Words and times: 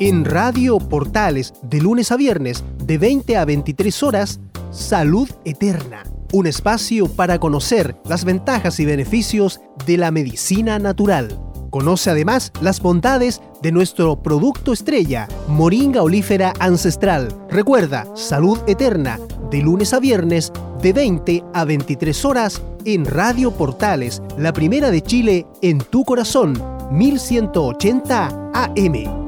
En 0.00 0.24
Radio 0.24 0.78
Portales, 0.78 1.54
de 1.62 1.80
lunes 1.80 2.12
a 2.12 2.16
viernes, 2.16 2.62
de 2.84 2.98
20 2.98 3.36
a 3.36 3.44
23 3.44 4.02
horas, 4.04 4.38
Salud 4.70 5.28
Eterna. 5.44 6.04
Un 6.32 6.46
espacio 6.46 7.08
para 7.08 7.40
conocer 7.40 7.96
las 8.04 8.24
ventajas 8.24 8.78
y 8.78 8.84
beneficios 8.84 9.60
de 9.86 9.96
la 9.96 10.12
medicina 10.12 10.78
natural. 10.78 11.36
Conoce 11.70 12.10
además 12.10 12.52
las 12.60 12.80
bondades 12.80 13.42
de 13.60 13.72
nuestro 13.72 14.22
producto 14.22 14.72
estrella, 14.72 15.26
Moringa 15.48 16.02
Olífera 16.02 16.52
Ancestral. 16.60 17.34
Recuerda, 17.50 18.06
Salud 18.14 18.58
Eterna, 18.68 19.18
de 19.50 19.62
lunes 19.62 19.92
a 19.92 19.98
viernes, 19.98 20.52
de 20.80 20.92
20 20.92 21.42
a 21.52 21.64
23 21.64 22.24
horas, 22.24 22.62
en 22.84 23.04
Radio 23.04 23.50
Portales, 23.50 24.22
la 24.38 24.52
primera 24.52 24.92
de 24.92 25.02
Chile, 25.02 25.44
en 25.60 25.78
tu 25.78 26.04
corazón, 26.04 26.62
1180 26.92 28.50
AM. 28.54 29.27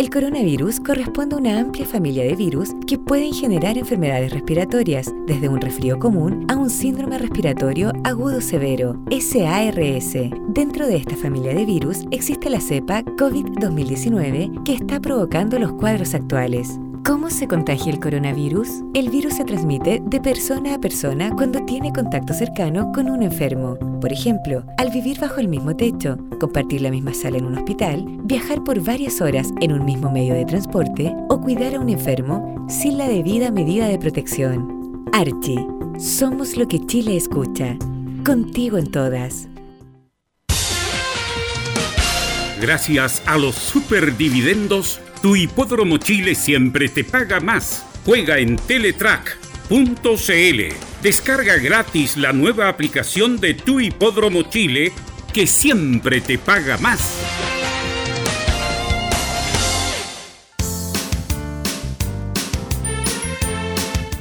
El 0.00 0.08
coronavirus 0.08 0.80
corresponde 0.80 1.34
a 1.34 1.38
una 1.38 1.60
amplia 1.60 1.84
familia 1.84 2.24
de 2.24 2.34
virus 2.34 2.70
que 2.86 2.96
pueden 2.96 3.34
generar 3.34 3.76
enfermedades 3.76 4.32
respiratorias, 4.32 5.12
desde 5.26 5.50
un 5.50 5.60
resfrío 5.60 5.98
común 5.98 6.46
a 6.48 6.56
un 6.56 6.70
síndrome 6.70 7.18
respiratorio 7.18 7.92
agudo 8.02 8.40
severo, 8.40 8.98
SARS. 9.10 10.14
Dentro 10.48 10.86
de 10.86 10.96
esta 10.96 11.16
familia 11.16 11.52
de 11.52 11.66
virus 11.66 12.06
existe 12.12 12.48
la 12.48 12.62
cepa 12.62 13.02
COVID-2019 13.02 14.64
que 14.64 14.72
está 14.72 15.00
provocando 15.00 15.58
los 15.58 15.74
cuadros 15.74 16.14
actuales. 16.14 16.80
¿Cómo 17.04 17.30
se 17.30 17.48
contagia 17.48 17.90
el 17.92 17.98
coronavirus? 17.98 18.68
El 18.94 19.08
virus 19.08 19.34
se 19.34 19.44
transmite 19.44 20.02
de 20.04 20.20
persona 20.20 20.74
a 20.74 20.78
persona 20.78 21.30
cuando 21.34 21.64
tiene 21.64 21.92
contacto 21.92 22.34
cercano 22.34 22.92
con 22.92 23.08
un 23.08 23.22
enfermo. 23.22 23.76
Por 24.00 24.12
ejemplo, 24.12 24.64
al 24.76 24.90
vivir 24.90 25.18
bajo 25.18 25.40
el 25.40 25.48
mismo 25.48 25.74
techo, 25.74 26.18
compartir 26.38 26.82
la 26.82 26.90
misma 26.90 27.14
sala 27.14 27.38
en 27.38 27.46
un 27.46 27.56
hospital, 27.56 28.04
viajar 28.24 28.62
por 28.64 28.84
varias 28.84 29.20
horas 29.22 29.48
en 29.60 29.72
un 29.72 29.84
mismo 29.86 30.10
medio 30.12 30.34
de 30.34 30.44
transporte 30.44 31.14
o 31.30 31.40
cuidar 31.40 31.74
a 31.74 31.80
un 31.80 31.88
enfermo 31.88 32.66
sin 32.68 32.98
la 32.98 33.08
debida 33.08 33.50
medida 33.50 33.88
de 33.88 33.98
protección. 33.98 35.04
Archie, 35.12 35.66
somos 35.98 36.56
lo 36.58 36.68
que 36.68 36.84
Chile 36.86 37.16
escucha. 37.16 37.76
Contigo 38.24 38.76
en 38.76 38.90
todas. 38.90 39.48
Gracias 42.60 43.22
a 43.24 43.38
los 43.38 43.54
superdividendos 43.54 45.00
tu 45.22 45.36
hipódromo 45.36 45.98
Chile 45.98 46.34
siempre 46.34 46.88
te 46.88 47.04
paga 47.04 47.40
más. 47.40 47.84
Juega 48.04 48.38
en 48.38 48.56
Teletrack.cl. 48.56 49.74
Descarga 51.02 51.56
gratis 51.56 52.16
la 52.16 52.32
nueva 52.32 52.68
aplicación 52.68 53.38
de 53.38 53.54
Tu 53.54 53.80
hipódromo 53.80 54.42
Chile 54.42 54.92
que 55.32 55.46
siempre 55.46 56.20
te 56.20 56.38
paga 56.38 56.78
más. 56.78 57.18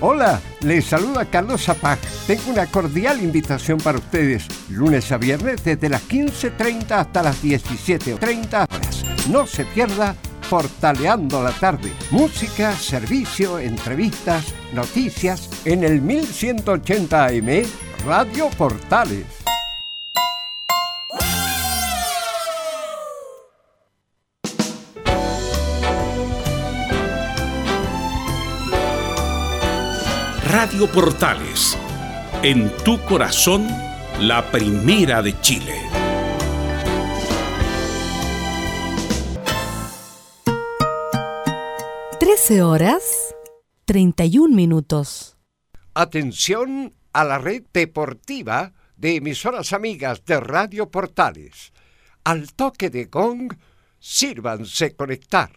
Hola, 0.02 0.42
les 0.62 0.86
saluda 0.86 1.26
Carlos 1.26 1.64
Zapac. 1.64 2.00
Tengo 2.26 2.52
una 2.52 2.68
cordial 2.68 3.22
invitación 3.22 3.80
para 3.80 3.98
ustedes. 3.98 4.46
Lunes 4.70 5.12
a 5.12 5.18
viernes 5.18 5.64
desde 5.64 5.90
las 5.90 6.08
15.30 6.08 6.92
hasta 6.92 7.24
las 7.24 7.44
17.30 7.44 8.68
horas. 8.70 9.06
No 9.28 9.46
se 9.46 9.66
pierda 9.66 10.16
Portaleando 10.50 11.44
la 11.44 11.52
tarde. 11.52 11.92
Música, 12.10 12.74
servicio, 12.74 13.60
entrevistas, 13.60 14.54
noticias 14.74 15.50
en 15.66 15.84
el 15.84 16.02
1180 16.02 17.26
AM 17.26 17.64
Radio 18.06 18.50
Portales. 18.58 19.26
Radio 30.50 30.88
Portales. 30.88 31.78
En 32.42 32.76
tu 32.84 33.00
corazón, 33.06 33.68
la 34.20 34.50
primera 34.50 35.22
de 35.22 35.40
Chile. 35.42 35.89
13 42.30 42.62
horas 42.62 43.36
31 43.86 44.56
minutos. 44.56 45.36
Atención 45.96 46.94
a 47.12 47.24
la 47.24 47.40
red 47.40 47.64
deportiva 47.74 48.72
de 48.98 49.16
emisoras 49.16 49.74
amigas 49.74 50.24
de 50.26 50.40
Radio 50.40 50.92
Portales. 50.92 51.74
Al 52.24 52.54
toque 52.54 52.92
de 52.92 53.06
gong, 53.06 53.58
sírvanse 53.98 54.96
conectar. 54.96 55.50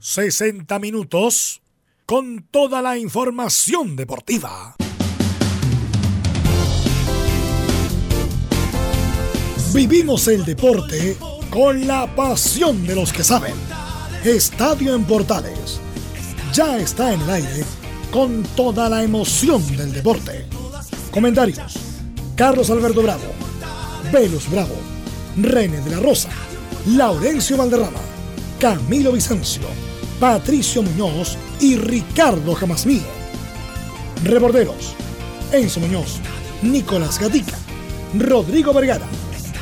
...60 0.00 0.80
minutos... 0.80 1.60
...con 2.06 2.48
toda 2.50 2.80
la 2.80 2.96
información 2.96 3.96
deportiva. 3.96 4.76
Vivimos 9.74 10.28
el 10.28 10.44
deporte 10.44 11.16
con 11.48 11.86
la 11.86 12.14
pasión 12.14 12.86
de 12.86 12.94
los 12.94 13.10
que 13.10 13.24
saben. 13.24 13.54
Estadio 14.22 14.94
en 14.94 15.04
Portales. 15.04 15.80
Ya 16.52 16.76
está 16.76 17.14
en 17.14 17.22
el 17.22 17.30
aire 17.30 17.64
con 18.10 18.42
toda 18.54 18.90
la 18.90 19.02
emoción 19.02 19.64
del 19.74 19.90
deporte. 19.94 20.44
Comentarios. 21.10 21.78
Carlos 22.36 22.68
Alberto 22.68 23.02
Bravo. 23.02 23.22
Velus 24.12 24.50
Bravo. 24.50 24.74
René 25.38 25.80
de 25.80 25.90
la 25.90 26.00
Rosa. 26.00 26.28
Laurencio 26.88 27.56
Valderrama. 27.56 28.00
Camilo 28.60 29.12
Vicencio. 29.12 29.62
Patricio 30.20 30.82
Muñoz 30.82 31.38
y 31.60 31.76
Ricardo 31.76 32.54
Jamasmí. 32.54 33.00
Reborderos. 34.22 34.94
Enzo 35.50 35.80
Muñoz. 35.80 36.20
Nicolás 36.60 37.18
Gatica. 37.18 37.56
Rodrigo 38.18 38.74
Vergara. 38.74 39.06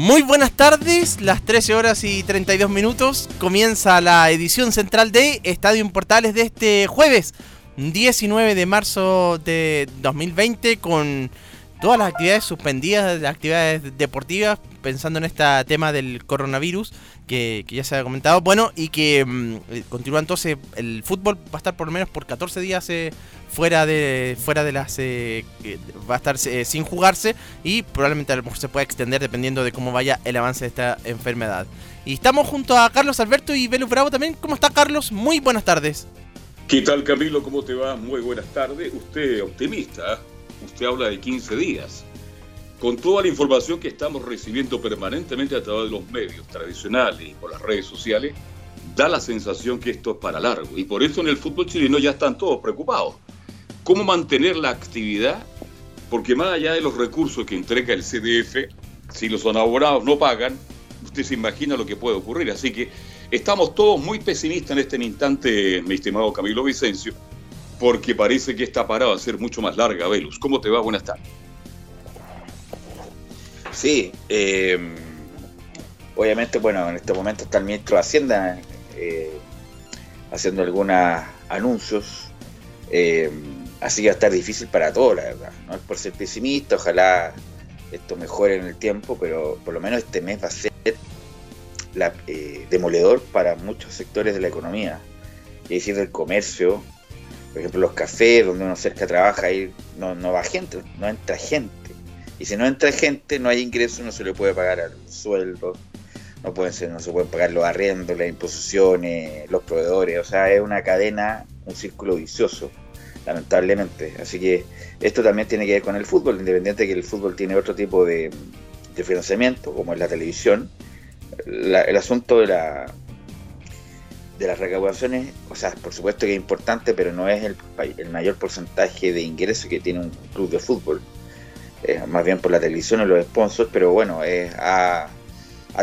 Muy 0.00 0.22
buenas 0.22 0.52
tardes, 0.52 1.20
las 1.20 1.42
13 1.42 1.74
horas 1.74 2.04
y 2.04 2.22
32 2.22 2.70
minutos. 2.70 3.28
Comienza 3.40 4.00
la 4.00 4.30
edición 4.30 4.70
central 4.70 5.10
de 5.10 5.40
Estadio 5.42 5.90
Portales 5.90 6.34
de 6.34 6.42
este 6.42 6.86
jueves, 6.86 7.34
19 7.76 8.54
de 8.54 8.64
marzo 8.64 9.40
de 9.44 9.88
2020, 10.00 10.76
con 10.76 11.32
todas 11.80 11.98
las 11.98 12.08
actividades 12.08 12.44
suspendidas, 12.44 13.20
las 13.20 13.34
actividades 13.34 13.96
deportivas, 13.96 14.58
pensando 14.82 15.18
en 15.18 15.24
este 15.24 15.44
tema 15.66 15.92
del 15.92 16.24
coronavirus 16.24 16.92
que, 17.26 17.64
ya 17.68 17.84
se 17.84 17.96
ha 17.96 18.02
comentado. 18.02 18.40
Bueno, 18.40 18.72
y 18.74 18.88
que 18.88 19.24
mm, 19.24 19.54
eh, 19.70 19.82
continúa 19.88 20.18
entonces, 20.18 20.56
el 20.76 21.02
fútbol 21.04 21.36
va 21.36 21.54
a 21.54 21.56
estar 21.58 21.76
por 21.76 21.86
lo 21.86 21.92
menos 21.92 22.08
por 22.08 22.26
14 22.26 22.60
días 22.60 22.88
eh, 22.90 23.12
fuera 23.48 23.86
de 23.86 24.36
fuera 24.42 24.64
de 24.64 24.72
las... 24.72 24.98
Eh, 24.98 25.44
va 26.10 26.14
a 26.14 26.18
estar 26.18 26.38
sin 26.38 26.84
jugarse 26.84 27.34
y 27.62 27.82
probablemente 27.82 28.32
a 28.32 28.36
lo 28.36 28.42
mejor 28.42 28.58
se 28.58 28.68
pueda 28.68 28.82
extender 28.82 29.20
dependiendo 29.20 29.62
de 29.62 29.72
cómo 29.72 29.92
vaya 29.92 30.20
el 30.24 30.36
avance 30.36 30.64
de 30.64 30.68
esta 30.68 30.98
enfermedad. 31.04 31.66
Y 32.04 32.14
estamos 32.14 32.46
junto 32.48 32.76
a 32.76 32.90
Carlos 32.90 33.20
Alberto 33.20 33.54
y 33.54 33.68
Velus 33.68 33.90
Bravo 33.90 34.10
también. 34.10 34.34
¿Cómo 34.34 34.54
está 34.54 34.70
Carlos? 34.70 35.12
Muy 35.12 35.40
buenas 35.40 35.64
tardes. 35.64 36.06
¿Qué 36.66 36.82
tal 36.82 37.04
Camilo? 37.04 37.42
¿Cómo 37.42 37.62
te 37.62 37.74
va? 37.74 37.96
Muy 37.96 38.20
buenas 38.20 38.46
tardes. 38.46 38.92
Usted 38.94 39.42
optimista, 39.42 40.18
usted 40.64 40.86
habla 40.86 41.08
de 41.08 41.20
15 41.20 41.56
días. 41.56 42.04
Con 42.80 42.96
toda 42.96 43.22
la 43.22 43.28
información 43.28 43.80
que 43.80 43.88
estamos 43.88 44.24
recibiendo 44.24 44.80
permanentemente 44.80 45.56
a 45.56 45.62
través 45.62 45.90
de 45.90 45.98
los 45.98 46.10
medios 46.10 46.46
tradicionales 46.46 47.28
y 47.28 47.34
por 47.34 47.50
las 47.50 47.60
redes 47.60 47.86
sociales, 47.86 48.34
da 48.94 49.08
la 49.08 49.20
sensación 49.20 49.80
que 49.80 49.90
esto 49.90 50.12
es 50.12 50.16
para 50.18 50.38
largo. 50.38 50.76
Y 50.76 50.84
por 50.84 51.02
eso 51.02 51.20
en 51.20 51.28
el 51.28 51.36
fútbol 51.36 51.66
chileno 51.66 51.98
ya 51.98 52.10
están 52.10 52.38
todos 52.38 52.60
preocupados. 52.60 53.14
¿Cómo 53.82 54.04
mantener 54.04 54.56
la 54.56 54.70
actividad? 54.70 55.44
Porque 56.10 56.36
más 56.36 56.48
allá 56.48 56.72
de 56.74 56.80
los 56.80 56.96
recursos 56.96 57.44
que 57.44 57.56
entrega 57.56 57.94
el 57.94 58.02
CDF, 58.02 58.72
si 59.12 59.28
los 59.28 59.44
abonados 59.46 60.04
no 60.04 60.18
pagan, 60.18 60.58
usted 61.04 61.22
se 61.22 61.34
imagina 61.34 61.76
lo 61.76 61.86
que 61.86 61.96
puede 61.96 62.16
ocurrir. 62.16 62.50
Así 62.50 62.70
que 62.70 62.90
estamos 63.30 63.74
todos 63.74 64.00
muy 64.00 64.20
pesimistas 64.20 64.72
en 64.72 64.78
este 64.78 64.96
instante, 64.96 65.82
mi 65.82 65.94
estimado 65.96 66.32
Camilo 66.32 66.62
Vicencio, 66.64 67.12
porque 67.78 68.14
parece 68.14 68.56
que 68.56 68.64
esta 68.64 68.86
parada 68.86 69.12
va 69.12 69.16
a 69.16 69.20
ser 69.20 69.38
mucho 69.38 69.62
más 69.62 69.76
larga, 69.76 70.08
Velus. 70.08 70.38
¿Cómo 70.38 70.60
te 70.60 70.68
va? 70.68 70.80
Buenas 70.80 71.04
tardes. 71.04 71.26
Sí, 73.72 74.12
em, 74.28 74.96
obviamente, 76.16 76.58
bueno, 76.58 76.88
en 76.88 76.96
este 76.96 77.12
momento 77.12 77.44
está 77.44 77.58
el 77.58 77.64
ministro 77.64 77.96
de 77.96 78.00
Hacienda 78.00 78.58
eh, 78.96 79.38
haciendo 80.32 80.62
algunos 80.62 81.22
anuncios, 81.48 82.32
em, 82.90 83.64
así 83.80 84.02
que 84.02 84.08
va 84.08 84.12
a 84.12 84.14
estar 84.14 84.32
difícil 84.32 84.66
para 84.68 84.92
todos, 84.92 85.16
la 85.16 85.24
verdad. 85.24 85.52
No 85.66 85.74
es 85.74 85.80
por 85.80 85.96
ser 85.96 86.12
pesimista, 86.12 86.76
ojalá 86.76 87.32
esto 87.92 88.16
mejore 88.16 88.56
en 88.56 88.66
el 88.66 88.76
tiempo, 88.76 89.16
pero 89.18 89.58
por 89.64 89.74
lo 89.74 89.80
menos 89.80 89.98
este 90.00 90.20
mes 90.20 90.42
va 90.42 90.48
a 90.48 90.50
ser 90.50 90.72
eh, 92.26 92.66
demoledor 92.70 93.20
para 93.20 93.54
muchos 93.56 93.94
sectores 93.94 94.34
de 94.34 94.40
la 94.40 94.48
economía, 94.48 95.00
es 95.64 95.68
decir, 95.68 95.96
del 95.96 96.10
comercio, 96.10 96.82
por 97.52 97.58
ejemplo, 97.58 97.80
los 97.80 97.92
cafés, 97.92 98.46
donde 98.46 98.64
uno 98.64 98.76
cerca 98.76 99.06
trabaja, 99.06 99.46
ahí 99.46 99.72
no, 99.98 100.14
no 100.14 100.32
va 100.32 100.42
gente, 100.44 100.82
no 100.98 101.08
entra 101.08 101.36
gente 101.36 101.88
y 102.38 102.44
si 102.44 102.56
no 102.56 102.66
entra 102.66 102.92
gente, 102.92 103.38
no 103.38 103.48
hay 103.48 103.60
ingresos, 103.60 104.04
no 104.04 104.12
se 104.12 104.22
le 104.22 104.32
puede 104.32 104.54
pagar 104.54 104.80
al 104.80 104.92
sueldo, 105.08 105.72
no, 106.44 106.54
pueden 106.54 106.72
ser, 106.72 106.90
no 106.90 107.00
se 107.00 107.10
pueden 107.10 107.28
pagar 107.28 107.50
los 107.50 107.64
arriendos, 107.64 108.16
las 108.16 108.28
imposiciones, 108.28 109.50
los 109.50 109.64
proveedores. 109.64 110.20
O 110.20 110.24
sea, 110.24 110.52
es 110.52 110.60
una 110.60 110.82
cadena, 110.82 111.46
un 111.66 111.74
círculo 111.74 112.14
vicioso, 112.14 112.70
lamentablemente. 113.26 114.14
Así 114.22 114.38
que 114.38 114.64
esto 115.00 115.22
también 115.22 115.48
tiene 115.48 115.66
que 115.66 115.72
ver 115.72 115.82
con 115.82 115.96
el 115.96 116.06
fútbol, 116.06 116.38
independiente 116.38 116.84
de 116.84 116.88
que 116.88 116.94
el 116.94 117.04
fútbol 117.04 117.34
tiene 117.34 117.56
otro 117.56 117.74
tipo 117.74 118.04
de, 118.04 118.30
financiamiento, 118.94 119.72
como 119.74 119.92
es 119.92 119.98
la 119.98 120.08
televisión. 120.08 120.70
el 121.46 121.96
asunto 121.96 122.40
de 122.40 122.48
la 122.48 122.86
de 124.38 124.46
las 124.46 124.58
recaudaciones, 124.58 125.32
o 125.50 125.54
sea, 125.54 125.72
por 125.72 125.92
supuesto 125.92 126.26
que 126.26 126.32
es 126.32 126.36
importante, 126.36 126.94
pero 126.94 127.12
no 127.12 127.28
es 127.28 127.42
el, 127.44 127.56
el 127.96 128.10
mayor 128.10 128.36
porcentaje 128.36 129.12
de 129.12 129.22
ingresos 129.22 129.66
que 129.66 129.80
tiene 129.80 130.00
un 130.00 130.10
club 130.32 130.48
de 130.50 130.58
fútbol 130.60 131.00
eh, 131.84 132.02
más 132.08 132.24
bien 132.24 132.40
por 132.40 132.50
la 132.50 132.58
televisión 132.58 133.00
y 133.02 133.04
los 133.04 133.24
sponsors, 133.24 133.70
pero 133.72 133.92
bueno, 133.92 134.20
ha, 134.58 135.08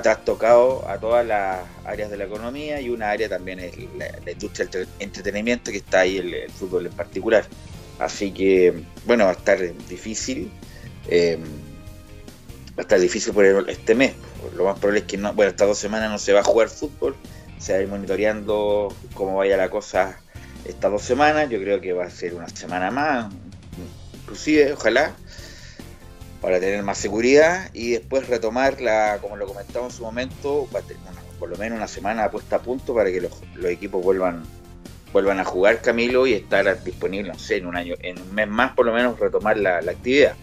trastocado 0.03 0.87
a 0.89 0.99
todas 0.99 1.25
las 1.25 1.61
áreas 1.85 2.09
de 2.09 2.17
la 2.17 2.25
economía 2.25 2.81
y 2.81 2.89
una 2.89 3.11
área 3.11 3.29
también 3.29 3.61
es 3.61 3.73
la, 3.97 4.29
industria 4.29 4.65
del 4.65 4.89
entretenimiento 4.99 5.71
que 5.71 5.77
está 5.77 6.01
ahí 6.01 6.17
el, 6.17 6.51
fútbol 6.51 6.87
en 6.87 6.91
particular. 6.91 7.45
Así 7.97 8.31
que, 8.31 8.73
bueno, 9.05 9.23
va 9.23 9.31
a 9.31 9.35
estar 9.35 9.57
difícil. 9.87 10.51
Eh, 11.07 11.37
va 12.71 12.79
a 12.79 12.81
estar 12.81 12.99
difícil 12.99 13.33
por 13.33 13.45
este 13.69 13.95
mes. 13.95 14.13
Lo 14.57 14.65
más 14.65 14.77
probable 14.77 14.99
es 14.99 15.05
que 15.05 15.17
no, 15.17 15.33
bueno, 15.33 15.51
estas 15.51 15.69
dos 15.69 15.77
semanas 15.77 16.11
no 16.11 16.19
se 16.19 16.33
va 16.33 16.41
a 16.41 16.43
jugar 16.43 16.67
fútbol. 16.67 17.15
Se 17.65 17.73
va 17.73 17.79
a 17.79 17.81
ir 17.81 17.87
monitoreando 17.87 18.95
cómo 19.15 19.37
vaya 19.37 19.57
la 19.57 19.69
cosa 19.69 20.19
estas 20.65 20.91
dos 20.91 21.01
semanas. 21.01 21.49
Yo 21.49 21.59
creo 21.59 21.81
que 21.81 21.93
va 21.93 22.05
a 22.05 22.11
ser 22.11 22.35
una 22.35 22.47
semana 22.47 22.91
más, 22.91 23.33
inclusive, 24.13 24.73
ojalá 24.73 25.15
para 26.45 26.59
tener 26.59 26.83
más 26.83 26.99
seguridad 26.99 27.71
y 27.73 27.93
después 27.93 28.27
retomarla, 28.27 29.17
como 29.19 29.35
lo 29.35 29.47
comentamos 29.47 29.93
en 29.93 29.97
su 29.97 30.03
momento, 30.03 30.69
por 31.39 31.49
lo 31.49 31.57
menos 31.57 31.79
una 31.79 31.87
semana 31.87 32.29
puesta 32.29 32.57
a 32.57 32.61
punto 32.61 32.93
para 32.93 33.11
que 33.11 33.19
los, 33.19 33.31
equipos 33.67 34.03
vuelvan 34.03 34.43
vuelvan 35.11 35.39
a 35.39 35.43
jugar 35.43 35.81
Camilo 35.81 36.27
y 36.27 36.33
estar 36.33 36.83
disponibles, 36.83 37.33
no 37.33 37.39
sé, 37.39 37.57
en 37.57 37.65
un 37.65 37.75
año, 37.75 37.95
en 37.99 38.21
un 38.21 38.35
mes 38.35 38.47
más 38.47 38.73
por 38.73 38.85
lo 38.85 38.93
menos 38.93 39.19
retomar 39.19 39.57
la, 39.57 39.79
actividad. 39.79 40.35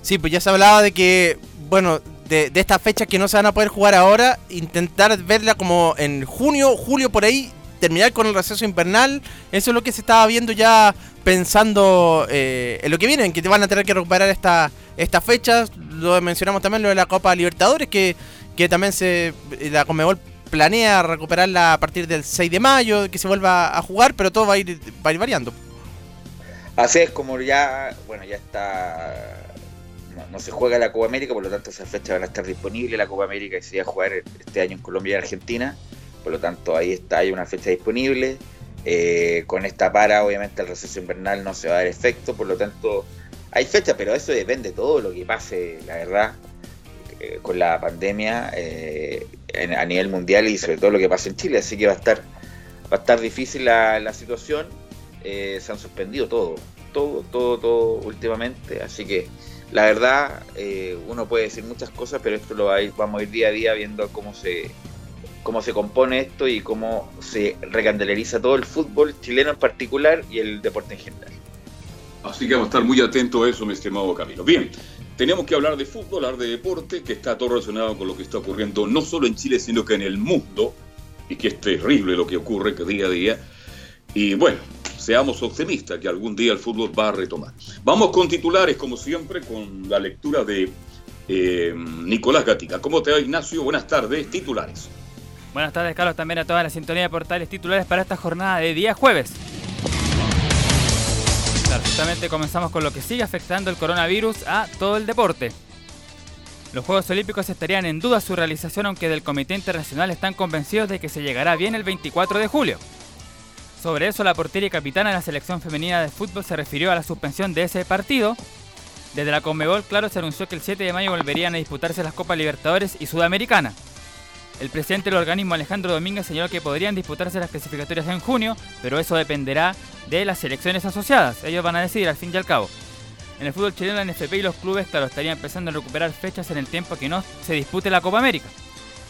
Sí, 0.00 0.16
pues 0.16 0.32
ya 0.32 0.40
se 0.40 0.48
hablaba 0.48 0.80
de 0.80 0.92
que, 0.92 1.38
bueno, 1.68 2.00
de, 2.28 2.50
de 2.50 2.60
estas 2.60 2.80
fechas 2.80 3.06
que 3.06 3.18
no 3.18 3.28
se 3.28 3.36
van 3.36 3.46
a 3.46 3.52
poder 3.52 3.68
jugar 3.68 3.94
ahora, 3.94 4.38
intentar 4.50 5.16
verla 5.24 5.54
como 5.54 5.94
en 5.98 6.24
junio, 6.24 6.76
julio 6.76 7.10
por 7.10 7.24
ahí, 7.24 7.52
terminar 7.78 8.12
con 8.12 8.26
el 8.26 8.34
receso 8.34 8.64
invernal. 8.64 9.22
Eso 9.52 9.70
es 9.70 9.74
lo 9.74 9.82
que 9.82 9.92
se 9.92 10.00
estaba 10.00 10.26
viendo 10.26 10.52
ya 10.52 10.94
pensando 11.24 12.26
eh, 12.30 12.80
en 12.82 12.90
lo 12.90 12.98
que 12.98 13.06
viene, 13.06 13.24
en 13.24 13.32
que 13.32 13.42
te 13.42 13.48
van 13.48 13.62
a 13.62 13.68
tener 13.68 13.84
que 13.84 13.94
recuperar 13.94 14.28
esta, 14.28 14.70
estas 14.96 15.24
fechas. 15.24 15.70
Lo 15.90 16.20
mencionamos 16.20 16.62
también 16.62 16.82
lo 16.82 16.88
de 16.88 16.94
la 16.94 17.06
Copa 17.06 17.34
Libertadores, 17.34 17.88
que, 17.88 18.16
que 18.56 18.68
también 18.68 18.92
se 18.92 19.32
la 19.70 19.84
Comebol 19.84 20.18
planea 20.50 21.02
recuperarla 21.02 21.74
a 21.74 21.80
partir 21.80 22.06
del 22.06 22.24
6 22.24 22.50
de 22.50 22.60
mayo, 22.60 23.10
que 23.10 23.18
se 23.18 23.28
vuelva 23.28 23.76
a 23.76 23.82
jugar, 23.82 24.14
pero 24.14 24.32
todo 24.32 24.46
va 24.46 24.54
a 24.54 24.58
ir, 24.58 24.80
va 25.04 25.10
a 25.10 25.12
ir 25.12 25.18
variando. 25.18 25.52
Así 26.76 27.00
es 27.00 27.10
como 27.10 27.40
ya, 27.40 27.90
bueno, 28.06 28.24
ya 28.24 28.36
está 28.36 29.12
no, 30.30 30.38
se 30.38 30.50
juega 30.50 30.78
la 30.78 30.92
Copa 30.92 31.06
América, 31.06 31.34
por 31.34 31.42
lo 31.42 31.50
tanto 31.50 31.70
esas 31.70 31.88
fechas 31.88 32.10
van 32.10 32.22
a 32.22 32.26
estar 32.26 32.46
disponibles. 32.46 32.98
La 32.98 33.06
Copa 33.06 33.24
América 33.24 33.60
se 33.62 33.76
va 33.76 33.82
a 33.82 33.86
jugar 33.86 34.12
este 34.38 34.60
año 34.60 34.76
en 34.76 34.82
Colombia 34.82 35.12
y 35.12 35.14
Argentina. 35.16 35.76
Por 36.22 36.32
lo 36.32 36.38
tanto, 36.38 36.76
ahí 36.76 36.92
está, 36.92 37.18
hay 37.18 37.32
una 37.32 37.46
fecha 37.46 37.70
disponible. 37.70 38.36
Eh, 38.84 39.44
con 39.46 39.64
esta 39.64 39.92
para, 39.92 40.24
obviamente, 40.24 40.62
el 40.62 40.68
receso 40.68 41.00
invernal 41.00 41.44
no 41.44 41.54
se 41.54 41.68
va 41.68 41.74
a 41.74 41.76
dar 41.78 41.86
efecto, 41.86 42.34
por 42.34 42.46
lo 42.46 42.56
tanto, 42.56 43.04
hay 43.50 43.64
fecha, 43.64 43.96
pero 43.96 44.14
eso 44.14 44.32
depende 44.32 44.70
de 44.70 44.74
todo 44.74 45.00
lo 45.00 45.12
que 45.12 45.24
pase, 45.24 45.78
la 45.86 45.96
verdad, 45.96 46.32
eh, 47.20 47.38
con 47.42 47.58
la 47.58 47.80
pandemia 47.80 48.50
eh, 48.54 49.26
a 49.76 49.84
nivel 49.84 50.08
mundial 50.08 50.46
y 50.48 50.58
sobre 50.58 50.76
todo 50.76 50.90
lo 50.90 50.98
que 50.98 51.08
pase 51.08 51.30
en 51.30 51.36
Chile. 51.36 51.58
Así 51.58 51.76
que 51.76 51.86
va 51.86 51.92
a 51.92 51.96
estar, 51.96 52.18
va 52.92 52.96
a 52.96 53.00
estar 53.00 53.20
difícil 53.20 53.64
la, 53.64 54.12
situación. 54.12 54.66
se 55.22 55.64
han 55.68 55.78
suspendido 55.78 56.28
todo, 56.28 56.54
todo, 56.92 57.24
todo, 57.32 57.58
todo 57.58 57.92
últimamente. 58.06 58.82
Así 58.82 59.04
que 59.04 59.26
la 59.72 59.84
verdad, 59.84 60.42
uno 61.06 61.26
puede 61.26 61.44
decir 61.44 61.64
muchas 61.64 61.90
cosas, 61.90 62.20
pero 62.22 62.36
esto 62.36 62.54
lo 62.54 62.70
vamos 62.96 63.20
a 63.20 63.22
ir 63.22 63.30
día 63.30 63.48
a 63.48 63.50
día 63.50 63.74
viendo 63.74 64.08
cómo 64.08 64.34
se 64.34 64.70
cómo 65.42 65.62
se 65.62 65.72
compone 65.72 66.20
esto 66.20 66.46
y 66.46 66.60
cómo 66.60 67.10
se 67.20 67.56
recandeleriza 67.62 68.38
todo 68.38 68.54
el 68.54 68.66
fútbol 68.66 69.14
chileno 69.22 69.50
en 69.50 69.56
particular 69.56 70.22
y 70.30 70.40
el 70.40 70.60
deporte 70.60 70.92
en 70.92 71.00
general. 71.00 71.32
Así 72.22 72.46
que 72.46 72.52
vamos 72.52 72.66
a 72.66 72.68
estar 72.68 72.84
muy 72.84 73.00
atentos 73.00 73.46
a 73.46 73.48
eso, 73.48 73.64
mi 73.64 73.72
estimado 73.72 74.12
Camilo. 74.14 74.44
Bien, 74.44 74.70
tenemos 75.16 75.46
que 75.46 75.54
hablar 75.54 75.78
de 75.78 75.86
fútbol, 75.86 76.26
hablar 76.26 76.38
de 76.38 76.48
deporte, 76.48 77.02
que 77.02 77.14
está 77.14 77.38
todo 77.38 77.50
relacionado 77.50 77.96
con 77.96 78.08
lo 78.08 78.14
que 78.14 78.24
está 78.24 78.36
ocurriendo 78.36 78.86
no 78.86 79.00
solo 79.00 79.26
en 79.26 79.36
Chile, 79.36 79.58
sino 79.58 79.86
que 79.86 79.94
en 79.94 80.02
el 80.02 80.18
mundo, 80.18 80.74
y 81.30 81.36
que 81.36 81.48
es 81.48 81.60
terrible 81.60 82.14
lo 82.14 82.26
que 82.26 82.36
ocurre 82.36 82.72
día 82.72 83.06
a 83.06 83.08
día. 83.08 83.38
Y 84.12 84.34
bueno, 84.34 84.58
seamos 85.08 85.42
optimistas 85.42 85.98
que 85.98 86.06
algún 86.06 86.36
día 86.36 86.52
el 86.52 86.58
fútbol 86.58 86.92
va 86.96 87.08
a 87.08 87.12
retomar. 87.12 87.50
Vamos 87.82 88.10
con 88.10 88.28
titulares, 88.28 88.76
como 88.76 88.94
siempre, 88.94 89.40
con 89.40 89.88
la 89.88 89.98
lectura 89.98 90.44
de 90.44 90.70
eh, 91.26 91.74
Nicolás 91.74 92.44
Gatica. 92.44 92.78
¿Cómo 92.78 93.02
te 93.02 93.12
va, 93.12 93.18
Ignacio? 93.18 93.62
Buenas 93.62 93.86
tardes, 93.86 94.28
titulares. 94.28 94.90
Buenas 95.54 95.72
tardes, 95.72 95.96
Carlos, 95.96 96.14
también 96.14 96.40
a 96.40 96.44
toda 96.44 96.62
la 96.62 96.68
sintonía 96.68 97.04
de 97.04 97.08
portales 97.08 97.48
titulares 97.48 97.86
para 97.86 98.02
esta 98.02 98.18
jornada 98.18 98.58
de 98.58 98.74
día 98.74 98.92
jueves. 98.92 99.32
Justamente 101.84 102.28
comenzamos 102.28 102.70
con 102.70 102.84
lo 102.84 102.92
que 102.92 103.00
sigue 103.00 103.22
afectando 103.22 103.70
el 103.70 103.76
coronavirus 103.76 104.46
a 104.46 104.68
todo 104.78 104.98
el 104.98 105.06
deporte. 105.06 105.52
Los 106.74 106.84
Juegos 106.84 107.08
Olímpicos 107.08 107.48
estarían 107.48 107.86
en 107.86 107.98
duda 107.98 108.20
su 108.20 108.36
realización, 108.36 108.84
aunque 108.84 109.08
del 109.08 109.22
Comité 109.22 109.54
Internacional 109.54 110.10
están 110.10 110.34
convencidos 110.34 110.90
de 110.90 110.98
que 110.98 111.08
se 111.08 111.22
llegará 111.22 111.56
bien 111.56 111.74
el 111.74 111.82
24 111.82 112.38
de 112.38 112.46
julio. 112.46 112.78
Sobre 113.82 114.08
eso, 114.08 114.24
la 114.24 114.34
portera 114.34 114.66
y 114.66 114.70
capitana 114.70 115.10
de 115.10 115.16
la 115.16 115.22
selección 115.22 115.60
femenina 115.60 116.02
de 116.02 116.08
fútbol 116.08 116.44
se 116.44 116.56
refirió 116.56 116.90
a 116.90 116.96
la 116.96 117.02
suspensión 117.02 117.54
de 117.54 117.62
ese 117.62 117.84
partido, 117.84 118.36
Desde 119.14 119.30
la 119.30 119.40
Conmebol, 119.40 119.84
claro, 119.84 120.08
se 120.08 120.18
anunció 120.18 120.48
que 120.48 120.54
el 120.54 120.60
7 120.60 120.84
de 120.84 120.92
mayo 120.92 121.10
volverían 121.10 121.54
a 121.54 121.58
disputarse 121.58 122.02
las 122.02 122.12
Copas 122.12 122.36
Libertadores 122.36 122.96
y 123.00 123.06
Sudamericana. 123.06 123.72
El 124.60 124.68
presidente 124.70 125.10
del 125.10 125.18
organismo, 125.18 125.54
Alejandro 125.54 125.92
Domínguez, 125.92 126.26
señaló 126.26 126.48
que 126.48 126.60
podrían 126.60 126.94
disputarse 126.94 127.38
las 127.38 127.50
clasificatorias 127.50 128.08
en 128.08 128.20
junio, 128.20 128.56
pero 128.82 128.98
eso 128.98 129.16
dependerá 129.16 129.74
de 130.10 130.24
las 130.24 130.38
selecciones 130.38 130.84
asociadas. 130.84 131.42
Ellos 131.44 131.64
van 131.64 131.76
a 131.76 131.80
decidir 131.80 132.08
al 132.08 132.16
fin 132.16 132.30
y 132.34 132.36
al 132.36 132.44
cabo. 132.44 132.68
En 133.40 133.46
el 133.46 133.52
fútbol 133.52 133.74
chileno, 133.74 133.96
la 133.96 134.04
NFP 134.04 134.34
y 134.34 134.42
los 134.42 134.56
clubes, 134.56 134.88
claro, 134.88 135.06
estarían 135.06 135.36
empezando 135.36 135.70
a 135.70 135.74
recuperar 135.74 136.10
fechas 136.10 136.50
en 136.50 136.58
el 136.58 136.66
tiempo 136.66 136.96
que 136.96 137.08
no 137.08 137.22
se 137.46 137.54
dispute 137.54 137.88
la 137.88 138.00
Copa 138.00 138.18
América. 138.18 138.48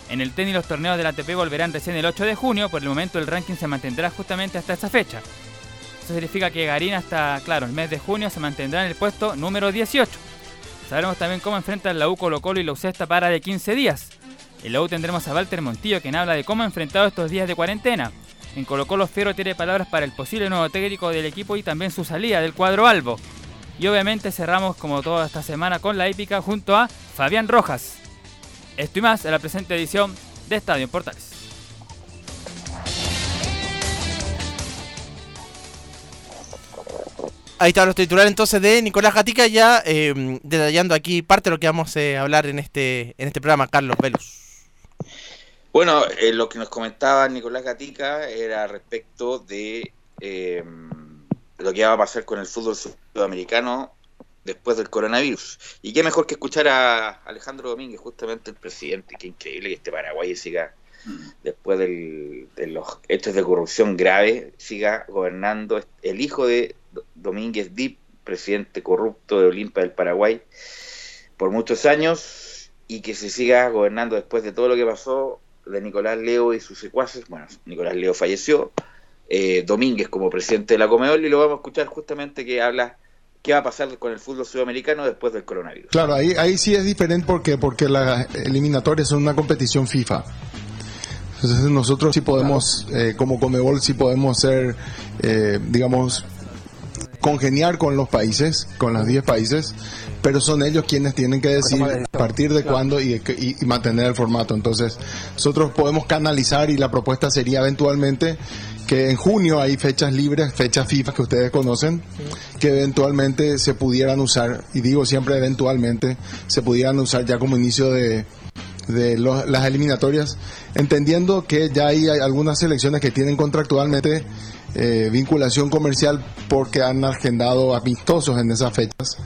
En 0.09 0.21
el 0.21 0.33
tenis, 0.33 0.55
los 0.55 0.67
torneos 0.67 0.97
de 0.97 1.03
la 1.03 1.11
ATP 1.11 1.35
volverán 1.35 1.73
recién 1.73 1.97
el 1.97 2.07
8 2.07 2.25
de 2.25 2.35
junio. 2.35 2.69
Por 2.69 2.83
el 2.83 2.89
momento, 2.89 3.19
el 3.19 3.27
ranking 3.27 3.55
se 3.55 3.67
mantendrá 3.67 4.11
justamente 4.11 4.59
hasta 4.59 4.73
esa 4.73 4.89
fecha. 4.89 5.21
Eso 6.03 6.15
significa 6.15 6.51
que 6.51 6.65
Garín 6.65 6.95
hasta, 6.95 7.41
claro, 7.45 7.67
el 7.67 7.73
mes 7.73 7.91
de 7.91 7.99
junio 7.99 8.31
se 8.31 8.41
mantendrá 8.41 8.83
en 8.83 8.89
el 8.89 8.95
puesto 8.95 9.37
número 9.37 9.71
18. 9.71 10.11
Sabremos 10.89 11.19
también 11.19 11.41
cómo 11.41 11.59
enfrentan 11.59 11.99
la 11.99 12.09
U 12.09 12.17
Colo 12.17 12.41
Colo 12.41 12.61
y 12.61 12.65
la 12.65 12.73
UCESTA 12.73 13.07
para 13.07 13.29
de 13.29 13.43
15 13.43 13.75
días. 13.75 14.09
En 14.65 14.73
la 14.73 14.81
U 14.81 14.89
tendremos 14.89 15.29
a 15.29 15.35
Walter 15.35 15.61
Montillo, 15.61 16.01
quien 16.01 16.17
habla 16.17 16.33
de 16.33 16.45
cómo 16.45 16.63
ha 16.63 16.67
enfrentado 16.67 17.07
estos 17.07 17.31
días 17.31 17.47
de 17.47 17.55
cuarentena. 17.55 18.11
En 18.57 18.65
Colo 18.65 18.87
Colo 18.87 19.07
Fiero 19.07 19.35
tiene 19.35 19.55
palabras 19.55 19.87
para 19.89 20.07
el 20.07 20.13
posible 20.13 20.49
nuevo 20.49 20.71
técnico 20.71 21.11
del 21.11 21.27
equipo 21.27 21.57
y 21.57 21.63
también 21.63 21.91
su 21.91 22.05
salida 22.05 22.41
del 22.41 22.55
cuadro 22.55 22.87
Albo. 22.87 23.21
Y 23.79 23.87
obviamente 23.87 24.33
cerramos 24.33 24.77
como 24.77 25.03
toda 25.03 25.27
esta 25.27 25.43
semana 25.43 25.79
con 25.79 25.99
la 25.99 26.09
épica 26.09 26.41
junto 26.41 26.75
a 26.75 26.89
Fabián 26.89 27.49
Rojas. 27.49 28.08
Esto 28.79 29.01
y 29.01 29.03
más 29.03 29.25
en 29.25 29.33
la 29.33 29.41
presente 29.41 29.75
edición 29.75 30.15
de 30.49 30.55
Estadio 30.55 30.85
en 30.85 30.91
Portales. 30.91 31.33
Ahí 37.59 37.71
está 37.71 37.85
los 37.85 37.97
titulares 37.97 38.31
entonces 38.31 38.63
de 38.63 38.81
Nicolás 38.81 39.15
Gatica 39.15 39.49
ya 39.49 39.83
eh, 39.85 40.39
detallando 40.45 40.95
aquí 40.95 41.23
parte 41.23 41.51
de 41.51 41.57
lo 41.57 41.59
que 41.59 41.67
vamos 41.67 41.97
eh, 41.97 42.17
a 42.17 42.23
hablar 42.23 42.47
en 42.47 42.61
este, 42.61 43.17
en 43.19 43.27
este 43.27 43.41
programa, 43.41 43.67
Carlos 43.67 43.97
Velus. 44.01 44.69
Bueno, 45.73 46.05
eh, 46.21 46.33
lo 46.33 46.49
que 46.49 46.61
nos 46.61 46.69
comentaba 46.69 47.29
Nicolás 47.29 47.65
Gatica 47.65 48.29
era 48.29 48.69
respecto 48.69 49.41
de 49.41 49.93
eh, 50.21 50.63
lo 51.59 51.73
que 51.73 51.85
va 51.85 51.95
a 51.95 51.99
pasar 51.99 52.25
con 52.25 52.39
el 52.39 52.47
fútbol 52.47 52.77
sudamericano 52.77 53.93
después 54.49 54.77
del 54.77 54.91
coronavirus. 54.91 55.59
Y 55.83 55.93
qué 55.93 56.03
mejor 56.03 56.27
que 56.27 56.35
escuchar 56.35 56.69
a 56.69 57.09
Alejandro 57.25 57.71
Domínguez, 57.71 58.01
justamente 58.01 58.51
el 58.51 58.57
presidente. 58.57 59.17
Qué 59.19 59.29
increíble 59.29 59.69
que 59.69 59.75
este 59.77 59.93
Paraguay 59.93 60.35
siga, 60.37 60.75
después 61.43 61.79
de 61.79 62.49
los 62.67 62.99
hechos 63.09 63.35
de 63.35 63.43
corrupción 63.43 63.97
grave, 63.97 64.53
siga 64.57 65.05
gobernando 65.09 65.83
el 66.03 66.21
hijo 66.21 66.47
de 66.47 66.75
Domínguez 67.15 67.75
Dip, 67.75 67.99
presidente 68.25 68.83
corrupto 68.83 69.41
de 69.41 69.47
Olimpia 69.47 69.83
del 69.83 69.93
Paraguay, 69.93 70.43
por 71.37 71.51
muchos 71.51 71.87
años 71.87 72.71
y 72.89 73.01
que 73.01 73.15
se 73.15 73.31
siga 73.31 73.69
gobernando 73.69 74.17
después 74.17 74.43
de 74.43 74.53
todo 74.53 74.69
lo 74.69 74.77
que 74.77 74.85
pasó 74.85 75.41
de 75.65 75.81
Nicolás 75.81 76.19
Leo 76.19 76.53
y 76.55 76.61
sus 76.61 76.79
secuaces. 76.79 77.29
Bueno, 77.29 77.47
Nicolás 77.67 77.95
Leo 77.95 78.15
falleció, 78.15 78.73
eh, 79.29 79.63
Domínguez 79.67 80.09
como 80.09 80.31
presidente 80.31 80.75
de 80.75 80.79
la 80.79 80.89
Comedol 80.89 81.25
y 81.25 81.29
lo 81.29 81.39
vamos 81.39 81.53
a 81.53 81.57
escuchar 81.57 81.87
justamente 81.87 82.47
que 82.47 82.63
habla 82.63 82.99
qué 83.43 83.53
va 83.53 83.59
a 83.61 83.63
pasar 83.63 83.97
con 83.99 84.13
el 84.13 84.19
fútbol 84.19 84.45
sudamericano 84.47 85.05
después 85.05 85.33
del 85.33 85.45
coronavirus. 85.45 85.91
Claro, 85.91 86.15
ahí, 86.15 86.33
ahí 86.39 86.59
sí 86.59 86.75
es 86.75 86.85
diferente 86.85 87.27
porque, 87.27 87.57
porque 87.59 87.89
las 87.89 88.35
eliminatorias 88.35 89.09
son 89.09 89.23
una 89.23 89.35
competición 89.35 89.87
FIFA. 89.87 90.25
Entonces 91.37 91.71
nosotros 91.71 92.15
sí 92.15 92.21
podemos, 92.21 92.87
eh, 92.93 93.15
como 93.17 93.39
Comebol, 93.39 93.81
sí 93.81 93.95
podemos 93.95 94.39
ser, 94.41 94.75
eh, 95.23 95.61
digamos, 95.69 96.25
congeniar 97.21 97.79
con 97.79 97.97
los 97.97 98.09
países, 98.09 98.69
con 98.79 98.93
los 98.93 99.07
10 99.07 99.23
países, 99.25 99.75
pero 100.23 100.41
son 100.41 100.63
ellos 100.65 100.85
quienes 100.87 101.15
tienen 101.15 101.41
que 101.41 101.49
decir 101.49 101.83
a 101.83 102.19
partir 102.19 102.53
de 102.53 102.65
cuándo 102.65 103.01
y, 103.01 103.15
y- 103.39 103.57
y 103.61 103.67
mantener 103.67 104.07
el 104.07 104.15
formato. 104.15 104.55
Entonces 104.55 104.99
nosotros 105.35 105.73
podemos 105.73 106.07
canalizar 106.07 106.71
y 106.71 106.77
la 106.77 106.91
propuesta 106.91 107.31
sería 107.31 107.61
eventualmente 107.61 108.37
que 108.89 109.11
en 109.11 109.17
junio 109.17 109.61
hay 109.61 109.77
fechas 109.77 110.15
libres, 110.15 110.55
fechas 110.55 110.89
FIFA 110.89 111.13
que 111.13 111.23
ustedes 111.23 111.51
conocen, 111.51 112.03
que 112.59 112.69
eventualmente 112.69 113.59
se 113.59 113.75
pudieran 113.75 114.19
usar, 114.19 114.65
y 114.73 114.81
digo 114.81 115.05
siempre 115.05 115.37
eventualmente, 115.37 116.17
se 116.47 116.63
pudieran 116.63 116.99
usar 116.99 117.27
ya 117.27 117.39
como 117.39 117.59
inicio 117.59 117.91
de, 117.91 118.25
de 118.89 119.19
las 119.19 119.67
eliminatorias, 119.67 120.39
entendiendo 120.75 121.47
que 121.47 121.69
ya 121.69 121.89
hay, 121.89 122.09
hay 122.09 122.21
algunas 122.21 122.59
selecciones 122.59 123.03
que 123.03 123.11
tienen 123.11 123.37
contractualmente 123.37 124.25
eh, 124.75 125.11
vinculación 125.13 125.69
comercial 125.69 126.25
porque 126.49 126.83
han 126.83 127.05
agendado 127.05 127.77
amistosos 127.77 128.39
en 128.39 128.51
esas 128.51 128.73
fechas. 128.73 129.19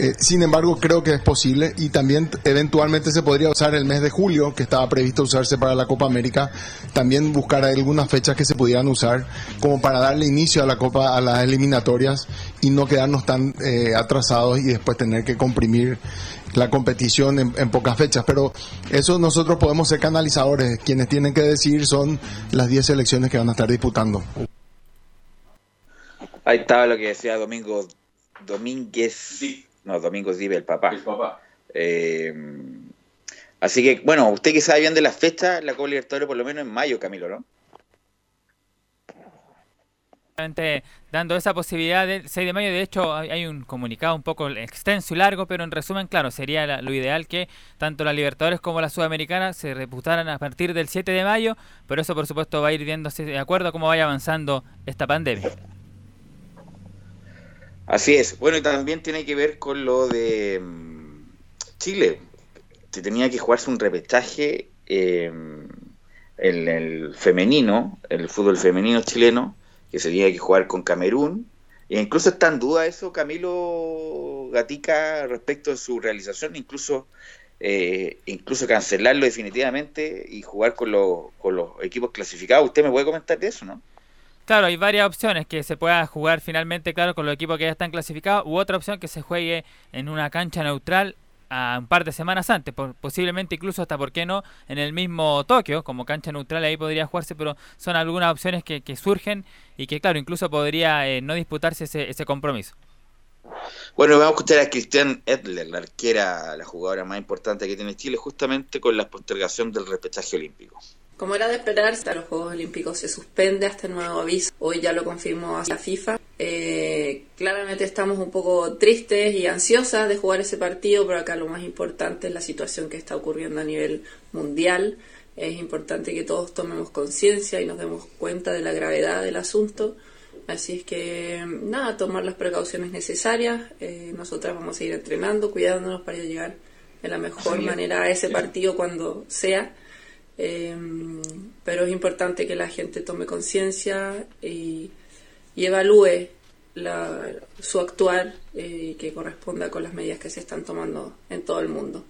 Eh, 0.00 0.14
sin 0.16 0.42
embargo, 0.42 0.78
creo 0.80 1.02
que 1.02 1.12
es 1.12 1.20
posible 1.20 1.74
y 1.76 1.90
también 1.90 2.30
eventualmente 2.44 3.12
se 3.12 3.22
podría 3.22 3.50
usar 3.50 3.74
el 3.74 3.84
mes 3.84 4.00
de 4.00 4.08
julio, 4.08 4.54
que 4.54 4.62
estaba 4.62 4.88
previsto 4.88 5.24
usarse 5.24 5.58
para 5.58 5.74
la 5.74 5.84
Copa 5.84 6.06
América, 6.06 6.50
también 6.94 7.34
buscar 7.34 7.66
algunas 7.66 8.08
fechas 8.08 8.34
que 8.34 8.46
se 8.46 8.54
pudieran 8.54 8.88
usar 8.88 9.26
como 9.60 9.78
para 9.78 10.00
darle 10.00 10.24
inicio 10.24 10.62
a 10.62 10.66
la 10.66 10.78
Copa, 10.78 11.14
a 11.14 11.20
las 11.20 11.44
eliminatorias 11.44 12.26
y 12.62 12.70
no 12.70 12.86
quedarnos 12.86 13.26
tan 13.26 13.54
eh, 13.62 13.94
atrasados 13.94 14.60
y 14.60 14.68
después 14.68 14.96
tener 14.96 15.22
que 15.22 15.36
comprimir 15.36 15.98
la 16.54 16.70
competición 16.70 17.38
en, 17.38 17.54
en 17.58 17.70
pocas 17.70 17.98
fechas. 17.98 18.24
Pero 18.26 18.54
eso 18.90 19.18
nosotros 19.18 19.58
podemos 19.58 19.86
ser 19.86 20.00
canalizadores. 20.00 20.78
Quienes 20.78 21.10
tienen 21.10 21.34
que 21.34 21.42
decidir 21.42 21.86
son 21.86 22.18
las 22.52 22.68
10 22.68 22.86
selecciones 22.86 23.30
que 23.30 23.36
van 23.36 23.50
a 23.50 23.52
estar 23.52 23.68
disputando. 23.68 24.24
Ahí 26.46 26.60
estaba 26.60 26.86
lo 26.86 26.96
que 26.96 27.08
decía 27.08 27.36
Domingo 27.36 27.86
Domínguez, 28.46 29.66
no, 29.84 30.00
Domingo 30.00 30.32
Dive, 30.32 30.56
el 30.56 30.64
papá. 30.64 30.92
Eh, 31.72 32.34
así 33.60 33.82
que, 33.82 34.02
bueno, 34.04 34.28
usted 34.30 34.52
que 34.52 34.60
sabe 34.60 34.80
bien 34.80 34.94
de 34.94 35.00
las 35.00 35.16
fechas, 35.16 35.62
la 35.64 35.74
Copa 35.74 35.88
Libertadores 35.88 36.26
por 36.26 36.36
lo 36.36 36.44
menos 36.44 36.62
en 36.62 36.72
mayo, 36.72 36.98
Camilo, 36.98 37.28
¿no? 37.28 37.44
Dando 41.12 41.36
esa 41.36 41.52
posibilidad 41.52 42.06
del 42.06 42.28
6 42.28 42.46
de 42.46 42.52
mayo. 42.52 42.68
De 42.68 42.80
hecho, 42.80 43.14
hay 43.14 43.46
un 43.46 43.62
comunicado 43.62 44.14
un 44.14 44.22
poco 44.22 44.48
extenso 44.48 45.14
y 45.14 45.18
largo, 45.18 45.46
pero 45.46 45.64
en 45.64 45.70
resumen, 45.70 46.06
claro, 46.06 46.30
sería 46.30 46.80
lo 46.80 46.94
ideal 46.94 47.26
que 47.26 47.48
tanto 47.78 48.04
la 48.04 48.12
Libertadores 48.12 48.60
como 48.60 48.80
la 48.80 48.88
Sudamericana 48.88 49.52
se 49.52 49.74
reputaran 49.74 50.28
a 50.28 50.38
partir 50.38 50.72
del 50.72 50.88
7 50.88 51.12
de 51.12 51.24
mayo, 51.24 51.56
pero 51.86 52.00
eso 52.00 52.14
por 52.14 52.26
supuesto 52.26 52.62
va 52.62 52.68
a 52.68 52.72
ir 52.72 52.84
viéndose 52.84 53.24
de 53.24 53.38
acuerdo 53.38 53.68
a 53.68 53.72
cómo 53.72 53.88
vaya 53.88 54.04
avanzando 54.04 54.64
esta 54.86 55.06
pandemia. 55.06 55.50
Así 57.90 58.14
es. 58.14 58.38
Bueno, 58.38 58.56
y 58.56 58.62
también 58.62 59.02
tiene 59.02 59.26
que 59.26 59.34
ver 59.34 59.58
con 59.58 59.84
lo 59.84 60.06
de 60.06 60.60
mm, 60.62 61.24
Chile. 61.80 62.20
Se 62.92 63.02
tenía 63.02 63.28
que 63.28 63.38
jugarse 63.38 63.68
un 63.68 63.80
repechaje 63.80 64.68
eh, 64.86 65.32
en 66.38 66.68
el 66.68 67.16
femenino, 67.16 67.98
el 68.08 68.28
fútbol 68.28 68.56
femenino 68.56 69.02
chileno, 69.02 69.56
que 69.90 69.98
se 69.98 70.10
tenía 70.10 70.30
que 70.30 70.38
jugar 70.38 70.68
con 70.68 70.82
Camerún. 70.82 71.50
E 71.88 72.00
incluso 72.00 72.28
está 72.28 72.46
en 72.46 72.60
duda 72.60 72.86
eso, 72.86 73.12
Camilo 73.12 74.50
Gatica, 74.52 75.26
respecto 75.26 75.72
de 75.72 75.76
su 75.76 75.98
realización, 75.98 76.54
incluso 76.54 77.08
eh, 77.58 78.20
incluso 78.26 78.68
cancelarlo 78.68 79.24
definitivamente 79.24 80.24
y 80.28 80.42
jugar 80.42 80.76
con, 80.76 80.92
los 80.92 81.32
con 81.38 81.56
los 81.56 81.70
equipos 81.82 82.12
clasificados. 82.12 82.66
¿Usted 82.66 82.84
me 82.84 82.90
puede 82.92 83.06
comentar 83.06 83.36
de 83.36 83.48
eso, 83.48 83.64
no? 83.64 83.82
Claro, 84.50 84.66
hay 84.66 84.76
varias 84.76 85.06
opciones 85.06 85.46
que 85.46 85.62
se 85.62 85.76
pueda 85.76 86.04
jugar 86.08 86.40
finalmente, 86.40 86.92
claro, 86.92 87.14
con 87.14 87.24
los 87.24 87.34
equipos 87.34 87.56
que 87.56 87.66
ya 87.66 87.70
están 87.70 87.92
clasificados, 87.92 88.42
u 88.46 88.56
otra 88.58 88.76
opción 88.76 88.98
que 88.98 89.06
se 89.06 89.22
juegue 89.22 89.64
en 89.92 90.08
una 90.08 90.28
cancha 90.28 90.64
neutral 90.64 91.14
a 91.50 91.76
un 91.78 91.86
par 91.86 92.02
de 92.02 92.10
semanas 92.10 92.50
antes, 92.50 92.74
por- 92.74 92.94
posiblemente 92.96 93.54
incluso 93.54 93.80
hasta, 93.80 93.96
¿por 93.96 94.10
qué 94.10 94.26
no?, 94.26 94.42
en 94.66 94.78
el 94.78 94.92
mismo 94.92 95.44
Tokio, 95.44 95.84
como 95.84 96.04
cancha 96.04 96.32
neutral 96.32 96.64
ahí 96.64 96.76
podría 96.76 97.06
jugarse, 97.06 97.36
pero 97.36 97.56
son 97.76 97.94
algunas 97.94 98.32
opciones 98.32 98.64
que, 98.64 98.96
surgen 98.96 99.44
y 99.76 99.86
que, 99.86 100.00
claro, 100.00 100.18
incluso 100.18 100.50
podría 100.50 101.06
eh, 101.08 101.20
no 101.22 101.34
disputarse 101.34 101.84
ese, 101.84 102.10
ese 102.10 102.24
compromiso. 102.24 102.74
Bueno, 103.96 104.14
vamos 104.14 104.32
a 104.32 104.34
escuchar 104.34 104.58
a 104.58 104.68
Cristian 104.68 105.22
Edler, 105.26 105.68
la 105.68 105.78
arquera, 105.78 106.56
la 106.56 106.64
jugadora 106.64 107.04
más 107.04 107.18
importante 107.18 107.68
que 107.68 107.76
tiene 107.76 107.94
Chile, 107.94 108.16
justamente 108.16 108.80
con 108.80 108.96
la 108.96 109.08
postergación 109.08 109.70
del 109.70 109.86
repechaje 109.86 110.34
olímpico. 110.34 110.76
Como 111.20 111.34
era 111.34 111.48
de 111.48 111.56
esperar, 111.56 111.92
hasta 111.92 112.14
los 112.14 112.24
Juegos 112.24 112.54
Olímpicos 112.54 112.96
se 112.96 113.06
suspende 113.06 113.66
hasta 113.66 113.86
el 113.86 113.92
nuevo 113.92 114.20
aviso. 114.20 114.54
Hoy 114.58 114.80
ya 114.80 114.94
lo 114.94 115.04
confirmó 115.04 115.62
la 115.68 115.76
FIFA. 115.76 116.18
Eh, 116.38 117.24
claramente 117.36 117.84
estamos 117.84 118.18
un 118.18 118.30
poco 118.30 118.78
tristes 118.78 119.34
y 119.34 119.46
ansiosas 119.46 120.08
de 120.08 120.16
jugar 120.16 120.40
ese 120.40 120.56
partido, 120.56 121.06
pero 121.06 121.18
acá 121.18 121.36
lo 121.36 121.46
más 121.46 121.62
importante 121.62 122.28
es 122.28 122.32
la 122.32 122.40
situación 122.40 122.88
que 122.88 122.96
está 122.96 123.16
ocurriendo 123.16 123.60
a 123.60 123.64
nivel 123.64 124.02
mundial. 124.32 124.96
Es 125.36 125.58
importante 125.58 126.14
que 126.14 126.22
todos 126.22 126.54
tomemos 126.54 126.88
conciencia 126.88 127.60
y 127.60 127.66
nos 127.66 127.76
demos 127.76 128.06
cuenta 128.18 128.54
de 128.54 128.60
la 128.60 128.72
gravedad 128.72 129.22
del 129.22 129.36
asunto. 129.36 129.98
Así 130.46 130.78
es 130.78 130.84
que, 130.84 131.44
nada, 131.46 131.98
tomar 131.98 132.24
las 132.24 132.36
precauciones 132.36 132.92
necesarias. 132.92 133.60
Eh, 133.78 134.14
nosotras 134.16 134.54
vamos 134.54 134.74
a 134.74 134.78
seguir 134.78 134.94
entrenando, 134.94 135.50
cuidándonos 135.50 136.00
para 136.00 136.16
llegar 136.16 136.54
de 137.02 137.08
la 137.10 137.18
mejor 137.18 137.60
manera 137.60 138.04
a 138.04 138.08
ese 138.08 138.30
partido 138.30 138.74
cuando 138.74 139.26
sea. 139.28 139.74
Eh, 140.42 140.74
pero 141.64 141.84
es 141.84 141.92
importante 141.92 142.46
que 142.46 142.56
la 142.56 142.66
gente 142.66 143.02
tome 143.02 143.26
conciencia 143.26 144.26
y, 144.40 144.90
evalúe 145.54 146.28
su 147.58 147.78
actuar 147.78 148.32
y 148.54 148.94
que 148.94 149.12
corresponda 149.12 149.70
con 149.70 149.82
las 149.82 149.92
medidas 149.92 150.18
que 150.18 150.30
se 150.30 150.40
están 150.40 150.64
tomando 150.64 151.14
en 151.28 151.42
todo 151.42 151.60
el 151.60 151.68
mundo. 151.68 152.06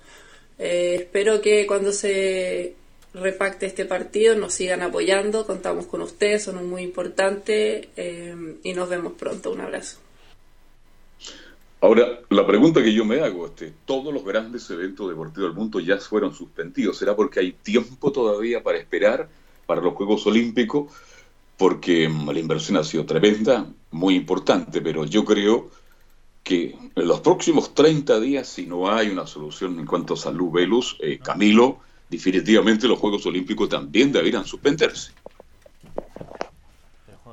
espero 0.57 1.41
que 1.41 1.67
cuando 1.67 1.91
se 1.91 2.77
repacte 3.13 3.67
este 3.67 3.87
partido 3.87 4.37
nos 4.37 4.55
sigan 4.55 4.83
apoyando, 4.83 5.45
contamos 5.45 5.87
con 5.87 6.03
ustedes, 6.03 6.45
son 6.45 6.65
muy 6.69 6.83
importantes 6.83 7.89
y 8.63 8.73
nos 8.73 8.89
vemos 8.89 9.15
pronto. 9.15 9.51
Un 9.51 9.63
abrazo. 9.63 9.99
Ahora, 11.83 12.21
la 12.29 12.47
pregunta 12.47 12.83
que 12.83 12.93
yo 12.93 13.07
me 13.07 13.21
hago, 13.21 13.47
este, 13.47 13.73
todos 13.87 14.13
los 14.13 14.23
grandes 14.23 14.69
eventos 14.71 15.09
deportivos 15.09 15.49
del 15.49 15.59
mundo 15.59 15.81
ya 15.81 15.97
fueron 15.97 16.35
suspendidos. 16.35 16.99
¿Será 16.99 17.17
porque 17.17 17.41
hay 17.41 17.53
tiempo 17.53 18.13
todavía 18.13 18.63
para 18.63 18.77
esperar 18.77 19.31
para 19.65 19.81
los 19.81 19.95
Juegos 19.95 20.27
Olímpicos? 20.27 20.93
Porque 21.57 22.07
mm, 22.07 22.31
la 22.31 22.39
inversión 22.39 22.77
ha 22.77 22.85
sido 22.85 23.07
tremenda, 23.07 23.67
muy 23.93 24.15
importante, 24.15 24.83
pero 24.83 25.07
yo 25.07 25.25
creo 25.25 25.71
que 26.43 26.77
en 26.95 27.09
los 27.09 27.21
próximos 27.21 27.75
30 27.75 28.21
días, 28.21 28.47
si 28.47 28.67
no 28.67 28.91
hay 28.91 29.09
una 29.09 29.27
solución 29.27 29.79
en 29.79 29.87
cuanto 29.87 30.15
a 30.15 30.17
salud, 30.19 30.51
Velus, 30.51 30.99
eh, 31.01 31.19
Camilo, 31.19 31.79
definitivamente 32.11 32.89
los 32.89 32.99
Juegos 32.99 33.25
Olímpicos 33.25 33.71
también 33.71 34.13
deberían 34.13 34.45
suspenderse. 34.45 35.13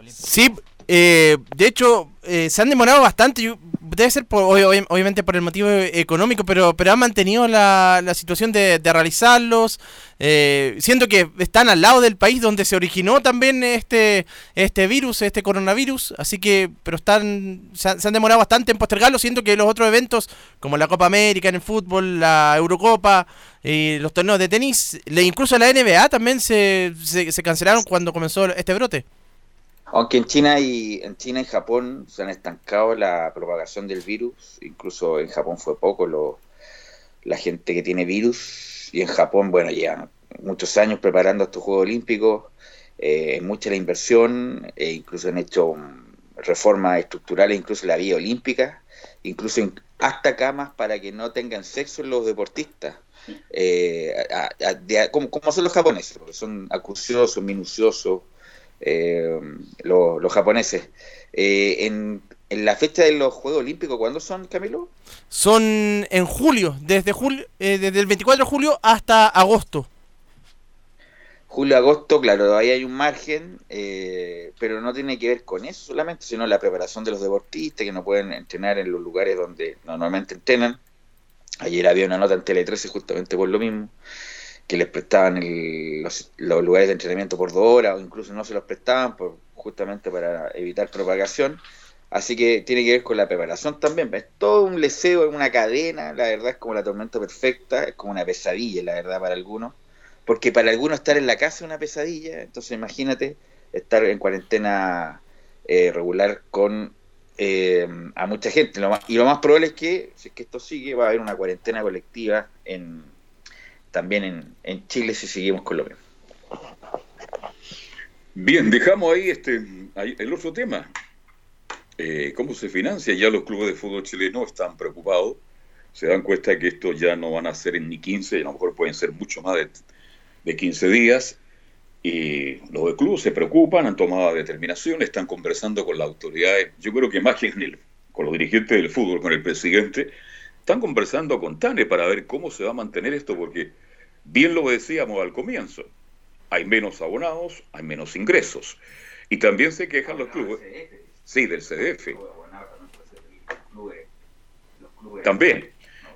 Sí, 0.08 0.50
eh, 0.88 1.38
de 1.56 1.68
hecho, 1.68 2.12
eh, 2.24 2.50
se 2.50 2.62
han 2.62 2.70
demorado 2.70 3.02
bastante. 3.02 3.58
Debe 3.96 4.12
ser 4.12 4.26
por, 4.26 4.44
obviamente 4.44 5.24
por 5.24 5.36
el 5.36 5.42
motivo 5.42 5.70
económico, 5.70 6.44
pero, 6.44 6.76
pero 6.76 6.92
han 6.92 7.00
mantenido 7.00 7.48
la, 7.48 8.02
situación 8.14 8.52
de, 8.52 8.80
realizarlos. 8.84 9.80
Eh, 10.20 10.78
siento 10.80 11.08
que 11.08 11.30
están 11.38 11.70
al 11.70 11.82
lado 11.82 12.02
del 12.02 12.18
país 12.18 12.42
donde 12.42 12.66
se 12.66 12.76
originó 12.76 13.22
también 13.22 13.64
este, 13.64 14.26
este 14.56 14.88
virus, 14.88 15.22
este 15.22 15.44
coronavirus. 15.44 16.14
Así 16.18 16.40
que, 16.40 16.70
pero 16.84 16.98
están 16.98 17.70
se 17.74 17.90
han, 17.90 18.14
demorado 18.14 18.40
bastante 18.40 18.72
en 18.72 18.78
postergarlo. 18.78 19.20
Siento 19.20 19.44
que 19.44 19.56
los 19.56 19.68
otros 19.68 19.88
eventos, 19.88 20.30
como 20.60 20.78
la 20.78 20.88
Copa 20.88 21.06
América 21.06 21.50
en 21.50 21.56
el 21.56 21.62
fútbol, 21.62 22.20
la 22.20 22.56
Eurocopa 22.58 23.28
y 23.64 24.00
los 24.00 24.14
torneos 24.14 24.40
de 24.40 24.50
tenis, 24.50 25.00
incluso 25.06 25.58
la 25.58 25.72
NBA 25.72 26.10
también 26.10 26.40
se, 26.40 26.94
se 27.04 27.44
cancelaron 27.44 27.84
cuando 27.84 28.14
comenzó 28.14 28.46
este 28.46 28.74
brote. 28.74 29.06
Aunque 29.92 30.18
en 30.18 30.26
China 30.26 30.60
y 30.60 31.02
en 31.04 31.16
China 31.16 31.42
y 31.42 31.46
Japón 31.46 32.06
se 32.10 32.24
han 32.24 32.30
estancado 32.30 32.96
la 32.96 33.34
propagación 33.34 33.88
del 33.88 34.02
virus, 34.02 34.58
incluso 34.62 35.20
en 35.20 35.30
Japón 35.30 35.58
fue 35.58 35.80
poco 35.80 36.40
la 37.24 37.38
gente 37.38 37.74
que 37.74 37.84
tiene 37.84 38.06
virus 38.06 38.90
y 38.94 39.02
en 39.02 39.08
Japón, 39.08 39.52
bueno, 39.52 39.72
ya 39.72 40.10
muchos 40.42 40.78
años 40.78 41.00
preparando 41.00 41.46
estos 41.46 41.64
Juegos 41.64 41.84
Olímpicos, 41.84 42.46
eh, 42.98 43.42
mucha 43.42 43.70
la 43.70 43.76
inversión, 43.76 44.72
e 44.76 44.92
incluso 44.92 45.30
han 45.30 45.38
hecho 45.38 45.76
reformas 46.36 47.00
estructurales, 47.00 47.58
incluso 47.58 47.86
la 47.86 47.98
vía 47.98 48.16
olímpica, 48.16 48.82
incluso 49.24 49.62
hasta 50.00 50.36
camas 50.36 50.72
para 50.76 51.00
que 51.00 51.12
no 51.12 51.32
tengan 51.32 51.64
sexo 51.64 52.04
los 52.04 52.26
deportistas. 52.26 52.96
Eh, 53.50 54.14
como, 55.12 55.30
como, 55.30 55.52
son 55.52 55.66
los 55.66 55.74
japoneses, 55.74 56.18
porque 56.18 56.34
son 56.34 56.68
acuciosos, 56.70 57.44
minuciosos, 57.44 58.22
eh, 58.82 59.40
los 59.84 60.34
japoneses. 60.34 60.90
Eh, 61.34 61.86
en, 61.86 62.22
la 62.50 62.76
fecha 62.76 63.04
de 63.04 63.12
los 63.12 63.34
Juegos 63.34 63.60
Olímpicos, 63.62 63.98
¿cuándo 63.98 64.20
son, 64.20 64.48
Camilo? 64.48 64.88
Son 65.28 65.62
en 65.64 66.26
julio, 66.26 66.78
desde, 66.82 67.12
julio, 67.12 67.46
eh, 67.60 67.78
desde 67.78 68.00
el 68.00 68.06
24 68.06 68.46
de 68.46 68.50
julio 68.50 68.80
hasta 68.82 69.28
agosto. 69.28 69.86
Julio-agosto, 71.48 72.22
claro, 72.22 72.56
ahí 72.56 72.70
hay 72.70 72.84
un 72.84 72.94
margen, 72.94 73.60
eh, 73.70 74.54
pero 74.60 74.80
no 74.80 74.94
tiene 74.94 75.18
que 75.18 75.28
ver 75.28 75.44
con 75.44 75.66
eso 75.66 75.88
solamente, 75.88 76.26
sino 76.26 76.46
la 76.46 76.60
preparación 76.60 77.04
de 77.04 77.12
los 77.12 77.22
deportistas 77.22 77.86
que 77.86 77.92
no 77.92 78.04
pueden 78.04 78.32
entrenar 78.32 78.78
en 78.78 78.92
los 78.92 79.02
lugares 79.02 79.36
donde 79.36 79.78
normalmente 79.86 80.36
entrenan. 80.36 80.80
Ayer 81.60 81.88
había 81.88 82.06
una 82.06 82.18
nota 82.18 82.36
en 82.36 82.44
Tele 82.44 82.64
13 82.64 82.90
justamente 82.90 83.36
por 83.36 83.50
lo 83.50 83.60
mismo 83.60 83.90
que 84.68 84.78
les 84.78 84.88
prestaban 84.88 85.40
los, 86.04 86.32
lugares 86.38 86.90
de 86.90 86.94
entrenamiento 86.94 87.38
por 87.38 87.54
dos 87.54 87.64
horas 87.66 87.96
o 87.96 88.02
incluso 88.02 88.34
no 88.34 88.44
se 88.44 88.54
los 88.54 88.64
prestaban 88.64 89.16
por, 89.16 89.38
justamente 89.56 90.12
para 90.12 90.52
evitar 90.54 90.92
propagación. 90.92 91.60
Así 92.10 92.36
que 92.36 92.62
tiene 92.62 92.86
que 92.86 92.92
ver 92.92 93.04
con 93.04 93.18
la 93.18 93.28
preparación 93.28 93.80
también. 93.80 94.14
Es 94.14 94.26
todo 94.38 94.64
un 94.64 94.80
leseo, 94.82 95.28
es 95.28 95.34
una 95.34 95.52
cadena, 95.52 96.14
la 96.14 96.28
verdad 96.28 96.50
es 96.52 96.58
como 96.58 96.74
la 96.74 96.84
tormenta 96.84 97.20
perfecta, 97.20 97.84
es 97.86 97.96
como 97.96 98.12
una 98.12 98.26
pesadilla, 98.26 98.84
la 98.84 98.94
verdad, 98.94 99.20
para 99.22 99.34
algunos. 99.34 99.74
Porque 100.26 100.52
para 100.52 100.70
algunos 100.72 101.00
estar 101.00 101.18
en 101.18 101.28
la 101.28 101.38
casa 101.38 101.58
es 101.58 101.62
una 101.64 101.80
pesadilla, 101.80 102.42
entonces 102.42 102.72
imagínate 102.74 103.38
estar 103.72 104.04
en 104.04 104.20
cuarentena 104.20 105.22
eh, 105.66 105.92
regular 105.94 106.42
con 106.52 106.94
eh, 107.38 107.88
a 108.16 108.26
mucha 108.26 108.52
gente. 108.52 108.82
y 109.08 109.16
lo 109.16 109.26
más 109.26 109.40
probable 109.40 109.68
es 109.68 109.74
que, 109.74 110.12
si 110.16 110.30
es 110.30 110.34
que 110.34 110.44
esto 110.44 110.60
sigue, 110.60 110.96
va 110.96 111.06
a 111.06 111.08
haber 111.10 111.22
una 111.22 111.36
cuarentena 111.36 111.82
colectiva 111.82 112.48
en, 112.66 113.04
también 113.98 114.56
en, 114.62 114.88
Chile 114.88 115.16
si 115.16 115.26
seguimos 115.26 115.64
con 115.64 115.78
lo 115.78 115.84
mismo. 115.84 115.98
Bien, 118.36 118.70
dejamos 118.70 119.12
ahí 119.12 119.32
este 119.32 119.66
el 119.96 120.34
otro 120.34 120.54
tema. 120.54 120.88
Eh, 121.98 122.32
¿Cómo 122.36 122.54
se 122.54 122.70
financia? 122.70 123.16
Ya 123.16 123.32
los 123.32 123.44
clubes 123.44 123.70
de 123.70 123.74
fútbol 123.74 124.04
chileno 124.04 124.46
están 124.46 124.78
preocupados. 124.78 125.38
Se 125.94 126.06
dan 126.06 126.22
cuenta 126.22 126.60
que 126.60 126.68
esto 126.68 126.94
ya 126.94 127.16
no 127.16 127.32
van 127.32 127.48
a 127.48 127.56
ser 127.56 127.76
en 127.76 127.90
ni 127.90 127.98
15, 127.98 128.36
a 128.36 128.40
lo 128.42 128.54
mejor 128.54 128.76
pueden 128.76 128.94
ser 128.94 129.14
mucho 129.14 129.42
más 129.42 129.56
de, 129.56 129.68
de 130.46 130.56
15 130.56 130.90
días. 130.90 131.40
Y 132.04 132.58
los 132.72 132.94
clubes 132.94 133.22
se 133.22 133.32
preocupan, 133.32 133.88
han 133.88 133.96
tomado 133.96 134.36
determinaciones, 134.36 135.08
están 135.08 135.26
conversando 135.26 135.84
con 135.88 135.98
las 135.98 136.08
autoridades. 136.08 136.70
Yo 136.80 136.94
creo 136.94 137.10
que 137.10 137.20
más 137.20 137.38
que 137.38 137.52
con 138.12 138.26
los 138.26 138.34
dirigentes 138.34 138.78
del 138.78 138.92
fútbol, 138.92 139.22
con 139.22 139.34
el 139.34 139.42
presidente, 139.42 140.12
están 140.68 140.82
conversando 140.82 141.40
con 141.40 141.60
Tane 141.60 141.86
para 141.86 142.06
ver 142.08 142.28
cómo 142.28 142.52
se 142.52 142.66
va 142.66 142.72
a 142.72 142.74
mantener 142.74 143.14
esto, 143.14 143.36
porque 143.38 143.72
Bien 144.30 144.54
lo 144.54 144.70
decíamos 144.70 145.22
al 145.22 145.32
comienzo, 145.32 145.86
hay 146.50 146.66
menos 146.66 147.02
abonados, 147.02 147.64
hay 147.72 147.84
menos 147.84 148.16
ingresos. 148.16 148.78
Y 149.30 149.38
también 149.38 149.72
se 149.72 149.88
quejan 149.88 150.18
los 150.18 150.30
clubes. 150.30 150.60
Sí, 151.24 151.46
del 151.46 151.62
CDF. 151.62 152.10
También. 155.24 155.70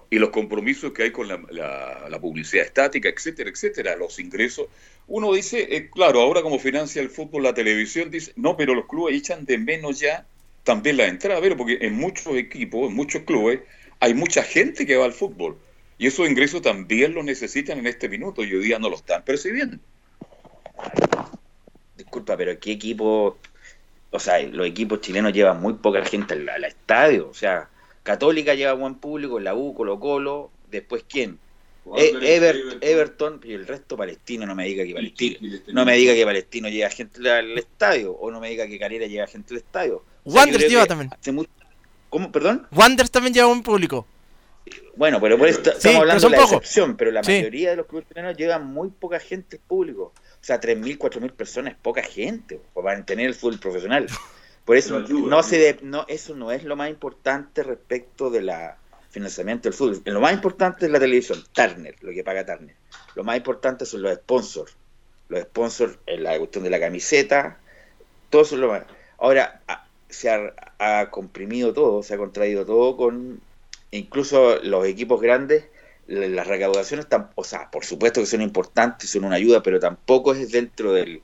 Y 0.09 0.19
los 0.19 0.29
compromisos 0.29 0.91
que 0.91 1.03
hay 1.03 1.11
con 1.11 1.27
la, 1.27 2.19
publicidad 2.19 2.65
estática, 2.65 3.07
etcétera, 3.07 3.49
etcétera, 3.49 3.95
los 3.95 4.19
ingresos. 4.19 4.67
Uno 5.07 5.33
dice, 5.33 5.67
eh, 5.75 5.89
claro, 5.89 6.19
ahora 6.19 6.41
como 6.41 6.59
financia 6.59 7.01
el 7.01 7.09
fútbol, 7.09 7.43
la 7.43 7.53
televisión, 7.53 8.11
dice, 8.11 8.33
no, 8.35 8.57
pero 8.57 8.75
los 8.75 8.87
clubes 8.87 9.15
echan 9.15 9.45
de 9.45 9.57
menos 9.57 9.99
ya 9.99 10.25
también 10.63 10.97
la 10.97 11.07
entrada, 11.07 11.39
pero 11.39 11.57
porque 11.57 11.77
en 11.81 11.95
muchos 11.95 12.35
equipos, 12.35 12.89
en 12.89 12.95
muchos 12.95 13.23
clubes, 13.23 13.61
hay 13.99 14.13
mucha 14.13 14.43
gente 14.43 14.85
que 14.85 14.97
va 14.97 15.05
al 15.05 15.13
fútbol. 15.13 15.57
Y 16.01 16.07
esos 16.07 16.27
ingresos 16.27 16.63
también 16.63 17.13
los 17.13 17.23
necesitan 17.23 17.77
en 17.77 17.85
este 17.85 18.09
minuto 18.09 18.43
y 18.43 18.51
hoy 18.55 18.63
día 18.63 18.79
no 18.79 18.89
lo 18.89 18.95
están 18.95 19.23
percibiendo. 19.23 19.77
Disculpa, 21.95 22.35
pero 22.35 22.59
¿qué 22.59 22.71
equipo? 22.71 23.37
O 24.09 24.19
sea, 24.19 24.41
los 24.41 24.65
equipos 24.65 25.01
chilenos 25.01 25.31
llevan 25.31 25.61
muy 25.61 25.73
poca 25.73 26.03
gente 26.03 26.33
al, 26.33 26.63
estadio. 26.63 27.29
O 27.29 27.35
sea, 27.35 27.69
Católica 28.01 28.55
lleva 28.55 28.73
buen 28.73 28.95
público, 28.95 29.39
la 29.39 29.53
U, 29.53 29.75
Colo 29.75 29.99
Colo, 29.99 30.49
después 30.71 31.05
¿quién? 31.07 31.37
E- 31.95 32.79
Everton 32.81 33.39
y 33.43 33.53
el 33.53 33.67
resto 33.67 33.95
palestino, 33.95 34.47
no 34.47 34.55
me 34.55 34.65
diga 34.65 34.83
que 34.83 34.95
palestino, 34.95 35.37
no 35.67 35.85
me 35.85 35.97
diga 35.97 36.15
que 36.15 36.25
palestino 36.25 36.67
lleva 36.69 36.89
gente 36.89 37.29
al 37.29 37.55
estadio, 37.59 38.13
o 38.13 38.31
no 38.31 38.39
me 38.39 38.49
diga 38.49 38.65
que 38.65 38.79
Calera 38.79 39.05
lleva 39.05 39.27
gente 39.27 39.53
al 39.53 39.59
estadio. 39.59 40.03
Wanders 40.25 40.67
lleva 40.67 40.87
también. 40.87 41.11
¿Cómo? 42.09 42.31
¿Perdón? 42.31 42.65
Wanders 42.71 43.11
también 43.11 43.35
lleva 43.35 43.49
un 43.49 43.61
público. 43.61 44.07
Bueno, 44.95 45.21
pero 45.21 45.37
por 45.37 45.47
esto 45.47 45.71
estamos 45.71 46.01
hablando 46.01 46.29
de 46.29 46.35
la 46.37 46.43
excepción, 46.43 46.97
pero 46.97 47.11
la 47.11 47.21
mayoría 47.21 47.71
de 47.71 47.75
los 47.77 47.85
clubes 47.85 48.07
chilenos 48.07 48.35
llevan 48.35 48.65
muy 48.67 48.89
poca 48.89 49.19
gente 49.19 49.57
al 49.57 49.63
público. 49.63 50.13
O 50.15 50.43
sea, 50.43 50.59
3.000, 50.59 50.97
4.000 50.97 51.31
personas 51.31 51.75
poca 51.81 52.03
gente 52.03 52.59
para 52.73 52.95
mantener 52.95 53.27
el 53.27 53.33
fútbol 53.33 53.59
profesional. 53.59 54.07
Por 54.65 54.75
eso 54.77 54.99
no 55.09 55.43
se 55.43 55.79
no 55.81 56.05
eso 56.07 56.35
no 56.35 56.51
es 56.51 56.63
lo 56.63 56.75
más 56.75 56.89
importante 56.89 57.63
respecto 57.63 58.29
de 58.29 58.41
la 58.41 58.77
financiamiento 59.09 59.69
del 59.69 59.73
fútbol. 59.73 60.01
Lo 60.05 60.21
más 60.21 60.33
importante 60.33 60.85
es 60.85 60.91
la 60.91 60.99
televisión, 60.99 61.43
Turner, 61.53 61.95
lo 62.01 62.11
que 62.11 62.23
paga 62.23 62.45
Turner. 62.45 62.75
Lo 63.15 63.23
más 63.23 63.37
importante 63.37 63.85
son 63.85 64.01
los 64.01 64.15
sponsors. 64.15 64.75
Los 65.27 65.41
sponsors, 65.43 65.97
en 66.05 66.23
la 66.23 66.37
cuestión 66.37 66.63
de 66.63 66.69
la 66.69 66.79
camiseta, 66.79 67.57
todo 68.29 68.41
eso 68.41 68.55
es 68.55 68.61
lo 68.61 68.69
más. 68.69 68.83
Ahora, 69.17 69.61
se 70.09 70.29
ha 70.29 71.09
comprimido 71.09 71.73
todo, 71.73 72.03
se 72.03 72.13
ha 72.13 72.17
contraído 72.17 72.65
todo 72.65 72.97
con 72.97 73.41
incluso 73.91 74.57
los 74.63 74.85
equipos 74.85 75.21
grandes, 75.21 75.65
las 76.07 76.47
recaudaciones, 76.47 77.07
o 77.35 77.43
sea, 77.43 77.69
por 77.71 77.85
supuesto 77.85 78.21
que 78.21 78.25
son 78.25 78.41
importantes, 78.41 79.09
son 79.09 79.23
una 79.25 79.35
ayuda, 79.35 79.61
pero 79.61 79.79
tampoco 79.79 80.33
es 80.33 80.51
dentro 80.51 80.93
de 80.93 81.21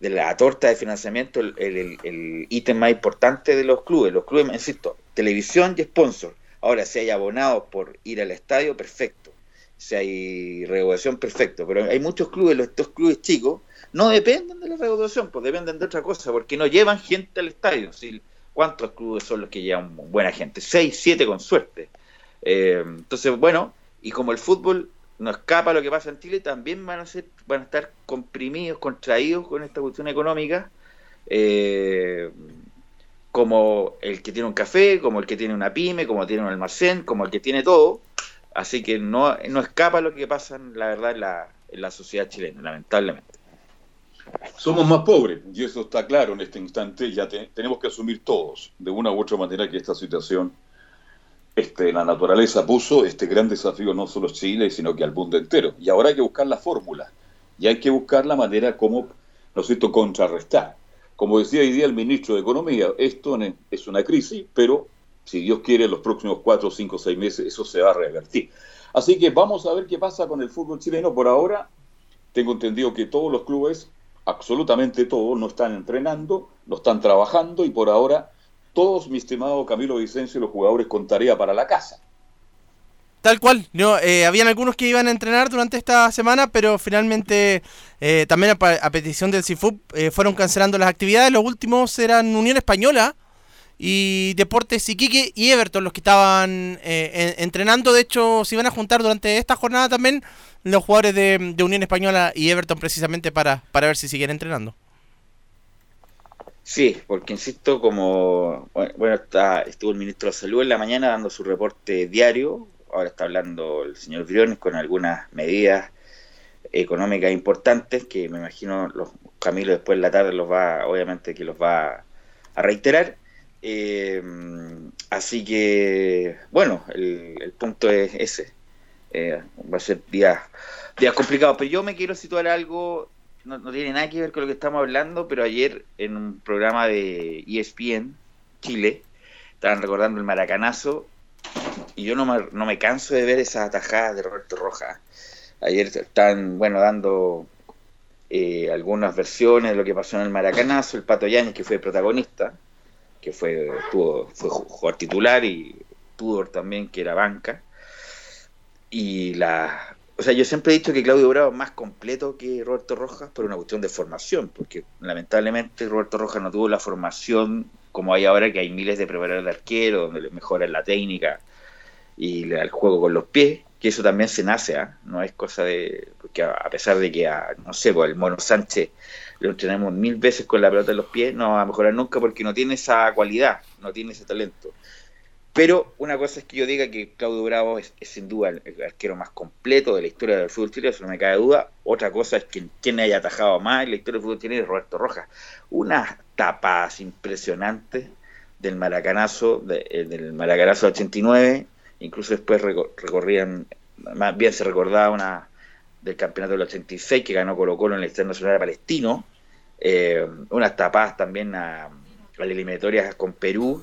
la 0.00 0.36
torta 0.36 0.68
de 0.68 0.76
financiamiento 0.76 1.40
el, 1.40 2.46
ítem 2.50 2.76
más 2.76 2.90
importante 2.90 3.56
de 3.56 3.64
los 3.64 3.82
clubes. 3.82 4.12
Los 4.12 4.24
clubes, 4.24 4.52
insisto, 4.52 4.96
televisión 5.14 5.74
y 5.78 5.82
sponsor. 5.82 6.34
Ahora, 6.60 6.84
si 6.86 7.00
hay 7.00 7.10
abonados 7.10 7.64
por 7.70 7.98
ir 8.04 8.20
al 8.20 8.30
estadio, 8.30 8.76
perfecto. 8.76 9.32
Si 9.76 9.94
hay 9.94 10.64
recaudación, 10.66 11.18
perfecto. 11.18 11.66
Pero 11.66 11.84
hay 11.84 12.00
muchos 12.00 12.28
clubes, 12.28 12.58
estos 12.58 12.88
clubes 12.88 13.20
chicos, 13.20 13.60
no 13.92 14.08
dependen 14.08 14.60
de 14.60 14.68
la 14.68 14.76
recaudación, 14.76 15.30
pues 15.30 15.44
dependen 15.44 15.78
de 15.78 15.86
otra 15.86 16.02
cosa, 16.02 16.32
porque 16.32 16.56
no 16.56 16.66
llevan 16.66 16.98
gente 16.98 17.40
al 17.40 17.48
estadio. 17.48 17.92
Si 17.92 18.20
¿Cuántos 18.54 18.92
clubes 18.92 19.24
son 19.24 19.42
los 19.42 19.50
que 19.50 19.62
llevan 19.62 19.96
buena 19.96 20.32
gente? 20.32 20.60
Seis, 20.60 20.98
siete 20.98 21.26
con 21.26 21.40
suerte. 21.40 21.88
Eh, 22.40 22.82
entonces, 22.86 23.36
bueno, 23.36 23.74
y 24.00 24.12
como 24.12 24.32
el 24.32 24.38
fútbol 24.38 24.90
no 25.18 25.30
escapa 25.30 25.72
lo 25.72 25.82
que 25.82 25.90
pasa 25.90 26.10
en 26.10 26.20
Chile, 26.20 26.40
también 26.40 26.84
van 26.86 27.00
a 27.00 27.06
ser, 27.06 27.26
van 27.46 27.62
a 27.62 27.64
estar 27.64 27.90
comprimidos, 28.06 28.78
contraídos 28.78 29.46
con 29.48 29.62
esta 29.64 29.80
cuestión 29.80 30.08
económica, 30.08 30.70
eh, 31.26 32.30
como 33.32 33.96
el 34.00 34.22
que 34.22 34.32
tiene 34.32 34.46
un 34.46 34.54
café, 34.54 35.00
como 35.00 35.18
el 35.18 35.26
que 35.26 35.36
tiene 35.36 35.54
una 35.54 35.74
pyme, 35.74 36.06
como 36.06 36.26
tiene 36.26 36.42
un 36.42 36.48
almacén, 36.48 37.02
como 37.02 37.24
el 37.24 37.30
que 37.30 37.40
tiene 37.40 37.62
todo. 37.62 38.00
Así 38.54 38.84
que 38.84 39.00
no, 39.00 39.36
no 39.48 39.60
escapa 39.60 40.00
lo 40.00 40.14
que 40.14 40.28
pasa, 40.28 40.58
la 40.58 40.86
verdad, 40.86 41.10
en 41.10 41.20
la, 41.20 41.48
en 41.72 41.80
la 41.80 41.90
sociedad 41.90 42.28
chilena, 42.28 42.62
lamentablemente. 42.62 43.43
Somos 44.56 44.86
más 44.86 45.02
pobres, 45.04 45.40
y 45.52 45.64
eso 45.64 45.82
está 45.82 46.06
claro 46.06 46.32
en 46.32 46.40
este 46.40 46.58
instante. 46.58 47.12
Ya 47.12 47.28
tenemos 47.28 47.78
que 47.78 47.88
asumir 47.88 48.24
todos, 48.24 48.72
de 48.78 48.90
una 48.90 49.10
u 49.12 49.20
otra 49.20 49.36
manera, 49.36 49.70
que 49.70 49.76
esta 49.76 49.94
situación, 49.94 50.52
este, 51.54 51.92
la 51.92 52.04
naturaleza 52.04 52.66
puso 52.66 53.04
este 53.04 53.26
gran 53.26 53.48
desafío 53.48 53.92
no 53.94 54.06
solo 54.06 54.28
a 54.28 54.32
Chile, 54.32 54.70
sino 54.70 54.94
que 54.94 55.04
al 55.04 55.12
mundo 55.12 55.36
entero. 55.36 55.74
Y 55.78 55.88
ahora 55.90 56.08
hay 56.08 56.14
que 56.14 56.20
buscar 56.20 56.46
la 56.46 56.56
fórmula, 56.56 57.12
y 57.58 57.66
hay 57.66 57.78
que 57.78 57.90
buscar 57.90 58.26
la 58.26 58.36
manera 58.36 58.76
como, 58.76 59.08
¿no 59.54 59.60
es 59.60 59.66
cierto?, 59.66 59.92
contrarrestar. 59.92 60.76
Como 61.16 61.38
decía 61.38 61.60
hoy 61.60 61.70
día 61.70 61.84
el 61.84 61.94
ministro 61.94 62.34
de 62.34 62.40
Economía, 62.40 62.88
esto 62.98 63.38
es 63.70 63.86
una 63.86 64.02
crisis, 64.02 64.44
pero 64.52 64.88
si 65.24 65.40
Dios 65.40 65.60
quiere, 65.60 65.84
en 65.84 65.90
los 65.90 66.00
próximos 66.00 66.40
cuatro, 66.42 66.70
cinco, 66.70 66.98
seis 66.98 67.16
meses 67.16 67.46
eso 67.46 67.64
se 67.64 67.80
va 67.80 67.90
a 67.90 67.94
revertir. 67.94 68.50
Así 68.92 69.18
que 69.18 69.30
vamos 69.30 69.64
a 69.66 69.74
ver 69.74 69.86
qué 69.86 69.98
pasa 69.98 70.26
con 70.26 70.42
el 70.42 70.50
fútbol 70.50 70.78
chileno. 70.78 71.14
Por 71.14 71.28
ahora, 71.28 71.68
tengo 72.32 72.52
entendido 72.52 72.92
que 72.92 73.06
todos 73.06 73.30
los 73.30 73.42
clubes 73.42 73.90
absolutamente 74.24 75.04
todos, 75.04 75.38
no 75.38 75.48
están 75.48 75.74
entrenando, 75.74 76.48
no 76.66 76.76
están 76.76 77.00
trabajando 77.00 77.64
y 77.64 77.70
por 77.70 77.88
ahora 77.88 78.30
todos, 78.72 79.08
mi 79.08 79.18
estimado 79.18 79.64
Camilo 79.66 79.96
Vicencio, 79.96 80.40
los 80.40 80.50
jugadores 80.50 80.86
con 80.86 81.06
tarea 81.06 81.38
para 81.38 81.54
la 81.54 81.66
casa. 81.66 82.00
Tal 83.24 83.40
cual, 83.40 83.66
no, 83.72 83.98
eh, 84.00 84.26
habían 84.26 84.48
algunos 84.48 84.76
que 84.76 84.86
iban 84.86 85.06
a 85.08 85.10
entrenar 85.10 85.48
durante 85.48 85.78
esta 85.78 86.12
semana, 86.12 86.48
pero 86.48 86.78
finalmente 86.78 87.62
eh, 87.98 88.26
también 88.28 88.54
a, 88.60 88.90
petición 88.90 89.30
del 89.30 89.42
CIFUP 89.42 89.80
eh, 89.94 90.10
fueron 90.10 90.34
cancelando 90.34 90.76
las 90.76 90.90
actividades. 90.90 91.32
Los 91.32 91.42
últimos 91.42 91.98
eran 91.98 92.36
Unión 92.36 92.58
Española 92.58 93.16
y 93.78 94.34
Deportes 94.34 94.88
Iquique 94.88 95.32
y 95.34 95.50
Everton 95.50 95.84
los 95.84 95.92
que 95.92 96.00
estaban 96.00 96.78
entrenando. 96.82 97.92
De 97.92 98.00
hecho, 98.00 98.44
se 98.44 98.54
iban 98.54 98.66
a 98.66 98.70
juntar 98.70 99.02
durante 99.02 99.38
esta 99.38 99.56
jornada 99.56 99.88
también 99.88 100.22
los 100.62 100.84
jugadores 100.84 101.14
de, 101.14 101.54
Unión 101.62 101.82
Española 101.82 102.32
y 102.34 102.50
Everton 102.50 102.78
precisamente 102.78 103.32
para, 103.32 103.62
para 103.72 103.86
ver 103.86 103.96
si 103.96 104.08
siguen 104.08 104.30
entrenando. 104.30 104.74
Sí, 106.64 106.96
porque 107.06 107.34
insisto, 107.34 107.78
como 107.80 108.70
bueno, 108.72 109.14
está, 109.14 109.60
estuvo 109.62 109.90
el 109.90 109.98
ministro 109.98 110.30
de 110.30 110.32
Salud 110.32 110.62
en 110.62 110.70
la 110.70 110.78
mañana 110.78 111.08
dando 111.08 111.28
su 111.28 111.44
reporte 111.44 112.08
diario, 112.08 112.66
ahora 112.90 113.10
está 113.10 113.24
hablando 113.24 113.84
el 113.84 113.96
señor 113.96 114.24
Briones 114.24 114.58
con 114.58 114.74
algunas 114.74 115.30
medidas 115.32 115.90
económicas 116.72 117.30
importantes 117.32 118.04
que 118.06 118.30
me 118.30 118.38
imagino 118.38 118.88
los 118.88 119.10
Camilo 119.38 119.72
después 119.72 119.96
en 119.96 120.02
la 120.02 120.10
tarde 120.10 120.32
los 120.32 120.50
va, 120.50 120.86
obviamente 120.86 121.34
que 121.34 121.44
los 121.44 121.60
va 121.60 122.04
a 122.54 122.62
reiterar. 122.62 123.16
Eh, 123.66 124.22
así 125.08 125.42
que, 125.42 126.36
bueno, 126.50 126.84
el, 126.94 127.34
el 127.40 127.52
punto 127.52 127.88
es 127.88 128.12
ese. 128.14 128.52
Eh, 129.10 129.42
va 129.72 129.78
a 129.78 129.80
ser 129.80 130.02
días, 130.10 130.38
días 130.98 131.14
complicados. 131.14 131.56
Pero 131.56 131.70
yo 131.70 131.82
me 131.82 131.96
quiero 131.96 132.14
situar 132.14 132.46
algo, 132.46 133.08
no, 133.46 133.72
tiene 133.72 133.94
nada 133.94 134.10
que 134.10 134.20
ver 134.20 134.32
con 134.32 134.42
lo 134.42 134.48
que 134.48 134.52
estamos 134.52 134.80
hablando, 134.80 135.28
pero 135.28 135.44
ayer 135.44 135.86
en 135.96 136.16
un 136.16 136.40
programa 136.40 136.86
de 136.88 137.42
ESPN 137.46 138.14
Chile, 138.60 139.02
estaban 139.54 139.80
recordando 139.80 140.18
el 140.20 140.26
maracanazo, 140.26 141.06
y 141.96 142.04
yo 142.04 142.16
no 142.16 142.26
me, 142.26 142.48
no 142.52 142.66
me 142.66 142.78
canso 142.78 143.14
de 143.14 143.24
ver 143.24 143.38
esas 143.38 143.68
atajadas 143.68 144.16
de 144.16 144.22
Roberto 144.24 144.56
Rojas. 144.56 144.98
Ayer 145.62 145.86
están, 145.86 146.58
bueno, 146.58 146.80
dando 146.80 147.46
eh, 148.28 148.70
algunas 148.70 149.16
versiones 149.16 149.70
de 149.70 149.76
lo 149.76 149.84
que 149.84 149.94
pasó 149.94 150.16
en 150.16 150.24
el 150.24 150.30
maracanazo, 150.30 150.98
el 150.98 151.04
Pato 151.04 151.26
Yáñez, 151.26 151.54
que 151.54 151.64
fue 151.64 151.78
protagonista, 151.78 152.52
que 153.24 153.32
fue, 153.32 153.70
tuvo, 153.90 154.28
fue 154.34 154.50
jugador 154.50 154.98
titular, 154.98 155.44
y 155.44 155.74
Tudor 156.16 156.50
también, 156.50 156.88
que 156.88 157.00
era 157.00 157.14
banca 157.14 157.62
y 158.94 159.34
la... 159.34 159.96
O 160.16 160.22
sea, 160.22 160.32
yo 160.32 160.44
siempre 160.44 160.72
he 160.72 160.78
dicho 160.78 160.92
que 160.92 161.02
Claudio 161.02 161.28
Bravo 161.28 161.50
es 161.50 161.56
más 161.56 161.72
completo 161.72 162.36
que 162.36 162.62
Roberto 162.62 162.94
Rojas 162.94 163.30
por 163.30 163.44
una 163.44 163.56
cuestión 163.56 163.80
de 163.80 163.88
formación, 163.88 164.48
porque 164.48 164.84
lamentablemente 165.00 165.88
Roberto 165.88 166.18
Rojas 166.18 166.40
no 166.40 166.52
tuvo 166.52 166.68
la 166.68 166.78
formación 166.78 167.68
como 167.90 168.14
hay 168.14 168.24
ahora, 168.24 168.52
que 168.52 168.60
hay 168.60 168.70
miles 168.70 168.98
de 168.98 169.08
preparadores 169.08 169.44
de 169.44 169.50
arquero, 169.50 170.02
donde 170.02 170.20
le 170.20 170.30
mejoran 170.30 170.70
la 170.70 170.84
técnica 170.84 171.40
y 172.16 172.52
el 172.52 172.70
juego 172.70 173.00
con 173.00 173.14
los 173.14 173.24
pies, 173.24 173.62
que 173.80 173.88
eso 173.88 174.04
también 174.04 174.28
se 174.28 174.44
nace, 174.44 174.76
¿ah? 174.76 174.98
no 175.04 175.22
es 175.22 175.32
cosa 175.32 175.64
de... 175.64 176.08
Porque 176.20 176.44
a 176.44 176.70
pesar 176.70 176.98
de 176.98 177.10
que, 177.10 177.26
a, 177.26 177.56
no 177.64 177.72
sé, 177.72 177.92
pues 177.92 178.10
el 178.10 178.16
Mono 178.16 178.38
Sánchez 178.38 178.90
lo 179.40 179.50
entrenamos 179.50 179.92
mil 179.92 180.16
veces 180.16 180.46
con 180.46 180.60
la 180.60 180.70
pelota 180.70 180.90
en 180.92 180.96
los 180.98 181.06
pies, 181.06 181.34
no 181.34 181.52
va 181.52 181.62
a 181.62 181.66
mejorar 181.66 181.94
nunca 181.94 182.20
porque 182.20 182.44
no 182.44 182.54
tiene 182.54 182.74
esa 182.74 183.12
cualidad, 183.14 183.60
no 183.80 183.92
tiene 183.92 184.12
ese 184.12 184.24
talento. 184.24 184.72
Pero 185.54 185.94
una 185.98 186.18
cosa 186.18 186.40
es 186.40 186.46
que 186.46 186.56
yo 186.56 186.66
diga 186.66 186.90
que 186.90 187.12
Claudio 187.16 187.44
Bravo 187.44 187.78
es, 187.78 187.94
sin 188.00 188.28
duda 188.28 188.48
el, 188.48 188.82
arquero 188.84 189.14
más 189.14 189.30
completo 189.30 189.94
de 189.94 190.02
la 190.02 190.08
historia 190.08 190.36
del 190.36 190.50
fútbol 190.50 190.72
chileno, 190.72 190.90
eso 190.90 191.04
no 191.04 191.10
me 191.10 191.18
cabe 191.18 191.36
duda. 191.36 191.70
Otra 191.84 192.10
cosa 192.10 192.38
es 192.38 192.44
que 192.44 192.64
quien 192.82 192.98
haya 192.98 193.18
atajado 193.18 193.60
más 193.60 193.84
en 193.84 193.90
la 193.90 193.96
historia 193.96 194.18
del 194.18 194.22
fútbol 194.24 194.38
chileno 194.40 194.62
es 194.62 194.68
Roberto 194.68 194.98
Rojas. 194.98 195.28
Unas 195.70 196.16
tapas 196.34 197.00
impresionantes 197.00 198.08
del 198.58 198.74
maracanazo, 198.74 199.62
eh, 199.70 200.04
del 200.04 200.32
maracanazo 200.32 200.88
89, 200.88 201.66
incluso 202.00 202.34
después 202.34 202.60
recorrían, 202.60 203.66
más 203.98 204.36
bien 204.36 204.52
se 204.52 204.64
recordaba 204.64 205.10
una 205.10 205.48
del 206.04 206.16
campeonato 206.16 206.52
del 206.52 206.62
86 206.62 207.24
que 207.24 207.32
ganó 207.32 207.56
Colo 207.56 207.76
Colo 207.76 207.96
en 207.96 208.02
el 208.02 208.08
Internacional 208.08 208.58
Palestino, 208.58 209.24
eh, 209.80 210.26
unas 210.50 210.76
tapadas 210.76 211.16
también 211.16 211.54
a, 211.54 211.86
a 211.86 211.90
eliminatorias 212.38 213.14
con 213.14 213.32
Perú, 213.32 213.82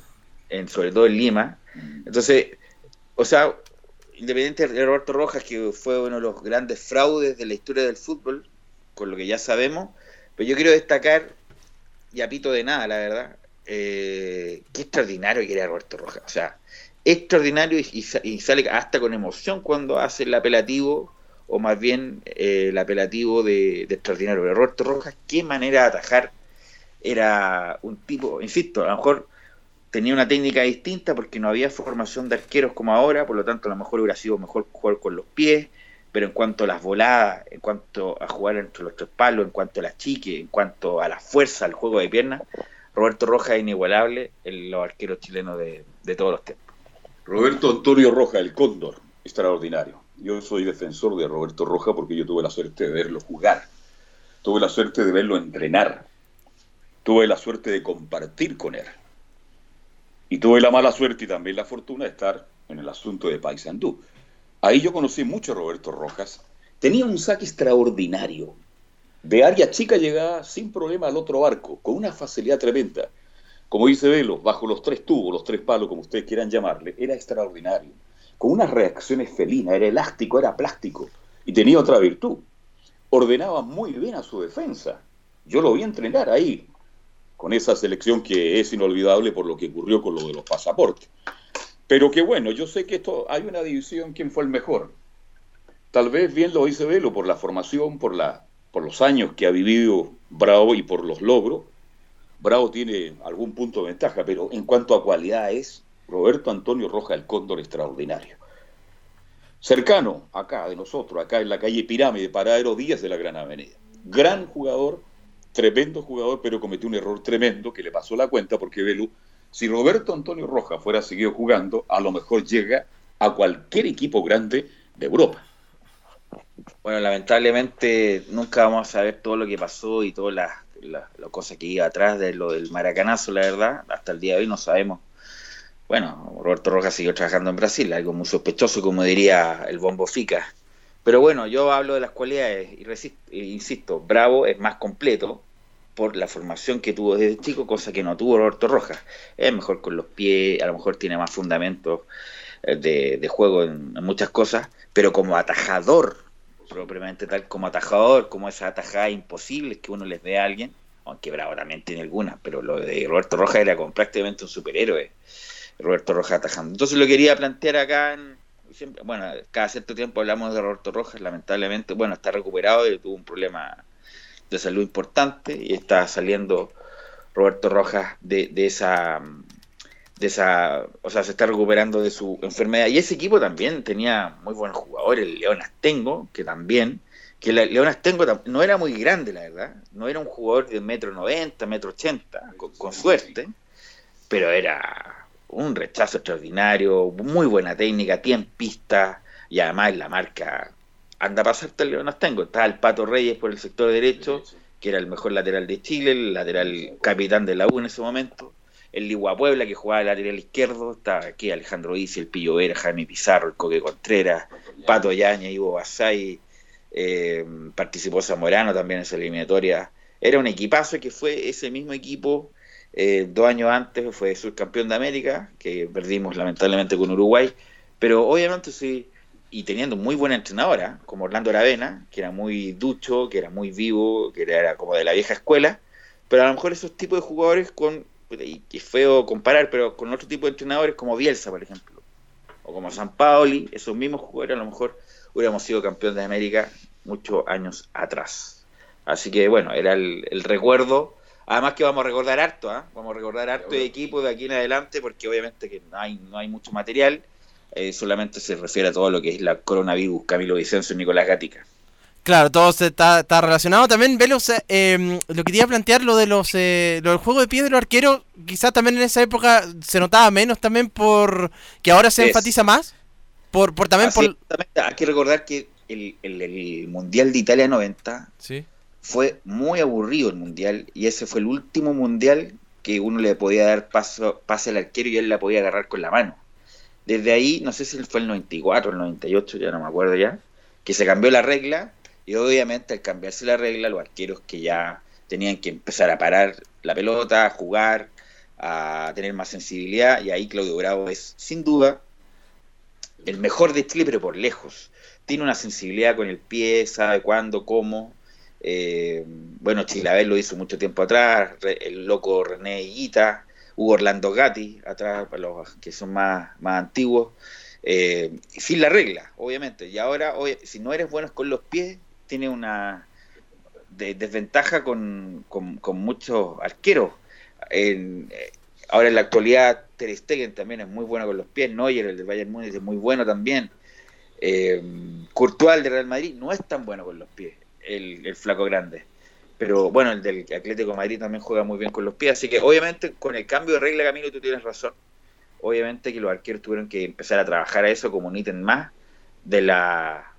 en, 0.50 0.70
sobre 0.70 0.92
todo 0.92 1.08
en 1.08 1.18
Lima, 1.18 1.58
entonces, 2.06 2.58
o 3.16 3.26
sea, 3.26 3.56
independiente 4.16 4.68
de 4.68 4.86
Roberto 4.86 5.14
Rojas, 5.14 5.44
que 5.44 5.72
fue 5.72 6.00
uno 6.00 6.18
de 6.18 6.22
los 6.22 6.44
grandes 6.44 6.80
fraudes 6.80 7.38
de 7.38 7.46
la 7.46 7.54
historia 7.54 7.84
del 7.84 7.98
fútbol, 7.98 8.46
con 8.94 9.10
lo 9.10 9.18
que 9.18 9.26
ya 9.26 9.38
sabemos, 9.38 9.90
pero 10.36 10.48
yo 10.48 10.56
quiero 10.56 10.72
destacar, 10.72 11.34
y 12.14 12.22
apito 12.22 12.52
de 12.52 12.64
nada, 12.64 12.88
la 12.88 12.98
verdad, 12.98 13.36
eh, 13.66 14.64
qué 14.74 14.82
extraordinario 14.82 15.46
que 15.46 15.54
era 15.54 15.68
Roberto 15.68 15.98
Rojas. 15.98 16.24
O 16.26 16.30
sea, 16.30 16.58
extraordinario 17.06 17.80
y, 17.80 18.02
sale 18.40 18.70
hasta 18.70 19.00
con 19.00 19.14
emoción 19.14 19.62
cuando 19.62 20.00
hace 20.00 20.24
el 20.24 20.34
apelativo, 20.34 21.14
o 21.52 21.60
más 21.60 21.80
bien 21.80 22.22
eh, 22.26 22.68
el 22.70 22.78
apelativo 22.78 23.44
de, 23.44 23.86
de, 23.88 23.96
extraordinario. 23.96 24.42
Pero 24.42 24.56
Roberto 24.56 24.84
Rojas, 24.84 25.16
qué 25.28 25.44
manera 25.44 25.82
de 25.82 25.88
atajar. 25.88 26.32
Era 27.04 27.80
un 27.82 27.98
tipo, 27.98 28.42
insisto, 28.42 28.84
a 28.84 28.88
lo 28.88 28.96
mejor 28.96 29.28
tenía 29.92 30.14
una 30.14 30.28
técnica 30.28 30.62
distinta 30.62 31.14
porque 31.14 31.40
no 31.40 31.50
había 31.50 31.70
formación 31.70 32.30
de 32.30 32.36
arqueros 32.36 32.74
como 32.74 32.94
ahora, 32.94 33.26
por 33.28 33.36
lo 33.36 33.44
tanto 33.44 33.68
a 33.68 33.72
lo 33.72 33.76
mejor 33.76 34.00
hubiera 34.00 34.16
sido 34.16 34.38
mejor 34.38 34.66
jugar 34.72 35.00
con 35.00 35.16
los 35.16 35.26
pies, 35.26 35.68
pero 36.12 36.26
en 36.28 36.32
cuanto 36.32 36.64
a 36.64 36.68
las 36.68 36.82
voladas, 36.82 37.46
en 37.52 37.60
cuanto 37.60 38.22
a 38.22 38.28
jugar 38.28 38.56
entre 38.58 38.84
los 38.84 38.96
tres 38.96 39.10
palos, 39.14 39.46
en 39.46 39.52
cuanto 39.52 39.82
a 39.82 39.84
las 39.84 39.98
chiques, 39.98 40.40
en 40.40 40.48
cuanto 40.48 41.02
a 41.02 41.10
la 41.10 41.20
fuerza, 41.20 41.66
al 41.66 41.74
juego 41.74 42.00
de 42.00 42.10
piernas, 42.10 42.44
Roberto 42.96 43.26
Rojas 43.26 43.56
es 43.56 43.62
inigualable 43.62 44.32
en 44.44 44.72
los 44.72 44.84
arqueros 44.84 45.20
chilenos 45.20 45.58
de, 45.58 45.84
todos 46.16 46.32
los 46.32 46.46
tiempos. 46.46 46.66
Roberto 47.26 47.72
Antonio 47.72 48.12
Rojas, 48.12 48.42
el 48.42 48.54
cóndor, 48.54 48.96
extraordinario. 49.24 50.01
Yo 50.24 50.40
soy 50.42 50.64
defensor 50.64 51.16
de 51.16 51.28
Roberto 51.28 51.66
Rojas 51.66 51.96
porque 51.96 52.16
yo 52.16 52.26
tuve 52.26 52.44
la 52.44 52.52
suerte 52.52 52.86
de 52.86 52.92
verlo 52.92 53.20
jugar, 53.20 53.64
tuve 54.44 54.60
la 54.60 54.70
suerte 54.70 55.04
de 55.04 55.12
verlo 55.12 55.36
entrenar, 55.36 56.06
tuve 57.04 57.26
la 57.26 57.38
suerte 57.38 57.72
de 57.72 57.82
compartir 57.82 58.56
con 58.56 58.76
él 58.76 58.86
y 60.30 60.38
tuve 60.38 60.62
la 60.62 60.70
mala 60.70 60.92
suerte 60.92 61.26
y 61.26 61.28
también 61.28 61.56
la 61.56 61.66
fortuna 61.66 62.06
de 62.06 62.12
estar 62.12 62.48
en 62.70 62.80
el 62.80 62.88
asunto 62.88 63.30
de 63.30 63.40
Paysandú. 63.40 64.00
Ahí 64.62 64.80
yo 64.80 64.94
conocí 64.94 65.24
mucho 65.24 65.52
a 65.52 65.56
Roberto 65.56 65.92
Rojas. 65.92 66.42
Tenía 66.80 67.04
un 67.04 67.18
saque 67.18 67.44
extraordinario. 67.44 68.54
De 69.24 69.44
área 69.44 69.72
chica 69.72 69.98
llegaba 69.98 70.44
sin 70.44 70.72
problema 70.72 71.08
al 71.08 71.18
otro 71.18 71.46
arco, 71.46 71.80
con 71.82 71.96
una 71.96 72.14
facilidad 72.14 72.60
tremenda. 72.60 73.10
Como 73.68 73.88
dice 73.88 74.08
Velo, 74.08 74.38
bajo 74.38 74.68
los 74.68 74.82
tres 74.82 75.04
tubos, 75.04 75.34
los 75.34 75.44
tres 75.44 75.62
palos, 75.62 75.90
como 75.90 76.02
ustedes 76.02 76.26
quieran 76.26 76.50
llamarle, 76.50 76.96
era 76.98 77.14
extraordinario. 77.14 77.92
Con 78.42 78.54
unas 78.54 78.72
reacciones 78.72 79.30
felinas, 79.30 79.76
era 79.76 79.86
elástico, 79.86 80.40
era 80.40 80.58
plástico. 80.58 81.08
Y 81.46 81.54
tenía 81.54 81.78
otra 81.78 82.00
virtud. 82.00 82.40
Ordenaba 83.12 83.62
muy 83.62 83.92
bien 83.92 84.16
a 84.16 84.24
su 84.24 84.42
defensa. 84.42 85.00
Yo 85.46 85.62
lo 85.62 85.74
vi 85.74 85.84
entrenar 85.84 86.28
ahí, 86.28 86.68
con 87.38 87.54
esa 87.54 87.76
selección 87.76 88.24
que 88.24 88.60
es 88.60 88.74
inolvidable 88.74 89.32
por 89.32 89.46
lo 89.46 89.58
que 89.58 89.68
ocurrió 89.68 90.02
con 90.02 90.16
lo 90.16 90.26
de 90.26 90.34
los 90.34 90.44
pasaportes. 90.44 91.08
Pero 91.86 92.10
que 92.10 92.24
bueno, 92.24 92.50
yo 92.50 92.66
sé 92.66 92.88
que 92.88 92.96
esto 92.96 93.28
hay 93.30 93.44
una 93.44 93.62
división 93.62 94.14
quién 94.14 94.32
fue 94.32 94.42
el 94.42 94.50
mejor. 94.50 94.92
Tal 95.92 96.10
vez 96.10 96.34
bien 96.34 96.52
lo 96.52 96.66
dice 96.66 96.86
Velo 96.86 97.14
por 97.14 97.28
la 97.28 97.36
formación, 97.36 98.00
por 98.00 98.16
la 98.16 98.48
por 98.72 98.84
los 98.84 99.04
años 99.04 99.34
que 99.36 99.46
ha 99.46 99.52
vivido 99.52 100.10
Bravo 100.32 100.74
y 100.74 100.82
por 100.82 101.06
los 101.06 101.22
logros. 101.22 101.62
Bravo 102.40 102.72
tiene 102.72 103.14
algún 103.24 103.52
punto 103.52 103.82
de 103.82 103.90
ventaja, 103.90 104.26
pero 104.26 104.50
en 104.52 104.64
cuanto 104.64 104.96
a 104.96 105.04
cualidad 105.04 105.52
es 105.52 105.81
Roberto 106.12 106.52
Antonio 106.52 106.90
Roja, 106.90 107.16
el 107.16 107.26
cóndor 107.26 107.60
extraordinario. 107.60 108.38
Cercano, 109.60 110.28
acá 110.34 110.68
de 110.68 110.76
nosotros, 110.76 111.24
acá 111.24 111.40
en 111.40 111.50
la 111.50 111.60
calle 111.60 111.84
Pirámide, 111.84 112.30
Paradero 112.30 112.76
Díaz 112.76 113.02
de 113.02 113.10
la 113.10 113.16
Gran 113.16 113.38
Avenida. 113.38 113.78
Gran 114.04 114.46
jugador, 114.48 115.02
tremendo 115.52 116.02
jugador, 116.02 116.42
pero 116.42 116.60
cometió 116.60 116.90
un 116.90 116.96
error 116.96 117.24
tremendo 117.24 117.72
que 117.72 117.84
le 117.84 117.92
pasó 117.92 118.16
la 118.16 118.28
cuenta 118.28 118.60
porque 118.60 118.84
Velu, 118.84 119.10
si 119.52 119.68
Roberto 119.68 120.14
Antonio 120.14 120.48
Roja 120.48 120.80
fuera 120.80 121.02
seguido 121.02 121.32
jugando, 121.32 121.86
a 121.88 122.00
lo 122.00 122.12
mejor 122.12 122.44
llega 122.44 122.88
a 123.20 123.34
cualquier 123.36 123.86
equipo 123.86 124.24
grande 124.24 124.70
de 124.96 125.06
Europa. 125.06 125.44
Bueno, 126.84 127.00
lamentablemente 127.00 128.26
nunca 128.30 128.66
vamos 128.66 128.88
a 128.88 128.92
saber 128.92 129.22
todo 129.22 129.36
lo 129.36 129.46
que 129.46 129.58
pasó 129.58 130.04
y 130.04 130.12
todas 130.12 130.34
las, 130.34 130.52
las, 130.82 131.10
cosas 131.30 131.58
que 131.58 131.68
iba 131.68 131.86
atrás 131.86 132.20
de 132.20 132.34
lo 132.34 132.52
del 132.52 132.72
maracanazo, 132.72 133.32
la 133.32 133.42
verdad. 133.42 133.84
Hasta 133.90 134.12
el 134.12 134.20
día 134.20 134.36
de 134.36 134.42
hoy 134.42 134.48
no 134.48 134.58
sabemos. 134.58 135.00
Bueno, 135.92 136.38
Roberto 136.42 136.70
Rojas 136.70 136.94
siguió 136.94 137.14
trabajando 137.14 137.50
en 137.50 137.58
Brasil, 137.58 137.92
algo 137.92 138.14
muy 138.14 138.26
sospechoso, 138.26 138.82
como 138.82 139.04
diría 139.04 139.66
el 139.68 139.78
Bombo 139.78 140.08
Fica. 140.08 140.54
Pero 141.04 141.20
bueno, 141.20 141.48
yo 141.48 141.74
hablo 141.74 141.96
de 141.96 142.00
las 142.00 142.12
cualidades 142.12 142.70
y 142.72 142.86
e 143.38 143.44
insisto, 143.44 144.00
Bravo 144.00 144.46
es 144.46 144.58
más 144.58 144.76
completo 144.76 145.42
por 145.94 146.16
la 146.16 146.30
formación 146.30 146.80
que 146.80 146.94
tuvo 146.94 147.18
desde 147.18 147.42
chico, 147.42 147.68
cosa 147.68 147.92
que 147.92 148.04
no 148.04 148.16
tuvo 148.16 148.38
Roberto 148.38 148.70
Rojas. 148.70 149.00
Es 149.36 149.52
mejor 149.52 149.82
con 149.82 149.98
los 149.98 150.06
pies, 150.06 150.64
a 150.64 150.68
lo 150.68 150.76
mejor 150.76 150.96
tiene 150.96 151.18
más 151.18 151.30
fundamentos 151.30 152.00
eh, 152.64 152.78
de, 152.78 153.28
juego 153.28 153.64
en, 153.64 153.92
muchas 153.96 154.30
cosas, 154.30 154.70
pero 154.94 155.12
como 155.12 155.36
atajador, 155.36 156.24
propiamente 156.70 157.28
tal, 157.28 157.50
como 157.50 157.68
atajador, 157.68 158.30
como 158.30 158.48
esa 158.48 158.68
atajada 158.68 159.10
imposible 159.10 159.80
que 159.80 159.92
uno 159.92 160.06
les 160.06 160.24
dé 160.24 160.40
a 160.40 160.46
alguien, 160.46 160.74
aunque 161.04 161.32
Bravo 161.32 161.54
también 161.54 161.82
tiene 161.82 162.02
algunas, 162.02 162.38
pero 162.42 162.62
lo 162.62 162.80
de 162.80 163.06
Roberto 163.10 163.36
Rojas 163.36 163.58
era 163.58 163.76
como 163.76 163.92
prácticamente 163.92 164.46
un 164.46 164.50
superhéroe, 164.50 165.12
Roberto 165.82 166.14
Rojas 166.14 166.40
atajando. 166.40 166.72
Entonces 166.74 166.98
lo 166.98 167.08
quería 167.08 167.36
plantear 167.36 167.78
acá 167.78 168.14
en, 168.14 168.38
bueno, 169.04 169.26
cada 169.52 169.70
cierto 169.70 169.96
tiempo 169.96 170.22
hablamos 170.22 170.54
de 170.54 170.62
Roberto 170.62 170.92
Rojas, 170.92 171.22
lamentablemente, 171.22 171.94
bueno, 171.94 172.14
está 172.14 172.32
recuperado 172.32 172.90
y 172.92 172.98
tuvo 173.00 173.16
un 173.16 173.24
problema 173.24 173.84
de 174.50 174.60
salud 174.60 174.82
importante 174.82 175.58
y 175.62 175.74
está 175.74 176.08
saliendo 176.08 176.72
Roberto 177.34 177.70
Rojas 177.70 178.18
de, 178.22 178.52
esa 178.56 179.22
de 180.20 180.28
esa, 180.28 180.86
o 181.02 181.10
sea, 181.10 181.24
se 181.24 181.32
está 181.32 181.46
recuperando 181.46 182.02
de 182.02 182.12
su 182.12 182.38
enfermedad. 182.42 182.88
Y 182.88 182.98
ese 182.98 183.16
equipo 183.16 183.40
también 183.40 183.84
tenía 183.84 184.36
muy 184.44 184.54
buenos 184.54 184.78
jugadores, 184.78 185.26
el 185.26 185.40
León 185.40 185.62
Astengo, 185.62 186.28
que 186.32 186.44
también, 186.44 187.00
que 187.40 187.54
León 187.54 187.88
Astengo 187.88 188.26
no 188.46 188.62
era 188.62 188.78
muy 188.78 188.94
grande, 188.94 189.34
la 189.34 189.42
verdad, 189.42 189.76
no 189.94 190.08
era 190.08 190.20
un 190.20 190.26
jugador 190.26 190.70
de 190.70 190.80
metro 190.80 191.12
noventa, 191.12 191.66
metro 191.66 191.90
ochenta, 191.90 192.52
con, 192.58 192.94
suerte, 192.94 193.48
pero 194.28 194.52
era 194.52 195.21
un 195.52 195.76
rechazo 195.76 196.18
extraordinario, 196.18 197.12
muy 197.12 197.46
buena 197.46 197.76
técnica, 197.76 198.22
tiene 198.22 198.48
pista, 198.58 199.22
y 199.50 199.60
además 199.60 199.96
la 199.98 200.10
marca 200.10 200.72
anda 201.20 201.42
a 201.42 201.46
pasarte 201.46 201.84
el 201.84 201.92
León 201.92 202.10
Astengo. 202.10 202.44
Estaba 202.44 202.66
el 202.66 202.80
Pato 202.80 203.06
Reyes 203.06 203.38
por 203.38 203.52
el 203.52 203.60
sector 203.60 203.92
derecho, 203.92 204.44
que 204.80 204.90
era 204.90 204.98
el 204.98 205.08
mejor 205.08 205.32
lateral 205.34 205.68
de 205.68 205.82
Chile, 205.82 206.12
el 206.12 206.34
lateral 206.34 206.98
capitán 207.02 207.46
de 207.46 207.56
la 207.56 207.68
U 207.68 207.80
en 207.80 207.86
ese 207.86 208.02
momento 208.02 208.54
el 208.92 209.08
Ligua 209.08 209.38
Puebla, 209.38 209.66
que 209.66 209.74
jugaba 209.74 210.04
lateral 210.04 210.38
izquierdo, 210.38 210.92
está 210.92 211.26
aquí 211.26 211.52
Alejandro 211.52 211.96
Isi, 211.96 212.20
el 212.20 212.28
Pillo 212.28 212.56
Vera, 212.56 212.76
Jaime 212.76 213.06
Pizarro, 213.06 213.48
el 213.48 213.54
Coque 213.56 213.80
Contreras, 213.80 214.48
Pato 214.86 215.12
Yaña, 215.12 215.50
Ivo 215.50 215.74
Basay, 215.74 216.40
eh, 216.92 217.46
participó 217.74 218.22
Zamorano 218.22 218.74
también 218.74 219.00
en 219.00 219.04
esa 219.04 219.16
eliminatoria. 219.16 219.92
Era 220.20 220.40
un 220.40 220.48
equipazo 220.48 221.00
que 221.00 221.10
fue 221.10 221.50
ese 221.50 221.72
mismo 221.72 221.94
equipo 221.94 222.52
eh, 222.94 223.28
dos 223.30 223.48
años 223.48 223.70
antes, 223.70 224.16
fue 224.16 224.36
subcampeón 224.36 224.90
de 224.90 224.96
América, 224.96 225.52
que 225.60 225.90
perdimos 225.92 226.36
lamentablemente 226.36 226.98
con 226.98 227.12
Uruguay, 227.12 227.54
pero 228.00 228.28
obviamente 228.28 228.72
sí, 228.72 229.10
y 229.50 229.64
teniendo 229.64 229.96
muy 229.96 230.16
buena 230.16 230.36
entrenadora, 230.36 231.00
como 231.06 231.26
Orlando 231.26 231.50
Aravena, 231.50 232.06
que 232.12 232.22
era 232.22 232.32
muy 232.32 232.72
ducho, 232.74 233.30
que 233.30 233.38
era 233.38 233.50
muy 233.50 233.72
vivo, 233.72 234.32
que 234.34 234.44
era 234.44 234.76
como 234.76 234.96
de 234.96 235.04
la 235.04 235.14
vieja 235.14 235.34
escuela, 235.34 235.80
pero 236.28 236.44
a 236.44 236.48
lo 236.48 236.54
mejor 236.54 236.72
esos 236.72 236.96
tipos 236.96 237.20
de 237.20 237.28
jugadores 237.28 237.72
con 237.72 238.06
y 238.40 238.64
es 238.72 238.84
feo 238.84 239.26
comparar, 239.26 239.70
pero 239.70 239.98
con 239.98 240.14
otro 240.14 240.28
tipo 240.28 240.46
de 240.46 240.52
entrenadores 240.52 240.96
como 240.96 241.18
Bielsa, 241.18 241.50
por 241.50 241.62
ejemplo, 241.62 242.02
o 242.64 242.74
como 242.74 242.92
San 242.92 243.16
Paoli, 243.16 243.70
esos 243.72 243.96
mismos 243.96 244.22
jugadores 244.22 244.56
a 244.56 244.60
lo 244.60 244.66
mejor 244.66 244.98
hubiéramos 245.34 245.64
sido 245.64 245.82
campeón 245.82 246.16
de 246.16 246.24
América 246.24 246.70
muchos 247.04 247.44
años 247.48 247.90
atrás. 247.94 248.66
Así 249.06 249.32
que 249.32 249.48
bueno, 249.48 249.74
era 249.74 249.94
el, 249.94 250.44
recuerdo. 250.44 251.18
Además 251.52 251.74
que 251.74 251.84
vamos 251.84 252.06
a 252.06 252.08
recordar 252.08 252.40
harto, 252.40 252.72
¿ah? 252.72 252.86
vamos 252.96 253.12
a 253.12 253.18
recordar 253.18 253.50
harto 253.50 253.72
de 253.72 253.84
equipo 253.84 254.22
de 254.22 254.30
aquí 254.30 254.46
en 254.46 254.54
adelante, 254.54 255.02
porque 255.02 255.28
obviamente 255.28 255.70
que 255.70 255.82
no 255.92 256.00
hay, 256.00 256.18
no 256.30 256.38
hay 256.38 256.48
mucho 256.48 256.72
material, 256.72 257.22
eh, 257.74 257.92
solamente 257.92 258.40
se 258.40 258.56
refiere 258.56 258.88
a 258.88 258.94
todo 258.94 259.12
lo 259.12 259.22
que 259.22 259.36
es 259.36 259.42
la 259.42 259.58
coronavirus, 259.58 260.24
Camilo 260.26 260.56
Vicencio 260.56 260.94
y 260.94 261.00
Nicolás 261.00 261.28
Gatica. 261.28 261.66
Claro, 262.24 262.50
todo 262.52 262.70
está, 262.70 263.20
está 263.20 263.42
relacionado. 263.42 263.86
También, 263.90 264.18
Velos, 264.18 264.50
eh, 264.70 265.20
lo 265.28 265.36
que 265.36 265.44
quería 265.44 265.68
plantear, 265.68 266.04
lo 266.04 266.16
de 266.16 266.26
los 266.26 266.52
eh, 266.54 267.02
lo 267.04 267.10
del 267.10 267.20
juego 267.20 267.42
de 267.42 267.50
pies 267.50 267.66
de 267.66 267.70
los 267.70 267.80
arqueros, 267.80 268.22
quizás 268.46 268.72
también 268.72 268.96
en 268.96 269.04
esa 269.04 269.22
época 269.22 269.68
se 269.82 270.00
notaba 270.00 270.32
menos 270.32 270.58
también 270.58 270.90
por 270.90 271.52
que 271.82 271.92
ahora 271.92 272.12
se 272.12 272.28
enfatiza 272.28 272.64
más. 272.64 272.96
Por, 273.52 273.76
por 273.76 273.90
también 273.90 274.14
por... 274.14 274.38
Hay 274.76 274.96
que 274.96 275.06
recordar 275.06 275.44
que 275.44 275.68
el, 275.90 276.16
el, 276.24 276.88
Mundial 276.88 277.34
de 277.34 277.40
Italia 277.40 277.68
90 277.68 278.30
¿Sí? 278.38 278.66
Fue 279.02 279.40
muy 279.46 279.80
aburrido 279.80 280.30
el 280.30 280.36
Mundial 280.36 280.88
y 280.94 281.08
ese 281.08 281.26
fue 281.26 281.42
el 281.42 281.48
último 281.48 281.94
Mundial 281.94 282.54
que 282.84 283.00
uno 283.00 283.20
le 283.20 283.36
podía 283.36 283.66
dar 283.66 283.90
paso, 283.90 284.42
pase 284.46 284.72
al 284.72 284.78
arquero 284.78 285.10
y 285.10 285.18
él 285.18 285.30
la 285.30 285.40
podía 285.40 285.60
agarrar 285.60 285.88
con 285.88 286.02
la 286.02 286.12
mano. 286.12 286.36
Desde 287.06 287.32
ahí, 287.32 287.62
no 287.64 287.72
sé 287.72 287.86
si 287.86 287.98
fue 288.04 288.22
el 288.22 288.28
94 288.28 288.92
o 288.92 288.94
el 288.94 289.00
98, 289.00 289.58
ya 289.58 289.72
no 289.72 289.80
me 289.80 289.88
acuerdo 289.88 290.16
ya, 290.16 290.40
que 290.84 290.94
se 290.94 291.06
cambió 291.06 291.32
la 291.32 291.42
regla 291.42 291.92
y 292.26 292.36
obviamente 292.36 292.94
al 292.94 293.02
cambiarse 293.02 293.46
la 293.46 293.58
regla, 293.58 293.90
los 293.90 294.00
arqueros 294.00 294.42
que 294.42 294.62
ya 294.62 295.02
tenían 295.28 295.58
que 295.58 295.70
empezar 295.70 296.10
a 296.10 296.18
parar 296.18 296.62
la 296.84 296.96
pelota, 296.96 297.46
a 297.46 297.50
jugar, 297.50 298.10
a 298.58 299.12
tener 299.16 299.34
más 299.34 299.50
sensibilidad, 299.50 300.22
y 300.22 300.32
ahí 300.32 300.48
Claudio 300.48 300.76
Bravo 300.76 301.10
es 301.10 301.34
sin 301.38 301.64
duda 301.64 302.02
el 303.26 303.38
mejor 303.38 303.74
de 303.74 303.86
Chile, 303.86 304.06
pero 304.06 304.22
por 304.22 304.36
lejos. 304.36 304.92
Tiene 305.26 305.44
una 305.44 305.56
sensibilidad 305.56 306.16
con 306.16 306.28
el 306.28 306.38
pie, 306.38 306.86
sabe 306.88 307.22
cuándo, 307.22 307.66
cómo. 307.66 308.14
Eh, 308.64 309.24
bueno, 309.26 309.84
Chilabel 309.84 310.28
lo 310.28 310.38
hizo 310.38 310.56
mucho 310.56 310.78
tiempo 310.78 311.02
atrás, 311.02 311.52
el 311.64 312.06
loco 312.06 312.44
René 312.44 312.84
Higuita, 312.84 313.46
Hugo 313.76 313.94
Orlando 313.94 314.32
Gatti, 314.32 314.82
atrás, 314.86 315.28
para 315.30 315.42
los 315.42 315.76
que 315.76 315.92
son 315.92 316.14
más, 316.14 316.50
más 316.62 316.80
antiguos. 316.80 317.34
Eh, 317.84 318.40
sin 318.50 318.82
la 318.82 318.90
regla, 318.90 319.32
obviamente. 319.38 319.88
Y 319.88 319.98
ahora, 319.98 320.36
si 320.64 320.80
no 320.80 320.94
eres 320.94 321.10
bueno 321.10 321.34
con 321.34 321.50
los 321.50 321.62
pies, 321.62 321.98
tiene 322.28 322.48
una 322.50 323.08
desventaja 323.90 324.84
con, 324.84 325.46
muchos 325.94 326.58
arqueros. 326.62 327.12
En, 327.70 328.28
eh, 328.32 328.52
ahora 328.90 329.08
en 329.10 329.16
la 329.16 329.22
actualidad 329.22 329.86
Ter 329.98 330.16
Stegen 330.16 330.54
también 330.54 330.82
es 330.82 330.88
muy 330.88 331.06
bueno 331.06 331.26
con 331.26 331.38
los 331.38 331.48
pies, 331.48 331.72
Neuer, 331.72 332.06
el 332.08 332.18
de 332.18 332.24
Bayern 332.24 332.52
Múnich, 332.52 332.74
es 332.74 332.82
muy 332.82 332.98
bueno 332.98 333.26
también. 333.26 333.70
Eh, 334.40 334.82
Courtois, 335.34 335.78
el 335.78 335.84
de 335.84 335.90
Real 335.90 336.08
Madrid, 336.08 336.36
no 336.36 336.52
es 336.52 336.60
tan 336.68 336.86
bueno 336.86 337.06
con 337.06 337.20
los 337.20 337.30
pies, 337.30 337.54
el, 337.88 338.36
flaco 338.36 338.66
grande. 338.66 339.04
Pero 339.58 339.92
bueno, 339.92 340.12
el 340.12 340.22
del 340.22 340.46
Atlético 340.56 340.96
Madrid 340.96 341.20
también 341.20 341.42
juega 341.42 341.64
muy 341.64 341.78
bien 341.78 341.92
con 341.92 342.06
los 342.06 342.16
pies. 342.16 342.34
Así 342.34 342.50
que 342.50 342.60
obviamente 342.60 343.14
con 343.18 343.36
el 343.36 343.46
cambio 343.46 343.76
de 343.76 343.80
regla, 343.80 344.04
Camilo, 344.04 344.32
tú 344.32 344.42
tienes 344.42 344.64
razón. 344.64 344.94
Obviamente 345.62 346.12
que 346.12 346.20
los 346.20 346.32
arqueros 346.32 346.62
tuvieron 346.62 346.90
que 346.90 347.06
empezar 347.06 347.40
a 347.40 347.46
trabajar 347.46 347.86
a 347.86 347.90
eso 347.90 348.12
como 348.12 348.28
un 348.28 348.36
ítem 348.36 348.60
más 348.60 348.92
de 349.44 349.62
la 349.62 350.32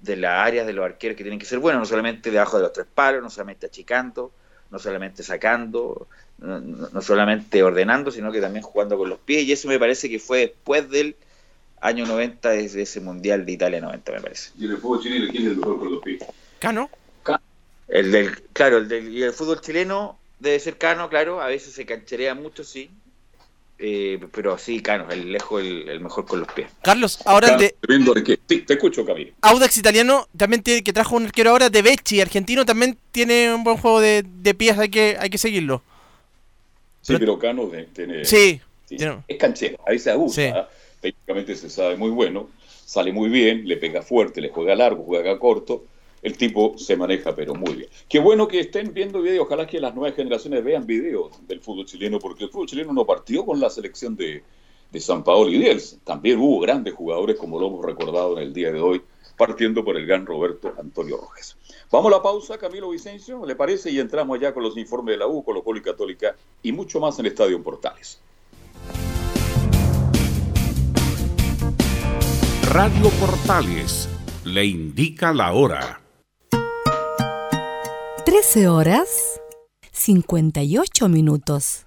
de 0.00 0.16
las 0.16 0.46
áreas 0.46 0.66
de 0.66 0.72
los 0.72 0.84
arqueros 0.84 1.16
que 1.16 1.24
tienen 1.24 1.40
que 1.40 1.46
ser 1.46 1.58
buenos, 1.58 1.80
no 1.80 1.86
solamente 1.86 2.30
debajo 2.30 2.56
de 2.56 2.62
los 2.64 2.72
tres 2.72 2.86
palos, 2.92 3.22
no 3.22 3.30
solamente 3.30 3.66
achicando, 3.66 4.30
no 4.70 4.78
solamente 4.78 5.22
sacando, 5.22 6.06
no, 6.38 7.02
solamente 7.02 7.62
ordenando, 7.62 8.10
sino 8.10 8.30
que 8.30 8.40
también 8.40 8.62
jugando 8.62 8.96
con 8.96 9.08
los 9.08 9.18
pies. 9.18 9.44
Y 9.44 9.52
eso 9.52 9.68
me 9.68 9.78
parece 9.78 10.08
que 10.08 10.18
fue 10.18 10.38
después 10.40 10.88
del 10.90 11.16
año 11.80 12.06
90, 12.06 12.50
desde 12.50 12.82
ese 12.82 13.00
Mundial 13.00 13.44
de 13.44 13.52
Italia 13.52 13.80
90, 13.80 14.12
me 14.12 14.20
parece. 14.20 14.50
¿Y 14.58 14.66
en 14.66 14.72
el 14.72 14.78
fútbol 14.78 15.02
chileno 15.02 15.30
quién 15.30 15.44
es 15.44 15.50
el 15.50 15.56
mejor 15.56 15.78
con 15.78 15.92
los 15.92 16.02
pies? 16.02 16.22
Cano. 16.58 16.90
El 17.88 18.12
del, 18.12 18.42
claro, 18.52 18.78
el 18.78 18.88
del 18.88 19.16
y 19.16 19.22
el 19.22 19.32
fútbol 19.32 19.62
chileno 19.62 20.18
debe 20.38 20.60
ser 20.60 20.76
Cano, 20.76 21.08
claro, 21.08 21.40
a 21.40 21.46
veces 21.46 21.72
se 21.72 21.86
cancherea 21.86 22.34
mucho, 22.34 22.62
sí, 22.62 22.90
eh, 23.80 24.18
pero 24.32 24.58
sí, 24.58 24.80
Cano, 24.80 25.08
el 25.10 25.30
lejos 25.30 25.62
el, 25.62 26.00
mejor 26.00 26.26
con 26.26 26.40
los 26.40 26.52
pies. 26.52 26.68
Carlos, 26.82 27.20
ahora 27.24 27.56
de. 27.56 27.76
Sí, 28.48 28.60
te 28.62 28.74
escucho, 28.74 29.06
Camilo. 29.06 29.32
Audax 29.40 29.78
italiano 29.78 30.26
también 30.36 30.62
tiene 30.62 30.82
que 30.82 30.92
trajo 30.92 31.14
un 31.14 31.26
arquero 31.26 31.50
ahora 31.50 31.70
de 31.70 31.80
Becci, 31.80 32.20
argentino 32.20 32.66
también 32.66 32.98
tiene 33.12 33.54
un 33.54 33.62
buen 33.62 33.76
juego 33.76 34.00
de, 34.00 34.24
pies, 34.56 34.76
hay 34.78 34.88
que, 34.88 35.16
hay 35.18 35.30
que 35.30 35.38
seguirlo. 35.38 35.82
Sí, 37.02 37.14
pero, 37.18 37.38
Cano 37.38 37.70
tiene. 37.94 38.24
Sí. 38.24 38.60
Es 38.90 39.38
canchero, 39.38 39.78
ahí 39.86 39.98
se 39.98 40.10
abusa. 40.10 40.68
Técnicamente 41.00 41.54
se 41.54 41.70
sabe 41.70 41.96
muy 41.96 42.10
bueno, 42.10 42.50
sale 42.84 43.12
muy 43.12 43.28
bien, 43.28 43.68
le 43.68 43.76
pega 43.76 44.02
fuerte, 44.02 44.40
le 44.40 44.48
juega 44.48 44.74
largo, 44.74 45.04
juega 45.04 45.38
corto. 45.38 45.84
El 46.22 46.36
tipo 46.36 46.74
se 46.76 46.96
maneja 46.96 47.34
pero 47.34 47.54
muy 47.54 47.74
bien. 47.74 47.88
Qué 48.08 48.18
bueno 48.18 48.48
que 48.48 48.60
estén 48.60 48.92
viendo 48.92 49.22
videos, 49.22 49.46
ojalá 49.46 49.66
que 49.66 49.80
las 49.80 49.94
nuevas 49.94 50.16
generaciones 50.16 50.64
vean 50.64 50.86
videos 50.86 51.32
del 51.46 51.60
fútbol 51.60 51.86
chileno, 51.86 52.18
porque 52.18 52.44
el 52.44 52.50
fútbol 52.50 52.66
chileno 52.66 52.92
no 52.92 53.04
partió 53.04 53.44
con 53.44 53.60
la 53.60 53.70
selección 53.70 54.16
de, 54.16 54.42
de 54.90 55.00
San 55.00 55.24
Paolo 55.24 55.50
y 55.50 55.58
Diels. 55.58 55.98
También 56.04 56.38
hubo 56.38 56.60
grandes 56.60 56.94
jugadores, 56.94 57.36
como 57.36 57.58
lo 57.58 57.68
hemos 57.68 57.84
recordado 57.84 58.36
en 58.38 58.44
el 58.44 58.52
día 58.52 58.72
de 58.72 58.80
hoy, 58.80 59.02
partiendo 59.36 59.84
por 59.84 59.96
el 59.96 60.06
gran 60.06 60.26
Roberto 60.26 60.74
Antonio 60.78 61.16
Rojas. 61.16 61.56
Vamos 61.90 62.12
a 62.12 62.16
la 62.16 62.22
pausa, 62.22 62.58
Camilo 62.58 62.90
Vicencio, 62.90 63.46
¿le 63.46 63.56
parece? 63.56 63.90
Y 63.90 63.98
entramos 63.98 64.38
ya 64.40 64.52
con 64.52 64.62
los 64.62 64.76
informes 64.76 65.14
de 65.14 65.18
la 65.18 65.26
U, 65.26 65.42
Colo 65.42 65.62
Colo 65.62 65.78
y 65.78 65.82
Católica 65.82 66.36
y 66.62 66.72
mucho 66.72 67.00
más 67.00 67.18
en 67.18 67.26
el 67.26 67.32
Estadio 67.32 67.62
Portales. 67.62 68.20
Radio 72.70 73.08
Portales 73.18 74.08
le 74.44 74.66
indica 74.66 75.32
la 75.32 75.52
hora. 75.52 76.07
13 78.28 78.68
horas 78.68 79.40
58 79.90 81.08
minutos. 81.08 81.86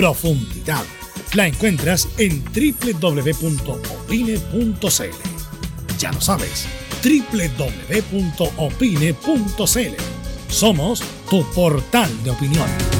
profundidad. 0.00 0.84
La 1.34 1.46
encuentras 1.46 2.08
en 2.16 2.42
www.opine.cl. 2.42 3.58
Ya 5.98 6.10
lo 6.12 6.20
sabes, 6.22 6.66
www.opine.cl. 7.04 7.52
Somos 10.48 11.02
tu 11.28 11.44
portal 11.52 12.24
de 12.24 12.30
opinión. 12.30 12.99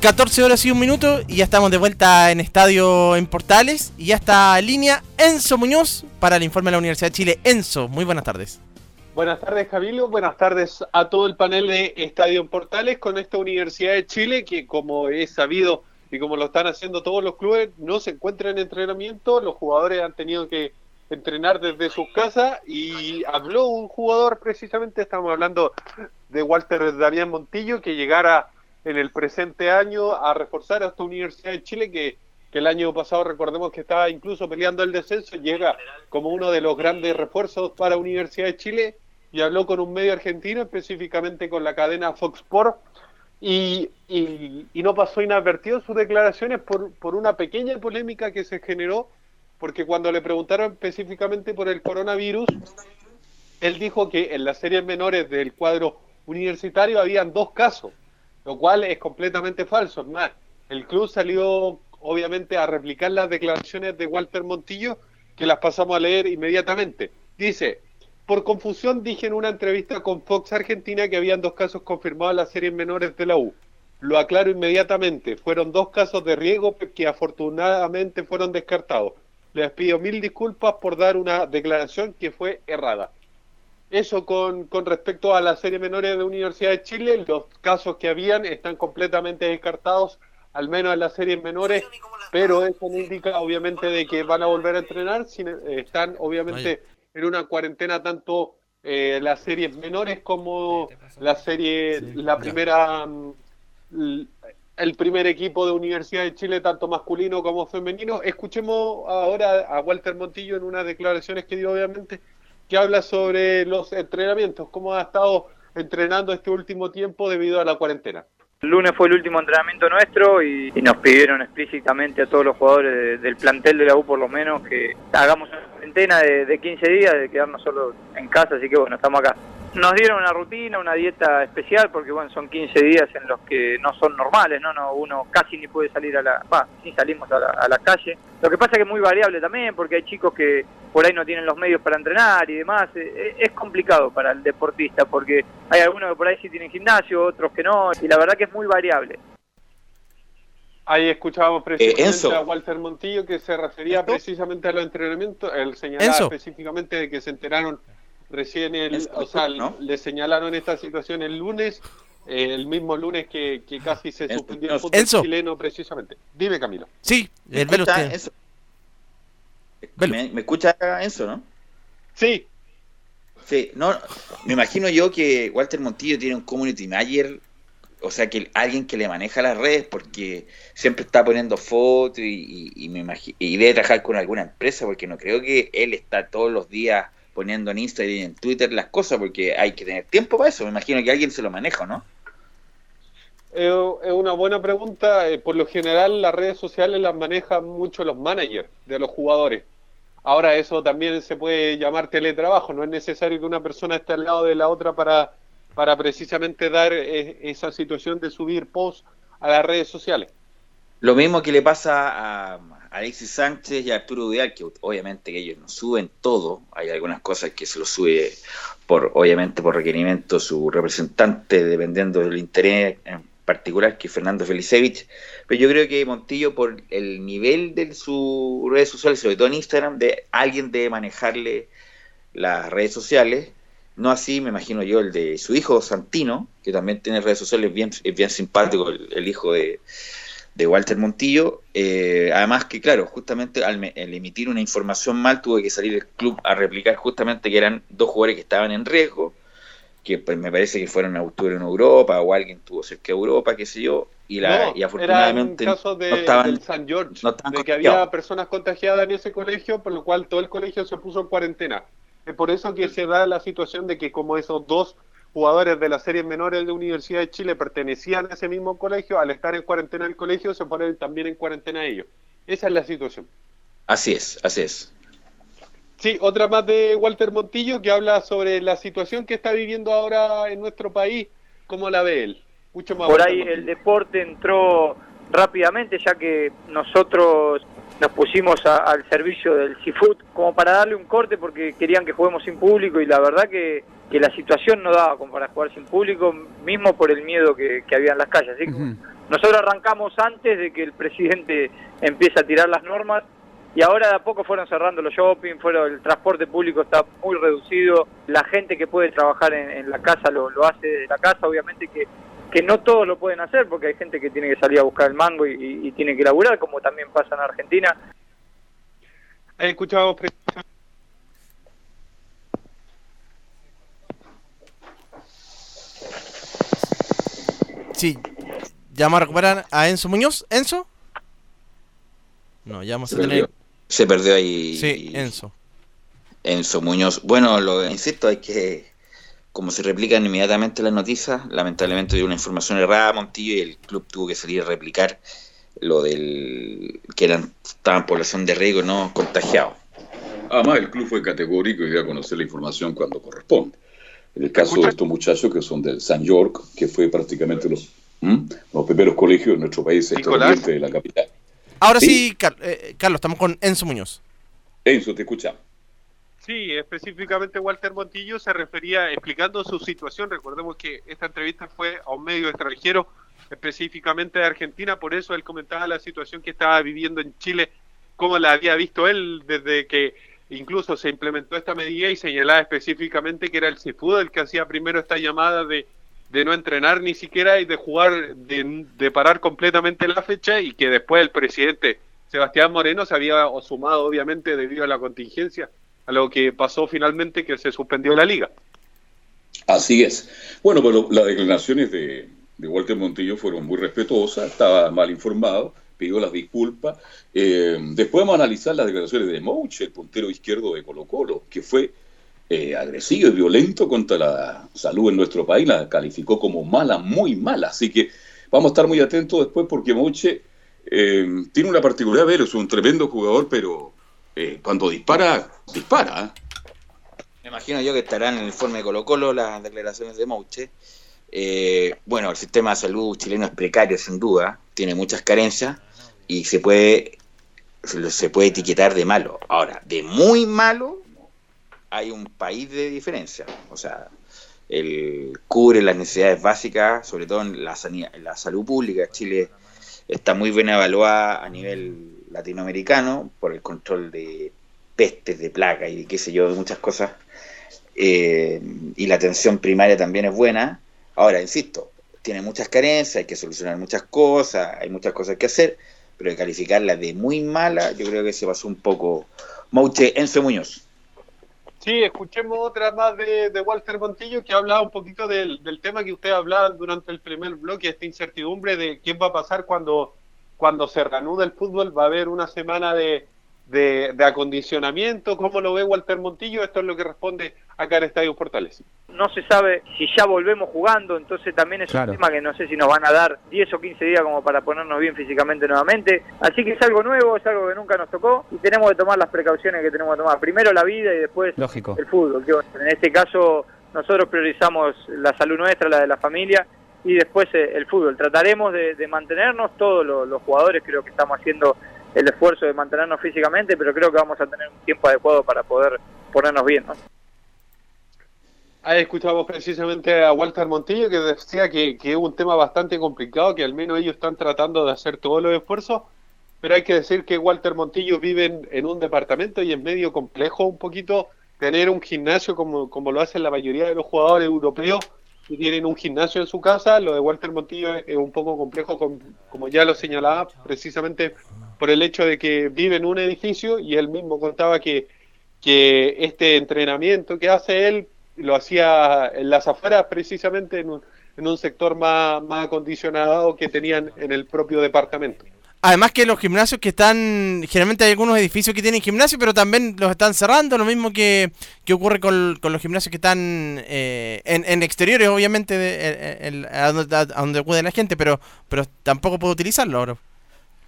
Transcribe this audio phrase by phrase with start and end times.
[0.00, 4.06] ...14 horas y un minuto y ya estamos de vuelta en Estadio en Portales y
[4.06, 7.40] ya está en línea Enzo Muñoz para el informe de la Universidad de Chile.
[7.44, 8.62] Enzo, muy buenas tardes.
[9.14, 10.08] Buenas tardes, Javilo.
[10.08, 14.46] Buenas tardes a todo el panel de Estadio en Portales con esta Universidad de Chile
[14.46, 18.48] que, como es sabido y como lo están haciendo todos los clubes, no se encuentra
[18.48, 19.42] en entrenamiento.
[19.42, 20.72] Los jugadores han tenido que
[21.10, 25.74] entrenar desde sus casas y habló un jugador, precisamente estamos hablando
[26.30, 28.48] de Walter Damián Montillo, que llegara
[28.84, 32.16] en el presente año a reforzar a esta Universidad de Chile que,
[32.52, 35.76] el año pasado recordemos que estaba incluso peleando el descenso, llega
[36.08, 38.96] como uno de los grandes refuerzos para Universidad de Chile
[39.30, 42.76] y habló con un medio argentino, específicamente con la cadena Fox Sport,
[43.40, 48.58] y, y, y no pasó inadvertido sus declaraciones por, por una pequeña polémica que se
[48.58, 49.08] generó,
[49.60, 52.46] porque cuando le preguntaron específicamente por el coronavirus,
[53.60, 57.92] él dijo que en las series menores del cuadro universitario habían dos casos,
[58.44, 60.00] lo cual es completamente falso.
[60.02, 60.30] Es más,
[60.68, 64.98] el club salió obviamente a replicar las declaraciones de Walter Montillo,
[65.36, 67.10] que las pasamos a leer inmediatamente.
[67.36, 67.80] Dice,
[68.26, 72.36] por confusión dije en una entrevista con Fox Argentina que habían dos casos confirmados en
[72.36, 73.54] las series menores de la U.
[74.00, 79.12] Lo aclaro inmediatamente, fueron dos casos de riesgo que afortunadamente fueron descartados.
[79.52, 83.10] Les pido mil disculpas por dar una declaración que fue errada.
[83.90, 88.08] Eso con, con respecto a las series menores de Universidad de Chile, los casos que
[88.08, 90.20] habían están completamente descartados,
[90.52, 91.84] al menos en las series menores,
[92.30, 96.14] pero eso no indica obviamente de que van a volver a entrenar, sino, eh, están
[96.20, 96.82] obviamente
[97.14, 100.88] en una cuarentena tanto eh, las series menores como
[101.18, 104.20] la serie, la primera, mm,
[104.76, 108.22] el primer equipo de Universidad de Chile, tanto masculino como femenino.
[108.22, 112.20] Escuchemos ahora a Walter Montillo en unas declaraciones que dio obviamente,
[112.70, 117.74] que habla sobre los entrenamientos, cómo ha estado entrenando este último tiempo debido a la
[117.74, 118.24] cuarentena.
[118.62, 122.92] El lunes fue el último entrenamiento nuestro y, nos pidieron explícitamente a todos los jugadores
[122.94, 126.58] de- del plantel de la U por lo menos que hagamos una cuarentena de, de
[126.58, 129.34] 15 días, de quedarnos solo en casa, así que bueno, estamos acá.
[129.74, 133.78] Nos dieron una rutina, una dieta especial, porque bueno, son 15 días en los que
[133.80, 134.72] no son normales, ¿no?
[134.72, 136.42] no uno casi ni puede salir a la...
[136.52, 138.18] Va, sí salimos a la, a la calle.
[138.42, 141.12] Lo que pasa es que es muy variable también, porque hay chicos que por ahí
[141.12, 142.88] no tienen los medios para entrenar y demás.
[142.96, 147.26] Eh, Es complicado para el deportista, porque hay algunos que por ahí sí tienen gimnasio,
[147.26, 149.20] otros que no, y la verdad que es muy variable.
[150.92, 152.34] Ahí escuchábamos precisamente Enzo.
[152.34, 156.24] a Walter Montillo que se refería precisamente a los entrenamientos, él señalaba Enzo.
[156.24, 157.78] específicamente de que se enteraron
[158.28, 159.76] recién, el, Enzo, o sea, ¿no?
[159.78, 161.80] le señalaron esta situación el lunes,
[162.26, 165.22] eh, el mismo lunes que, que casi se Enzo, suspendió el fútbol Enzo.
[165.22, 166.16] chileno precisamente.
[166.34, 166.88] Dime Camilo.
[167.02, 168.12] Sí, ¿Me el velo escucha, usted.
[168.14, 168.32] Enzo?
[169.94, 170.12] Velo.
[170.14, 171.42] ¿Me, me escucha Enzo, no?
[172.14, 172.46] Sí,
[173.46, 173.98] Sí, no,
[174.44, 177.40] me imagino yo que Walter Montillo tiene un community manager,
[178.02, 182.88] o sea, que alguien que le maneja las redes, porque siempre está poniendo fotos y,
[182.90, 183.04] me
[183.38, 187.06] y debe trabajar con alguna empresa, porque no creo que él está todos los días
[187.34, 190.64] poniendo en Instagram y en Twitter las cosas, porque hay que tener tiempo para eso.
[190.64, 192.02] Me imagino que alguien se lo maneja, ¿no?
[193.52, 195.28] es una buena pregunta.
[195.28, 199.64] eh, por lo general las redes sociales las manejan mucho los managers de los jugadores.
[200.22, 204.24] Ahora eso también se puede llamar teletrabajo, no es necesario que una persona esté al
[204.24, 205.32] lado de la otra para,
[205.74, 209.04] para precisamente dar eh, esa situación de subir posts
[209.40, 210.30] a las redes sociales.
[211.00, 212.60] Lo mismo que le pasa a
[212.90, 217.50] Alexis Sánchez y a Arturo Vidal, que obviamente ellos no suben todo, hay algunas cosas
[217.50, 218.32] que se lo sube
[218.86, 225.06] por, obviamente por requerimiento su representante, dependiendo del interés en particular, que Fernando Felicevich,
[225.46, 229.54] pero yo creo que Montillo, por el nivel de sus redes sociales, sobre todo en
[229.54, 231.68] Instagram, de alguien debe manejarle
[232.34, 233.50] las redes sociales,
[234.00, 237.72] no así, me imagino yo, el de su hijo Santino, que también tiene redes sociales
[237.72, 239.80] bien, es bien simpático, el, el hijo de,
[240.54, 241.62] de Walter Montillo.
[241.74, 245.94] Eh, además que, claro, justamente al, me- al emitir una información mal, tuvo que salir
[245.94, 249.34] el club a replicar justamente que eran dos jugadores que estaban en riesgo,
[250.04, 253.12] que pues, me parece que fueron a estuvieron en Europa o alguien tuvo cerca de
[253.18, 256.54] Europa, qué sé yo, y, la, No, y afortunadamente era un caso de, no estaban...
[256.54, 260.28] del San George, no de que había personas contagiadas en ese colegio, por lo cual
[260.28, 261.84] todo el colegio se puso en cuarentena.
[262.26, 264.96] Es por eso que se da la situación de que como esos dos
[265.32, 269.30] jugadores de las series menores de Universidad de Chile pertenecían a ese mismo colegio, al
[269.30, 272.06] estar en cuarentena el colegio, se ponen también en cuarentena ellos.
[272.46, 273.26] Esa es la situación.
[273.86, 274.92] Así es, así es.
[275.98, 280.50] Sí, otra más de Walter Montillo que habla sobre la situación que está viviendo ahora
[280.50, 281.28] en nuestro país,
[281.66, 282.42] cómo la ve él.
[282.72, 283.54] Mucho más Por ahí Montillo.
[283.54, 284.96] el deporte entró
[285.30, 287.62] rápidamente ya que nosotros
[288.00, 292.12] nos pusimos a- al servicio del seafood como para darle un corte porque querían que
[292.12, 295.72] juguemos sin público y la verdad que, que la situación no daba como para jugar
[295.74, 296.32] sin público,
[296.64, 298.54] mismo por el miedo que, que había en las calles.
[298.54, 298.72] Así que
[299.28, 301.70] nosotros arrancamos antes de que el presidente
[302.00, 303.22] empiece a tirar las normas
[303.76, 307.36] y ahora de a poco fueron cerrando los shopping, fueron, el transporte público está muy
[307.36, 311.18] reducido, la gente que puede trabajar en, en la casa lo, lo hace de la
[311.18, 312.04] casa, obviamente que,
[312.50, 315.08] que no todos lo pueden hacer porque hay gente que tiene que salir a buscar
[315.08, 317.96] el mango y, y- y tiene que laburar, como también pasa en Argentina.
[319.58, 320.30] Ahí escuchábamos pre-
[327.94, 328.18] Sí,
[328.98, 330.46] vamos a recuperar a Enzo Muñoz.
[330.50, 330.86] ¿Enzo?
[332.64, 333.40] No, ya vamos Se a tener...
[333.42, 333.56] perdió,
[333.88, 335.52] se perdió ahí Sí, Enzo.
[336.42, 337.22] Enzo Muñoz.
[337.22, 338.89] Bueno, lo insisto, hay que,
[339.52, 343.76] como se replican inmediatamente las noticias, lamentablemente dio una información errada a Montillo y el
[343.78, 345.18] club tuvo que salir a replicar
[345.80, 349.74] lo del que eran estaban en población de riesgo no contagiados.
[350.50, 353.76] Además, el club fue categórico y dio a conocer la información cuando corresponde.
[354.34, 357.88] En el caso de estos muchachos que son del San York, que fue prácticamente los,
[358.20, 358.44] ¿m?
[358.72, 361.26] los primeros colegios en nuestro país extraoriente de la capital.
[361.80, 362.34] Ahora sí, Sí.
[362.36, 364.20] Car- eh, Carlos, estamos con Enzo Muñoz.
[364.84, 365.60] Enzo, te escuchamos.
[366.40, 370.30] Sí, específicamente Walter Montillo se refería explicando su situación.
[370.30, 373.06] Recordemos que esta entrevista fue a un medio extranjero,
[373.50, 377.70] específicamente de Argentina, por eso él comentaba la situación que estaba viviendo en Chile,
[378.16, 380.14] cómo la había visto él desde que
[380.48, 384.66] incluso se implementó esta medida y señalaba específicamente que era el CIFUD el que hacía
[384.66, 385.86] primero esta llamada de,
[386.30, 390.72] de no entrenar ni siquiera y de jugar, de, de, parar completamente la fecha y
[390.72, 395.68] que después el presidente Sebastián Moreno se había sumado obviamente debido a la contingencia
[396.06, 398.50] a lo que pasó finalmente que se suspendió la liga.
[399.66, 400.28] Así es.
[400.62, 402.28] Bueno, pero las declaraciones de,
[402.58, 406.98] Walter Montillo fueron muy respetuosas, estaba mal informado, pidió las disculpas.
[407.32, 411.44] Eh, después vamos a analizar las declaraciones de Mouche, el puntero izquierdo de Colo Colo,
[411.48, 411.92] que fue
[412.48, 417.36] eh, agresivo y violento contra la salud en nuestro país, la calificó como mala, muy
[417.36, 417.68] mala.
[417.68, 418.10] Así que
[418.50, 420.42] vamos a estar muy atentos después porque Mouche
[420.90, 423.92] eh, tiene una particularidad, pero es un tremendo jugador, pero
[424.62, 426.32] cuando dispara, dispara.
[427.42, 430.70] Me imagino yo que estarán en el informe de Colo Colo las declaraciones de Mouche.
[432.06, 435.78] bueno, el sistema de salud chileno es precario, sin duda, tiene muchas carencias,
[436.28, 437.18] y se puede,
[437.82, 439.40] se puede etiquetar de malo.
[439.48, 441.02] Ahora, de muy malo,
[441.90, 443.46] hay un país de diferencia.
[443.70, 444.08] O sea,
[444.68, 449.10] el cubre las necesidades básicas, sobre todo en la, en la salud pública.
[449.10, 449.50] Chile
[450.06, 454.52] está muy bien evaluada a nivel latinoamericano por el control de
[454.96, 457.12] pestes, de plaga y de qué sé yo, de muchas cosas.
[457.94, 458.60] Eh,
[458.96, 460.80] y la atención primaria también es buena.
[461.16, 461.90] Ahora, insisto,
[462.22, 465.78] tiene muchas carencias, hay que solucionar muchas cosas, hay muchas cosas que hacer,
[466.16, 469.26] pero de calificarla de muy mala, yo creo que se pasó un poco.
[469.70, 470.84] Mouche Enzo Muñoz.
[471.78, 476.30] Sí, escuchemos otra más de, Walter Montillo que hablaba un poquito del, tema que usted
[476.30, 480.14] hablaba durante el primer bloque, esta incertidumbre de quién va a pasar cuando,
[480.60, 481.96] cuando se reanuda el fútbol.
[481.96, 483.26] Va a haber una semana de,
[483.66, 485.38] de, acondicionamiento.
[485.38, 486.62] ¿Cómo lo ve Walter Montillo?
[486.62, 488.84] Esto es lo que responde acá en Estadio Portales.
[489.08, 492.68] No se sabe si ya volvemos jugando, entonces también es un tema que no sé
[492.68, 496.22] si nos van a dar 10 o 15 días como para ponernos bien físicamente nuevamente.
[496.40, 499.16] Así que es algo nuevo, es algo que nunca nos tocó y tenemos que tomar
[499.16, 500.38] las precauciones que tenemos que tomar.
[500.40, 502.44] Primero la vida y después el fútbol.
[502.78, 506.66] en este caso nosotros priorizamos la salud nuestra, la de la familia
[507.04, 508.16] y después eh, el fútbol.
[508.16, 511.76] Trataremos de, mantenernos, todos los jugadores creo que estamos haciendo
[512.14, 515.62] el esfuerzo de mantenernos físicamente, pero creo que vamos a tener un tiempo adecuado para
[515.62, 516.00] poder
[516.32, 516.84] ponernos bien.
[516.86, 516.94] ¿no?
[518.82, 523.54] Ahí escuchamos precisamente a Walter Montillo que decía que, que, es un tema bastante complicado,
[523.54, 526.02] que al menos ellos están tratando de hacer todos los esfuerzos,
[526.60, 530.64] pero hay que decir que Walter Montillo vive en, un departamento y es medio complejo
[530.64, 531.28] un poquito
[531.58, 535.00] tener un gimnasio como, como lo hacen la mayoría de los jugadores europeos
[535.56, 537.00] tienen un gimnasio en su casa.
[537.00, 541.34] Lo de Walter Montillo es, un poco complejo, como ya lo señalaba, precisamente
[541.78, 545.08] por el hecho de que vive en un edificio y él mismo contaba que,
[545.62, 551.02] este entrenamiento que hace él lo hacía en las afueras precisamente en un,
[551.36, 555.44] en un sector más acondicionado que tenían en el propio departamento.
[555.82, 559.96] Además que los gimnasios que están, generalmente hay algunos edificios que tienen gimnasio, pero también
[559.98, 561.52] los están cerrando, lo mismo que,
[561.86, 566.92] que ocurre con, con, los gimnasios que están eh, en, en, exteriores, obviamente, de, a,
[566.92, 570.16] donde, a, donde acude la gente, pero, pero tampoco puedo utilizarlo ahora.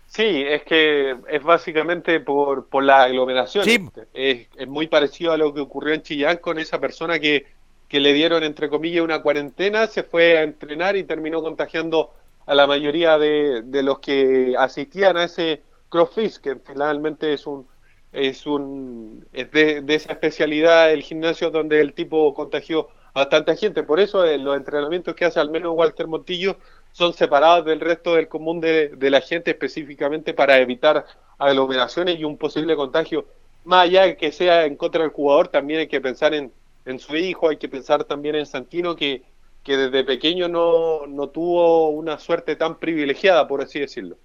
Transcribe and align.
Sí, 0.09 0.45
es 0.47 0.63
que 0.65 1.17
es 1.27 1.43
básicamente 1.43 2.21
por, 2.21 2.67
por 2.67 2.85
la 2.85 3.05
aglomeración. 3.05 3.67
Es, 4.13 4.47
es, 4.55 4.69
muy 4.69 4.89
parecido 4.89 5.33
a 5.33 5.39
lo 5.39 5.55
que 5.55 5.61
ocurrió 5.63 5.95
en 5.95 6.03
Chillán 6.03 6.37
con 6.37 6.59
esa 6.59 6.79
persona 6.79 7.19
que, 7.19 7.47
que 7.89 7.99
le 7.99 8.13
dieron, 8.13 8.43
entre 8.43 8.69
comillas, 8.69 9.03
una 9.03 9.23
cuarentena, 9.23 9.87
se 9.87 10.03
fue 10.03 10.37
a 10.37 10.43
entrenar 10.43 10.97
y 10.97 11.05
terminó 11.05 11.43
contagiando 11.43 12.13
a 12.47 12.55
la 12.55 12.67
mayoría 12.67 13.19
de, 13.19 13.63
de 13.63 13.83
los 13.83 13.99
que 14.01 14.55
asistían 14.59 15.17
a 15.17 15.25
ese 15.25 15.63
CrossFit, 15.89 16.37
que 16.39 16.57
finalmente 16.57 17.33
es 17.33 17.47
un 17.47 17.67
es 18.13 18.47
un 18.47 19.27
es 19.33 19.51
de, 19.53 19.81
de, 19.81 19.95
esa 19.95 20.13
especialidad 20.13 20.93
el 20.93 21.03
gimnasio 21.03 21.51
donde 21.51 21.81
el 21.81 21.95
tipo 21.95 22.35
contagió 22.35 22.89
a 23.15 23.29
tanta 23.29 23.57
gente. 23.57 23.83
Por 23.83 24.01
eso 24.01 24.25
eh, 24.25 24.39
los 24.39 24.57
entrenamientos 24.57 25.15
que 25.15 25.25
hace 25.25 25.41
al 25.41 25.51
menos 25.51 25.75
Walter 25.77 26.07
Montillo 26.07 26.57
son 26.93 27.15
separados 27.15 27.65
del 27.65 27.81
resto 27.81 28.15
del 28.15 28.29
común 28.29 28.61
de, 28.61 28.97
la 28.99 29.21
gente 29.21 29.51
específicamente 29.53 30.35
para 30.35 30.59
evitar 30.59 31.07
aglomeraciones 31.39 32.19
y 32.19 32.25
un 32.25 32.37
posible 32.37 32.77
contagio. 32.77 33.27
Más 33.65 33.85
allá 33.85 34.03
de 34.03 34.17
que 34.17 34.33
sea 34.33 34.67
en 34.67 34.77
contra 34.77 35.03
del 35.03 35.11
jugador, 35.11 35.49
también 35.49 35.81
hay 35.81 35.89
que 35.89 36.01
pensar 36.01 36.35
en, 36.35 36.53
en 36.85 36.99
su 36.99 37.17
hijo, 37.17 37.49
hay 37.49 37.57
que 37.57 37.69
pensar 37.69 38.05
también 38.05 38.35
en 38.35 38.47
Santino, 38.47 38.97
que, 38.97 39.23
que 39.63 39.77
desde 39.77 40.05
pequeño 40.05 40.49
no, 40.49 41.07
no 41.07 41.29
tuvo 41.29 41.91
una 41.91 42.19
suerte 42.19 42.57
tan 42.57 42.79
privilegiada, 42.79 43.47
por 43.47 43.63
así 43.63 43.81
decirlo. 43.81 44.17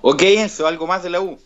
Ok, 0.00 0.22
eso, 0.22 0.66
algo 0.66 0.86
más 0.86 1.02
de 1.02 1.10
la 1.10 1.20
U. 1.20 1.38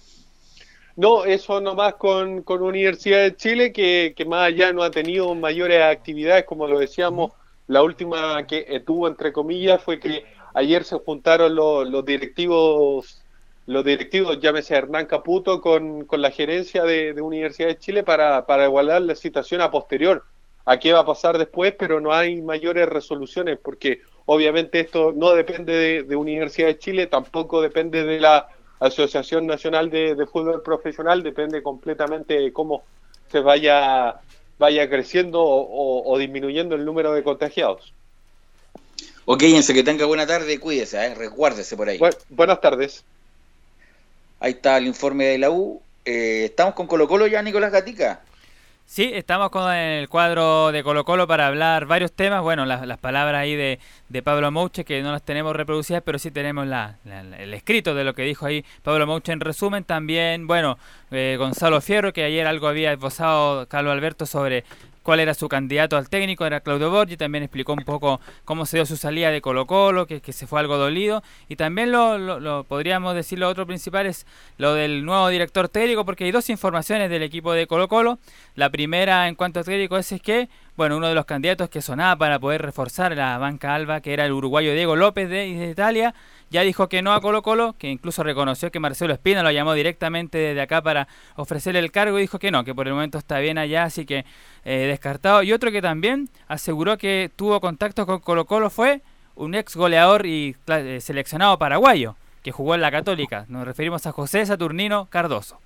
No, 0.97 1.25
eso 1.25 1.61
nomás 1.61 1.95
con, 1.95 2.43
con 2.43 2.63
Universidad 2.63 3.23
de 3.23 3.37
Chile, 3.37 3.73
que, 3.73 4.13
que 4.17 4.25
más 4.25 4.49
allá 4.49 4.73
no 4.73 4.83
ha 4.83 4.91
tenido 4.91 5.35
mayores 5.35 5.83
actividades, 5.83 6.45
como 6.45 6.67
lo 6.67 6.79
decíamos, 6.79 7.33
la 7.69 7.83
última 7.83 8.47
que 8.47 8.83
tuvo, 8.85 9.07
entre 9.07 9.33
comillas, 9.33 9.83
fue 9.83 10.01
que 10.01 10.25
ayer 10.55 10.85
se 10.85 10.99
juntaron 10.99 11.55
los, 11.55 11.89
los 11.89 12.05
directivos, 12.05 13.23
los 13.67 13.85
directivos, 13.85 14.41
llámese 14.41 14.75
Hernán 14.75 15.07
Caputo, 15.07 15.61
con, 15.61 16.05
con 16.05 16.21
la 16.21 16.31
gerencia 16.31 16.83
de, 16.83 17.21
Universidad 17.23 17.69
de 17.69 17.79
Chile 17.79 18.03
para, 18.03 18.45
para 18.47 18.65
igualar 18.65 19.03
la 19.03 19.15
situación 19.15 19.61
a 19.61 19.71
posterior. 19.71 20.25
A 20.65 20.79
qué 20.79 20.93
va 20.93 21.01
a 21.01 21.07
pasar 21.07 21.39
después, 21.39 21.75
pero 21.79 22.01
no 22.01 22.13
hay 22.13 22.41
mayores 22.43 22.89
resoluciones, 22.89 23.59
porque 23.63 24.03
obviamente 24.27 24.81
esto 24.81 25.13
no 25.15 25.33
depende 25.35 26.05
de, 26.05 26.17
Universidad 26.17 26.69
de 26.69 26.79
Chile, 26.79 27.07
tampoco 27.07 27.61
depende 27.61 28.05
de 28.05 28.21
la 28.21 28.49
Asociación 28.79 29.47
Nacional 29.47 29.91
de, 29.91 30.15
de 30.15 30.27
Fútbol 30.27 30.63
Profesional, 30.63 31.23
depende 31.23 31.63
completamente 31.63 32.35
de 32.35 32.53
cómo 32.53 32.83
se 33.31 33.41
vaya 33.41 34.21
vaya 34.61 34.91
creciendo 34.91 35.41
o, 35.43 36.19
disminuyendo 36.19 36.75
el 36.75 36.85
número 36.85 37.15
de 37.15 37.23
contagiados. 37.25 37.95
Ok, 39.25 39.43
Enzo, 39.45 39.73
que 39.73 39.83
tenga 39.83 40.05
buena 40.05 40.27
tarde, 40.27 40.61
cuídese, 40.61 41.03
¿eh? 41.03 41.15
resguárdese 41.15 41.77
por 41.79 41.89
ahí. 41.89 41.99
buenas 42.29 42.61
tardes. 42.61 43.03
Ahí 44.39 44.53
está 44.53 44.77
el 44.77 44.87
informe 44.87 45.25
de 45.27 45.39
la 45.39 45.51
U. 45.51 45.81
Eh, 46.05 46.45
¿Estamos 46.45 46.75
con 46.75 46.87
Colo 46.87 47.09
Colo 47.09 47.27
ya, 47.27 47.41
Nicolás 47.41 47.73
Gatica? 47.73 48.21
Sí, 48.93 49.09
estamos 49.15 49.51
con 49.51 49.73
el 49.73 50.09
cuadro 50.09 50.73
de 50.73 50.83
Colo 50.83 51.05
Colo 51.05 51.29
para 51.29 51.47
hablar 51.47 51.87
varios 51.87 52.13
temas. 52.13 52.43
Bueno, 52.43 52.67
las, 52.67 52.85
las 52.89 52.99
palabras 52.99 53.41
ahí 53.41 53.55
de, 53.55 53.79
de, 54.09 54.21
Pablo 54.21 54.51
Mouche 54.51 54.85
que 54.85 55.01
no 55.01 55.13
las 55.13 55.23
tenemos 55.23 55.55
reproducidas, 55.55 56.03
pero 56.05 56.19
sí 56.19 56.33
tenemos 56.33 56.67
la, 56.67 56.99
la, 57.05 57.21
el 57.21 57.55
escrito 57.55 57.95
de 57.95 58.03
lo 58.03 58.15
que 58.15 58.23
dijo 58.23 58.47
ahí 58.47 58.65
Pablo 58.83 59.07
Mouche 59.07 59.31
en 59.31 59.39
resumen. 59.39 59.85
También, 59.85 60.49
bueno, 60.49 60.77
eh, 61.13 61.37
Gonzalo 61.39 61.81
Fierro, 61.81 62.13
que 62.13 62.25
ayer 62.25 62.49
algo 62.49 62.67
había 62.67 62.93
esbozado 62.93 63.69
Carlos 63.69 63.93
Alberto 63.93 64.27
sobre 64.27 64.65
cuál 65.03 65.21
era 65.21 65.35
su 65.35 65.49
candidato 65.49 65.97
al 65.97 66.09
técnico, 66.09 66.47
era 66.47 66.61
Claudio 66.61 66.91
Borgi, 66.91 67.17
también 67.17 67.45
explicó 67.45 67.73
un 67.73 67.85
poco 67.85 68.21
cómo 68.45 68.67
se 68.67 68.77
dio 68.77 68.87
su 68.87 68.97
salida 68.97 69.31
de 69.31 69.41
Colo 69.41 69.67
Colo, 69.67 70.07
que, 70.07 70.21
se 70.33 70.47
fue 70.47 70.61
algo 70.61 70.77
dolido, 70.77 71.23
y 71.49 71.57
también 71.57 71.91
lo, 71.91 72.19
lo, 72.19 72.65
podríamos 72.65 73.15
decir 73.15 73.39
lo 73.39 73.49
otro 73.49 73.67
principal 73.67 74.07
es 74.07 74.27
lo 74.59 74.75
del 74.75 75.05
nuevo 75.05 75.29
director 75.29 75.69
técnico, 75.69 76.05
porque 76.05 76.25
hay 76.25 76.33
dos 76.33 76.51
informaciones 76.51 77.11
del 77.11 77.23
equipo 77.23 77.53
de 77.53 77.67
Colo 77.67 77.89
Colo, 77.89 78.19
la 78.55 78.71
primera 78.71 79.29
en 79.29 79.35
cuanto 79.35 79.61
a 79.61 79.65
técnico 79.65 79.97
es 79.97 80.15
que, 80.23 80.49
bueno, 80.81 80.97
uno 80.97 81.09
de 81.09 81.15
los 81.15 81.27
candidatos 81.27 81.69
que 81.69 81.83
sonaba 81.83 82.17
para 82.17 82.39
poder 82.39 82.63
reforzar 82.63 83.15
la 83.15 83.37
banca 83.37 83.75
alba, 83.75 84.01
que 84.01 84.15
era 84.15 84.25
el 84.25 84.33
uruguayo 84.33 84.73
Diego 84.73 84.97
López 84.97 85.29
de, 85.29 85.47
Italia, 85.71 86.15
ya 86.49 86.63
dijo 86.63 86.89
que 86.89 87.03
no 87.03 87.13
a 87.13 87.21
Colo 87.21 87.43
Colo, 87.43 87.75
que 87.75 87.91
incluso 87.91 88.23
reconoció 88.23 88.71
que 88.71 88.81
Marcelo 88.81 89.13
Espina 89.13 89.43
lo 89.43 89.51
llamó 89.51 89.75
directamente 89.75 90.39
desde 90.39 90.63
acá 90.63 90.81
para 90.81 91.07
ofrecerle 91.37 91.81
el 91.81 91.93
cargo 91.93 92.17
y 92.17 92.23
dijo 92.23 92.39
que 92.39 92.51
no, 92.51 92.65
que 92.65 92.75
por 92.75 92.87
el 92.87 92.95
momento 92.95 93.19
está 93.19 93.41
bien 93.41 93.59
allá, 93.59 93.85
así 93.85 94.07
que 94.07 94.25
eh, 94.65 94.87
descartado. 94.87 95.43
Y 95.43 95.53
otro 95.53 95.71
que 95.71 95.83
también 95.83 96.31
aseguró 96.49 96.97
que 96.97 97.31
tuvo 97.37 97.61
contacto 97.61 98.07
con 98.07 98.21
Colo 98.21 98.47
Colo 98.47 98.71
fue 98.71 99.03
un 99.35 99.55
ex 99.55 99.77
goleador 99.77 100.25
y 100.25 100.57
eh, 100.67 100.99
seleccionado 101.03 101.59
paraguayo 101.59 102.17
que 102.43 102.53
jugó 102.53 102.75
en 102.75 102.81
la 102.81 102.91
Católica. 102.91 103.45
Nos 103.49 103.67
referimos 103.67 104.07
a 104.07 104.13
José 104.13 104.47
Saturnino 104.47 105.09
Cardoso, 105.11 105.61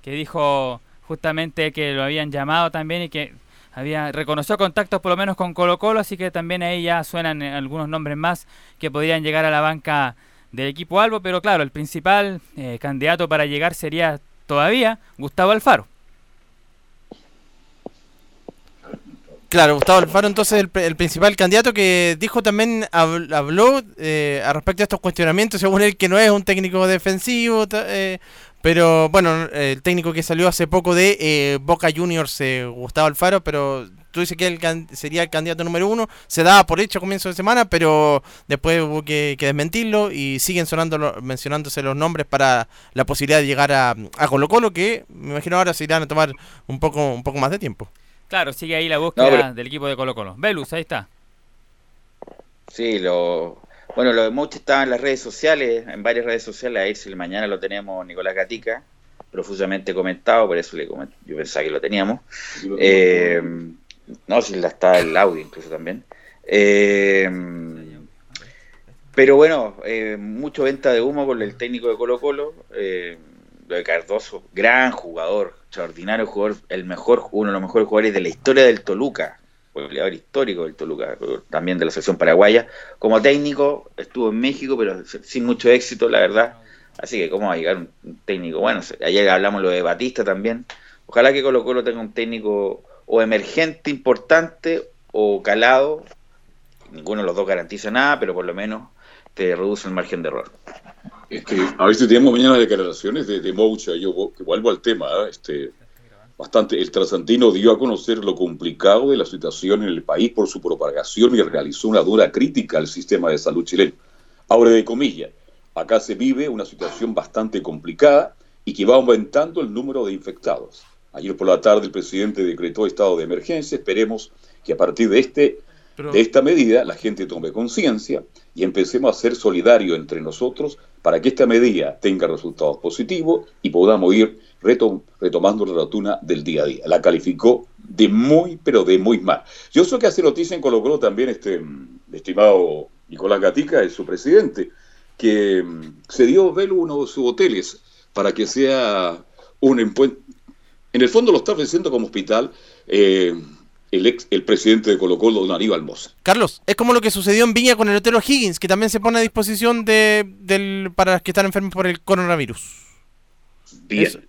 que 0.00 0.12
dijo 0.12 0.80
justamente 1.06 1.72
que 1.72 1.92
lo 1.92 2.02
habían 2.02 2.30
llamado 2.30 2.70
también 2.70 3.02
y 3.02 3.08
que 3.08 3.32
había 3.72 4.10
reconoció 4.10 4.56
contactos 4.56 5.00
por 5.00 5.10
lo 5.10 5.16
menos 5.16 5.36
con 5.36 5.52
Colo 5.52 5.78
Colo, 5.78 6.00
así 6.00 6.16
que 6.16 6.30
también 6.30 6.62
ahí 6.62 6.82
ya 6.82 7.04
suenan 7.04 7.42
algunos 7.42 7.88
nombres 7.88 8.16
más 8.16 8.46
que 8.78 8.90
podrían 8.90 9.22
llegar 9.22 9.44
a 9.44 9.50
la 9.50 9.60
banca 9.60 10.16
del 10.52 10.68
equipo 10.68 11.00
Albo, 11.00 11.20
pero 11.20 11.42
claro, 11.42 11.62
el 11.62 11.70
principal 11.70 12.40
eh, 12.56 12.78
candidato 12.80 13.28
para 13.28 13.46
llegar 13.46 13.74
sería 13.74 14.20
todavía 14.46 14.98
Gustavo 15.18 15.52
Alfaro. 15.52 15.86
Claro, 19.48 19.74
Gustavo 19.74 19.98
Alfaro, 19.98 20.26
entonces 20.26 20.58
el, 20.58 20.70
el, 20.82 20.96
principal 20.96 21.36
candidato 21.36 21.72
que 21.72 22.16
dijo 22.18 22.42
también, 22.42 22.86
habló 22.90 23.80
eh, 23.96 24.42
a 24.44 24.52
respecto 24.52 24.82
a 24.82 24.84
estos 24.84 25.00
cuestionamientos, 25.00 25.60
según 25.60 25.82
él, 25.82 25.96
que 25.96 26.08
no 26.08 26.18
es 26.18 26.30
un 26.30 26.42
técnico 26.42 26.86
defensivo, 26.86 27.64
eh, 27.72 28.18
pero 28.66 29.08
bueno, 29.10 29.44
el 29.52 29.80
técnico 29.80 30.12
que 30.12 30.24
salió 30.24 30.48
hace 30.48 30.66
poco 30.66 30.92
de 30.92 31.16
eh, 31.20 31.58
Boca 31.62 31.86
Juniors, 31.94 32.42
Gustavo 32.74 33.06
Alfaro, 33.06 33.40
pero 33.44 33.88
tú 34.10 34.18
dices 34.18 34.36
que 34.36 34.48
él 34.48 34.58
sería 34.92 35.22
el 35.22 35.30
candidato 35.30 35.62
número 35.62 35.86
uno, 35.86 36.08
se 36.26 36.42
daba 36.42 36.66
por 36.66 36.80
hecho 36.80 36.98
a 36.98 37.00
comienzo 37.00 37.28
de 37.28 37.36
semana, 37.36 37.66
pero 37.66 38.24
después 38.48 38.82
hubo 38.82 39.04
que, 39.04 39.36
que 39.38 39.46
desmentirlo 39.46 40.10
y 40.10 40.40
siguen 40.40 40.66
sonando 40.66 40.98
mencionándose 41.22 41.80
los 41.80 41.94
nombres 41.94 42.26
para 42.26 42.66
la 42.92 43.04
posibilidad 43.06 43.38
de 43.38 43.46
llegar 43.46 43.70
a, 43.70 43.94
a 44.18 44.26
Colo 44.26 44.48
Colo, 44.48 44.72
que 44.72 45.04
me 45.10 45.30
imagino 45.30 45.58
ahora 45.58 45.72
se 45.72 45.84
irán 45.84 46.02
a 46.02 46.08
tomar 46.08 46.32
un 46.66 46.80
poco, 46.80 47.14
un 47.14 47.22
poco 47.22 47.38
más 47.38 47.52
de 47.52 47.60
tiempo. 47.60 47.88
Claro, 48.26 48.52
sigue 48.52 48.74
ahí 48.74 48.88
la 48.88 48.98
búsqueda 48.98 49.26
no, 49.26 49.30
pero... 49.30 49.54
del 49.54 49.66
equipo 49.68 49.86
de 49.86 49.94
Colo 49.94 50.16
Colo. 50.16 50.34
Velus, 50.36 50.72
ahí 50.72 50.80
está. 50.80 51.06
Sí, 52.66 52.98
lo 52.98 53.58
bueno, 53.96 54.12
lo 54.12 54.22
de 54.22 54.30
Mochi 54.30 54.58
estaba 54.58 54.84
en 54.84 54.90
las 54.90 55.00
redes 55.00 55.20
sociales, 55.20 55.86
en 55.88 56.02
varias 56.02 56.26
redes 56.26 56.42
sociales, 56.42 56.82
ahí 56.82 56.94
si 56.94 57.12
mañana 57.14 57.46
lo 57.46 57.58
tenemos 57.58 58.06
Nicolás 58.06 58.34
Gatica, 58.34 58.82
profusamente 59.32 59.94
comentado, 59.94 60.46
por 60.46 60.58
eso 60.58 60.76
le 60.76 60.86
comenté, 60.86 61.16
yo 61.24 61.36
pensaba 61.36 61.64
que 61.64 61.70
lo 61.70 61.80
teníamos. 61.80 62.20
Eh, 62.78 63.42
no, 64.28 64.42
si 64.42 64.54
la 64.56 64.68
está 64.68 64.98
el 64.98 65.16
audio 65.16 65.40
incluso 65.40 65.70
también. 65.70 66.04
Eh, 66.44 67.28
pero 69.14 69.36
bueno, 69.36 69.76
eh, 69.86 70.18
mucho 70.18 70.64
venta 70.64 70.92
de 70.92 71.00
humo 71.00 71.26
con 71.26 71.40
el 71.40 71.56
técnico 71.56 71.88
de 71.88 71.96
Colo 71.96 72.20
Colo, 72.20 72.52
eh, 72.74 73.16
lo 73.66 73.76
de 73.76 73.82
Cardoso, 73.82 74.44
gran 74.52 74.92
jugador, 74.92 75.56
extraordinario 75.68 76.26
jugador, 76.26 76.58
el 76.68 76.84
mejor, 76.84 77.26
uno 77.32 77.48
de 77.48 77.54
los 77.54 77.62
mejores 77.62 77.88
jugadores 77.88 78.12
de 78.12 78.20
la 78.20 78.28
historia 78.28 78.66
del 78.66 78.82
Toluca, 78.82 79.40
goleador 79.82 80.14
histórico 80.14 80.64
del 80.64 80.74
Toluca, 80.74 81.16
también 81.50 81.78
de 81.78 81.84
la 81.84 81.90
selección 81.90 82.16
paraguaya. 82.16 82.66
Como 82.98 83.20
técnico 83.22 83.90
estuvo 83.96 84.30
en 84.30 84.40
México, 84.40 84.76
pero 84.76 85.04
sin 85.04 85.44
mucho 85.44 85.70
éxito, 85.70 86.08
la 86.08 86.20
verdad. 86.20 86.58
Así 86.98 87.18
que, 87.18 87.28
¿cómo 87.28 87.48
va 87.48 87.54
a 87.54 87.56
llegar 87.56 87.76
un 87.76 88.18
técnico? 88.24 88.60
Bueno, 88.60 88.80
ayer 89.04 89.28
hablamos 89.28 89.62
lo 89.62 89.70
de 89.70 89.82
Batista 89.82 90.24
también. 90.24 90.64
Ojalá 91.06 91.32
que 91.32 91.42
Colo 91.42 91.64
Colo 91.64 91.84
tenga 91.84 92.00
un 92.00 92.12
técnico 92.12 92.82
o 93.06 93.22
emergente 93.22 93.90
importante 93.90 94.88
o 95.12 95.42
calado. 95.42 96.04
Ninguno 96.90 97.22
de 97.22 97.26
los 97.26 97.36
dos 97.36 97.46
garantiza 97.46 97.90
nada, 97.90 98.18
pero 98.18 98.34
por 98.34 98.44
lo 98.44 98.54
menos 98.54 98.88
te 99.34 99.54
reduce 99.54 99.88
el 99.88 99.94
margen 99.94 100.22
de 100.22 100.28
error. 100.28 100.50
Este, 101.28 101.56
a 101.78 101.90
tenemos 101.92 102.32
mañana 102.32 102.56
declaraciones 102.56 103.26
de, 103.26 103.40
de 103.40 103.52
Moucha. 103.52 103.92
Yo 103.96 104.32
vuelvo 104.40 104.70
al 104.70 104.80
tema. 104.80 105.06
¿eh? 105.06 105.30
Este, 105.30 105.72
bastante. 106.36 106.80
El 106.80 106.90
trasantino 106.90 107.50
dio 107.50 107.72
a 107.72 107.78
conocer 107.78 108.24
lo 108.24 108.34
complicado 108.34 109.10
de 109.10 109.16
la 109.16 109.24
situación 109.24 109.82
en 109.82 109.88
el 109.88 110.02
país 110.02 110.32
por 110.32 110.48
su 110.48 110.60
propagación 110.60 111.34
y 111.34 111.42
realizó 111.42 111.88
una 111.88 112.00
dura 112.00 112.30
crítica 112.30 112.78
al 112.78 112.86
sistema 112.86 113.30
de 113.30 113.38
salud 113.38 113.64
chileno. 113.64 113.92
Ahora 114.48 114.70
de 114.70 114.84
comillas, 114.84 115.30
acá 115.74 116.00
se 116.00 116.14
vive 116.14 116.48
una 116.48 116.64
situación 116.64 117.14
bastante 117.14 117.62
complicada 117.62 118.36
y 118.64 118.74
que 118.74 118.84
va 118.84 118.96
aumentando 118.96 119.60
el 119.60 119.72
número 119.72 120.04
de 120.04 120.12
infectados. 120.12 120.84
Ayer 121.12 121.36
por 121.36 121.46
la 121.46 121.60
tarde 121.60 121.86
el 121.86 121.92
presidente 121.92 122.44
decretó 122.44 122.86
estado 122.86 123.16
de 123.16 123.24
emergencia. 123.24 123.76
Esperemos 123.76 124.32
que 124.64 124.74
a 124.74 124.76
partir 124.76 125.08
de 125.08 125.18
este 125.18 125.60
Pero... 125.96 126.12
de 126.12 126.20
esta 126.20 126.42
medida 126.42 126.84
la 126.84 126.94
gente 126.94 127.26
tome 127.26 127.52
conciencia 127.52 128.22
y 128.54 128.64
empecemos 128.64 129.16
a 129.16 129.18
ser 129.18 129.34
solidarios 129.34 129.96
entre 129.96 130.20
nosotros 130.20 130.78
para 131.00 131.22
que 131.22 131.28
esta 131.28 131.46
medida 131.46 131.98
tenga 132.00 132.26
resultados 132.26 132.78
positivos 132.78 133.46
y 133.62 133.70
podamos 133.70 134.14
ir 134.14 134.40
retom 134.62 135.02
retomando 135.20 135.64
la 135.66 135.72
rotuna 135.72 136.18
del 136.22 136.42
día 136.44 136.62
a 136.62 136.66
día. 136.66 136.84
La 136.86 137.00
calificó 137.00 137.66
de 137.78 138.08
muy, 138.08 138.58
pero 138.62 138.84
de 138.84 138.98
muy 138.98 139.20
mal. 139.20 139.42
Yo 139.72 139.84
sé 139.84 139.98
que 139.98 140.06
hace 140.06 140.22
noticia 140.22 140.54
en 140.54 140.60
Colo 140.60 140.82
Colo 140.82 140.98
también 140.98 141.28
este 141.28 141.60
estimado 142.12 142.88
Nicolás 143.08 143.40
Gatica, 143.40 143.82
es 143.82 143.92
su 143.92 144.04
presidente, 144.04 144.70
que 145.16 145.64
se 146.08 146.26
dio 146.26 146.52
velo 146.52 146.76
uno 146.76 147.02
de 147.02 147.06
sus 147.06 147.24
hoteles 147.24 147.80
para 148.12 148.32
que 148.32 148.46
sea 148.46 149.24
un 149.60 149.80
encuentro. 149.80 150.20
En 150.92 151.02
el 151.02 151.08
fondo 151.08 151.32
lo 151.32 151.38
está 151.38 151.52
ofreciendo 151.52 151.90
como 151.90 152.06
hospital 152.06 152.52
eh, 152.86 153.34
el 153.90 154.06
ex 154.06 154.26
el 154.30 154.44
presidente 154.44 154.90
de 154.90 154.98
Colo 154.98 155.18
Colo, 155.18 155.40
don 155.40 155.52
Aníbal 155.54 155.82
Mosa. 155.82 156.14
Carlos, 156.22 156.62
es 156.66 156.74
como 156.74 156.92
lo 156.92 157.00
que 157.00 157.10
sucedió 157.10 157.44
en 157.44 157.54
Viña 157.54 157.76
con 157.76 157.88
el 157.88 157.96
Hotel 157.96 158.16
Higgins, 158.16 158.58
que 158.58 158.68
también 158.68 158.90
se 158.90 159.00
pone 159.00 159.18
a 159.18 159.22
disposición 159.22 159.84
de, 159.84 160.24
del, 160.40 160.90
para 160.94 161.14
los 161.14 161.22
que 161.22 161.30
están 161.30 161.46
enfermos 161.46 161.72
por 161.72 161.86
el 161.86 162.00
coronavirus. 162.00 162.60
Bien. 163.82 164.28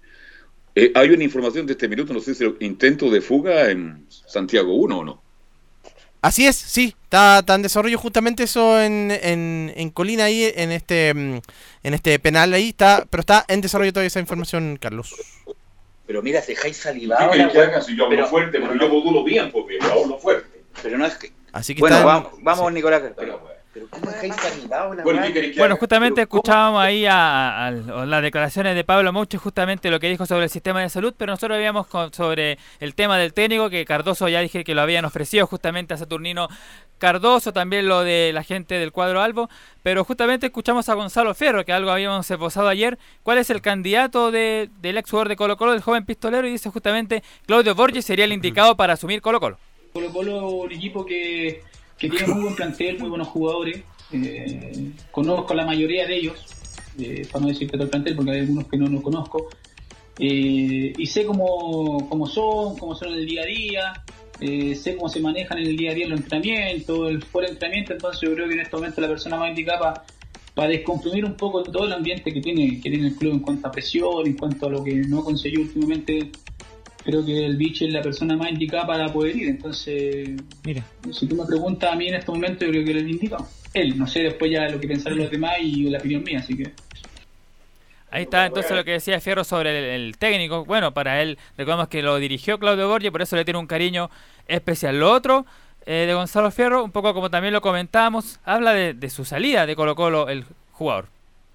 Eh, 0.80 0.92
hay 0.94 1.10
una 1.10 1.24
información 1.24 1.66
de 1.66 1.72
este 1.72 1.88
minuto, 1.88 2.14
no 2.14 2.20
sé 2.20 2.36
si 2.36 2.44
el 2.44 2.56
intento 2.60 3.10
de 3.10 3.20
fuga 3.20 3.72
en 3.72 4.06
Santiago 4.10 4.76
1 4.76 5.00
o 5.00 5.04
no. 5.04 5.24
Así 6.22 6.46
es, 6.46 6.56
sí, 6.56 6.94
está, 7.04 7.40
está 7.40 7.56
en 7.56 7.64
desarrollo 7.64 7.98
justamente 7.98 8.44
eso 8.44 8.80
en, 8.80 9.10
en, 9.10 9.74
en, 9.76 9.90
Colina 9.90 10.26
ahí, 10.26 10.44
en 10.56 10.72
este 10.72 11.10
en 11.10 11.42
este 11.82 12.20
penal 12.20 12.54
ahí, 12.54 12.70
está, 12.70 13.08
pero 13.10 13.22
está 13.22 13.44
en 13.48 13.62
desarrollo 13.62 13.92
todavía 13.92 14.10
esa 14.10 14.20
información, 14.20 14.78
Carlos. 14.80 15.16
Pero 16.06 16.22
mira, 16.22 16.42
dejáis 16.42 16.78
salivado. 16.78 17.32
¿Qué 17.32 17.50
que 17.52 17.60
haga 17.60 17.82
si 17.82 17.98
yo 17.98 18.06
hablo 18.06 18.16
pero, 18.16 18.28
fuerte? 18.28 18.60
Porque 18.60 18.78
yo 18.80 18.88
modulo 18.88 19.24
bien, 19.24 19.52
porque 19.52 19.80
yo 19.82 20.04
hablo 20.04 20.20
fuerte. 20.20 20.62
Pero 20.84 21.00
no 21.00 21.08
es 21.08 21.16
que... 21.16 21.32
Así 21.54 21.74
que 21.74 21.80
bueno, 21.80 21.96
está 21.96 22.06
vamos, 22.06 22.34
vamos 22.44 22.68
sí. 22.68 22.74
Nicolás. 22.76 23.02
Pero, 23.18 23.57
pero 23.78 23.90
¿cómo 23.92 24.10
dejáis 24.10 24.36
salivado 24.38 24.96
la 24.96 25.04
bueno, 25.04 25.22
bueno, 25.56 25.78
justamente 25.78 26.22
escuchábamos 26.22 26.82
ahí 26.82 27.06
a, 27.06 27.66
a, 27.66 27.68
a, 27.68 27.72
las 27.72 28.24
declaraciones 28.24 28.74
de 28.74 28.84
Pablo 28.84 29.14
Mouche, 29.14 29.38
justamente 29.38 29.92
lo 29.92 30.00
que 30.00 30.10
dijo 30.10 30.26
sobre 30.26 30.46
el 30.46 30.50
sistema 30.50 30.82
de 30.82 30.90
salud, 30.90 31.14
pero 31.16 31.34
nosotros 31.34 31.58
habíamos 31.58 31.86
con, 31.86 32.12
sobre 32.12 32.58
el 32.80 32.96
tema 32.96 33.20
del 33.20 33.34
técnico, 33.34 33.70
que 33.70 33.86
Cardoso 33.86 34.28
ya 34.30 34.42
dije 34.42 34.64
que 34.64 34.74
lo 34.74 34.82
habían 34.82 35.06
ofrecido 35.06 35.46
justamente 35.46 35.94
a 35.94 35.98
Saturnino 35.98 36.48
Cardoso, 36.98 37.54
también 37.54 37.88
lo 37.88 38.02
de 38.02 38.32
la 38.34 38.42
gente 38.42 38.80
del 38.80 38.92
cuadro 38.92 39.22
Albo, 39.22 39.48
pero 39.84 40.04
justamente 40.04 40.48
escuchamos 40.48 40.90
a 40.90 40.96
Gonzalo 40.96 41.36
Ferro, 41.36 41.64
que 41.64 41.72
algo 41.72 41.92
habíamos 41.92 42.30
esbozado 42.32 42.70
ayer, 42.70 42.98
cuál 43.22 43.38
es 43.38 43.52
el 43.52 43.62
candidato 43.62 44.32
de, 44.32 44.72
del 44.82 44.98
ex 44.98 45.12
jugador 45.12 45.30
de 45.30 45.36
Colo 45.36 45.56
Colo, 45.56 45.74
del 45.74 45.82
joven 45.82 46.04
pistolero, 46.04 46.48
y 46.48 46.52
dice 46.52 46.72
justamente 46.72 47.22
Claudio 47.46 47.76
Borges 47.76 48.06
sería 48.06 48.26
el 48.26 48.34
indicado 48.34 48.76
para 48.76 48.94
asumir 48.94 49.22
Colo 49.22 49.40
Colo. 49.40 49.60
Colo 49.94 50.12
Colo, 50.12 50.48
un 50.48 50.72
equipo 50.72 51.06
que, 51.06 51.62
que 51.98 52.10
tiene 52.10 52.28
muy 52.34 52.44
buen 52.44 52.56
plantel, 52.56 53.00
muy 53.00 53.10
buenos 53.10 53.28
jugadores, 53.28 53.84
eh, 54.12 54.92
conozco 55.12 55.54
la 55.54 55.66
mayoría 55.66 56.06
de 56.06 56.18
ellos, 56.18 56.46
eh, 57.00 57.28
para 57.32 57.44
no 57.44 57.48
decir 57.50 57.68
que 57.68 57.74
todo 57.74 57.84
el 57.84 57.90
plantel, 57.90 58.16
porque 58.16 58.32
hay 58.32 58.40
algunos 58.40 58.68
que 58.68 58.78
no 58.78 58.88
los 58.88 59.02
conozco, 59.02 59.50
eh, 60.20 60.94
y 60.98 61.06
sé 61.06 61.26
cómo, 61.26 62.08
cómo 62.10 62.28
son, 62.28 62.78
cómo 62.78 62.96
son 62.96 63.10
en 63.10 63.20
el 63.20 63.26
día 63.26 63.42
a 63.44 63.46
día, 63.46 64.04
eh, 64.40 64.76
sé 64.76 64.96
cómo 64.96 65.10
se 65.10 65.20
manejan 65.20 65.60
en 65.60 65.68
el 65.68 65.78
día 65.78 65.92
a 65.92 65.94
día 65.94 66.08
los 66.08 66.20
entrenamientos, 66.20 67.10
el 67.10 67.24
fuera 67.24 67.48
de 67.48 67.54
entrenamiento, 67.54 67.94
entonces 67.94 68.22
yo 68.22 68.34
creo 68.34 68.48
que 68.48 68.54
en 68.54 68.60
este 68.62 68.76
momento 68.76 69.02
la 69.02 69.08
persona 69.08 69.38
más 69.38 69.50
indicada 69.50 70.06
para 70.54 70.70
descomprimir 70.70 71.26
un 71.26 71.36
poco 71.36 71.62
todo 71.64 71.86
el 71.86 71.94
ambiente 71.94 72.34
que 72.34 72.42
tiene, 72.42 72.80
que 72.82 72.90
tiene 72.90 73.08
el 73.08 73.16
club 73.16 73.34
en 73.34 73.40
cuanto 73.40 73.68
a 73.68 73.72
presión, 73.72 74.26
en 74.26 74.34
cuanto 74.34 74.66
a 74.66 74.70
lo 74.70 74.84
que 74.84 74.96
no 74.96 75.24
consiguió 75.24 75.62
últimamente, 75.62 76.32
creo 77.08 77.26
que 77.26 77.46
el 77.46 77.56
bicho 77.56 77.86
es 77.86 77.94
la 77.94 78.02
persona 78.02 78.36
más 78.36 78.52
indicada 78.52 78.86
para 78.86 79.08
poder 79.08 79.38
ir. 79.38 79.48
Entonces, 79.48 80.30
Mira. 80.66 80.84
si 81.10 81.26
tú 81.26 81.38
me 81.38 81.46
preguntas 81.46 81.92
a 81.92 81.96
mí 81.96 82.10
en 82.10 82.16
este 82.16 82.30
momento, 82.30 82.66
yo 82.66 82.72
creo 82.72 82.84
que 82.84 82.92
él 82.92 83.10
indica. 83.10 83.38
Él, 83.74 83.98
no 83.98 84.06
sé 84.06 84.24
después 84.24 84.52
ya 84.52 84.68
lo 84.68 84.80
que 84.80 84.90
pensarán 84.90 85.20
los 85.20 85.32
demás 85.32 85.54
y 85.62 85.90
la 85.90 86.00
opinión 86.00 86.24
mía, 86.24 86.40
así 86.40 86.58
que. 86.58 86.72
Ahí 88.12 88.24
está 88.24 88.46
entonces 88.46 88.72
lo 88.72 88.84
que 88.84 88.92
decía 88.92 89.20
Fierro 89.22 89.46
sobre 89.46 89.96
el, 89.96 90.02
el 90.02 90.18
técnico. 90.18 90.66
Bueno, 90.66 90.94
para 90.94 91.22
él, 91.22 91.38
recordemos 91.58 91.88
que 91.88 92.02
lo 92.02 92.18
dirigió 92.18 92.60
Claudio 92.60 92.90
Borges, 92.90 93.12
por 93.12 93.22
eso 93.22 93.38
le 93.38 93.46
tiene 93.46 93.60
un 93.60 93.68
cariño 93.68 94.10
especial. 94.48 95.00
Lo 95.00 95.12
otro 95.12 95.46
eh, 95.86 96.06
de 96.08 96.14
Gonzalo 96.14 96.52
Fierro, 96.52 96.84
un 96.84 96.92
poco 96.92 97.14
como 97.14 97.30
también 97.30 97.54
lo 97.54 97.62
comentábamos, 97.62 98.40
habla 98.44 98.74
de, 98.74 98.94
de 98.94 99.10
su 99.10 99.24
salida 99.24 99.66
de 99.66 99.76
Colo 99.78 99.96
Colo, 99.96 100.28
el 100.28 100.44
jugador. 100.72 101.08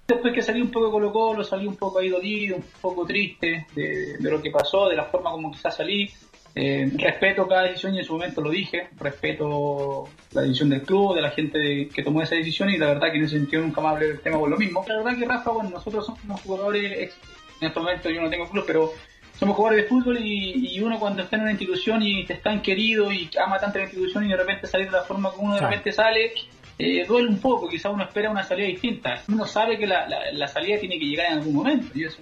Después 0.07 0.33
que 0.33 0.41
salí 0.41 0.61
un 0.61 0.69
poco 0.69 0.87
de 0.87 0.91
Colo 0.91 1.11
Colo, 1.13 1.43
salí 1.43 1.65
un 1.65 1.75
poco 1.77 1.99
ahí 1.99 2.09
dolido, 2.09 2.57
un 2.57 2.63
poco 2.81 3.05
triste 3.05 3.65
de, 3.73 4.17
de 4.19 4.31
lo 4.31 4.41
que 4.41 4.51
pasó, 4.51 4.89
de 4.89 4.95
la 4.97 5.05
forma 5.05 5.31
como 5.31 5.51
quizás 5.51 5.77
salí. 5.77 6.09
Eh, 6.55 6.91
respeto 6.97 7.47
cada 7.47 7.63
decisión 7.63 7.95
y 7.95 7.99
en 7.99 8.05
su 8.05 8.13
momento 8.13 8.39
lo 8.39 8.51
dije, 8.51 8.89
respeto 8.99 10.07
la 10.33 10.41
decisión 10.43 10.69
del 10.69 10.83
club, 10.83 11.15
de 11.15 11.21
la 11.21 11.31
gente 11.31 11.89
que 11.91 12.03
tomó 12.03 12.21
esa 12.21 12.35
decisión 12.35 12.69
y 12.69 12.77
la 12.77 12.87
verdad 12.89 13.11
que 13.11 13.17
en 13.17 13.23
ese 13.23 13.37
sentido 13.39 13.63
nunca 13.63 13.81
más 13.81 13.93
hablé 13.93 14.09
del 14.09 14.19
tema 14.19 14.37
por 14.37 14.49
lo 14.49 14.57
mismo. 14.57 14.85
La 14.87 14.97
verdad 14.97 15.17
que 15.17 15.25
Rafa, 15.25 15.49
bueno, 15.51 15.71
nosotros 15.71 16.05
somos 16.05 16.41
jugadores, 16.41 16.91
ex- 16.99 17.17
en 17.59 17.67
este 17.69 17.79
momento 17.79 18.09
yo 18.11 18.21
no 18.21 18.29
tengo 18.29 18.47
club, 18.49 18.65
pero 18.67 18.93
somos 19.39 19.55
jugadores 19.55 19.83
de 19.85 19.89
fútbol 19.89 20.17
y, 20.19 20.75
y 20.75 20.79
uno 20.81 20.99
cuando 20.99 21.23
está 21.23 21.37
en 21.37 21.41
una 21.43 21.51
institución 21.51 22.03
y 22.03 22.23
te 22.25 22.33
están 22.33 22.61
querido 22.61 23.11
y 23.11 23.31
ama 23.43 23.57
tanto 23.57 23.79
la 23.79 23.85
institución 23.85 24.25
y 24.25 24.29
de 24.29 24.37
repente 24.37 24.67
salir 24.67 24.87
de 24.87 24.97
la 24.97 25.03
forma 25.03 25.31
como 25.31 25.47
uno 25.47 25.55
de 25.55 25.61
repente 25.61 25.91
sale, 25.91 26.33
eh, 26.83 27.05
duele 27.07 27.29
un 27.29 27.39
poco, 27.39 27.67
quizás 27.69 27.91
uno 27.93 28.03
espera 28.03 28.29
una 28.29 28.43
salida 28.43 28.67
distinta. 28.67 29.21
Uno 29.27 29.45
sabe 29.45 29.77
que 29.77 29.87
la, 29.87 30.07
la- 30.07 30.31
la 30.31 30.47
salida 30.47 30.79
tiene 30.79 30.97
que 30.99 31.05
llegar 31.05 31.27
en 31.31 31.39
algún 31.39 31.53
momento 31.55 31.87
y 31.97 32.03
eso 32.05 32.17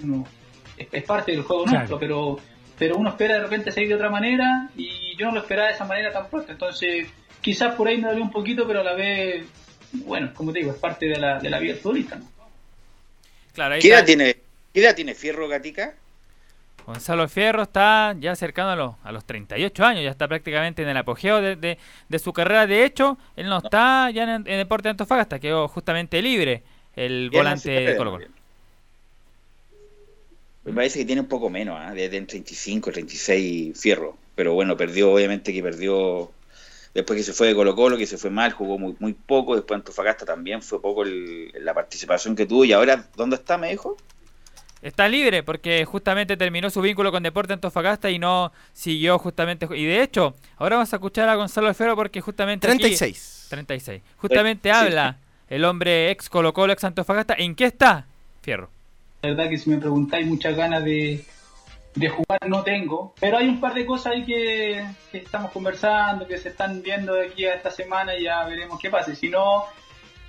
es, 0.78 0.88
es 0.92 1.04
parte 1.04 1.32
del 1.32 1.44
juego 1.44 1.64
Claro. 1.64 1.78
nuestro, 1.80 2.00
pero 2.00 2.40
pero 2.78 2.96
uno 2.98 3.10
espera 3.10 3.36
de 3.36 3.42
repente 3.42 3.72
salir 3.72 3.90
de 3.90 3.96
otra 3.96 4.10
manera 4.10 4.68
y 4.76 5.16
yo 5.16 5.28
no 5.28 5.34
lo 5.34 5.42
esperaba 5.42 5.68
de 5.68 5.74
esa 5.76 5.86
manera 5.86 6.12
tan 6.12 6.28
pronto. 6.30 6.52
Entonces, 6.52 7.08
quizás 7.40 7.76
por 7.76 7.88
ahí 7.88 7.98
me 7.98 8.08
dolió 8.08 8.24
un 8.24 8.32
poquito, 8.32 8.66
pero 8.66 8.80
a 8.82 8.84
la 8.84 8.94
vez, 8.96 9.46
bueno, 9.94 10.32
como 10.34 10.52
te 10.52 10.60
digo, 10.60 10.72
es 10.72 10.78
parte 10.80 11.06
de 11.06 11.20
la, 11.20 11.38
de 11.38 11.50
la 11.52 11.60
vida 11.60 11.76
futbolista. 11.76 12.16
¿no? 12.16 12.26
Claro, 13.54 13.76
ahí 13.76 13.82
¿Qué 13.82 13.90
edad 13.90 14.04
tiene, 14.04 14.36
qué 14.74 14.82
edad 14.82 14.96
tiene 14.96 15.14
Fierro 15.14 15.48
Gatica? 15.48 15.94
Gonzalo 16.94 17.28
Fierro 17.30 17.64
está 17.64 18.16
ya 18.20 18.36
cercano 18.36 18.72
a 18.72 18.76
los, 18.76 18.96
a 19.04 19.12
los 19.12 19.26
38 19.26 19.86
años, 19.86 20.04
ya 20.04 20.10
está 20.12 20.28
prácticamente 20.28 20.82
en 20.84 20.90
el 20.90 20.98
apogeo 20.98 21.42
de, 21.42 21.56
de- 21.56 21.78
de 22.10 22.20
su 22.20 22.34
carrera. 22.34 22.68
De 22.68 22.84
hecho, 22.86 23.18
él 23.36 23.48
no 23.50 23.58
está 23.60 24.10
ya 24.12 24.24
en, 24.24 24.30
en 24.30 24.44
Deporte 24.58 24.88
de 24.88 24.92
Antofagasta, 24.92 25.40
quedó 25.40 25.68
justamente 25.68 26.22
libre 26.22 26.64
el 26.96 27.30
Bien, 27.30 27.32
volante 27.32 27.70
de 27.72 27.96
Colo 27.96 28.12
Colo. 28.12 28.28
Me 30.64 30.74
parece 30.74 31.00
que 31.00 31.06
tiene 31.06 31.22
un 31.22 31.28
poco 31.28 31.50
menos, 31.50 31.78
¿ah? 31.80 31.94
de, 31.94 32.08
de 32.10 32.22
35, 32.22 32.92
36 32.92 33.80
Fierro. 33.80 34.18
Pero 34.36 34.54
bueno, 34.54 34.78
perdió, 34.78 35.12
obviamente 35.14 35.54
que 35.54 35.64
perdió 35.64 36.32
después 36.94 37.18
que 37.18 37.24
se 37.24 37.34
fue 37.34 37.48
de 37.48 37.56
Colo 37.56 37.76
Colo, 37.76 37.98
que 37.98 38.08
se 38.08 38.18
fue 38.18 38.30
mal, 38.32 38.52
jugó 38.54 38.78
muy, 38.80 38.96
muy 39.00 39.14
poco. 39.14 39.56
Después 39.56 39.78
Antofagasta 39.80 40.26
también 40.26 40.62
fue 40.62 40.82
poco 40.82 41.04
el- 41.04 41.52
la 41.60 41.74
participación 41.74 42.36
que 42.36 42.46
tuvo. 42.48 42.66
Y 42.66 42.74
ahora, 42.74 43.10
¿dónde 43.16 43.38
está, 43.38 43.58
me 43.58 43.72
dijo? 43.72 43.98
Está 44.82 45.08
libre 45.08 45.44
porque 45.44 45.86
justamente 45.86 46.38
terminó 46.38 46.70
su 46.70 46.82
vínculo 46.82 47.12
con 47.12 47.22
Deporte 47.24 47.54
Antofagasta 47.54 48.10
y 48.10 48.18
no 48.18 48.52
siguió 48.74 49.20
justamente. 49.20 49.68
Y 49.76 49.86
de 49.86 50.02
hecho, 50.02 50.34
ahora 50.58 50.78
vamos 50.78 50.92
a 50.92 50.96
escuchar 50.96 51.30
a 51.30 51.36
Gonzalo 51.36 51.72
Fierro 51.74 51.96
porque 51.96 52.20
justamente. 52.22 52.68
aquí- 52.68 52.78
36. 52.80 53.48
36. 53.50 54.02
Justamente 54.18 54.70
Sí. 54.70 54.76
habla 54.76 55.18
el 55.50 55.66
hombre 55.66 56.10
ex 56.12 56.30
Colo 56.30 56.54
Colo, 56.54 56.74
ex 56.74 56.84
Antofagasta. 56.84 57.36
¿En 57.38 57.54
qué 57.56 57.66
está, 57.66 58.06
Fierro? 58.42 58.70
La 59.22 59.30
verdad 59.30 59.50
que 59.50 59.58
si 59.58 59.70
me 59.70 59.78
preguntáis 59.78 60.26
muchas 60.26 60.56
ganas 60.56 60.84
de, 60.84 61.24
de 61.94 62.10
jugar 62.10 62.40
no 62.48 62.64
tengo, 62.64 63.14
pero 63.20 63.38
hay 63.38 63.48
un 63.50 63.60
par 63.60 63.76
de 63.76 63.86
cosas 63.86 64.14
ahí 64.14 64.26
que, 64.26 64.84
que 65.12 65.20
estamos 65.20 65.52
conversando, 65.52 66.26
que 66.26 66.40
se 66.40 66.50
están 66.50 66.82
viendo 66.82 67.14
de 67.14 67.28
aquí 67.28 67.46
a 67.46 67.54
esta 67.54 67.70
semana 67.70 68.16
y 68.16 68.24
ya 68.24 68.44
veremos 68.46 68.80
qué 68.80 68.90
pasa. 68.90 69.14
Si 69.14 69.30
no, 69.30 69.66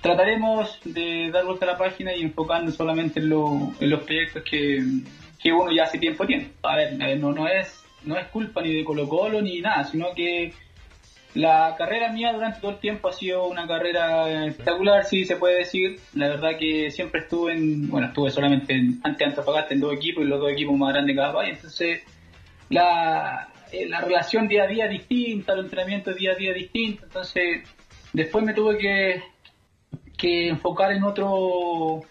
trataremos 0.03 0.79
de 0.83 1.31
dar 1.31 1.45
vuelta 1.45 1.65
a 1.65 1.69
la 1.71 1.77
página 1.77 2.13
y 2.13 2.21
enfocarnos 2.21 2.75
solamente 2.75 3.19
en, 3.21 3.29
lo- 3.29 3.71
en 3.79 3.89
los 3.89 4.03
proyectos 4.03 4.43
que, 4.43 4.83
que 5.41 5.51
uno 5.51 5.71
ya 5.71 5.83
hace 5.85 5.97
tiempo 5.97 6.27
tiene. 6.27 6.49
A 6.61 6.75
ver, 6.75 7.17
no, 7.17 7.31
no, 7.31 7.47
es, 7.47 7.83
no 8.03 8.17
es 8.17 8.27
culpa 8.27 8.61
ni 8.61 8.73
de 8.73 8.83
Colo 8.83 9.07
Colo 9.09 9.41
ni 9.41 9.61
nada, 9.61 9.85
sino 9.85 10.13
que 10.13 10.53
la 11.35 11.73
carrera 11.77 12.11
mía 12.11 12.31
durante 12.33 12.59
todo 12.59 12.71
el 12.71 12.77
tiempo 12.77 13.07
ha 13.07 13.13
sido 13.13 13.47
una 13.47 13.65
carrera 13.65 14.45
espectacular, 14.45 15.05
si 15.05 15.25
se 15.25 15.37
puede 15.37 15.59
decir. 15.59 15.99
La 16.13 16.27
verdad 16.27 16.59
que 16.59 16.91
siempre 16.91 17.21
estuve 17.21 17.53
en, 17.53 17.89
bueno, 17.89 18.07
estuve 18.07 18.29
solamente 18.29 18.73
en, 18.73 18.99
ante 19.03 19.23
Antofagasta 19.25 19.73
en 19.73 19.79
dos 19.79 19.93
equipos 19.93 20.23
y 20.23 20.27
los 20.27 20.39
dos 20.39 20.51
equipos 20.51 20.77
más 20.77 20.93
grandes 20.93 21.15
de 21.15 21.21
cada 21.21 21.33
país. 21.33 21.55
Entonces, 21.55 22.01
la, 22.69 23.47
eh, 23.71 23.87
la 23.87 24.01
relación 24.01 24.47
día 24.47 24.63
a 24.63 24.67
día 24.67 24.85
es 24.85 24.91
distinta, 24.91 25.53
el 25.53 25.61
entrenamiento 25.61 26.13
día 26.13 26.33
a 26.33 26.35
día 26.35 26.51
es 26.51 26.57
distinto. 26.57 27.05
Entonces, 27.05 27.63
después 28.11 28.43
me 28.45 28.53
tuve 28.53 28.77
que, 28.77 29.23
que 30.23 30.47
enfocar 30.47 30.93
en 30.93 31.03
otro 31.03 32.01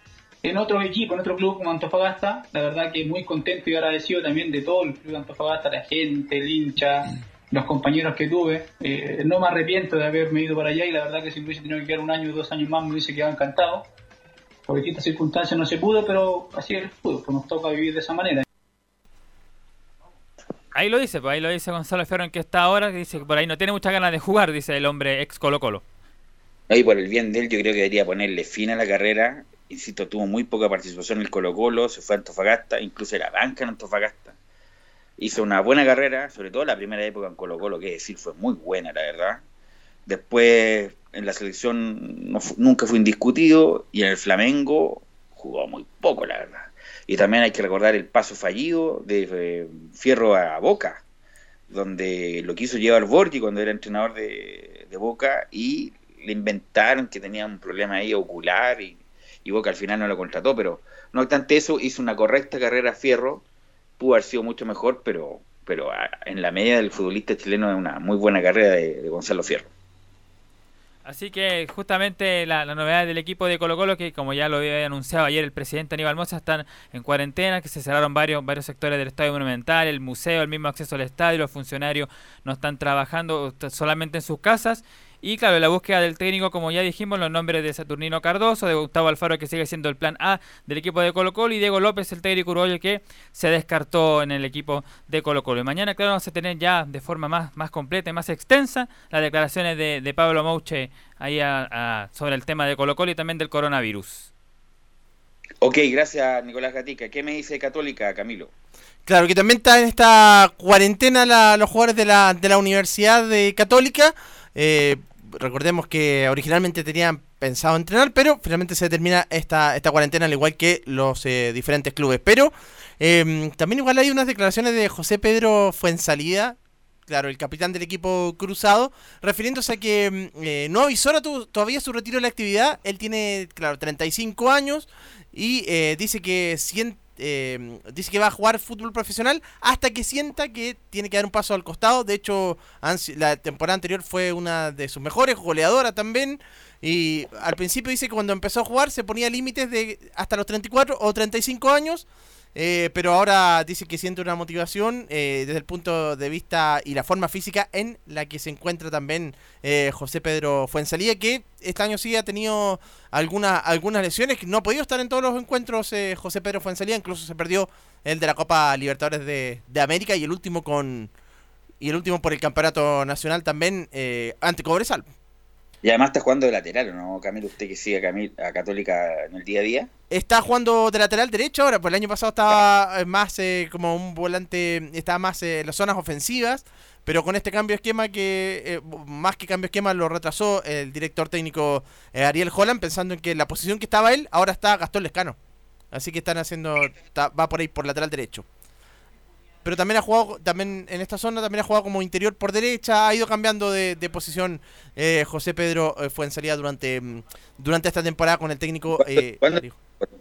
en 0.43 0.57
otro 0.57 0.81
equipo, 0.81 1.15
en 1.15 1.21
otro 1.21 1.35
club 1.35 1.57
como 1.57 1.71
Antofagasta. 1.71 2.43
La 2.51 2.61
verdad 2.61 2.91
que 2.91 3.05
muy 3.05 3.23
contento 3.23 3.69
y 3.69 3.75
agradecido 3.75 4.21
también 4.21 4.51
de 4.51 4.61
todo 4.61 4.83
el 4.83 4.93
club 4.93 5.11
de 5.11 5.17
Antofagasta, 5.17 5.69
la 5.71 5.81
gente, 5.81 6.37
el 6.37 6.47
hincha, 6.47 7.05
los 7.49 7.65
compañeros 7.65 8.15
que 8.15 8.27
tuve. 8.27 8.65
Eh, 8.81 9.23
no 9.25 9.39
me 9.39 9.47
arrepiento 9.47 9.95
de 9.95 10.05
haberme 10.05 10.41
ido 10.41 10.55
para 10.55 10.69
allá 10.69 10.85
y 10.85 10.91
la 10.91 11.05
verdad 11.05 11.23
que 11.23 11.31
si 11.31 11.39
me 11.39 11.47
hubiese 11.47 11.61
tenido 11.61 11.79
que 11.79 11.87
quedar 11.87 12.01
un 12.01 12.11
año 12.11 12.29
o 12.31 12.35
dos 12.35 12.51
años 12.51 12.69
más 12.69 12.83
me 12.83 12.91
hubiese 12.91 13.15
quedado 13.15 13.31
encantado. 13.31 13.83
Por 14.65 14.75
distintas 14.75 15.03
circunstancias 15.05 15.57
no 15.57 15.65
se 15.65 15.77
pudo, 15.77 16.05
pero 16.05 16.49
así 16.55 16.75
es 16.75 16.83
el 16.83 16.89
fútbol, 16.89 17.23
pues 17.25 17.35
nos 17.35 17.47
toca 17.47 17.69
vivir 17.69 17.93
de 17.93 17.99
esa 17.99 18.13
manera. 18.13 18.43
Ahí 20.75 20.89
lo 20.89 20.99
dice, 20.99 21.19
pues 21.21 21.33
ahí 21.33 21.41
lo 21.41 21.49
dice 21.49 21.71
Gonzalo 21.71 22.05
Fierro 22.05 22.23
en 22.23 22.31
que 22.31 22.39
está 22.39 22.61
ahora, 22.63 22.91
que 22.91 22.97
dice 22.97 23.19
que 23.19 23.25
por 23.25 23.37
ahí 23.37 23.47
no 23.47 23.57
tiene 23.57 23.73
muchas 23.73 23.91
ganas 23.91 24.11
de 24.11 24.19
jugar, 24.19 24.51
dice 24.51 24.75
el 24.75 24.85
hombre 24.85 25.21
ex 25.21 25.39
Colo 25.39 25.59
Colo. 25.59 25.83
Ahí 26.69 26.83
por 26.83 26.97
el 26.97 27.07
bien 27.07 27.33
de 27.33 27.39
él, 27.39 27.49
yo 27.49 27.59
creo 27.59 27.73
que 27.73 27.79
debería 27.79 28.05
ponerle 28.05 28.43
fin 28.43 28.69
a 28.69 28.75
la 28.75 28.87
carrera. 28.87 29.43
Insisto, 29.69 30.07
tuvo 30.07 30.25
muy 30.27 30.43
poca 30.43 30.69
participación 30.69 31.19
en 31.19 31.25
el 31.25 31.29
Colo 31.29 31.53
Colo, 31.53 31.89
se 31.89 32.01
fue 32.01 32.15
a 32.15 32.19
Antofagasta, 32.19 32.79
incluso 32.79 33.15
era 33.15 33.29
banca 33.29 33.63
en 33.63 33.71
Antofagasta. 33.71 34.33
Hizo 35.17 35.43
una 35.43 35.61
buena 35.61 35.85
carrera, 35.85 36.29
sobre 36.29 36.51
todo 36.51 36.65
la 36.65 36.75
primera 36.75 37.03
época 37.05 37.27
en 37.27 37.35
Colo 37.35 37.59
Colo, 37.59 37.79
que 37.79 37.91
decir, 37.91 38.17
fue 38.17 38.33
muy 38.33 38.53
buena, 38.53 38.93
la 38.93 39.01
verdad. 39.01 39.39
Después 40.05 40.93
en 41.13 41.25
la 41.25 41.33
selección 41.33 42.31
no 42.31 42.39
nunca 42.57 42.87
fue 42.87 42.97
indiscutido 42.97 43.85
y 43.91 44.01
en 44.01 44.09
el 44.09 44.17
Flamengo 44.17 45.01
jugó 45.31 45.67
muy 45.67 45.85
poco, 46.01 46.25
la 46.25 46.39
verdad. 46.39 46.65
Y 47.07 47.17
también 47.17 47.43
hay 47.43 47.51
que 47.51 47.61
recordar 47.61 47.95
el 47.95 48.05
paso 48.05 48.35
fallido 48.35 49.01
de 49.05 49.27
eh, 49.31 49.67
Fierro 49.93 50.35
a 50.35 50.57
Boca, 50.59 51.03
donde 51.69 52.41
lo 52.43 52.55
quiso 52.55 52.77
llevar 52.77 53.05
Borghi 53.05 53.39
cuando 53.39 53.61
era 53.61 53.71
entrenador 53.71 54.13
de, 54.13 54.87
de 54.89 54.97
Boca 54.97 55.47
y 55.51 55.93
le 56.25 56.31
inventaron 56.31 57.07
que 57.07 57.19
tenía 57.19 57.45
un 57.45 57.59
problema 57.59 57.95
ahí 57.95 58.13
ocular 58.13 58.81
y, 58.81 58.97
y 59.43 59.51
Boca 59.51 59.69
al 59.69 59.75
final 59.75 59.99
no 59.99 60.07
lo 60.07 60.17
contrató, 60.17 60.55
pero 60.55 60.81
no 61.11 61.21
obstante 61.21 61.57
eso 61.57 61.79
hizo 61.79 62.01
una 62.01 62.15
correcta 62.15 62.59
carrera 62.59 62.93
Fierro, 62.93 63.43
pudo 63.97 64.15
haber 64.15 64.23
sido 64.23 64.43
mucho 64.43 64.65
mejor, 64.65 65.01
pero, 65.05 65.39
pero 65.65 65.91
en 66.25 66.41
la 66.41 66.51
media 66.51 66.77
del 66.77 66.91
futbolista 66.91 67.37
chileno 67.37 67.69
es 67.71 67.77
una 67.77 67.99
muy 67.99 68.17
buena 68.17 68.41
carrera 68.41 68.71
de, 68.71 69.07
Gonzalo 69.09 69.43
Fierro. 69.43 69.65
Así 71.03 71.31
que 71.31 71.67
justamente 71.67 72.45
la, 72.45 72.63
la 72.63 72.75
novedad 72.75 73.05
del 73.05 73.17
equipo 73.17 73.45
de 73.45 73.59
Colo 73.59 73.75
Colo, 73.75 73.97
que 73.97 74.13
como 74.13 74.33
ya 74.33 74.47
lo 74.47 74.57
había 74.57 74.85
anunciado 74.85 75.25
ayer 75.25 75.43
el 75.43 75.51
presidente 75.51 75.95
Aníbal 75.95 76.15
Moza, 76.15 76.37
están 76.37 76.65
en 76.93 77.03
cuarentena, 77.03 77.61
que 77.61 77.67
se 77.67 77.81
cerraron 77.81 78.13
varios, 78.13 78.43
varios 78.45 78.65
sectores 78.65 78.97
del 78.97 79.09
Estadio 79.09 79.33
Monumental, 79.33 79.87
el 79.87 79.99
museo, 79.99 80.41
el 80.41 80.47
mismo 80.47 80.69
acceso 80.69 80.95
al 80.95 81.01
estadio, 81.01 81.39
los 81.39 81.51
funcionarios 81.51 82.07
no 82.45 82.53
están 82.53 82.77
trabajando 82.77 83.53
solamente 83.69 84.19
en 84.19 84.21
sus 84.21 84.39
casas. 84.39 84.85
Y 85.25 85.37
claro, 85.37 85.57
la 85.57 85.69
búsqueda 85.69 86.01
del 86.01 86.17
técnico, 86.17 86.51
como 86.51 86.69
ya 86.69 86.81
dijimos, 86.81 87.17
los 87.17 87.31
nombres 87.31 87.63
de 87.63 87.71
Saturnino 87.73 88.21
Cardoso, 88.21 88.67
de 88.67 88.73
Gustavo 88.73 89.07
Alfaro, 89.07 89.39
que 89.39 89.47
sigue 89.47 89.65
siendo 89.65 89.87
el 89.87 89.95
plan 89.95 90.17
A 90.19 90.41
del 90.65 90.77
equipo 90.77 90.99
de 90.99 91.13
Colo 91.13 91.31
Colo, 91.31 91.53
y 91.53 91.59
Diego 91.59 91.79
López, 91.79 92.11
el 92.11 92.21
técnico 92.21 92.51
uruguayo, 92.51 92.77
que 92.77 93.03
se 93.31 93.47
descartó 93.47 94.21
en 94.21 94.33
el 94.33 94.43
equipo 94.43 94.83
de 95.07 95.21
Colo 95.21 95.41
Colo. 95.41 95.61
Y 95.61 95.63
mañana, 95.63 95.95
claro, 95.95 96.11
vamos 96.11 96.27
a 96.27 96.31
tener 96.31 96.57
ya 96.59 96.83
de 96.85 96.99
forma 96.99 97.29
más, 97.29 97.55
más 97.55 97.71
completa 97.71 98.09
y 98.09 98.13
más 98.13 98.27
extensa 98.27 98.89
las 99.11 99.21
declaraciones 99.21 99.77
de, 99.77 100.01
de 100.01 100.13
Pablo 100.13 100.43
Mouche 100.43 100.91
ahí 101.17 101.39
a- 101.39 101.69
a- 101.71 102.09
sobre 102.13 102.35
el 102.35 102.43
tema 102.43 102.67
de 102.67 102.75
Colo 102.75 102.97
Colo 102.97 103.11
y 103.11 103.15
también 103.15 103.37
del 103.37 103.47
coronavirus. 103.47 104.33
Ok, 105.59 105.77
gracias 105.89 106.43
Nicolás 106.43 106.73
Gatica. 106.73 107.07
¿Qué 107.07 107.23
me 107.23 107.31
dice 107.31 107.57
Católica, 107.59 108.13
Camilo? 108.13 108.49
Claro, 109.05 109.25
que 109.27 109.35
también 109.35 109.59
está 109.59 109.79
en 109.79 109.87
esta 109.87 110.51
cuarentena 110.57 111.25
la- 111.25 111.55
los 111.55 111.69
jugadores 111.69 111.95
de 111.95 112.03
la, 112.03 112.33
de 112.33 112.49
la 112.49 112.57
Universidad 112.57 113.25
de 113.25 113.55
Católica. 113.55 114.13
Eh, 114.53 114.97
recordemos 115.39 115.87
que 115.87 116.27
originalmente 116.29 116.83
tenían 116.83 117.21
pensado 117.39 117.75
entrenar, 117.75 118.13
pero 118.13 118.39
finalmente 118.41 118.75
se 118.75 118.89
termina 118.89 119.27
esta, 119.29 119.75
esta 119.75 119.91
cuarentena, 119.91 120.25
al 120.25 120.33
igual 120.33 120.55
que 120.55 120.81
los 120.85 121.25
eh, 121.25 121.51
diferentes 121.53 121.93
clubes. 121.93 122.19
Pero 122.23 122.53
eh, 122.99 123.51
también 123.57 123.79
igual 123.79 123.97
hay 123.97 124.11
unas 124.11 124.27
declaraciones 124.27 124.73
de 124.73 124.89
José 124.89 125.19
Pedro 125.19 125.71
Fuensalida 125.73 126.57
claro, 127.05 127.29
el 127.29 127.37
capitán 127.37 127.73
del 127.73 127.81
equipo 127.81 128.35
cruzado, 128.37 128.91
refiriéndose 129.21 129.73
a 129.73 129.77
que 129.77 130.31
mm, 130.33 130.43
eh, 130.43 130.67
no 130.69 130.81
avisó 130.81 131.11
todavía 131.21 131.81
su 131.81 131.93
retiro 131.93 132.17
de 132.17 132.21
la 132.21 132.27
actividad. 132.27 132.79
Él 132.83 132.97
tiene, 132.97 133.49
claro, 133.53 133.77
35 133.79 134.49
años 134.51 134.87
y 135.31 135.63
eh, 135.67 135.95
dice 135.97 136.21
que 136.21 136.55
siente 136.57 137.02
eh, 137.17 137.79
dice 137.93 138.11
que 138.11 138.19
va 138.19 138.27
a 138.27 138.31
jugar 138.31 138.59
fútbol 138.59 138.91
profesional 138.91 139.41
hasta 139.61 139.91
que 139.91 140.03
sienta 140.03 140.49
que 140.49 140.77
tiene 140.89 141.09
que 141.09 141.17
dar 141.17 141.25
un 141.25 141.31
paso 141.31 141.53
al 141.53 141.63
costado. 141.63 142.03
De 142.03 142.13
hecho, 142.13 142.57
la 143.15 143.37
temporada 143.37 143.75
anterior 143.75 144.03
fue 144.03 144.33
una 144.33 144.71
de 144.71 144.87
sus 144.89 145.01
mejores, 145.01 145.35
goleadora 145.35 145.93
también. 145.93 146.41
Y 146.81 147.27
al 147.39 147.55
principio 147.55 147.91
dice 147.91 148.07
que 148.07 148.13
cuando 148.13 148.33
empezó 148.33 148.61
a 148.61 148.65
jugar 148.65 148.91
se 148.91 149.03
ponía 149.03 149.29
límites 149.29 149.69
de 149.69 150.11
hasta 150.15 150.35
los 150.35 150.45
34 150.45 150.97
o 150.99 151.13
35 151.13 151.69
años. 151.69 152.07
Eh, 152.55 152.91
pero 152.93 153.13
ahora 153.13 153.63
dice 153.63 153.85
que 153.85 153.97
siente 153.97 154.21
una 154.21 154.35
motivación 154.35 155.07
eh, 155.09 155.43
desde 155.47 155.57
el 155.57 155.65
punto 155.65 156.15
de 156.15 156.29
vista 156.29 156.81
y 156.85 156.93
la 156.93 157.03
forma 157.03 157.27
física 157.27 157.67
en 157.71 157.97
la 158.05 158.27
que 158.27 158.37
se 158.37 158.51
encuentra 158.51 158.91
también 158.91 159.35
eh, 159.63 159.89
José 159.93 160.21
Pedro 160.21 160.67
Fuensalía, 160.67 161.17
que 161.17 161.43
este 161.61 161.81
año 161.81 161.97
sí 161.97 162.15
ha 162.15 162.23
tenido 162.23 162.79
alguna, 163.09 163.57
algunas 163.57 164.03
lesiones, 164.03 164.37
que 164.37 164.45
no 164.45 164.57
ha 164.57 164.63
podido 164.63 164.83
estar 164.83 164.99
en 164.99 165.09
todos 165.09 165.23
los 165.23 165.39
encuentros 165.39 165.91
José 166.17 166.41
Pedro 166.41 166.61
Fuensalía, 166.61 166.95
incluso 166.95 167.25
se 167.25 167.35
perdió 167.35 167.69
el 168.03 168.19
de 168.19 168.27
la 168.27 168.35
Copa 168.35 168.75
Libertadores 168.77 169.25
de, 169.25 169.61
de, 169.67 169.81
América 169.81 170.15
y 170.15 170.23
el 170.23 170.31
último 170.31 170.63
con 170.63 171.09
y 171.79 171.89
el 171.89 171.95
último 171.95 172.21
por 172.21 172.33
el 172.33 172.39
Campeonato 172.39 173.03
Nacional 173.05 173.43
también 173.43 173.89
ante 174.41 174.63
Cobresal. 174.63 175.03
Y 175.83 175.89
además 175.89 176.09
está 176.09 176.21
jugando 176.21 176.45
de 176.45 176.53
lateral, 176.53 176.95
¿no, 176.95 177.19
Camilo? 177.19 177.47
Usted 177.47 177.67
que 177.67 177.75
sigue 177.75 178.07
a, 178.07 178.47
a 178.47 178.53
Católica 178.53 179.25
en 179.25 179.35
el 179.35 179.43
día 179.43 179.59
a 179.59 179.63
día. 179.63 179.89
Está 180.09 180.41
jugando 180.41 180.89
de 180.89 180.97
lateral 180.97 181.29
derecho 181.29 181.61
ahora, 181.63 181.81
pues 181.81 181.91
el 181.91 181.95
año 181.95 182.07
pasado 182.07 182.29
estaba 182.29 183.01
eh, 183.01 183.05
más 183.05 183.37
eh, 183.39 183.67
como 183.69 183.93
un 183.93 184.15
volante, 184.15 184.89
estaba 184.93 185.19
más 185.19 185.43
eh, 185.43 185.59
en 185.59 185.65
las 185.65 185.75
zonas 185.75 185.97
ofensivas, 185.97 186.63
pero 187.03 187.21
con 187.21 187.35
este 187.35 187.51
cambio 187.51 187.73
de 187.73 187.75
esquema 187.75 188.07
que, 188.07 188.81
más 189.05 189.35
que 189.35 189.45
cambio 189.45 189.63
de 189.63 189.67
esquema, 189.67 189.93
lo 189.93 190.07
retrasó 190.07 190.63
el 190.63 190.93
director 190.93 191.27
técnico 191.27 191.83
Ariel 192.13 192.49
Holland, 192.55 192.79
pensando 192.79 193.13
en 193.13 193.19
que 193.19 193.35
la 193.35 193.45
posición 193.45 193.77
que 193.77 193.85
estaba 193.85 194.13
él, 194.13 194.29
ahora 194.31 194.53
está 194.53 194.77
Gastón 194.77 195.03
Lescano. 195.03 195.35
Así 195.91 196.13
que 196.13 196.19
están 196.19 196.37
haciendo, 196.37 196.77
va 197.17 197.49
por 197.49 197.59
ahí 197.59 197.67
por 197.67 197.85
lateral 197.85 198.09
derecho 198.09 198.45
pero 199.63 199.77
también 199.77 199.97
ha 199.97 200.01
jugado, 200.01 200.39
también 200.43 200.85
en 200.89 201.01
esta 201.01 201.17
zona 201.17 201.41
también 201.41 201.61
ha 201.61 201.63
jugado 201.63 201.83
como 201.83 202.01
interior 202.01 202.35
por 202.35 202.51
derecha, 202.51 203.07
ha 203.07 203.15
ido 203.15 203.25
cambiando 203.25 203.71
de, 203.71 203.95
posición 204.11 204.61
eh, 204.95 205.23
José 205.25 205.53
Pedro 205.53 205.95
eh, 205.99 206.09
fue 206.09 206.25
en 206.25 206.31
salida 206.31 206.55
durante, 206.55 206.99
mm, 207.01 207.23
durante 207.57 207.87
esta 207.87 208.03
temporada 208.03 208.37
con 208.37 208.51
el 208.51 208.59
técnico. 208.59 208.99
Eh, 209.07 209.39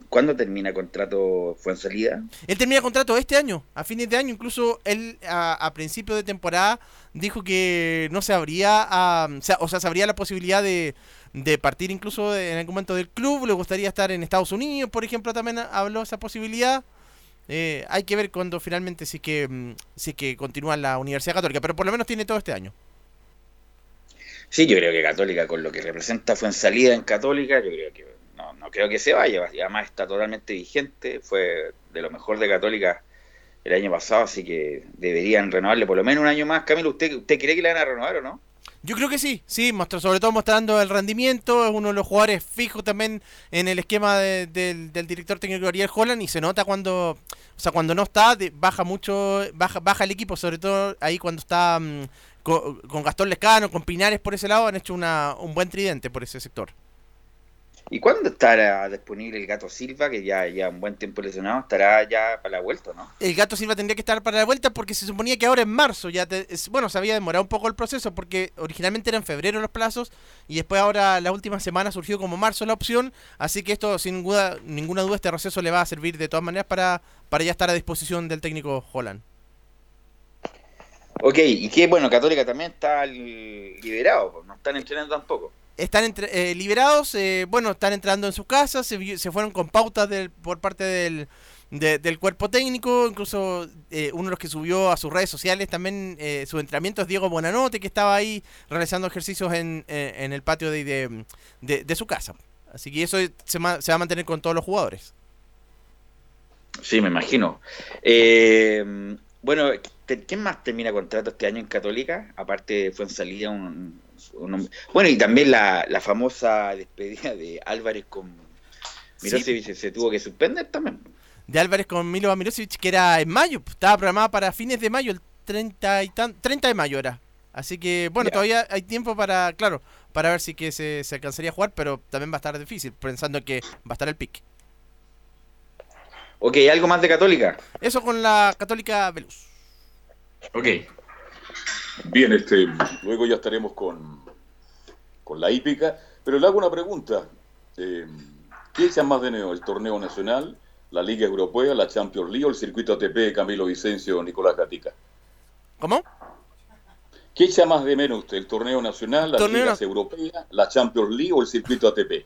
¿Cuándo, 0.09 0.37
termina 0.37 0.73
contrato 0.73 1.57
fue 1.59 1.73
en 1.73 1.79
salida? 1.79 2.23
Él 2.47 2.57
termina 2.57 2.81
contrato 2.81 3.17
este 3.17 3.37
año, 3.37 3.65
a 3.75 3.83
fines 3.83 4.09
de 4.09 4.17
año, 4.17 4.29
incluso 4.29 4.79
él 4.85 5.19
a, 5.27 5.73
principio 5.75 6.15
de 6.15 6.23
temporada 6.23 6.79
dijo 7.15 7.43
que 7.43 8.09
no 8.13 8.23
se 8.23 8.33
habría, 8.33 8.87
o, 9.29 9.43
sea, 9.43 9.57
o 9.59 9.67
sea, 9.67 9.81
se 9.81 9.87
habría 9.89 10.07
la 10.07 10.15
posibilidad 10.15 10.63
de, 10.63 10.95
de 11.33 11.59
partir 11.59 11.91
incluso 11.91 12.37
en 12.37 12.59
algún 12.59 12.75
momento 12.75 12.95
del 12.95 13.09
club, 13.09 13.47
le 13.47 13.55
gustaría 13.55 13.89
estar 13.89 14.13
en 14.13 14.23
Estados 14.23 14.53
Unidos, 14.53 14.91
por 14.91 15.03
ejemplo, 15.03 15.33
también 15.33 15.59
habló 15.59 16.03
esa 16.03 16.19
posibilidad. 16.19 16.85
Eh, 17.49 17.85
hay 17.89 18.05
que 18.05 18.17
ver 18.17 18.31
cuando 18.31 18.61
finalmente 18.61 19.07
sí 19.07 19.19
que, 19.19 19.49
mm, 19.49 19.75
sí 19.97 20.15
que 20.15 20.37
continúa 20.37 20.77
la 20.77 20.99
Universidad 20.99 21.35
Católica, 21.35 21.61
pero 21.61 21.77
por 21.77 21.87
lo 21.87 21.93
menos 21.93 22.07
tiene 22.07 22.25
todo 22.25 22.39
este 22.39 22.53
año. 22.53 22.73
Sí, 24.49 24.67
yo 24.67 24.77
creo 24.77 24.93
que 24.93 25.03
Católica, 25.03 25.47
con 25.47 25.63
lo 25.63 25.73
que 25.73 25.81
representa 25.81 26.37
fue 26.37 26.49
en 26.49 26.55
salida 26.55 26.95
en 26.95 27.03
Católica, 27.03 27.61
yo 27.61 27.71
creo 27.71 27.93
que 27.93 28.07
no, 28.37 28.53
no 28.55 28.71
creo 28.71 28.89
que 28.89 28.99
se 28.99 29.15
vaya, 29.15 29.45
además 29.45 29.87
está 29.87 30.07
totalmente 30.07 30.53
vigente, 30.53 31.21
fue 31.21 31.73
de 31.93 32.03
lo 32.03 32.11
mejor 32.11 32.39
de 32.39 32.49
Católica 32.49 33.03
el 33.65 33.73
año 33.75 33.91
pasado, 33.91 34.25
así 34.25 34.45
que 34.45 34.85
deberían 34.95 35.51
renovarle 35.51 35.87
por 35.87 35.97
lo 35.97 36.05
menos 36.05 36.23
un 36.23 36.29
año 36.29 36.47
más. 36.47 36.65
Camilo, 36.65 36.91
¿usted, 36.91 37.15
usted 37.15 37.39
cree 37.39 37.55
que 37.57 37.63
le 37.63 37.73
van 37.73 37.83
a 37.83 37.85
renovar 37.85 38.17
o 38.17 38.23
no? 38.23 38.41
Yo 38.85 38.97
creo 38.97 39.09
que 39.09 39.19
sí, 39.19 39.45
sí, 39.47 39.73
mostró, 39.73 40.01
sobre 40.01 40.19
todo 40.19 40.33
mostrando 40.33 40.83
el 40.83 40.89
rendimiento, 40.89 41.65
es 41.65 41.71
uno 41.73 41.89
de 41.89 41.95
los 41.95 42.05
jugadores 42.05 42.45
fijos 42.45 42.83
también 42.83 43.23
en 43.53 43.69
el 43.69 43.79
esquema 43.79 44.17
del, 44.19 44.93
director 44.93 45.39
técnico 45.39 45.69
Ariel 45.69 45.89
Holland 45.95 46.21
y 46.21 46.27
se 46.27 46.41
nota 46.41 46.65
cuando, 46.65 47.11
o 47.11 47.19
sea, 47.61 47.71
cuando 47.71 47.95
no 47.95 48.03
está, 48.03 48.37
baja 48.55 48.83
mucho, 48.83 49.43
baja, 49.55 49.79
baja 49.79 50.03
el 50.03 50.11
equipo, 50.11 50.37
sobre 50.37 50.59
todo 50.59 50.97
ahí 50.99 51.19
cuando 51.19 51.39
está 51.39 51.79
mm, 51.81 52.07
con, 52.43 53.03
Gastón 53.05 53.29
Lescano, 53.29 53.71
con 53.71 53.83
Pinares 53.83 54.19
por 54.19 54.35
ese 54.35 54.49
lado, 54.49 54.67
han 54.67 54.75
hecho 54.75 54.95
una, 54.95 55.37
un 55.39 55.55
buen 55.55 55.69
tridente 55.69 56.11
por 56.11 56.25
ese 56.25 56.41
sector. 56.41 56.71
¿Y 57.93 58.01
cuándo 58.01 58.31
estará 58.31 58.89
disponible 58.89 59.39
el 59.39 59.47
Gato 59.47 59.69
Silva, 59.69 60.09
que 60.09 60.25
ya 60.25 60.47
ya 60.47 60.71
un 60.71 60.81
buen 60.81 60.95
tiempo 60.95 61.21
lesionado, 61.21 61.61
estará 61.61 62.09
ya 62.09 62.41
para 62.43 62.57
la 62.57 62.63
vuelta, 62.63 62.95
no? 62.97 63.11
El 63.21 63.35
Gato 63.35 63.55
Silva 63.55 63.77
tendría 63.77 63.95
que 63.95 64.01
estar 64.01 64.23
para 64.23 64.39
la 64.39 64.47
vuelta 64.47 64.71
porque 64.71 64.95
se 64.95 65.05
suponía 65.05 65.37
que 65.37 65.45
ahora 65.45 65.61
en 65.61 65.69
marzo 65.69 66.09
ya, 66.09 66.27
bueno, 66.71 66.89
se 66.89 66.97
había 66.97 67.13
demorado 67.13 67.43
un 67.43 67.51
poco 67.51 67.69
el 67.69 67.75
proceso 67.75 68.15
porque 68.15 68.55
originalmente 68.57 69.11
era 69.11 69.19
en 69.19 69.25
febrero 69.25 69.61
los 69.61 69.69
plazos 69.69 70.11
y 70.49 70.55
después 70.55 70.81
ahora 70.81 71.21
la 71.21 71.33
última 71.33 71.61
semana 71.61 71.93
surgió 71.93 72.19
como 72.19 72.39
marzo 72.39 72.65
la 72.65 72.73
opción, 72.73 73.13
así 73.37 73.63
que 73.63 73.73
esto 73.73 73.99
sin 73.99 74.15
ninguna, 74.15 74.57
ninguna 74.65 75.03
duda 75.03 75.17
este 75.17 75.29
proceso 75.29 75.61
le 75.61 75.71
va 75.71 75.83
a 75.83 75.87
servir 75.87 76.17
de 76.17 76.29
todas 76.31 76.43
maneras 76.43 76.65
para, 76.65 77.03
para 77.29 77.45
ya 77.45 77.51
estar 77.51 77.69
a 77.69 77.75
disposición 77.75 78.27
del 78.27 78.41
técnico 78.41 78.83
Holland. 78.91 79.21
Ok, 81.21 81.41
y 81.45 81.69
que 81.69 81.89
bueno, 81.89 82.09
Católica 82.09 82.47
también 82.47 82.71
está 82.71 83.05
liberado, 83.05 84.43
no 84.47 84.55
están 84.55 84.79
entrenando 84.79 85.15
tampoco 85.15 85.53
están 85.77 86.05
entre, 86.05 86.51
eh, 86.51 86.55
liberados, 86.55 87.15
eh, 87.15 87.47
bueno, 87.49 87.71
están 87.71 87.93
entrando 87.93 88.27
en 88.27 88.33
sus 88.33 88.47
casas, 88.47 88.87
se, 88.87 89.33
fueron 89.33 89.51
con 89.51 89.69
pautas 89.69 90.09
del, 90.09 90.31
por 90.31 90.61
parte 90.61 90.85
del, 90.85 91.29
del 91.71 92.19
cuerpo 92.19 92.51
técnico, 92.51 93.07
incluso 93.09 93.67
eh, 93.91 94.11
uno 94.13 94.25
de 94.25 94.31
los 94.31 94.39
que 94.39 94.49
subió 94.49 94.91
a 94.91 94.97
sus 94.97 95.13
redes 95.13 95.31
sociales 95.31 95.69
también 95.69 96.19
su 96.47 96.59
entrenamiento 96.59 97.03
es 97.03 97.09
Diego 97.09 97.31
Bonanote, 97.31 97.81
que 97.81 97.87
estaba 97.87 98.15
ahí 98.15 98.43
realizando 98.69 99.07
ejercicios 99.07 99.53
en, 99.55 99.85
en 99.89 100.33
el 100.33 100.43
patio 100.43 100.71
de, 100.71 101.25
de, 101.63 101.97
su 101.97 102.07
casa. 102.07 102.35
Así 102.73 102.93
que 102.93 103.03
eso 103.03 103.17
se, 103.17 103.33
se, 103.45 103.59
va 103.59 103.79
a 103.79 103.99
mantener 103.99 104.25
con 104.25 104.41
todos 104.41 104.55
los 104.55 104.65
jugadores. 104.65 105.15
Sí, 106.83 107.01
me 107.01 107.09
imagino. 107.09 107.61
bueno, 109.43 109.71
¿quién 110.07 110.43
más 110.43 110.63
termina 110.65 110.93
contrato 110.93 111.31
este 111.31 111.47
año 111.47 111.59
en 111.59 111.67
Católica? 111.67 112.33
Aparte 112.37 112.93
fue 112.93 113.05
en 113.05 113.11
salida 113.11 113.51
un, 113.51 114.01
bueno, 114.93 115.09
y 115.09 115.17
también 115.17 115.51
la, 115.51 115.85
la 115.89 116.01
famosa 116.01 116.75
despedida 116.77 117.35
de 117.35 117.61
Álvarez 117.65 118.05
con 118.09 118.33
Mirosevic 119.23 119.75
se, 119.75 119.91
tuvo 119.91 120.11
que 120.11 120.19
suspender 120.19 120.67
también. 120.67 121.01
De 121.47 121.59
Álvarez 121.59 121.87
con 121.87 122.11
Milo 122.11 122.35
Mirosevic, 122.35 122.77
que 122.77 122.89
era 122.89 123.21
en 123.21 123.29
mayo, 123.29 123.61
pues, 123.61 123.75
estaba 123.75 123.97
programada 123.97 124.31
para 124.31 124.53
fines 124.53 124.81
de 124.81 124.91
mayo, 124.91 125.13
el 125.13 125.21
30, 125.45 126.05
y 126.05 126.09
30 126.11 126.69
de 126.69 126.75
mayo 126.75 126.99
era. 126.99 127.21
Así 127.53 127.79
que, 127.79 128.09
bueno, 128.13 128.31
todavía 128.31 128.67
hay 128.71 128.83
tiempo 128.83 129.15
para, 129.15 129.53
claro, 129.53 129.83
para 130.13 130.31
ver 130.31 130.41
si 130.41 130.55
que 130.55 130.73
se, 130.73 131.05
se, 131.05 131.17
alcanzaría 131.17 131.51
a 131.51 131.55
jugar, 131.55 131.73
pero 131.75 132.01
también 132.09 132.31
va 132.33 132.37
a 132.37 132.39
estar 132.39 132.59
difícil, 132.59 132.93
pensando 132.93 133.45
que 133.45 133.61
va 133.61 133.91
a 133.91 133.93
estar 133.93 134.09
el 134.09 134.17
pick. 134.17 134.43
Ok, 136.39 136.57
¿algo 136.71 136.89
más 136.89 137.03
de 137.03 137.09
Católica? 137.09 137.59
Eso 137.81 138.01
con 138.01 138.23
la 138.23 138.55
Católica 138.59 139.11
Velus. 139.11 139.52
Ok. 140.55 140.67
Bien, 142.05 142.33
este, 142.33 142.69
luego 143.03 143.27
ya 143.27 143.37
estaremos 143.37 143.73
con, 143.73 144.23
con 145.25 145.41
la 145.41 145.51
hípica, 145.51 145.99
pero 146.25 146.39
le 146.39 146.47
hago 146.47 146.59
una 146.59 146.71
pregunta. 146.71 147.29
Eh, 147.77 148.07
¿Qué 148.73 148.87
echa 148.87 149.03
más 149.03 149.21
de 149.23 149.31
neo? 149.31 149.53
¿El 149.53 149.61
torneo 149.61 149.99
nacional, 149.99 150.57
la 150.91 151.03
Liga 151.03 151.27
Europea, 151.27 151.75
la 151.75 151.87
Champions 151.87 152.31
League 152.31 152.45
o 152.45 152.49
el 152.49 152.55
circuito 152.55 152.95
ATP 152.95 153.35
Camilo 153.35 153.67
Vicencio 153.67 154.23
Nicolás 154.23 154.57
Gatica? 154.57 154.93
¿Cómo? 155.79 156.03
¿Qué 157.35 157.45
echa 157.45 157.65
más 157.67 157.85
de 157.85 157.97
menos 157.97 158.21
usted? 158.21 158.39
¿El 158.39 158.47
torneo 158.47 158.81
nacional, 158.81 159.33
la 159.33 159.47
Liga 159.47 159.77
Europea, 159.81 160.47
la 160.51 160.69
Champions 160.69 161.11
League 161.15 161.33
o 161.33 161.41
el 161.41 161.47
circuito 161.47 161.89
ATP? 161.89 162.13
Eh, 162.13 162.25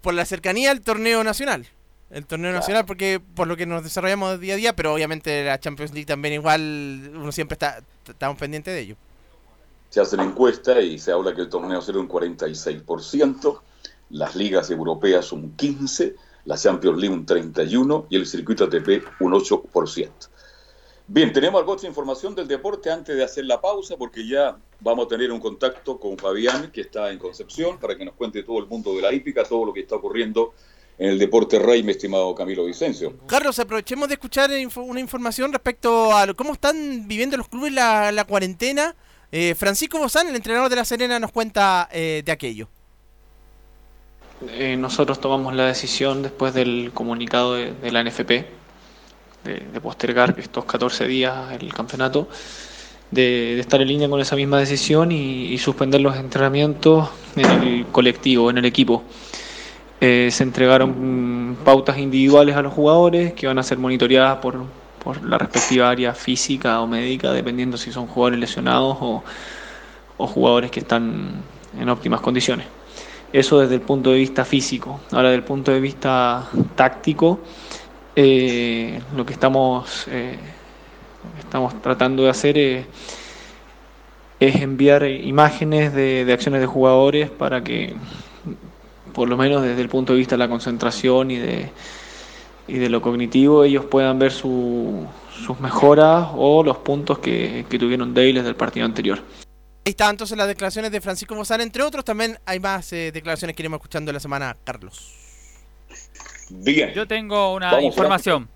por 0.00 0.14
la 0.14 0.24
cercanía 0.24 0.70
al 0.70 0.80
torneo 0.80 1.22
nacional 1.24 1.66
el 2.10 2.26
torneo 2.26 2.52
nacional 2.52 2.84
porque 2.84 3.20
por 3.34 3.48
lo 3.48 3.56
que 3.56 3.66
nos 3.66 3.82
desarrollamos 3.82 4.38
día 4.40 4.54
a 4.54 4.56
día, 4.56 4.76
pero 4.76 4.94
obviamente 4.94 5.44
la 5.44 5.58
Champions 5.58 5.92
League 5.92 6.06
también 6.06 6.34
igual 6.34 7.10
uno 7.14 7.32
siempre 7.32 7.54
está 7.54 7.82
estamos 8.08 8.38
pendientes 8.38 8.74
de 8.74 8.80
ello. 8.80 8.96
Se 9.90 10.00
hace 10.00 10.16
la 10.16 10.24
encuesta 10.24 10.80
y 10.80 10.98
se 10.98 11.12
habla 11.12 11.34
que 11.34 11.42
el 11.42 11.48
torneo 11.48 11.80
será 11.80 11.98
un 11.98 12.08
46%, 12.08 13.60
las 14.10 14.34
ligas 14.34 14.70
europeas 14.70 15.32
un 15.32 15.56
15%, 15.56 16.14
la 16.46 16.58
Champions 16.58 16.98
League 16.98 17.14
un 17.14 17.24
31% 17.24 18.06
y 18.10 18.16
el 18.16 18.26
circuito 18.26 18.64
ATP 18.64 19.04
un 19.20 19.32
8%. 19.32 20.10
Bien, 21.06 21.32
tenemos 21.32 21.60
algo 21.60 21.76
de 21.76 21.86
información 21.86 22.34
del 22.34 22.48
deporte 22.48 22.90
antes 22.90 23.14
de 23.14 23.22
hacer 23.22 23.44
la 23.44 23.60
pausa 23.60 23.96
porque 23.96 24.26
ya 24.26 24.56
vamos 24.80 25.04
a 25.04 25.08
tener 25.08 25.30
un 25.32 25.38
contacto 25.38 25.98
con 25.98 26.16
Fabián 26.16 26.70
que 26.70 26.80
está 26.80 27.10
en 27.10 27.18
Concepción 27.18 27.78
para 27.78 27.96
que 27.96 28.04
nos 28.04 28.14
cuente 28.14 28.42
todo 28.42 28.58
el 28.58 28.66
mundo 28.66 28.94
de 28.94 29.02
la 29.02 29.12
hípica, 29.12 29.44
todo 29.44 29.66
lo 29.66 29.72
que 29.72 29.80
está 29.80 29.96
ocurriendo 29.96 30.54
en 30.98 31.10
el 31.10 31.18
deporte 31.18 31.58
rey, 31.58 31.82
mi 31.82 31.92
estimado 31.92 32.34
Camilo 32.34 32.64
Vicencio. 32.64 33.14
Carlos, 33.26 33.58
aprovechemos 33.58 34.08
de 34.08 34.14
escuchar 34.14 34.50
una 34.76 35.00
información 35.00 35.52
respecto 35.52 36.16
a 36.16 36.32
cómo 36.34 36.52
están 36.52 37.08
viviendo 37.08 37.36
los 37.36 37.48
clubes 37.48 37.72
la, 37.72 38.24
cuarentena. 38.28 38.94
Eh, 39.32 39.54
Francisco 39.56 39.98
Bozán, 39.98 40.28
el 40.28 40.36
entrenador 40.36 40.70
de 40.70 40.76
La 40.76 40.84
Serena, 40.84 41.18
nos 41.18 41.32
cuenta 41.32 41.88
eh, 41.92 42.22
de 42.24 42.32
aquello. 42.32 42.68
Eh, 44.52 44.76
nosotros 44.76 45.20
tomamos 45.20 45.54
la 45.54 45.66
decisión 45.66 46.22
después 46.22 46.54
del 46.54 46.90
comunicado 46.92 47.54
de, 47.54 47.90
la 47.90 48.02
NFP 48.02 48.30
de, 49.44 49.80
postergar 49.82 50.34
estos 50.38 50.64
14 50.64 51.06
días 51.06 51.52
el 51.52 51.72
campeonato 51.72 52.28
de, 53.10 53.58
estar 53.58 53.80
en 53.80 53.88
línea 53.88 54.08
con 54.08 54.20
esa 54.20 54.36
misma 54.36 54.58
decisión 54.58 55.12
y, 55.12 55.56
suspender 55.58 56.00
los 56.00 56.16
entrenamientos 56.16 57.08
en 57.36 57.50
el 57.62 57.86
colectivo, 57.86 58.50
en 58.50 58.58
el 58.58 58.64
equipo. 58.64 59.04
Eh, 60.00 60.28
se 60.30 60.42
entregaron 60.42 61.56
pautas 61.64 61.98
individuales 61.98 62.56
a 62.56 62.62
los 62.62 62.72
jugadores 62.72 63.32
que 63.32 63.46
van 63.46 63.58
a 63.58 63.62
ser 63.62 63.78
monitoreadas 63.78 64.38
por, 64.38 64.64
por 65.02 65.24
la 65.24 65.38
respectiva 65.38 65.88
área 65.88 66.12
física 66.14 66.80
o 66.80 66.86
médica, 66.86 67.32
dependiendo 67.32 67.76
si 67.76 67.92
son 67.92 68.06
jugadores 68.06 68.40
lesionados 68.40 68.98
o, 69.00 69.22
o 70.16 70.26
jugadores 70.26 70.70
que 70.70 70.80
están 70.80 71.42
en 71.78 71.88
óptimas 71.88 72.20
condiciones. 72.20 72.66
Eso 73.32 73.58
desde 73.60 73.74
el 73.74 73.80
punto 73.80 74.10
de 74.10 74.18
vista 74.18 74.44
físico. 74.44 75.00
Ahora, 75.10 75.30
desde 75.30 75.38
el 75.38 75.44
punto 75.44 75.72
de 75.72 75.80
vista 75.80 76.48
táctico, 76.76 77.40
eh, 78.14 79.00
lo 79.16 79.26
que 79.26 79.32
estamos, 79.32 80.06
eh, 80.08 80.38
estamos 81.40 81.80
tratando 81.82 82.22
de 82.22 82.30
hacer 82.30 82.58
es, 82.58 82.86
enviar 84.38 85.04
imágenes 85.04 85.92
de, 85.94 86.30
acciones 86.32 86.60
de 86.60 86.66
jugadores 86.66 87.30
para 87.30 87.64
que, 87.64 87.96
por 89.14 89.28
lo 89.28 89.36
menos 89.36 89.62
desde 89.62 89.80
el 89.80 89.88
punto 89.88 90.12
de 90.12 90.18
vista 90.18 90.34
de 90.34 90.40
la 90.40 90.48
concentración 90.48 91.30
y 91.30 91.38
de, 91.38 91.70
y 92.68 92.74
de 92.74 92.88
lo 92.90 93.00
cognitivo, 93.00 93.64
ellos 93.64 93.86
puedan 93.86 94.18
ver 94.18 94.32
sus 94.32 95.08
mejoras 95.60 96.28
o 96.34 96.62
los 96.62 96.78
puntos 96.78 97.20
que, 97.20 97.64
que 97.70 97.78
tuvieron 97.78 98.12
débiles 98.12 98.44
del 98.44 98.56
partido 98.56 98.84
anterior. 98.84 99.22
Ahí 99.86 99.90
están 99.90 100.10
entonces 100.10 100.36
las 100.36 100.48
declaraciones 100.48 100.90
de 100.92 101.00
Francisco 101.00 101.34
Bozal, 101.34 101.60
entre 101.60 101.82
otros. 101.82 102.04
También 102.04 102.38
hay 102.46 102.58
más 102.58 102.92
eh, 102.92 103.10
declaraciones 103.12 103.54
que 103.54 103.62
iremos 103.62 103.78
escuchando 103.78 104.12
la 104.12 104.20
semana, 104.20 104.56
Carlos. 104.64 105.12
Bien. 106.48 106.92
Yo 106.94 107.06
tengo 107.06 107.54
una 107.54 107.82
información. 107.82 108.48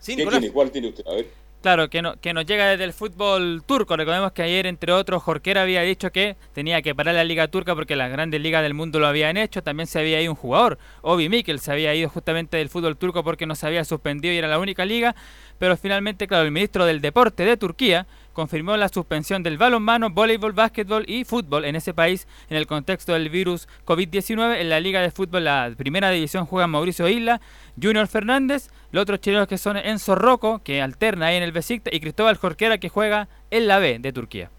¿Sí? 0.00 0.16
¿Cuál 0.52 0.70
tiene 0.70 0.88
usted? 0.88 1.06
A 1.06 1.14
ver. 1.14 1.43
Claro, 1.64 1.88
que, 1.88 2.02
no, 2.02 2.20
que 2.20 2.34
nos 2.34 2.44
llega 2.44 2.68
desde 2.68 2.84
el 2.84 2.92
fútbol 2.92 3.62
turco. 3.64 3.96
Recordemos 3.96 4.32
que 4.32 4.42
ayer, 4.42 4.66
entre 4.66 4.92
otros, 4.92 5.22
Jorquera 5.22 5.62
había 5.62 5.80
dicho 5.80 6.12
que 6.12 6.36
tenía 6.52 6.82
que 6.82 6.94
parar 6.94 7.14
la 7.14 7.24
liga 7.24 7.48
turca 7.48 7.74
porque 7.74 7.96
las 7.96 8.10
grandes 8.10 8.42
ligas 8.42 8.62
del 8.62 8.74
mundo 8.74 9.00
lo 9.00 9.06
habían 9.06 9.38
hecho. 9.38 9.62
También 9.62 9.86
se 9.86 9.98
había 9.98 10.20
ido 10.20 10.32
un 10.32 10.36
jugador, 10.36 10.76
Obi 11.00 11.30
Mikkel, 11.30 11.60
se 11.60 11.72
había 11.72 11.94
ido 11.94 12.10
justamente 12.10 12.58
del 12.58 12.68
fútbol 12.68 12.98
turco 12.98 13.24
porque 13.24 13.46
no 13.46 13.54
se 13.54 13.66
había 13.66 13.82
suspendido 13.86 14.34
y 14.34 14.36
era 14.36 14.46
la 14.46 14.58
única 14.58 14.84
liga. 14.84 15.16
Pero 15.58 15.78
finalmente, 15.78 16.26
claro, 16.26 16.44
el 16.44 16.50
ministro 16.50 16.84
del 16.84 17.00
Deporte 17.00 17.46
de 17.46 17.56
Turquía 17.56 18.06
confirmó 18.34 18.76
la 18.76 18.90
suspensión 18.90 19.42
del 19.42 19.56
balonmano, 19.56 20.10
voleibol, 20.10 20.52
básquetbol 20.52 21.04
y 21.08 21.24
fútbol 21.24 21.64
en 21.64 21.76
ese 21.76 21.94
país 21.94 22.28
en 22.50 22.58
el 22.58 22.66
contexto 22.66 23.14
del 23.14 23.30
virus 23.30 23.66
COVID-19. 23.86 24.60
En 24.60 24.68
la 24.68 24.80
Liga 24.80 25.00
de 25.00 25.10
Fútbol, 25.10 25.44
la 25.44 25.72
primera 25.74 26.10
división, 26.10 26.44
juegan 26.44 26.70
Mauricio 26.70 27.08
Isla, 27.08 27.40
Junior 27.80 28.06
Fernández, 28.06 28.68
los 28.92 29.02
otros 29.02 29.20
chilenos 29.20 29.48
que 29.48 29.56
son 29.56 29.78
Enzo 29.78 30.14
Rocco, 30.14 30.60
que 30.62 30.82
alterna 30.82 31.28
ahí 31.28 31.36
en 31.36 31.42
el 31.42 31.52
Besiktas, 31.52 31.94
y 31.94 32.00
Cristóbal 32.00 32.36
Jorquera, 32.36 32.76
que 32.78 32.90
juega 32.90 33.28
en 33.50 33.66
la 33.66 33.78
B 33.78 33.98
de 33.98 34.12
Turquía. 34.12 34.50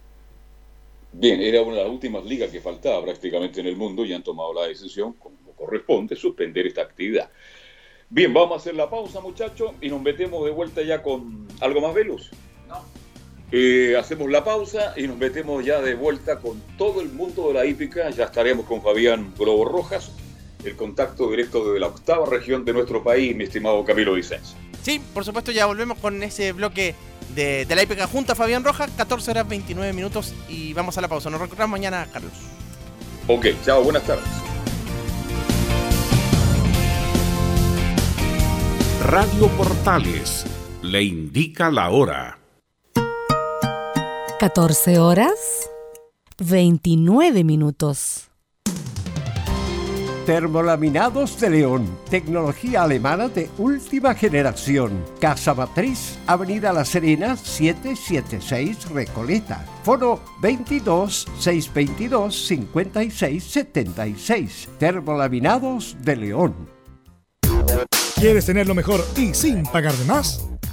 Bien, 1.12 1.40
era 1.40 1.62
una 1.62 1.78
de 1.78 1.84
las 1.84 1.92
últimas 1.92 2.26
ligas 2.26 2.50
que 2.50 2.60
faltaba 2.60 3.04
prácticamente 3.04 3.62
en 3.62 3.68
el 3.68 3.78
mundo 3.78 4.04
y 4.04 4.14
han 4.14 4.24
tomado 4.24 4.54
la 4.54 4.68
decisión, 4.68 5.14
como 5.14 5.36
corresponde, 5.56 6.16
suspender 6.16 6.66
esta 6.68 6.82
actividad. 6.82 7.30
Bien, 8.10 8.34
vamos 8.34 8.54
a 8.54 8.56
hacer 8.58 8.76
la 8.76 8.90
pausa, 8.90 9.20
muchachos, 9.20 9.72
y 9.82 9.90
nos 9.90 10.02
metemos 10.02 10.44
de 10.46 10.52
vuelta 10.52 10.82
ya 10.84 11.02
con 11.02 11.48
algo 11.60 11.82
más 11.82 11.94
veloz. 11.94 12.32
Eh, 13.52 13.96
hacemos 13.98 14.30
la 14.30 14.44
pausa 14.44 14.94
y 14.98 15.08
nos 15.08 15.18
metemos 15.18 15.64
ya 15.64 15.82
de 15.82 15.96
vuelta 15.96 16.40
con 16.40 16.62
todo 16.78 17.02
el 17.02 17.10
mundo 17.10 17.50
de 17.50 17.54
la 17.54 17.66
hípica. 17.66 18.10
Ya 18.10 18.26
estaremos 18.26 18.66
con 18.66 18.82
Fabián 18.82 19.34
Globo 19.38 19.66
Rojas, 19.66 20.12
el 20.64 20.76
contacto 20.76 21.30
directo 21.30 21.72
de 21.72 21.80
la 21.80 21.88
octava 21.88 22.26
región 22.26 22.66
de 22.66 22.74
nuestro 22.74 23.04
país, 23.04 23.36
mi 23.36 23.44
estimado 23.44 23.84
Camilo 23.86 24.14
Vicens. 24.14 24.56
Sí, 24.82 25.02
por 25.14 25.26
supuesto, 25.26 25.52
ya 25.52 25.66
volvemos 25.66 25.98
con 26.00 26.22
ese 26.22 26.52
bloque 26.52 26.96
de, 27.34 27.66
la 27.70 27.84
hípica 27.84 28.08
junto 28.08 28.34
a 28.34 28.36
Fabián 28.36 28.64
Rojas, 28.64 28.92
14 28.96 29.32
horas 29.32 29.48
29 29.48 29.94
minutos 29.94 30.34
y 30.50 30.74
vamos 30.74 30.98
a 30.98 31.02
la 31.02 31.08
pausa. 31.08 31.30
Nos 31.30 31.42
encontramos 31.42 31.72
mañana, 31.72 32.08
Carlos. 32.12 32.34
Ok, 33.28 33.48
chao, 33.64 33.84
buenas 33.84 34.04
tardes. 34.04 34.26
Radio 39.04 39.48
Portales 39.50 40.46
le 40.82 41.04
indica 41.04 41.72
la 41.72 41.90
hora. 41.90 42.45
14 44.40 45.00
horas 45.00 45.70
29 46.40 47.46
minutos. 47.46 48.30
Termolaminados 50.26 51.40
de 51.40 51.50
León, 51.52 51.98
tecnología 52.10 52.84
alemana 52.84 53.30
de 53.30 53.50
última 53.58 54.14
generación. 54.14 55.06
Casa 55.22 55.54
Matriz, 55.54 56.18
Avenida 56.28 56.74
La 56.74 56.84
Serena, 56.84 57.38
776 57.38 58.90
Recoleta. 58.90 59.66
Foro 59.84 60.20
22 60.42 61.28
622 61.40 62.36
56 62.48 63.42
76. 63.42 64.70
Termolaminados 64.78 65.96
de 66.02 66.16
León. 66.18 66.70
¿Quieres 68.16 68.46
tener 68.46 68.68
lo 68.68 68.76
mejor 68.76 69.02
y 69.16 69.34
sin 69.34 69.64
pagar 69.64 69.94
de 69.94 70.06
más? 70.06 70.46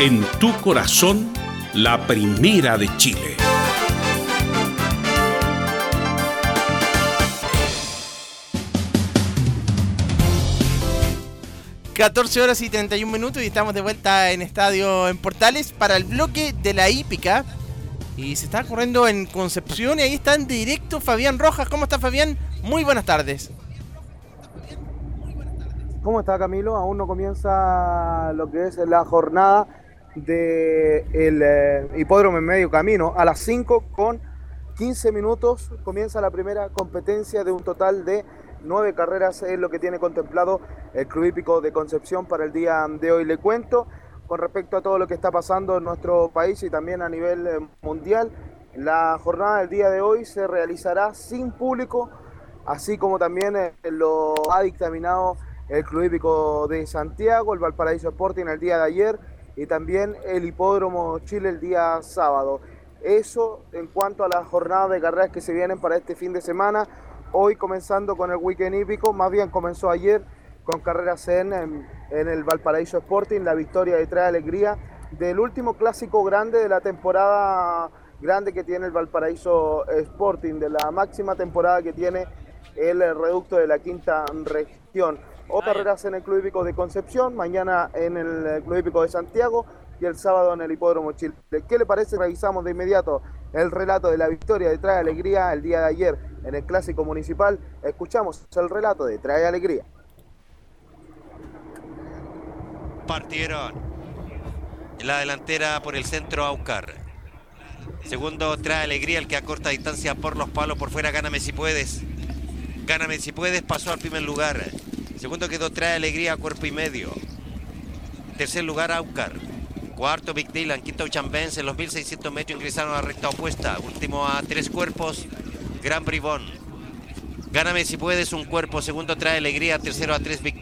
en 0.00 0.22
tu 0.38 0.50
corazón, 0.62 1.30
la 1.74 2.06
primera 2.06 2.78
de 2.78 2.88
Chile. 2.96 3.36
...14 11.94 12.40
horas 12.40 12.62
y 12.62 12.70
31 12.70 13.12
minutos... 13.12 13.42
...y 13.42 13.46
estamos 13.46 13.74
de 13.74 13.82
vuelta 13.82 14.30
en 14.30 14.40
Estadio 14.40 15.06
en 15.08 15.18
Portales... 15.18 15.72
...para 15.72 15.98
el 15.98 16.04
bloque 16.04 16.54
de 16.62 16.72
la 16.72 16.88
hípica... 16.88 17.44
...y 18.16 18.36
se 18.36 18.46
está 18.46 18.64
corriendo 18.64 19.06
en 19.06 19.26
Concepción... 19.26 19.98
...y 19.98 20.02
ahí 20.02 20.14
está 20.14 20.34
en 20.34 20.46
directo 20.46 21.02
Fabián 21.02 21.38
Rojas... 21.38 21.68
¿Cómo 21.68 21.82
está 21.82 21.98
Fabián? 21.98 22.38
Muy 22.62 22.84
buenas 22.84 23.04
tardes. 23.04 23.50
¿Cómo 26.02 26.20
está 26.20 26.38
Camilo? 26.38 26.74
Aún 26.74 26.96
no 26.96 27.06
comienza 27.06 28.32
lo 28.32 28.50
que 28.50 28.68
es 28.68 28.78
la 28.78 29.04
jornada 29.04 29.68
del 30.14 31.42
eh, 31.42 31.88
hipódromo 31.96 32.38
en 32.38 32.44
medio 32.44 32.70
camino. 32.70 33.14
A 33.16 33.24
las 33.24 33.38
5 33.40 33.84
con 33.92 34.20
15 34.76 35.12
minutos 35.12 35.72
comienza 35.84 36.20
la 36.20 36.30
primera 36.30 36.68
competencia 36.70 37.44
de 37.44 37.52
un 37.52 37.62
total 37.62 38.04
de 38.04 38.24
Nueve 38.62 38.94
carreras 38.94 39.42
es 39.42 39.58
lo 39.58 39.70
que 39.70 39.78
tiene 39.78 39.98
contemplado 39.98 40.60
el 40.92 41.06
Club 41.06 41.24
Hípico 41.24 41.62
de 41.62 41.72
Concepción 41.72 42.26
para 42.26 42.44
el 42.44 42.52
día 42.52 42.86
de 42.88 43.10
hoy. 43.10 43.24
Le 43.24 43.38
cuento 43.38 43.86
con 44.26 44.38
respecto 44.38 44.76
a 44.76 44.82
todo 44.82 44.98
lo 44.98 45.06
que 45.06 45.14
está 45.14 45.30
pasando 45.30 45.78
en 45.78 45.84
nuestro 45.84 46.28
país 46.28 46.62
y 46.62 46.68
también 46.68 47.00
a 47.00 47.08
nivel 47.08 47.46
eh, 47.46 47.58
mundial. 47.80 48.30
La 48.74 49.18
jornada 49.18 49.60
del 49.60 49.70
día 49.70 49.88
de 49.88 50.02
hoy 50.02 50.26
se 50.26 50.46
realizará 50.46 51.14
sin 51.14 51.52
público, 51.52 52.10
así 52.66 52.98
como 52.98 53.18
también 53.18 53.56
eh, 53.56 53.72
lo 53.90 54.34
ha 54.52 54.60
dictaminado 54.60 55.38
el 55.70 55.82
Club 55.82 56.04
Hípico 56.04 56.68
de 56.68 56.86
Santiago, 56.86 57.54
el 57.54 57.60
Valparaíso 57.60 58.10
Sporting 58.10 58.44
el 58.46 58.60
día 58.60 58.76
de 58.76 58.84
ayer 58.84 59.20
y 59.56 59.66
también 59.66 60.16
el 60.26 60.44
Hipódromo 60.44 61.18
Chile 61.20 61.50
el 61.50 61.60
día 61.60 62.00
sábado. 62.02 62.60
Eso 63.02 63.64
en 63.72 63.86
cuanto 63.86 64.24
a 64.24 64.28
las 64.28 64.46
jornadas 64.46 64.90
de 64.90 65.00
carreras 65.00 65.30
que 65.30 65.40
se 65.40 65.52
vienen 65.52 65.80
para 65.80 65.96
este 65.96 66.14
fin 66.14 66.32
de 66.32 66.40
semana. 66.40 66.86
Hoy 67.32 67.56
comenzando 67.56 68.16
con 68.16 68.30
el 68.30 68.36
weekend 68.36 68.74
hípico, 68.74 69.12
más 69.12 69.30
bien 69.30 69.50
comenzó 69.50 69.90
ayer 69.90 70.22
con 70.64 70.80
carreras 70.80 71.26
en, 71.28 71.52
en, 71.52 72.28
el 72.28 72.44
Valparaíso 72.44 72.98
Sporting, 72.98 73.40
la 73.40 73.54
victoria 73.54 73.96
de 73.96 74.06
Trae 74.06 74.26
Alegría 74.26 74.76
del 75.12 75.40
último 75.40 75.74
clásico 75.74 76.22
grande 76.22 76.58
de 76.58 76.68
la 76.68 76.80
temporada 76.80 77.90
grande 78.20 78.52
que 78.52 78.64
tiene 78.64 78.86
el 78.86 78.92
Valparaíso 78.92 79.88
Sporting, 79.88 80.54
de 80.54 80.70
la 80.70 80.90
máxima 80.90 81.34
temporada 81.34 81.82
que 81.82 81.92
tiene 81.92 82.26
el 82.76 83.00
reducto 83.00 83.56
de 83.56 83.66
la 83.66 83.78
quinta 83.78 84.24
región. 84.44 85.18
O 85.52 85.62
carreras 85.62 86.04
en 86.04 86.14
el 86.14 86.22
Club 86.22 86.38
Hípico 86.38 86.64
de 86.64 86.74
Concepción, 86.74 87.34
mañana 87.34 87.90
en 87.94 88.16
el 88.16 88.62
Club 88.62 88.78
Hípico 88.78 89.02
de 89.02 89.08
Santiago 89.08 89.66
y 90.00 90.06
el 90.06 90.16
sábado 90.16 90.54
en 90.54 90.60
el 90.60 90.72
Hipódromo 90.72 91.12
Chile. 91.12 91.34
¿Qué 91.68 91.78
le 91.78 91.86
parece? 91.86 92.16
Revisamos 92.16 92.64
de 92.64 92.70
inmediato 92.70 93.22
el 93.52 93.70
relato 93.70 94.10
de 94.10 94.18
la 94.18 94.28
victoria 94.28 94.68
de 94.70 94.78
Trae 94.78 94.98
Alegría 94.98 95.52
el 95.52 95.62
día 95.62 95.80
de 95.80 95.86
ayer 95.86 96.18
en 96.44 96.54
el 96.54 96.64
Clásico 96.64 97.04
Municipal. 97.04 97.58
Escuchamos 97.82 98.46
el 98.56 98.68
relato 98.68 99.04
de 99.04 99.18
Trae 99.18 99.44
Alegría. 99.46 99.84
Partieron 103.06 103.72
en 105.00 105.06
la 105.06 105.18
delantera 105.18 105.82
por 105.82 105.96
el 105.96 106.04
centro 106.04 106.44
Aucar. 106.44 106.94
Segundo 108.04 108.56
trae 108.56 108.84
alegría 108.84 109.18
el 109.18 109.26
que 109.26 109.36
a 109.36 109.42
corta 109.42 109.70
distancia 109.70 110.14
por 110.14 110.36
los 110.36 110.48
palos 110.50 110.78
por 110.78 110.90
fuera. 110.90 111.10
Gáname 111.10 111.40
si 111.40 111.52
puedes. 111.52 112.02
Gáname 112.86 113.18
si 113.18 113.32
puedes. 113.32 113.62
Pasó 113.62 113.92
al 113.92 113.98
primer 113.98 114.22
lugar. 114.22 114.64
Segundo 115.20 115.50
quedó 115.50 115.70
trae 115.70 115.96
alegría 115.96 116.38
cuerpo 116.38 116.64
y 116.64 116.70
medio. 116.70 117.12
Tercer 118.38 118.64
lugar 118.64 118.90
Aucar. 118.90 119.34
Cuarto 119.94 120.32
Big 120.32 120.50
Dylan. 120.50 120.80
Quinto 120.80 121.06
Chambens. 121.08 121.58
En 121.58 121.66
los 121.66 121.76
1600 121.76 122.32
metros 122.32 122.58
ingresaron 122.58 122.94
a 122.94 123.02
recta 123.02 123.28
opuesta. 123.28 123.78
Último 123.80 124.26
a 124.26 124.40
tres 124.40 124.70
cuerpos. 124.70 125.26
Gran 125.82 126.06
Bribón. 126.06 126.46
Gáname 127.52 127.84
si 127.84 127.98
puedes 127.98 128.32
un 128.32 128.46
cuerpo. 128.46 128.80
Segundo 128.80 129.16
trae 129.16 129.36
alegría. 129.36 129.78
Tercero 129.78 130.14
a 130.14 130.20
tres 130.20 130.42
Big. 130.42 130.56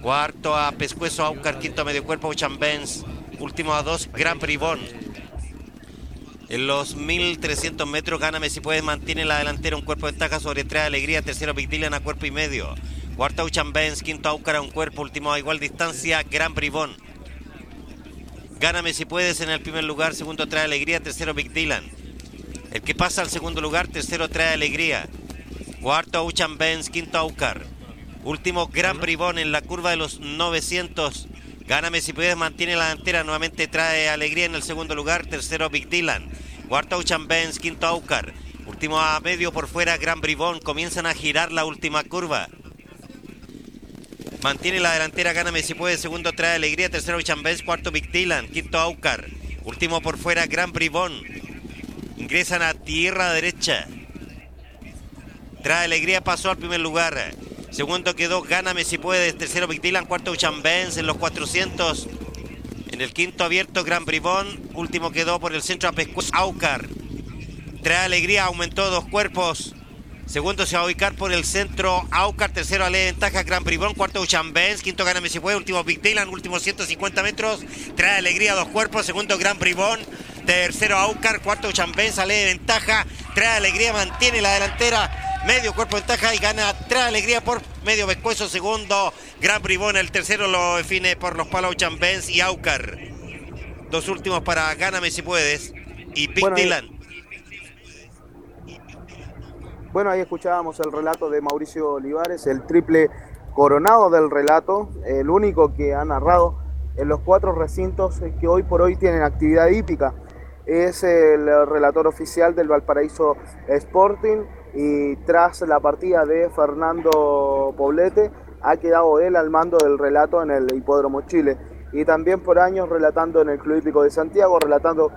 Cuarto 0.00 0.56
a 0.56 0.70
Pescuezo 0.70 1.24
Aucar. 1.24 1.58
Quinto 1.58 1.82
a 1.82 1.84
medio 1.84 2.04
cuerpo 2.04 2.32
Chambens. 2.32 3.04
Último 3.40 3.74
a 3.74 3.82
dos 3.82 4.08
Gran 4.12 4.38
Bribón. 4.38 4.78
En 6.48 6.68
los 6.68 6.94
1300 6.94 7.86
metros, 7.88 8.20
Gáname 8.20 8.50
si 8.50 8.60
puedes, 8.60 8.82
mantiene 8.82 9.24
la 9.24 9.38
delantera 9.38 9.76
un 9.76 9.82
cuerpo 9.82 10.06
de 10.06 10.12
ventaja 10.12 10.40
sobre 10.40 10.64
tres 10.64 10.82
Alegría, 10.82 11.22
tercero 11.22 11.54
Big 11.54 11.68
Dylan 11.68 11.94
a 11.94 12.00
cuerpo 12.00 12.26
y 12.26 12.32
medio. 12.32 12.74
Cuarto 13.20 13.44
Uchan 13.44 13.74
Benz, 13.74 14.02
quinto 14.02 14.30
Aucar 14.30 14.56
a 14.56 14.62
un 14.62 14.70
cuerpo, 14.70 15.02
último 15.02 15.30
a 15.30 15.38
igual 15.38 15.60
distancia, 15.60 16.22
Gran 16.22 16.54
Bribón. 16.54 16.96
Gáname 18.58 18.94
si 18.94 19.04
puedes 19.04 19.42
en 19.42 19.50
el 19.50 19.60
primer 19.60 19.84
lugar, 19.84 20.14
segundo 20.14 20.48
trae 20.48 20.64
Alegría, 20.64 21.00
tercero 21.00 21.34
Big 21.34 21.52
Dylan. 21.52 21.84
El 22.72 22.80
que 22.80 22.94
pasa 22.94 23.20
al 23.20 23.28
segundo 23.28 23.60
lugar, 23.60 23.88
tercero 23.88 24.30
trae 24.30 24.54
Alegría. 24.54 25.06
Cuarto 25.82 26.24
Uchan 26.24 26.56
Benz, 26.56 26.88
quinto 26.88 27.18
Aucar. 27.18 27.66
Último 28.24 28.68
Gran 28.68 28.98
Bribón 28.98 29.36
en 29.36 29.52
la 29.52 29.60
curva 29.60 29.90
de 29.90 29.96
los 29.96 30.20
900. 30.20 31.28
Gáname 31.66 32.00
si 32.00 32.14
puedes, 32.14 32.38
mantiene 32.38 32.74
la 32.74 32.88
delantera, 32.88 33.22
nuevamente 33.22 33.68
trae 33.68 34.08
Alegría 34.08 34.46
en 34.46 34.54
el 34.54 34.62
segundo 34.62 34.94
lugar, 34.94 35.26
tercero 35.26 35.68
Big 35.68 35.90
Dylan. 35.90 36.26
Cuarto 36.70 36.96
Uchan 36.96 37.28
Benz, 37.28 37.58
quinto 37.58 37.86
Aucar. 37.86 38.32
Último 38.64 38.98
a 38.98 39.20
medio 39.20 39.52
por 39.52 39.68
fuera, 39.68 39.98
Gran 39.98 40.22
Bribón. 40.22 40.58
Comienzan 40.60 41.04
a 41.04 41.12
girar 41.12 41.52
la 41.52 41.66
última 41.66 42.02
curva. 42.02 42.48
Mantiene 44.42 44.80
la 44.80 44.94
delantera, 44.94 45.34
gáname 45.34 45.62
si 45.62 45.74
puede. 45.74 45.98
Segundo 45.98 46.32
trae 46.32 46.54
Alegría, 46.54 46.88
tercero 46.88 47.18
Benz, 47.42 47.62
cuarto 47.62 47.90
Big 47.90 48.10
quinto 48.10 48.78
Aucar. 48.78 49.26
Último 49.64 50.00
por 50.00 50.16
fuera, 50.16 50.46
Gran 50.46 50.72
Bribón. 50.72 51.12
Ingresan 52.16 52.62
a 52.62 52.72
tierra 52.72 53.32
derecha. 53.34 53.86
Trae 55.62 55.84
Alegría, 55.84 56.22
pasó 56.22 56.50
al 56.50 56.56
primer 56.56 56.80
lugar. 56.80 57.34
Segundo 57.70 58.16
quedó 58.16 58.42
Gáname 58.42 58.84
si 58.84 58.96
puedes. 58.96 59.36
Tercero 59.36 59.68
Big. 59.68 59.82
Cuarto 60.06 60.32
Uchan 60.32 60.62
Benz 60.62 60.96
en 60.96 61.06
los 61.06 61.18
400. 61.18 62.08
En 62.90 63.00
el 63.02 63.12
quinto 63.12 63.44
abierto 63.44 63.84
Gran 63.84 64.06
Bribón. 64.06 64.70
Último 64.72 65.12
quedó 65.12 65.38
por 65.38 65.54
el 65.54 65.62
centro 65.62 65.90
a 65.90 65.92
Pescuez 65.92 66.30
Aucar. 66.32 66.88
Trae 67.82 68.06
alegría. 68.06 68.46
Aumentó 68.46 68.90
dos 68.90 69.06
cuerpos. 69.06 69.74
Segundo 70.30 70.64
se 70.64 70.76
va 70.76 70.82
a 70.82 70.84
ubicar 70.84 71.16
por 71.16 71.32
el 71.32 71.44
centro 71.44 72.06
Aucar. 72.12 72.52
Tercero 72.52 72.84
a 72.84 72.88
ventaja 72.88 73.42
Gran 73.42 73.64
Bribón. 73.64 73.94
Cuarto 73.94 74.20
Uchan 74.20 74.52
Benz. 74.52 74.80
Quinto 74.80 75.04
Gáname 75.04 75.28
si 75.28 75.40
puede. 75.40 75.56
Último 75.56 75.82
Big 75.82 76.00
Dylan. 76.00 76.28
Último 76.28 76.60
150 76.60 77.20
metros. 77.24 77.64
Trae 77.96 78.18
alegría 78.18 78.54
dos 78.54 78.68
cuerpos. 78.68 79.04
Segundo 79.04 79.36
Gran 79.38 79.58
Bribón. 79.58 79.98
Tercero 80.46 80.98
Aucar. 80.98 81.42
Cuarto. 81.42 81.68
Sale 81.74 82.34
de 82.34 82.44
ventaja. 82.44 83.04
Trae 83.34 83.56
alegría. 83.56 83.92
Mantiene 83.92 84.40
la 84.40 84.54
delantera 84.54 85.42
medio 85.48 85.74
cuerpo 85.74 85.96
ventaja 85.96 86.32
y 86.32 86.38
gana 86.38 86.78
trae 86.86 87.08
alegría 87.08 87.42
por 87.42 87.60
medio 87.84 88.06
pescuezo. 88.06 88.48
Segundo, 88.48 89.12
Gran 89.40 89.60
Bribón. 89.62 89.96
El 89.96 90.12
tercero 90.12 90.46
lo 90.46 90.76
define 90.76 91.16
por 91.16 91.36
los 91.36 91.48
palos 91.48 91.74
Benz 91.98 92.28
y 92.28 92.40
Aucar. 92.40 92.98
Dos 93.90 94.06
últimos 94.06 94.42
para 94.42 94.72
Gáname 94.76 95.10
si 95.10 95.22
puedes. 95.22 95.72
Y 96.14 96.28
Big 96.28 96.40
Bueno, 96.42 96.54
Dylan. 96.54 96.99
Bueno, 99.92 100.10
ahí 100.10 100.20
escuchábamos 100.20 100.78
el 100.78 100.92
relato 100.92 101.30
de 101.30 101.40
Mauricio 101.40 101.94
Olivares, 101.94 102.46
el 102.46 102.62
triple 102.62 103.10
coronado 103.54 104.08
del 104.08 104.30
relato, 104.30 104.88
el 105.04 105.28
único 105.28 105.74
que 105.74 105.94
ha 105.94 106.04
narrado 106.04 106.58
en 106.96 107.08
los 107.08 107.18
cuatro 107.18 107.50
recintos 107.50 108.22
que 108.38 108.46
hoy 108.46 108.62
por 108.62 108.82
hoy 108.82 108.94
tienen 108.94 109.22
actividad 109.22 109.66
hípica. 109.66 110.14
Es 110.64 111.02
el 111.02 111.66
relator 111.66 112.06
oficial 112.06 112.54
del 112.54 112.68
Valparaíso 112.68 113.36
Sporting 113.66 114.44
y 114.74 115.16
tras 115.26 115.62
la 115.62 115.80
partida 115.80 116.24
de 116.24 116.48
Fernando 116.50 117.74
Poblete 117.76 118.30
ha 118.62 118.76
quedado 118.76 119.18
él 119.18 119.34
al 119.34 119.50
mando 119.50 119.76
del 119.78 119.98
relato 119.98 120.40
en 120.40 120.52
el 120.52 120.72
Hipódromo 120.72 121.22
Chile 121.22 121.58
y 121.92 122.04
también 122.04 122.38
por 122.38 122.60
años 122.60 122.88
relatando 122.88 123.42
en 123.42 123.48
el 123.48 123.58
Club 123.58 123.78
Hípico 123.78 124.04
de 124.04 124.10
Santiago, 124.10 124.60
relatando 124.60 125.10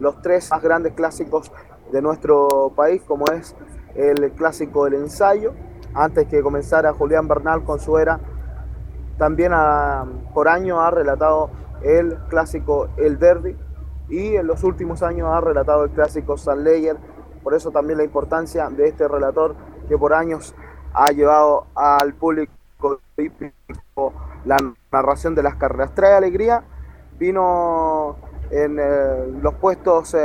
los 0.00 0.20
tres 0.22 0.50
más 0.50 0.60
grandes 0.60 0.94
clásicos 0.94 1.52
de 1.92 2.02
nuestro 2.02 2.72
país, 2.74 3.00
como 3.06 3.26
es 3.32 3.54
el 3.98 4.32
clásico 4.32 4.84
del 4.84 4.94
ensayo, 4.94 5.52
antes 5.94 6.26
que 6.28 6.40
comenzara 6.42 6.92
Julián 6.92 7.28
Bernal 7.28 7.64
con 7.64 7.80
su 7.80 7.98
era, 7.98 8.20
también 9.18 9.52
ha- 9.54 10.06
por 10.32 10.48
año 10.48 10.80
ha 10.80 10.90
relatado 10.90 11.50
el 11.82 12.16
clásico 12.28 12.88
El 12.96 13.18
Derby 13.18 13.56
y 14.08 14.36
en 14.36 14.46
los 14.46 14.62
últimos 14.64 15.02
años 15.02 15.28
ha 15.32 15.40
relatado 15.40 15.84
el 15.84 15.90
clásico 15.90 16.36
San 16.38 16.64
Leyer, 16.64 16.96
por 17.42 17.54
eso 17.54 17.70
también 17.70 17.98
la 17.98 18.04
importancia 18.04 18.68
de 18.70 18.86
este 18.88 19.06
relator 19.08 19.54
que 19.88 19.98
por 19.98 20.12
años 20.14 20.54
ha 20.94 21.10
llevado 21.10 21.66
al 21.74 22.14
público 22.14 22.52
la 24.44 24.56
narración 24.92 25.34
de 25.34 25.42
las 25.42 25.56
carreras. 25.56 25.94
Trae 25.94 26.14
alegría, 26.14 26.62
vino 27.18 28.16
en 28.50 28.78
eh, 28.78 29.26
los 29.42 29.54
puestos 29.54 30.14
eh, 30.14 30.24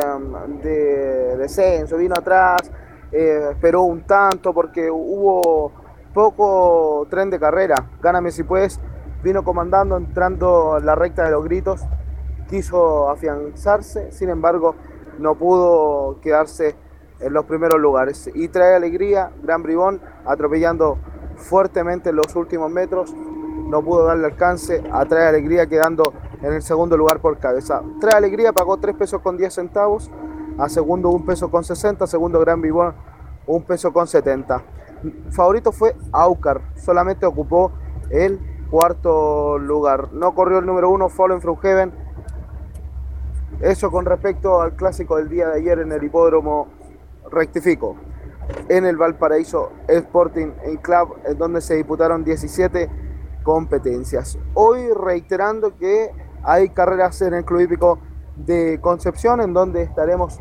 de 0.61 1.37
descenso, 1.37 1.97
vino 1.97 2.15
atrás, 2.15 2.71
eh, 3.13 3.49
esperó 3.51 3.83
un 3.83 4.01
tanto 4.01 4.53
porque 4.53 4.89
hubo 4.89 5.71
poco 6.13 7.07
tren 7.09 7.29
de 7.29 7.39
carrera. 7.39 7.75
Gáname 8.01 8.31
si 8.31 8.43
puedes, 8.43 8.79
vino 9.23 9.43
comandando, 9.43 9.97
entrando 9.97 10.77
en 10.77 10.85
la 10.85 10.95
recta 10.95 11.23
de 11.23 11.31
los 11.31 11.43
gritos, 11.43 11.81
quiso 12.49 13.09
afianzarse, 13.09 14.11
sin 14.11 14.29
embargo 14.29 14.75
no 15.19 15.35
pudo 15.35 16.19
quedarse 16.21 16.75
en 17.19 17.33
los 17.33 17.45
primeros 17.45 17.79
lugares. 17.79 18.29
Y 18.33 18.47
trae 18.49 18.75
alegría, 18.75 19.31
Gran 19.41 19.63
Bribón, 19.63 20.01
atropellando 20.25 20.97
fuertemente 21.35 22.09
en 22.09 22.17
los 22.17 22.35
últimos 22.35 22.71
metros, 22.71 23.13
no 23.13 23.81
pudo 23.81 24.05
darle 24.05 24.25
alcance, 24.27 24.83
a 24.91 25.05
Trae 25.05 25.27
Alegría 25.27 25.65
quedando 25.67 26.13
en 26.41 26.53
el 26.53 26.61
segundo 26.61 26.97
lugar 26.97 27.19
por 27.19 27.37
cabeza. 27.39 27.81
Trae 27.99 28.15
Alegría 28.15 28.53
pagó 28.53 28.77
3 28.77 28.95
pesos 28.95 29.21
con 29.21 29.37
10 29.37 29.53
centavos, 29.53 30.11
a 30.57 30.69
segundo 30.69 31.09
1 31.09 31.25
peso 31.25 31.49
con 31.49 31.63
60, 31.63 32.05
segundo 32.07 32.39
Gran 32.39 32.61
Bribón 32.61 32.93
1 33.47 33.65
peso 33.65 33.91
con 33.91 34.07
70. 34.07 34.61
Favorito 35.31 35.71
fue 35.71 35.95
Aucar, 36.11 36.61
solamente 36.75 37.25
ocupó 37.25 37.71
el 38.09 38.39
cuarto 38.69 39.57
lugar. 39.59 40.13
No 40.13 40.33
corrió 40.33 40.59
el 40.59 40.65
número 40.65 40.89
1, 40.89 41.09
Fallen 41.09 41.41
from 41.41 41.57
Heaven. 41.57 41.91
Eso 43.61 43.91
con 43.91 44.05
respecto 44.05 44.61
al 44.61 44.75
clásico 44.75 45.17
del 45.17 45.29
día 45.29 45.49
de 45.49 45.59
ayer 45.59 45.79
en 45.79 45.91
el 45.91 46.03
hipódromo 46.03 46.67
rectifico. 47.31 47.95
en 48.67 48.85
el 48.85 48.97
Valparaíso 48.97 49.71
Sporting 49.87 50.51
Club, 50.81 51.15
en 51.25 51.37
donde 51.37 51.61
se 51.61 51.75
disputaron 51.75 52.25
17 52.25 52.89
competencias. 53.41 54.37
Hoy 54.53 54.89
reiterando 54.93 55.77
que 55.77 56.11
hay 56.43 56.69
carreras 56.69 57.21
en 57.21 57.33
el 57.35 57.45
Club 57.45 57.61
Hípico 57.61 57.99
de 58.35 58.79
Concepción, 58.81 59.41
en 59.41 59.53
donde 59.53 59.83
estaremos 59.83 60.39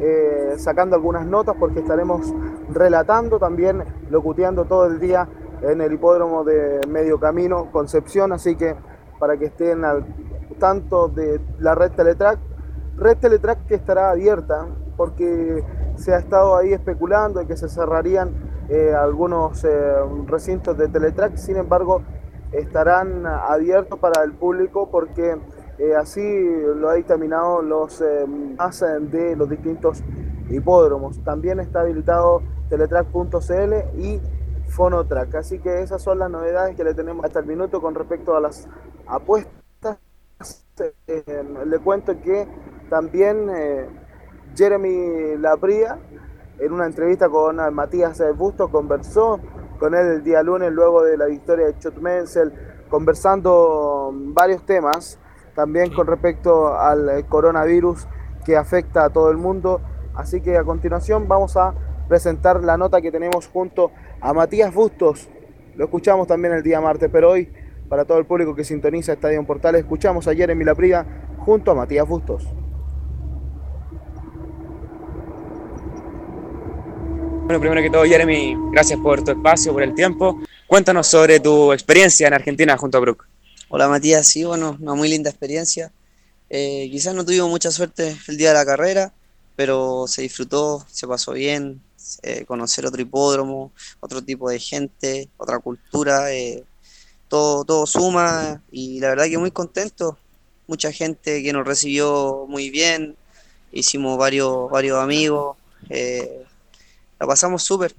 eh, 0.00 0.54
sacando 0.56 0.96
algunas 0.96 1.26
notas 1.26 1.54
porque 1.58 1.80
estaremos 1.80 2.32
relatando 2.70 3.38
también, 3.38 3.84
locuteando 4.10 4.64
todo 4.64 4.86
el 4.86 4.98
día 4.98 5.28
en 5.62 5.80
el 5.80 5.92
hipódromo 5.92 6.44
de 6.44 6.80
Medio 6.88 7.20
Camino 7.20 7.70
Concepción, 7.70 8.32
así 8.32 8.56
que 8.56 8.74
para 9.18 9.36
que 9.36 9.46
estén 9.46 9.84
al 9.84 10.04
tanto 10.58 11.08
de 11.08 11.40
la 11.58 11.74
red 11.74 11.92
Teletrack, 11.92 12.38
red 12.96 13.16
Teletrack 13.18 13.66
que 13.66 13.74
estará 13.74 14.10
abierta 14.10 14.66
porque 14.96 15.62
se 15.96 16.14
ha 16.14 16.18
estado 16.18 16.56
ahí 16.56 16.72
especulando 16.72 17.40
de 17.40 17.46
que 17.46 17.56
se 17.56 17.68
cerrarían 17.68 18.30
eh, 18.68 18.94
algunos 18.94 19.64
eh, 19.64 19.94
recintos 20.26 20.76
de 20.78 20.88
Teletrack, 20.88 21.36
sin 21.36 21.56
embargo 21.56 22.02
estarán 22.52 23.26
abiertos 23.26 23.98
para 23.98 24.22
el 24.24 24.32
público 24.32 24.88
porque 24.90 25.38
eh, 25.82 25.96
así 25.96 26.22
lo 26.76 26.88
ha 26.88 26.94
dictaminado 26.94 27.60
los 27.60 28.02
más 28.56 28.80
de 28.80 29.34
los 29.36 29.48
distintos 29.48 30.02
hipódromos. 30.48 31.22
También 31.24 31.60
está 31.60 31.80
habilitado 31.80 32.42
teletrack.cl 32.68 33.98
y 33.98 34.20
Fonotrack. 34.68 35.34
Así 35.34 35.58
que 35.58 35.80
esas 35.82 36.00
son 36.02 36.18
las 36.20 36.30
novedades 36.30 36.76
que 36.76 36.84
le 36.84 36.94
tenemos 36.94 37.24
hasta 37.24 37.40
el 37.40 37.46
minuto 37.46 37.80
con 37.80 37.94
respecto 37.94 38.36
a 38.36 38.40
las 38.40 38.68
apuestas. 39.06 39.98
le 41.66 41.78
cuento 41.80 42.20
que 42.20 42.46
también 42.88 43.50
Jeremy 44.54 45.36
Labría, 45.38 45.98
en 46.58 46.72
una 46.72 46.86
entrevista 46.86 47.28
con 47.28 47.56
Matías 47.74 48.22
Busto, 48.36 48.70
conversó 48.70 49.40
con 49.78 49.96
él 49.96 50.06
el 50.06 50.22
día 50.22 50.44
lunes 50.44 50.72
luego 50.72 51.02
de 51.02 51.16
la 51.16 51.26
victoria 51.26 51.66
de 51.66 51.78
Chut 51.80 51.96
Menzel, 51.96 52.52
conversando 52.88 54.12
varios 54.14 54.64
temas, 54.64 55.18
también 55.54 55.92
con 55.92 56.06
respecto 56.06 56.78
al 56.78 57.26
coronavirus 57.28 58.06
que 58.44 58.56
afecta 58.56 59.04
a 59.04 59.10
todo 59.10 59.30
el 59.30 59.36
mundo. 59.36 59.80
Así 60.14 60.40
que 60.40 60.56
a 60.56 60.64
continuación 60.64 61.28
vamos 61.28 61.56
a 61.56 61.74
presentar 62.08 62.62
la 62.62 62.76
nota 62.76 63.00
que 63.00 63.10
tenemos 63.10 63.48
junto 63.48 63.90
a 64.20 64.32
Matías 64.32 64.74
Bustos. 64.74 65.28
Lo 65.76 65.84
escuchamos 65.84 66.26
también 66.26 66.54
el 66.54 66.62
día 66.62 66.80
martes, 66.80 67.08
pero 67.10 67.30
hoy, 67.30 67.50
para 67.88 68.04
todo 68.04 68.18
el 68.18 68.26
público 68.26 68.54
que 68.54 68.64
sintoniza 68.64 69.14
Estadio 69.14 69.44
Portal, 69.46 69.76
escuchamos 69.76 70.28
a 70.28 70.34
Jeremy 70.34 70.64
Lapría 70.64 71.06
junto 71.38 71.70
a 71.70 71.74
Matías 71.74 72.06
Bustos. 72.06 72.46
Bueno, 77.44 77.58
primero 77.60 77.82
que 77.82 77.90
todo, 77.90 78.04
Jeremy, 78.04 78.56
gracias 78.70 78.98
por 79.00 79.22
tu 79.24 79.32
espacio, 79.32 79.72
por 79.72 79.82
el 79.82 79.94
tiempo. 79.94 80.38
Cuéntanos 80.66 81.06
sobre 81.06 81.40
tu 81.40 81.72
experiencia 81.72 82.28
en 82.28 82.34
Argentina 82.34 82.76
junto 82.76 82.98
a 82.98 83.00
Brook. 83.00 83.31
Hola 83.74 83.88
Matías, 83.88 84.28
sí, 84.28 84.44
bueno, 84.44 84.76
una 84.78 84.92
muy 84.92 85.08
linda 85.08 85.30
experiencia. 85.30 85.90
Eh, 86.50 86.90
quizás 86.90 87.14
no 87.14 87.24
tuvimos 87.24 87.48
mucha 87.48 87.70
suerte 87.70 88.14
el 88.28 88.36
día 88.36 88.48
de 88.48 88.54
la 88.56 88.66
carrera, 88.66 89.14
pero 89.56 90.04
se 90.06 90.20
disfrutó, 90.20 90.84
se 90.90 91.06
pasó 91.06 91.32
bien, 91.32 91.80
eh, 92.20 92.44
conocer 92.44 92.84
otro 92.84 93.00
hipódromo, 93.00 93.72
otro 94.00 94.22
tipo 94.22 94.50
de 94.50 94.58
gente, 94.58 95.30
otra 95.38 95.58
cultura, 95.58 96.30
eh, 96.34 96.64
todo, 97.28 97.64
todo 97.64 97.86
suma 97.86 98.62
y 98.70 99.00
la 99.00 99.08
verdad 99.08 99.24
que 99.24 99.38
muy 99.38 99.50
contento. 99.50 100.18
Mucha 100.66 100.92
gente 100.92 101.42
que 101.42 101.54
nos 101.54 101.66
recibió 101.66 102.44
muy 102.46 102.68
bien, 102.68 103.16
hicimos 103.72 104.18
varios, 104.18 104.70
varios 104.70 104.98
amigos, 104.98 105.56
la 105.88 107.26
pasamos 107.26 107.62
súper. 107.62 107.94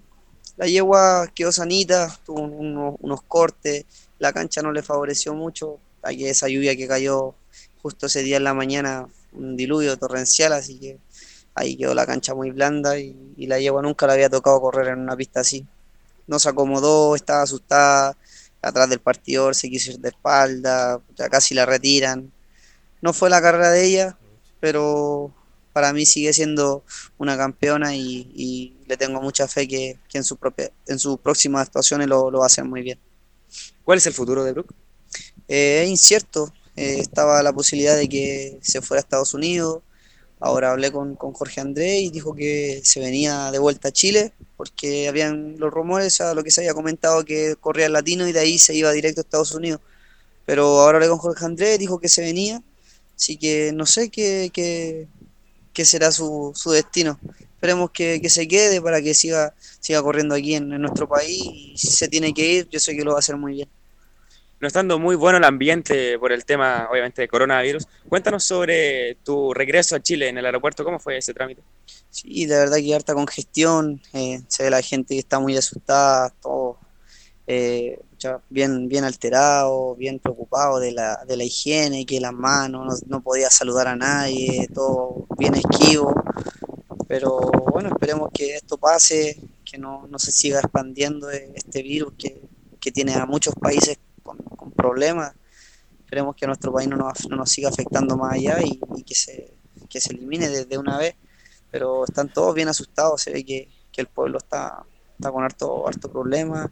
La 0.56 0.68
yegua 0.68 1.32
quedó 1.34 1.52
sanita, 1.52 2.16
tuvo 2.26 2.41
unos, 2.41 3.22
cortes, 3.24 3.86
la 4.24 4.32
cancha 4.32 4.62
no 4.62 4.72
le 4.72 4.82
favoreció 4.82 5.34
mucho, 5.34 5.80
hay 6.02 6.26
esa 6.26 6.48
lluvia 6.48 6.78
que 6.78 6.88
cayó 6.88 7.36
justo 7.82 8.06
ese 8.06 8.24
día 8.24 8.38
en 8.38 8.45
la 8.45 8.54
mañana, 8.54 9.06
un 9.34 9.58
diluvio 9.58 9.98
torrencial, 9.98 10.54
así 10.54 10.80
que 10.80 10.98
ahí 11.54 11.76
quedó 11.76 11.94
la 11.94 12.06
cancha 12.06 12.34
muy 12.34 12.52
blanda 12.52 12.98
y, 12.98 13.14
la 13.48 13.60
yegua 13.60 13.82
nunca 13.82 14.08
la 14.08 14.14
había 14.14 14.30
tocado 14.30 14.62
correr 14.62 14.88
en 14.94 15.00
una 15.00 15.18
pista 15.18 15.41
así. 15.41 15.68
No 16.26 16.40
se 16.40 16.48
acomodó, 16.48 17.16
estaba 17.18 17.41
asustada, 17.41 18.16
atrás 18.62 18.90
del 18.90 19.02
partidor 19.02 19.56
se 19.56 19.70
quiso 19.70 19.91
ir 19.91 20.00
de 20.00 20.10
espalda, 20.10 21.02
ya 21.18 21.28
casi 21.28 21.54
la 21.54 21.66
retiran. 21.66 22.32
No 23.02 23.12
fue 23.12 23.30
la 23.30 23.41
carrera 23.41 23.72
de 23.72 23.86
ella, 23.86 24.18
pero 24.62 25.34
para 25.74 25.91
mí 25.91 26.06
sigue 26.06 26.32
siendo 26.32 26.86
una 27.18 27.36
campeona 27.36 27.94
y, 27.94 28.78
le 28.88 28.95
tengo 28.95 29.22
mucha 29.22 29.50
fe 29.50 29.68
que, 29.68 30.00
en, 30.14 30.24
su 30.24 30.38
propia, 30.38 30.72
en 30.88 30.98
sus 30.98 31.20
próximas 31.20 31.68
actuaciones 31.68 32.08
lo, 32.08 32.32
va 32.32 32.45
a 32.45 32.48
hacer 32.48 32.64
muy 32.64 32.84
bien. 32.84 33.00
¿Cuál 33.84 33.98
es 33.98 34.08
el 34.08 34.14
futuro 34.14 34.44
de 34.44 34.54
Brooke? 34.54 34.74
Eh, 35.48 35.84
es 35.84 35.90
incierto. 35.90 36.54
Eh, 36.76 36.98
estaba 37.00 37.44
la 37.44 37.54
posibilidad 37.54 37.96
de 37.96 38.10
que 38.10 38.60
se 38.62 38.82
fuera 38.82 39.00
a 39.00 39.04
Estados 39.04 39.34
Unidos. 39.34 39.82
Ahora 40.40 40.72
hablé 40.72 40.92
con, 40.92 41.16
Jorge 41.16 41.62
André 41.62 42.00
y 42.00 42.10
dijo 42.10 42.36
que 42.36 42.82
se 42.84 43.00
venía 43.00 43.52
de 43.52 43.60
vuelta 43.60 43.90
a 43.90 43.92
Chile 43.92 44.34
porque 44.58 45.08
habían 45.08 45.58
los 45.58 45.72
rumores, 45.72 46.20
a 46.22 46.34
lo 46.34 46.44
que 46.44 46.52
se 46.52 46.62
había 46.62 46.74
comentado 46.74 47.24
que 47.24 47.56
corría 47.60 47.86
el 47.86 47.94
latino 47.94 48.28
y 48.28 48.34
de 48.34 48.40
ahí 48.40 48.58
se 48.58 48.76
iba 48.76 48.92
directo 48.92 49.22
a 49.22 49.24
Estados 49.24 49.54
Unidos. 49.54 49.82
Pero 50.46 50.82
ahora 50.82 50.98
hablé 50.98 51.10
con 51.10 51.18
Jorge 51.20 51.46
André, 51.46 51.78
dijo 51.78 52.00
que 52.00 52.10
se 52.10 52.22
venía. 52.22 52.62
Así 53.16 53.38
que 53.38 53.72
no 53.74 53.86
sé 53.86 54.10
qué, 54.10 54.52
qué, 54.54 55.08
qué 55.74 55.86
será 55.86 56.12
su, 56.12 56.52
su 56.56 56.72
destino. 56.72 57.20
Esperemos 57.64 57.91
que, 57.91 58.19
que, 58.22 58.30
se 58.30 58.45
quede 58.45 58.81
para 58.81 59.02
que 59.02 59.14
siga, 59.14 59.53
siga 59.80 60.03
corriendo 60.03 60.35
aquí 60.35 60.56
en, 60.56 60.68
nuestro 60.68 61.07
país 61.07 61.40
y 61.45 61.77
si 61.77 61.88
se 61.88 62.10
tiene 62.10 62.34
que 62.34 62.45
ir, 62.45 62.68
yo 62.69 62.77
sé 62.77 62.94
que 62.94 63.06
lo 63.06 63.11
va 63.11 63.15
a 63.15 63.19
hacer 63.19 63.38
muy 63.38 63.53
bien. 63.53 63.69
No 64.60 64.68
estando 64.68 64.99
muy 64.99 65.15
bueno 65.15 65.38
el 65.38 65.45
ambiente 65.45 66.19
por 66.19 66.34
el 66.34 66.44
tema, 66.44 66.90
obviamente, 66.91 67.22
de 67.22 67.30
coronavirus, 67.30 67.88
cuéntanos 68.10 68.44
sobre 68.44 69.15
tu 69.23 69.53
regreso 69.53 69.95
a 69.95 70.02
Chile 70.02 70.27
en 70.27 70.38
el 70.38 70.45
aeropuerto, 70.45 70.84
¿cómo 70.84 70.99
fue 70.99 71.18
ese 71.18 71.34
trámite? 71.34 71.61
Sí, 72.10 72.45
de 72.48 72.57
verdad 72.57 72.80
que 72.80 72.94
harta 72.94 73.14
congestión, 73.14 74.02
eh, 74.11 74.41
se 74.49 74.64
ve 74.64 74.69
la 74.69 74.81
gente 74.81 75.14
que 75.14 75.22
está 75.22 75.40
muy 75.40 75.56
asustada, 75.56 76.34
todo 76.41 76.80
eh, 77.48 77.98
bien, 78.49 78.90
bien 78.90 79.06
alterado, 79.06 79.95
bien 79.95 80.19
preocupado 80.19 80.81
de 80.81 80.91
la, 80.91 81.23
de 81.26 81.38
la 81.38 81.45
higiene, 81.45 82.06
que 82.06 82.19
las 82.19 82.34
manos, 82.34 83.03
no, 83.07 83.22
podía 83.22 83.49
saludar 83.49 83.88
a 83.88 83.95
nadie, 83.95 84.68
todo 84.73 85.27
bien 85.38 85.56
esquivo. 85.56 86.14
Pero 87.08 87.40
bueno, 87.72 87.90
esperemos 87.90 88.30
que 88.34 88.56
esto 88.56 88.78
pase, 88.78 89.40
que 89.66 89.78
no, 89.78 90.08
se 90.18 90.32
siga 90.32 90.60
expandiendo 90.60 91.30
este 91.30 91.82
virus 91.82 92.14
que, 92.18 92.42
tiene 92.92 93.14
a 93.14 93.26
muchos 93.26 93.56
países 93.56 93.98
con, 94.24 94.38
problemas. 94.76 95.34
Esperemos 96.00 96.36
que 96.36 96.46
nuestro 96.46 96.74
país 96.74 96.88
no 96.88 96.98
nos, 96.98 97.30
no 97.30 97.38
nos 97.38 97.50
siga 97.50 97.70
afectando 97.70 98.18
más 98.18 98.34
allá 98.34 98.60
y, 98.62 99.04
que, 99.04 99.16
se, 99.16 99.54
que 99.90 100.02
se 100.02 100.14
elimine 100.14 100.50
desde 100.50 100.78
una 100.78 100.98
vez. 100.98 101.16
Pero 101.72 102.04
están 102.04 102.32
todos 102.32 102.54
bien 102.54 102.68
asustados, 102.68 103.22
se 103.22 103.32
ve 103.32 103.46
que, 103.46 103.70
el 103.96 104.08
pueblo 104.08 104.40
está, 104.40 104.84
está 105.18 105.32
con 105.32 105.44
harto, 105.44 105.88
harto 105.88 106.12
problema 106.12 106.72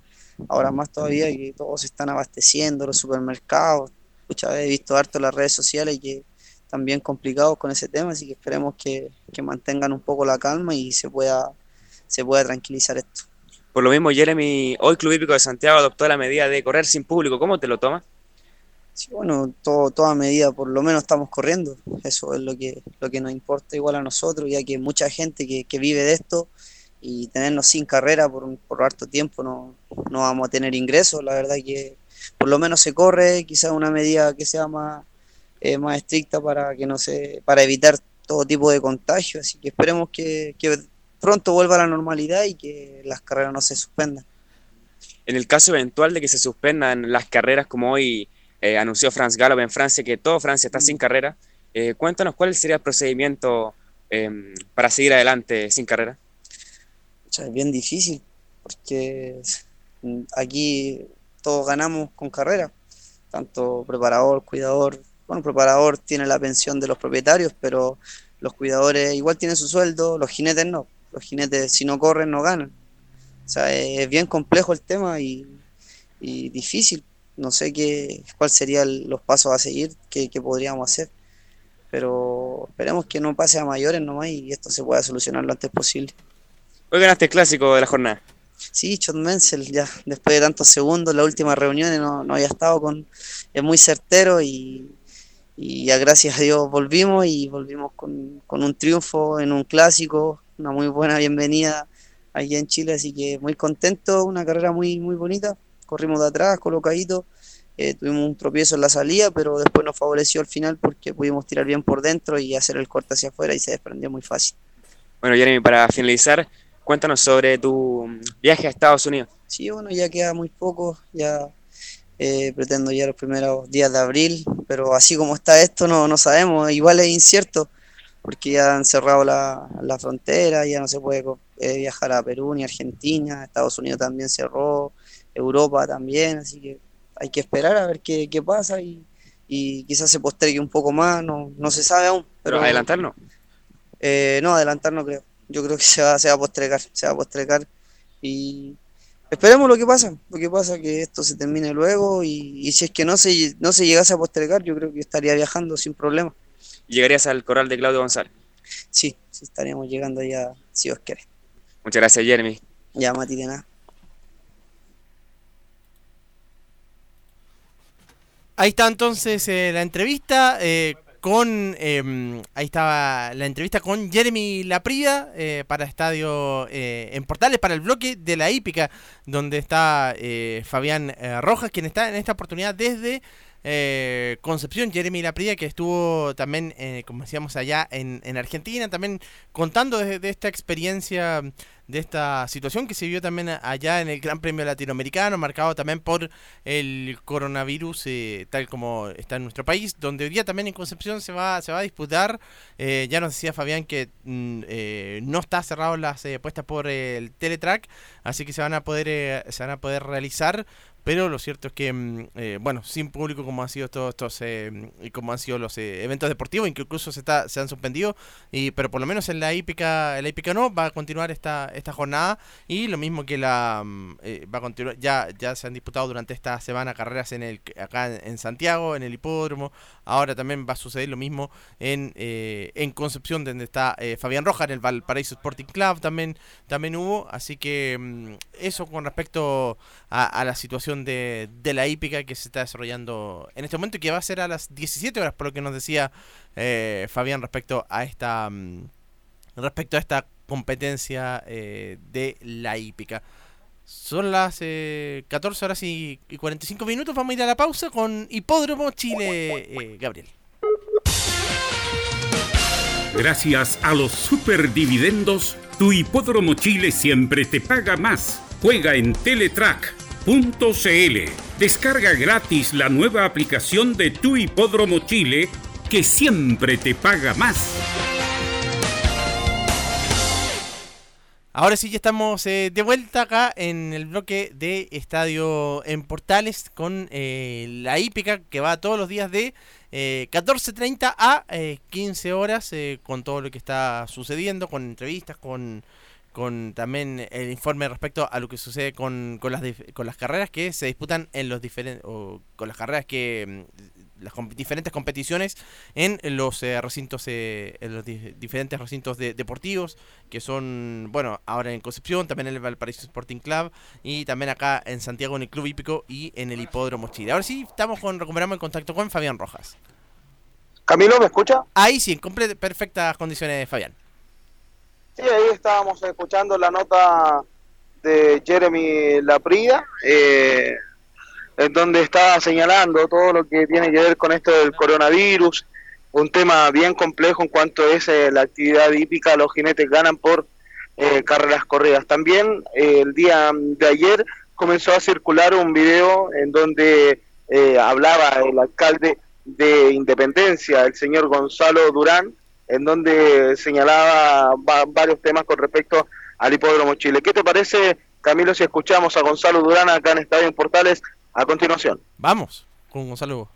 ahora 0.50 0.72
más 0.72 0.90
todavía 0.90 1.26
que 1.28 1.54
todos 1.56 1.82
se 1.82 1.88
están 1.88 2.10
abasteciendo, 2.10 2.86
los 2.86 2.98
supermercados. 2.98 3.92
Muchas 4.28 4.52
veces 4.52 4.66
he 4.66 4.70
visto 4.70 4.96
harto 4.96 5.20
las 5.20 5.34
redes 5.34 5.54
sociales 5.54 6.00
que 6.00 6.24
bien 6.80 7.00
complicados 7.00 7.58
con 7.58 7.72
ese 7.72 7.88
tema, 7.88 8.12
así 8.12 8.26
que 8.26 8.34
esperemos 8.34 8.76
que, 8.76 9.12
mantengan 9.42 9.92
un 9.92 10.00
poco 10.00 10.26
la 10.26 10.38
calma 10.38 10.74
y 10.76 10.92
se 10.92 11.10
pueda, 11.10 11.52
se 12.08 12.24
pueda 12.24 12.44
tranquilizar 12.44 12.98
esto. 12.98 13.24
Por 13.74 13.84
lo 13.84 13.90
mismo, 13.90 14.10
Jeremy, 14.10 14.78
hoy 14.80 14.98
Club 14.98 15.14
Hípico 15.14 15.34
de 15.34 15.40
Santiago 15.40 15.80
adoptó 15.80 16.08
la 16.08 16.18
medida 16.18 16.50
de 16.50 16.64
correr 16.64 16.86
sin 16.86 17.04
público. 17.04 17.40
¿Cómo 17.40 17.60
te 17.60 17.68
lo 17.68 17.78
tomas? 17.78 18.04
Sí, 18.94 19.10
bueno, 19.12 19.54
todo, 19.64 19.92
toda 19.92 20.14
medida, 20.16 20.52
por 20.52 20.68
lo 20.68 20.84
menos 20.84 21.04
estamos 21.04 21.30
corriendo. 21.30 21.78
Eso 22.04 22.34
es 22.34 22.42
lo 22.42 22.58
que, 22.58 22.84
lo 23.00 23.10
que 23.10 23.22
nos 23.22 23.32
importa 23.32 23.76
igual 23.76 23.96
a 23.96 24.02
nosotros, 24.02 24.50
ya 24.50 24.62
que 24.64 24.78
mucha 24.78 25.10
gente 25.10 25.48
que, 25.48 25.64
que 25.64 25.80
vive 25.80 26.04
de 26.04 26.14
esto 26.14 26.50
y 27.00 27.28
tenernos 27.28 27.68
sin 27.68 27.86
carrera 27.86 28.30
por, 28.30 28.44
un, 28.44 28.58
por 28.58 28.84
harto 28.84 29.08
tiempo 29.08 29.42
no, 29.42 29.74
no 30.10 30.20
vamos 30.20 30.48
a 30.48 30.52
tener 30.52 30.76
ingresos. 30.76 31.24
La 31.24 31.34
verdad 31.34 31.56
que 31.66 31.96
por 32.38 32.50
lo 32.50 32.60
menos 32.60 32.82
se 32.82 32.94
corre, 32.94 33.46
quizás 33.46 33.72
una 33.72 33.90
medida 33.90 34.36
que 34.36 34.46
sea 34.46 34.68
más, 34.68 35.04
eh, 35.62 35.78
más 35.78 35.98
estricta 35.98 36.42
para 36.42 36.76
que 36.76 36.86
no 36.86 36.98
se, 36.98 37.42
para 37.46 37.64
evitar 37.64 37.98
todo 38.28 38.46
tipo 38.46 38.70
de 38.72 38.82
contagio. 38.82 39.40
Así 39.40 39.58
que 39.60 39.70
esperemos 39.70 40.10
que, 40.12 40.56
que 40.60 40.78
pronto 41.20 41.54
vuelva 41.54 41.76
a 41.76 41.80
la 41.80 41.88
normalidad 41.88 42.44
y 42.44 42.56
que 42.56 43.02
las 43.06 43.22
carreras 43.22 43.54
no 43.54 43.62
se 43.62 43.76
suspendan. 43.76 44.26
En 45.26 45.36
el 45.36 45.48
caso 45.48 45.74
eventual 45.74 46.14
de 46.14 46.22
que 46.22 46.28
se 46.28 46.38
suspendan 46.38 47.12
las 47.12 47.26
carreras, 47.30 47.68
como 47.68 47.94
hoy 47.94 48.28
eh, 48.60 48.78
anunció 48.78 49.12
Franz 49.12 49.38
Gallup 49.38 49.60
en 49.60 49.70
Francia, 49.70 50.04
que 50.04 50.18
todo 50.18 50.40
Francia 50.40 50.68
está 50.68 50.82
sin 50.82 50.98
carrera, 50.98 51.38
eh, 51.74 51.94
cuéntanos 51.96 52.36
cuál 52.36 52.54
sería 52.54 52.76
el 52.76 52.82
procedimiento 52.82 53.74
em, 54.10 54.54
para 54.76 54.90
seguir 54.90 55.14
adelante 55.14 55.72
sin 55.72 55.86
carrera 55.86 56.18
es 57.40 57.54
bien 57.54 57.72
difícil, 57.72 58.22
porque 58.64 59.42
aquí 60.36 61.08
todos 61.42 61.66
ganamos 61.66 62.10
con 62.16 62.30
carrera, 62.30 62.72
tanto 63.30 63.86
preparador, 63.88 64.44
cuidador. 64.44 65.02
Bueno, 65.32 65.44
preparador 65.44 65.98
tiene 65.98 66.26
la 66.26 66.38
pensión 66.38 66.82
de 66.82 66.88
los 66.90 66.98
propietarios, 66.98 67.56
pero 67.58 67.98
los 68.42 68.52
cuidadores 68.52 69.14
igual 69.14 69.38
tienen 69.38 69.56
su 69.56 69.66
sueldo, 69.66 70.18
los 70.18 70.30
jinetes 70.30 70.66
no. 70.66 70.88
los 71.14 71.24
jinetes 71.24 71.72
si 71.72 71.86
no 71.86 71.98
corren 71.98 72.30
no 72.30 72.42
ganan. 72.42 72.70
O 73.46 73.48
sea, 73.48 73.74
es 73.74 74.10
bien 74.10 74.26
complejo 74.26 74.74
el 74.74 74.82
tema 74.82 75.22
y, 75.22 75.48
y 76.20 76.50
difícil. 76.50 77.06
No 77.38 77.50
sé 77.50 77.72
qué, 77.72 78.26
cuál 78.38 78.50
serían 78.50 79.08
los 79.08 79.22
pasos 79.22 79.54
a 79.54 79.58
seguir 79.58 79.96
que, 80.10 80.30
que 80.30 80.42
podríamos 80.42 80.92
hacer. 80.92 81.10
Pero 81.90 82.66
esperemos 82.68 83.06
que 83.06 83.22
no 83.22 83.34
pase 83.34 83.58
a 83.58 83.64
mayores 83.64 84.02
nomás 84.02 84.28
y 84.28 84.52
esto 84.52 84.70
se 84.70 84.84
pueda 84.84 85.02
solucionar 85.02 85.46
lo 85.46 85.54
antes 85.54 85.72
posible. 85.72 86.14
Hoy 86.90 87.00
ganaste 87.00 87.24
el 87.24 87.32
clásico 87.32 87.74
de 87.74 87.80
la 87.80 87.88
jornada. 87.88 88.22
Sí, 88.58 89.00
John 89.02 89.24
Menzel, 89.24 89.72
ya 89.72 89.88
después 90.06 90.36
de 90.36 90.42
tantos 90.42 90.68
segundos, 90.68 91.16
la 91.16 91.24
última 91.24 91.56
reunión 91.56 91.96
no, 92.00 92.26
no 92.26 92.34
había 92.34 92.48
estado 92.48 92.82
con. 92.82 93.08
Es 93.54 93.64
muy 93.64 93.78
certero 93.78 94.42
y, 94.42 94.92
y 95.56 95.86
ya 95.86 95.98
gracias 95.98 96.38
a 96.38 96.42
Dios 96.42 96.70
volvimos 96.70 97.26
y 97.26 97.48
volvimos 97.48 97.92
con, 97.96 98.42
con 98.48 98.64
un 98.64 98.74
triunfo 98.74 99.40
en 99.40 99.52
un 99.52 99.64
clásico, 99.64 100.42
una 100.58 100.72
muy 100.72 100.88
buena 100.88 101.18
bienvenida 101.18 101.88
aquí 102.34 102.56
en 102.56 102.68
Chile, 102.68 102.94
así 102.94 103.14
que 103.14 103.40
muy 103.40 103.56
contento, 103.56 104.24
una 104.26 104.46
carrera 104.46 104.72
muy, 104.72 105.00
muy 105.00 105.16
bonita. 105.16 105.58
Corrimos 105.86 106.22
de 106.22 106.28
atrás, 106.28 106.60
colocadito, 106.60 107.26
eh, 107.78 107.94
tuvimos 107.96 108.26
un 108.26 108.36
tropiezo 108.36 108.76
en 108.76 108.82
la 108.82 108.90
salida, 108.90 109.32
pero 109.32 109.58
después 109.58 109.86
nos 109.86 109.98
favoreció 109.98 110.42
al 110.42 110.48
final 110.48 110.78
porque 110.78 111.14
pudimos 111.14 111.46
tirar 111.46 111.66
bien 111.66 111.84
por 111.84 112.02
dentro 112.02 112.40
y 112.40 112.56
hacer 112.56 112.78
el 112.78 112.88
corte 112.88 113.14
hacia 113.14 113.30
afuera 113.30 113.54
y 113.54 113.60
se 113.60 113.72
desprendió 113.72 114.10
muy 114.10 114.22
fácil. 114.22 114.56
Bueno, 115.20 115.36
Jeremy, 115.36 115.60
para 115.60 115.88
finalizar, 115.90 116.48
cuéntanos 116.84 117.20
sobre 117.20 117.58
tu 117.58 118.08
viaje 118.42 118.68
a 118.68 118.70
Estados 118.70 119.06
Unidos. 119.06 119.30
Sí, 119.48 119.70
bueno, 119.70 119.90
ya 119.90 120.10
queda 120.10 120.34
muy 120.34 120.50
poco, 120.50 120.98
ya 121.12 121.50
eh, 122.24 122.54
pretendo 122.54 122.92
ya 122.92 123.08
los 123.08 123.16
primeros 123.16 123.68
días 123.72 123.92
de 123.92 123.98
abril, 123.98 124.46
pero 124.68 124.94
así 124.94 125.16
como 125.16 125.34
está 125.34 125.60
esto 125.60 125.88
no, 125.88 126.08
no 126.08 126.18
sabemos, 126.18 126.70
igual 126.70 127.00
es 127.00 127.08
incierto, 127.08 127.68
porque 128.22 128.52
ya 128.52 128.76
han 128.76 128.86
cerrado 128.86 129.24
la, 129.24 129.68
la 129.82 129.98
frontera, 129.98 130.68
ya 130.68 130.80
no 130.80 130.88
se 130.88 131.00
puede 131.00 131.26
eh, 131.58 131.78
viajar 131.78 132.12
a 132.12 132.22
Perú 132.22 132.54
ni 132.54 132.64
Argentina, 132.64 133.44
Estados 133.44 133.80
Unidos 133.80 133.98
también 133.98 134.30
cerró, 134.30 134.92
Europa 135.34 135.88
también, 135.88 136.38
así 136.38 136.62
que 136.62 136.78
hay 137.16 137.30
que 137.30 137.40
esperar 137.40 137.76
a 137.76 137.88
ver 137.88 138.02
qué, 138.02 138.30
qué 138.30 138.44
pasa 138.44 138.80
y, 138.80 139.04
y 139.48 139.84
quizás 139.86 140.12
se 140.12 140.20
postergue 140.20 140.60
un 140.60 140.70
poco 140.70 140.92
más, 140.92 141.24
no, 141.24 141.52
no 141.58 141.72
se 141.72 141.82
sabe 141.82 142.06
aún. 142.06 142.24
Pero, 142.44 142.62
adelantar 142.62 143.00
no. 143.00 143.16
Eh, 144.00 144.42
no, 144.44 144.54
adelantar 144.54 144.94
no 144.94 145.04
creo. 145.04 145.24
Yo 145.50 145.64
creo 145.64 145.76
que 145.76 145.84
se 145.84 146.04
va, 146.04 146.20
se 146.20 146.28
va 146.28 146.36
a 146.36 146.38
postergar, 146.38 146.82
se 146.94 147.08
va 147.08 147.14
a 147.14 147.16
postergar 147.16 147.68
y 148.22 148.76
esperemos 149.32 149.68
lo 149.68 149.78
que 149.78 149.86
pasa, 149.86 150.14
lo 150.30 150.38
que 150.38 150.50
pasa 150.50 150.80
que 150.80 151.02
esto 151.02 151.24
se 151.24 151.36
termine 151.36 151.74
luego 151.74 152.24
y, 152.24 152.68
y 152.68 152.72
si 152.74 152.86
es 152.86 152.92
que 152.92 153.06
no 153.06 153.18
se, 153.18 153.56
no 153.60 153.72
se 153.72 153.88
llegase 153.88 154.14
a 154.14 154.18
postergar, 154.18 154.62
yo 154.64 154.76
creo 154.76 154.94
que 154.94 155.00
estaría 155.00 155.34
viajando 155.34 155.78
sin 155.78 155.94
problema. 155.94 156.34
¿Llegarías 156.88 157.26
al 157.26 157.44
coral 157.44 157.70
de 157.70 157.78
Claudio 157.78 158.00
González? 158.00 158.32
Sí, 158.90 159.16
sí 159.32 159.46
estaríamos 159.46 159.88
llegando 159.88 160.22
ya, 160.22 160.54
si 160.72 160.92
os 160.92 161.00
quiere. 161.00 161.24
Muchas 161.84 162.02
gracias, 162.02 162.26
Jeremy. 162.26 162.60
Ya, 162.94 163.14
Mati, 163.14 163.36
de 163.36 163.46
nada. 163.46 163.66
Ahí 168.58 168.70
está 168.70 168.88
entonces 168.88 169.48
eh, 169.48 169.72
la 169.74 169.82
entrevista 169.82 170.60
eh, 170.62 170.96
con 171.22 171.76
eh, 171.78 172.42
ahí 172.56 172.66
estaba 172.66 173.34
la 173.36 173.46
entrevista 173.46 173.80
con 173.80 174.12
Jeremy 174.12 174.64
Laprida 174.64 175.32
eh, 175.36 175.64
para 175.68 175.86
Estadio 175.86 176.68
eh, 176.70 177.12
en 177.14 177.24
Portales 177.26 177.60
para 177.60 177.76
el 177.76 177.82
bloque 177.82 178.16
de 178.16 178.36
la 178.36 178.50
hípica 178.50 178.90
donde 179.28 179.60
está 179.60 180.16
eh, 180.18 180.64
Fabián 180.66 181.14
eh, 181.18 181.40
Rojas 181.40 181.70
quien 181.70 181.86
está 181.86 182.10
en 182.10 182.16
esta 182.16 182.32
oportunidad 182.32 182.74
desde 182.74 183.22
eh, 183.64 184.38
Concepción, 184.42 184.92
Jeremy 184.92 185.22
Laprida, 185.22 185.56
que 185.56 185.68
estuvo 185.68 186.34
también, 186.36 186.74
eh, 186.78 187.04
como 187.06 187.24
decíamos, 187.24 187.56
allá 187.56 187.88
en, 187.92 188.22
en 188.24 188.38
Argentina, 188.38 188.90
también 188.90 189.20
contando 189.52 190.00
de, 190.00 190.20
esta 190.28 190.48
experiencia, 190.48 191.44
de 191.88 192.00
esta 192.00 192.48
situación 192.48 192.88
que 192.88 192.96
se 192.96 193.06
vivió 193.06 193.22
también 193.22 193.50
allá 193.62 194.02
en 194.02 194.10
el 194.10 194.20
Gran 194.20 194.40
Premio 194.40 194.66
Latinoamericano, 194.66 195.38
marcado 195.38 195.76
también 195.76 196.00
por 196.00 196.30
el 196.66 197.20
coronavirus, 197.24 198.04
eh, 198.08 198.48
tal 198.50 198.68
como 198.68 199.10
está 199.10 199.36
en 199.36 199.44
nuestro 199.44 199.64
país, 199.64 199.96
donde 200.00 200.24
hoy 200.24 200.32
día 200.32 200.44
también 200.44 200.68
en 200.68 200.74
Concepción 200.74 201.22
se 201.22 201.32
va, 201.32 201.62
se 201.62 201.72
va 201.72 201.80
a 201.80 201.84
disputar. 201.84 202.40
Eh, 202.80 203.08
ya 203.12 203.20
nos 203.20 203.34
decía 203.34 203.54
Fabián 203.54 203.84
que 203.84 204.10
mm, 204.24 205.30
no 205.30 205.40
está 205.40 205.62
cerrado 205.62 205.98
las 205.98 206.24
puestas 206.42 206.66
por 206.66 206.88
el 206.88 207.32
Teletrack, 207.32 207.88
así 208.24 208.44
que 208.44 208.54
se 208.54 208.62
van 208.62 208.74
a 208.74 208.84
poder, 208.84 209.46
se 209.52 209.64
van 209.64 209.70
a 209.72 209.78
poder 209.78 210.04
realizar 210.04 210.66
pero 211.04 211.30
lo 211.30 211.40
cierto 211.40 211.68
es 211.68 211.74
que, 211.74 211.92
mm, 211.92 212.28
eh, 212.36 212.58
bueno, 212.62 212.84
sin 212.84 213.10
público 213.10 213.44
como 213.44 213.64
han 213.64 213.70
sido 213.70 213.90
todos 213.90 214.10
estos, 214.10 214.42
eh, 214.42 214.92
como 215.12 215.32
han 215.32 215.40
sido 215.40 215.58
los 215.58 215.78
eh, 215.78 216.04
eventos 216.04 216.30
deportivos, 216.30 216.68
incluso 216.68 217.12
se, 217.12 217.20
está, 217.20 217.50
se 217.50 217.60
han 217.60 217.68
suspendido, 217.68 218.16
y, 218.52 218.72
pero 218.72 218.92
por 218.92 219.02
lo 219.02 219.08
menos 219.08 219.28
en 219.30 219.40
la 219.40 219.54
hípica, 219.54 220.22
la 220.22 220.30
hípica 220.30 220.54
no, 220.54 220.74
va 220.74 220.86
a 220.86 220.92
continuar 220.92 221.32
esta, 221.32 221.72
esta 221.74 221.92
jornada, 221.92 222.38
y 222.68 222.88
lo 222.88 222.98
mismo 222.98 223.26
que 223.26 223.38
la, 223.38 223.82
mm, 223.84 224.18
va 224.54 224.60
a 224.60 224.62
continuar, 224.62 224.98
ya, 225.00 225.30
ya 225.38 225.56
se 225.56 225.68
han 225.68 225.74
disputado 225.74 226.08
durante 226.08 226.34
esta 226.34 226.60
semana 226.62 226.94
carreras 226.94 227.32
en 227.32 227.44
el, 227.44 227.62
acá 227.80 228.16
en 228.16 228.38
Santiago, 228.38 228.96
en 228.96 229.04
el 229.04 229.14
hipódromo, 229.14 229.72
ahora 230.06 230.36
también 230.36 230.66
va 230.68 230.74
a 230.74 230.76
suceder 230.76 231.10
lo 231.10 231.18
mismo 231.18 231.50
en, 231.80 232.14
en 232.16 232.92
Concepción, 232.92 233.44
donde 233.44 233.64
está 233.64 233.96
Fabián 234.20 234.46
Roja, 234.46 234.66
en 234.66 234.72
el 234.72 234.80
Valparaíso 234.80 235.36
Sporting 235.36 235.66
Club 235.66 236.00
también, 236.00 236.38
también 236.68 236.96
hubo, 236.96 237.28
así 237.32 237.58
que 237.58 237.98
mm, 238.00 238.34
eso 238.60 238.86
con 238.86 239.06
respecto 239.06 239.78
a 240.10 240.44
la 240.44 240.56
situación 240.56 240.91
de, 240.96 241.50
la 241.64 241.88
hípica 241.88 242.24
que 242.24 242.36
se 242.36 242.50
está 242.50 242.62
desarrollando 242.62 243.50
en 243.56 243.66
este 243.66 243.78
momento 243.78 243.98
y 243.98 244.00
que 244.00 244.12
va 244.12 244.18
a 244.18 244.22
ser 244.22 244.40
a 244.42 244.48
las 244.48 244.74
17 244.74 245.20
horas, 245.20 245.34
por 245.34 245.48
lo 245.48 245.54
que 245.54 245.62
nos 245.62 245.74
decía 245.74 246.12
eh, 246.56 247.08
Fabián 247.10 247.42
respecto 247.42 247.86
a 247.90 248.04
esta 248.04 248.48
um, 248.48 248.88
respecto 249.56 249.98
a 249.98 250.00
esta 250.00 250.28
competencia 250.48 251.44
eh, 251.48 251.98
de 252.12 252.38
la 252.42 252.78
hípica. 252.78 253.24
Son 253.86 254.32
las 254.32 254.58
eh, 254.62 255.24
14 255.28 255.66
horas 255.66 255.84
y, 255.84 256.20
y, 256.30 256.38
45 256.38 256.86
minutos. 256.86 257.16
Vamos 257.16 257.32
a 257.32 257.34
ir 257.34 257.42
a 257.44 257.46
la 257.46 257.56
pausa 257.56 257.90
con 257.90 258.28
Hipódromo 258.30 258.92
Chile, 258.92 259.66
eh, 259.70 259.98
Gabriel. 260.00 260.28
Gracias 263.16 263.78
a 263.82 263.94
los 263.94 264.12
superdividendos, 264.12 265.58
tu 265.78 265.92
Hipódromo 265.92 266.54
Chile 266.54 266.92
siempre 266.92 267.44
te 267.46 267.60
paga 267.60 267.98
más. 267.98 268.42
Juega 268.62 268.96
en 268.96 269.14
Teletrack 269.14 270.01
.cl. 270.26 271.18
Descarga 271.60 272.14
gratis 272.14 272.74
la 272.74 272.90
nueva 272.90 273.26
aplicación 273.26 273.96
de 273.96 274.12
Tu 274.12 274.38
Hipódromo 274.38 275.00
Chile 275.00 275.50
que 275.90 276.04
siempre 276.04 276.78
te 276.78 276.96
paga 276.96 277.34
más. 277.34 277.76
Ahora 281.54 281.76
sí, 281.76 281.90
ya 281.90 281.98
estamos 281.98 282.46
eh, 282.46 282.70
de 282.72 282.82
vuelta 282.82 283.24
acá 283.24 283.52
en 283.58 283.92
el 283.92 284.06
bloque 284.06 284.54
de 284.56 284.88
Estadio 284.92 285.84
en 285.86 286.02
Portales 286.04 286.70
con 286.74 287.10
eh, 287.12 287.68
la 287.84 288.00
hípica 288.00 288.40
que 288.40 288.62
va 288.62 288.80
todos 288.80 288.98
los 288.98 289.10
días 289.10 289.30
de 289.30 289.54
eh, 289.92 290.30
14.30 290.32 291.14
a 291.18 291.44
15 291.90 292.32
horas 292.32 292.72
con 293.04 293.24
todo 293.24 293.42
lo 293.42 293.52
que 293.52 293.58
está 293.58 294.06
sucediendo, 294.08 294.70
con 294.70 294.84
entrevistas, 294.84 295.36
con 295.36 295.84
con 296.32 296.74
también 296.74 297.28
el 297.32 297.52
informe 297.52 297.88
respecto 297.90 298.28
a 298.32 298.40
lo 298.40 298.48
que 298.48 298.58
sucede 298.58 298.94
con, 298.94 299.38
con 299.42 299.52
las 299.52 299.62
con 299.94 300.06
las 300.06 300.18
carreras 300.18 300.50
que 300.50 300.72
se 300.74 300.86
disputan 300.86 301.30
en 301.34 301.50
los 301.50 301.62
diferentes 301.62 302.04
o 302.06 302.42
con 302.56 302.68
las 302.68 302.78
carreras 302.78 303.06
que 303.06 303.66
mm, 303.68 304.24
las 304.24 304.34
comp 304.34 304.54
diferentes 304.54 304.94
competiciones 304.94 305.58
en 305.96 306.20
los 306.38 306.64
eh, 306.64 306.80
recintos 306.80 307.24
eh, 307.28 307.76
en 307.82 307.96
los 307.96 308.06
di 308.06 308.18
diferentes 308.38 308.80
recintos 308.80 309.18
de 309.18 309.34
deportivos 309.34 309.98
que 310.30 310.40
son 310.40 311.10
bueno 311.12 311.42
ahora 311.46 311.74
en 311.74 311.82
Concepción 311.82 312.28
también 312.28 312.48
en 312.48 312.56
el 312.56 312.60
Valparaíso 312.62 313.02
Sporting 313.02 313.40
Club 313.40 313.72
y 314.04 314.26
también 314.26 314.50
acá 314.50 314.82
en 314.86 315.02
Santiago 315.02 315.36
en 315.36 315.44
el 315.44 315.50
Club 315.50 315.66
Hípico 315.66 316.06
y 316.08 316.32
en 316.36 316.52
el 316.52 316.62
Hipódromo 316.62 317.10
Chile. 317.10 317.32
Ahora 317.32 317.44
sí 317.44 317.66
estamos 317.68 318.00
con 318.00 318.20
recuperamos 318.20 318.56
el 318.56 318.60
contacto 318.60 318.94
con 318.94 319.10
Fabián 319.10 319.38
Rojas. 319.38 319.78
Camilo 320.86 321.20
me 321.20 321.26
escucha 321.26 321.64
ahí 321.74 322.00
sí 322.00 322.14
en 322.14 322.20
perfectas 322.20 323.18
condiciones 323.18 323.68
Fabián 323.68 323.94
Sí, 325.16 325.24
ahí 325.24 325.50
estábamos 325.54 326.02
escuchando 326.04 326.58
la 326.58 326.72
nota 326.72 327.42
de 328.02 328.42
Jeremy 328.46 329.22
Laprida, 329.22 329.86
eh, 330.04 330.76
en 331.58 331.74
donde 331.74 332.02
está 332.02 332.40
señalando 332.40 333.08
todo 333.08 333.34
lo 333.34 333.44
que 333.48 333.68
tiene 333.68 333.92
que 333.92 334.00
ver 334.00 334.18
con 334.18 334.32
esto 334.32 334.52
del 334.52 334.76
coronavirus, 334.76 335.66
un 336.12 336.30
tema 336.30 336.70
bien 336.72 336.94
complejo 336.94 337.44
en 337.44 337.50
cuanto 337.50 337.88
es 337.88 338.08
eh, 338.08 338.32
la 338.32 338.42
actividad 338.42 338.92
hípica, 338.92 339.38
los 339.38 339.54
jinetes 339.54 339.90
ganan 339.90 340.18
por 340.18 340.46
eh, 340.98 341.24
carreras 341.24 341.66
corridas. 341.66 342.06
También 342.06 342.64
eh, 342.76 343.02
el 343.02 343.14
día 343.14 343.52
de 343.54 343.88
ayer 343.88 344.26
comenzó 344.56 344.94
a 344.94 345.00
circular 345.00 345.54
un 345.56 345.74
video 345.74 346.34
en 346.34 346.52
donde 346.52 347.22
hablaba 347.82 348.30
el 348.48 348.58
alcalde 348.58 349.18
de 349.44 349.92
Independencia, 349.92 350.86
el 350.86 350.96
señor 350.96 351.28
Gonzalo 351.28 351.92
Durán, 351.92 352.34
en 352.72 352.86
donde 352.86 353.58
señalaba 353.58 354.56
va, 354.56 354.86
varios 354.88 355.22
temas 355.22 355.44
con 355.44 355.58
respecto 355.58 356.08
al 356.38 356.54
Hipódromo 356.54 356.96
Chile. 356.96 357.22
¿Qué 357.22 357.34
te 357.34 357.44
parece, 357.44 357.98
Camilo, 358.22 358.54
si 358.54 358.64
escuchamos 358.64 359.18
a 359.18 359.22
Gonzalo 359.22 359.62
Durán 359.62 359.90
acá 359.90 360.14
en 360.14 360.20
Estadio 360.20 360.48
en 360.48 360.54
Portales 360.54 361.02
a 361.34 361.46
continuación? 361.46 362.00
Vamos 362.18 362.66
con 362.90 363.10
Gonzalo. 363.10 363.50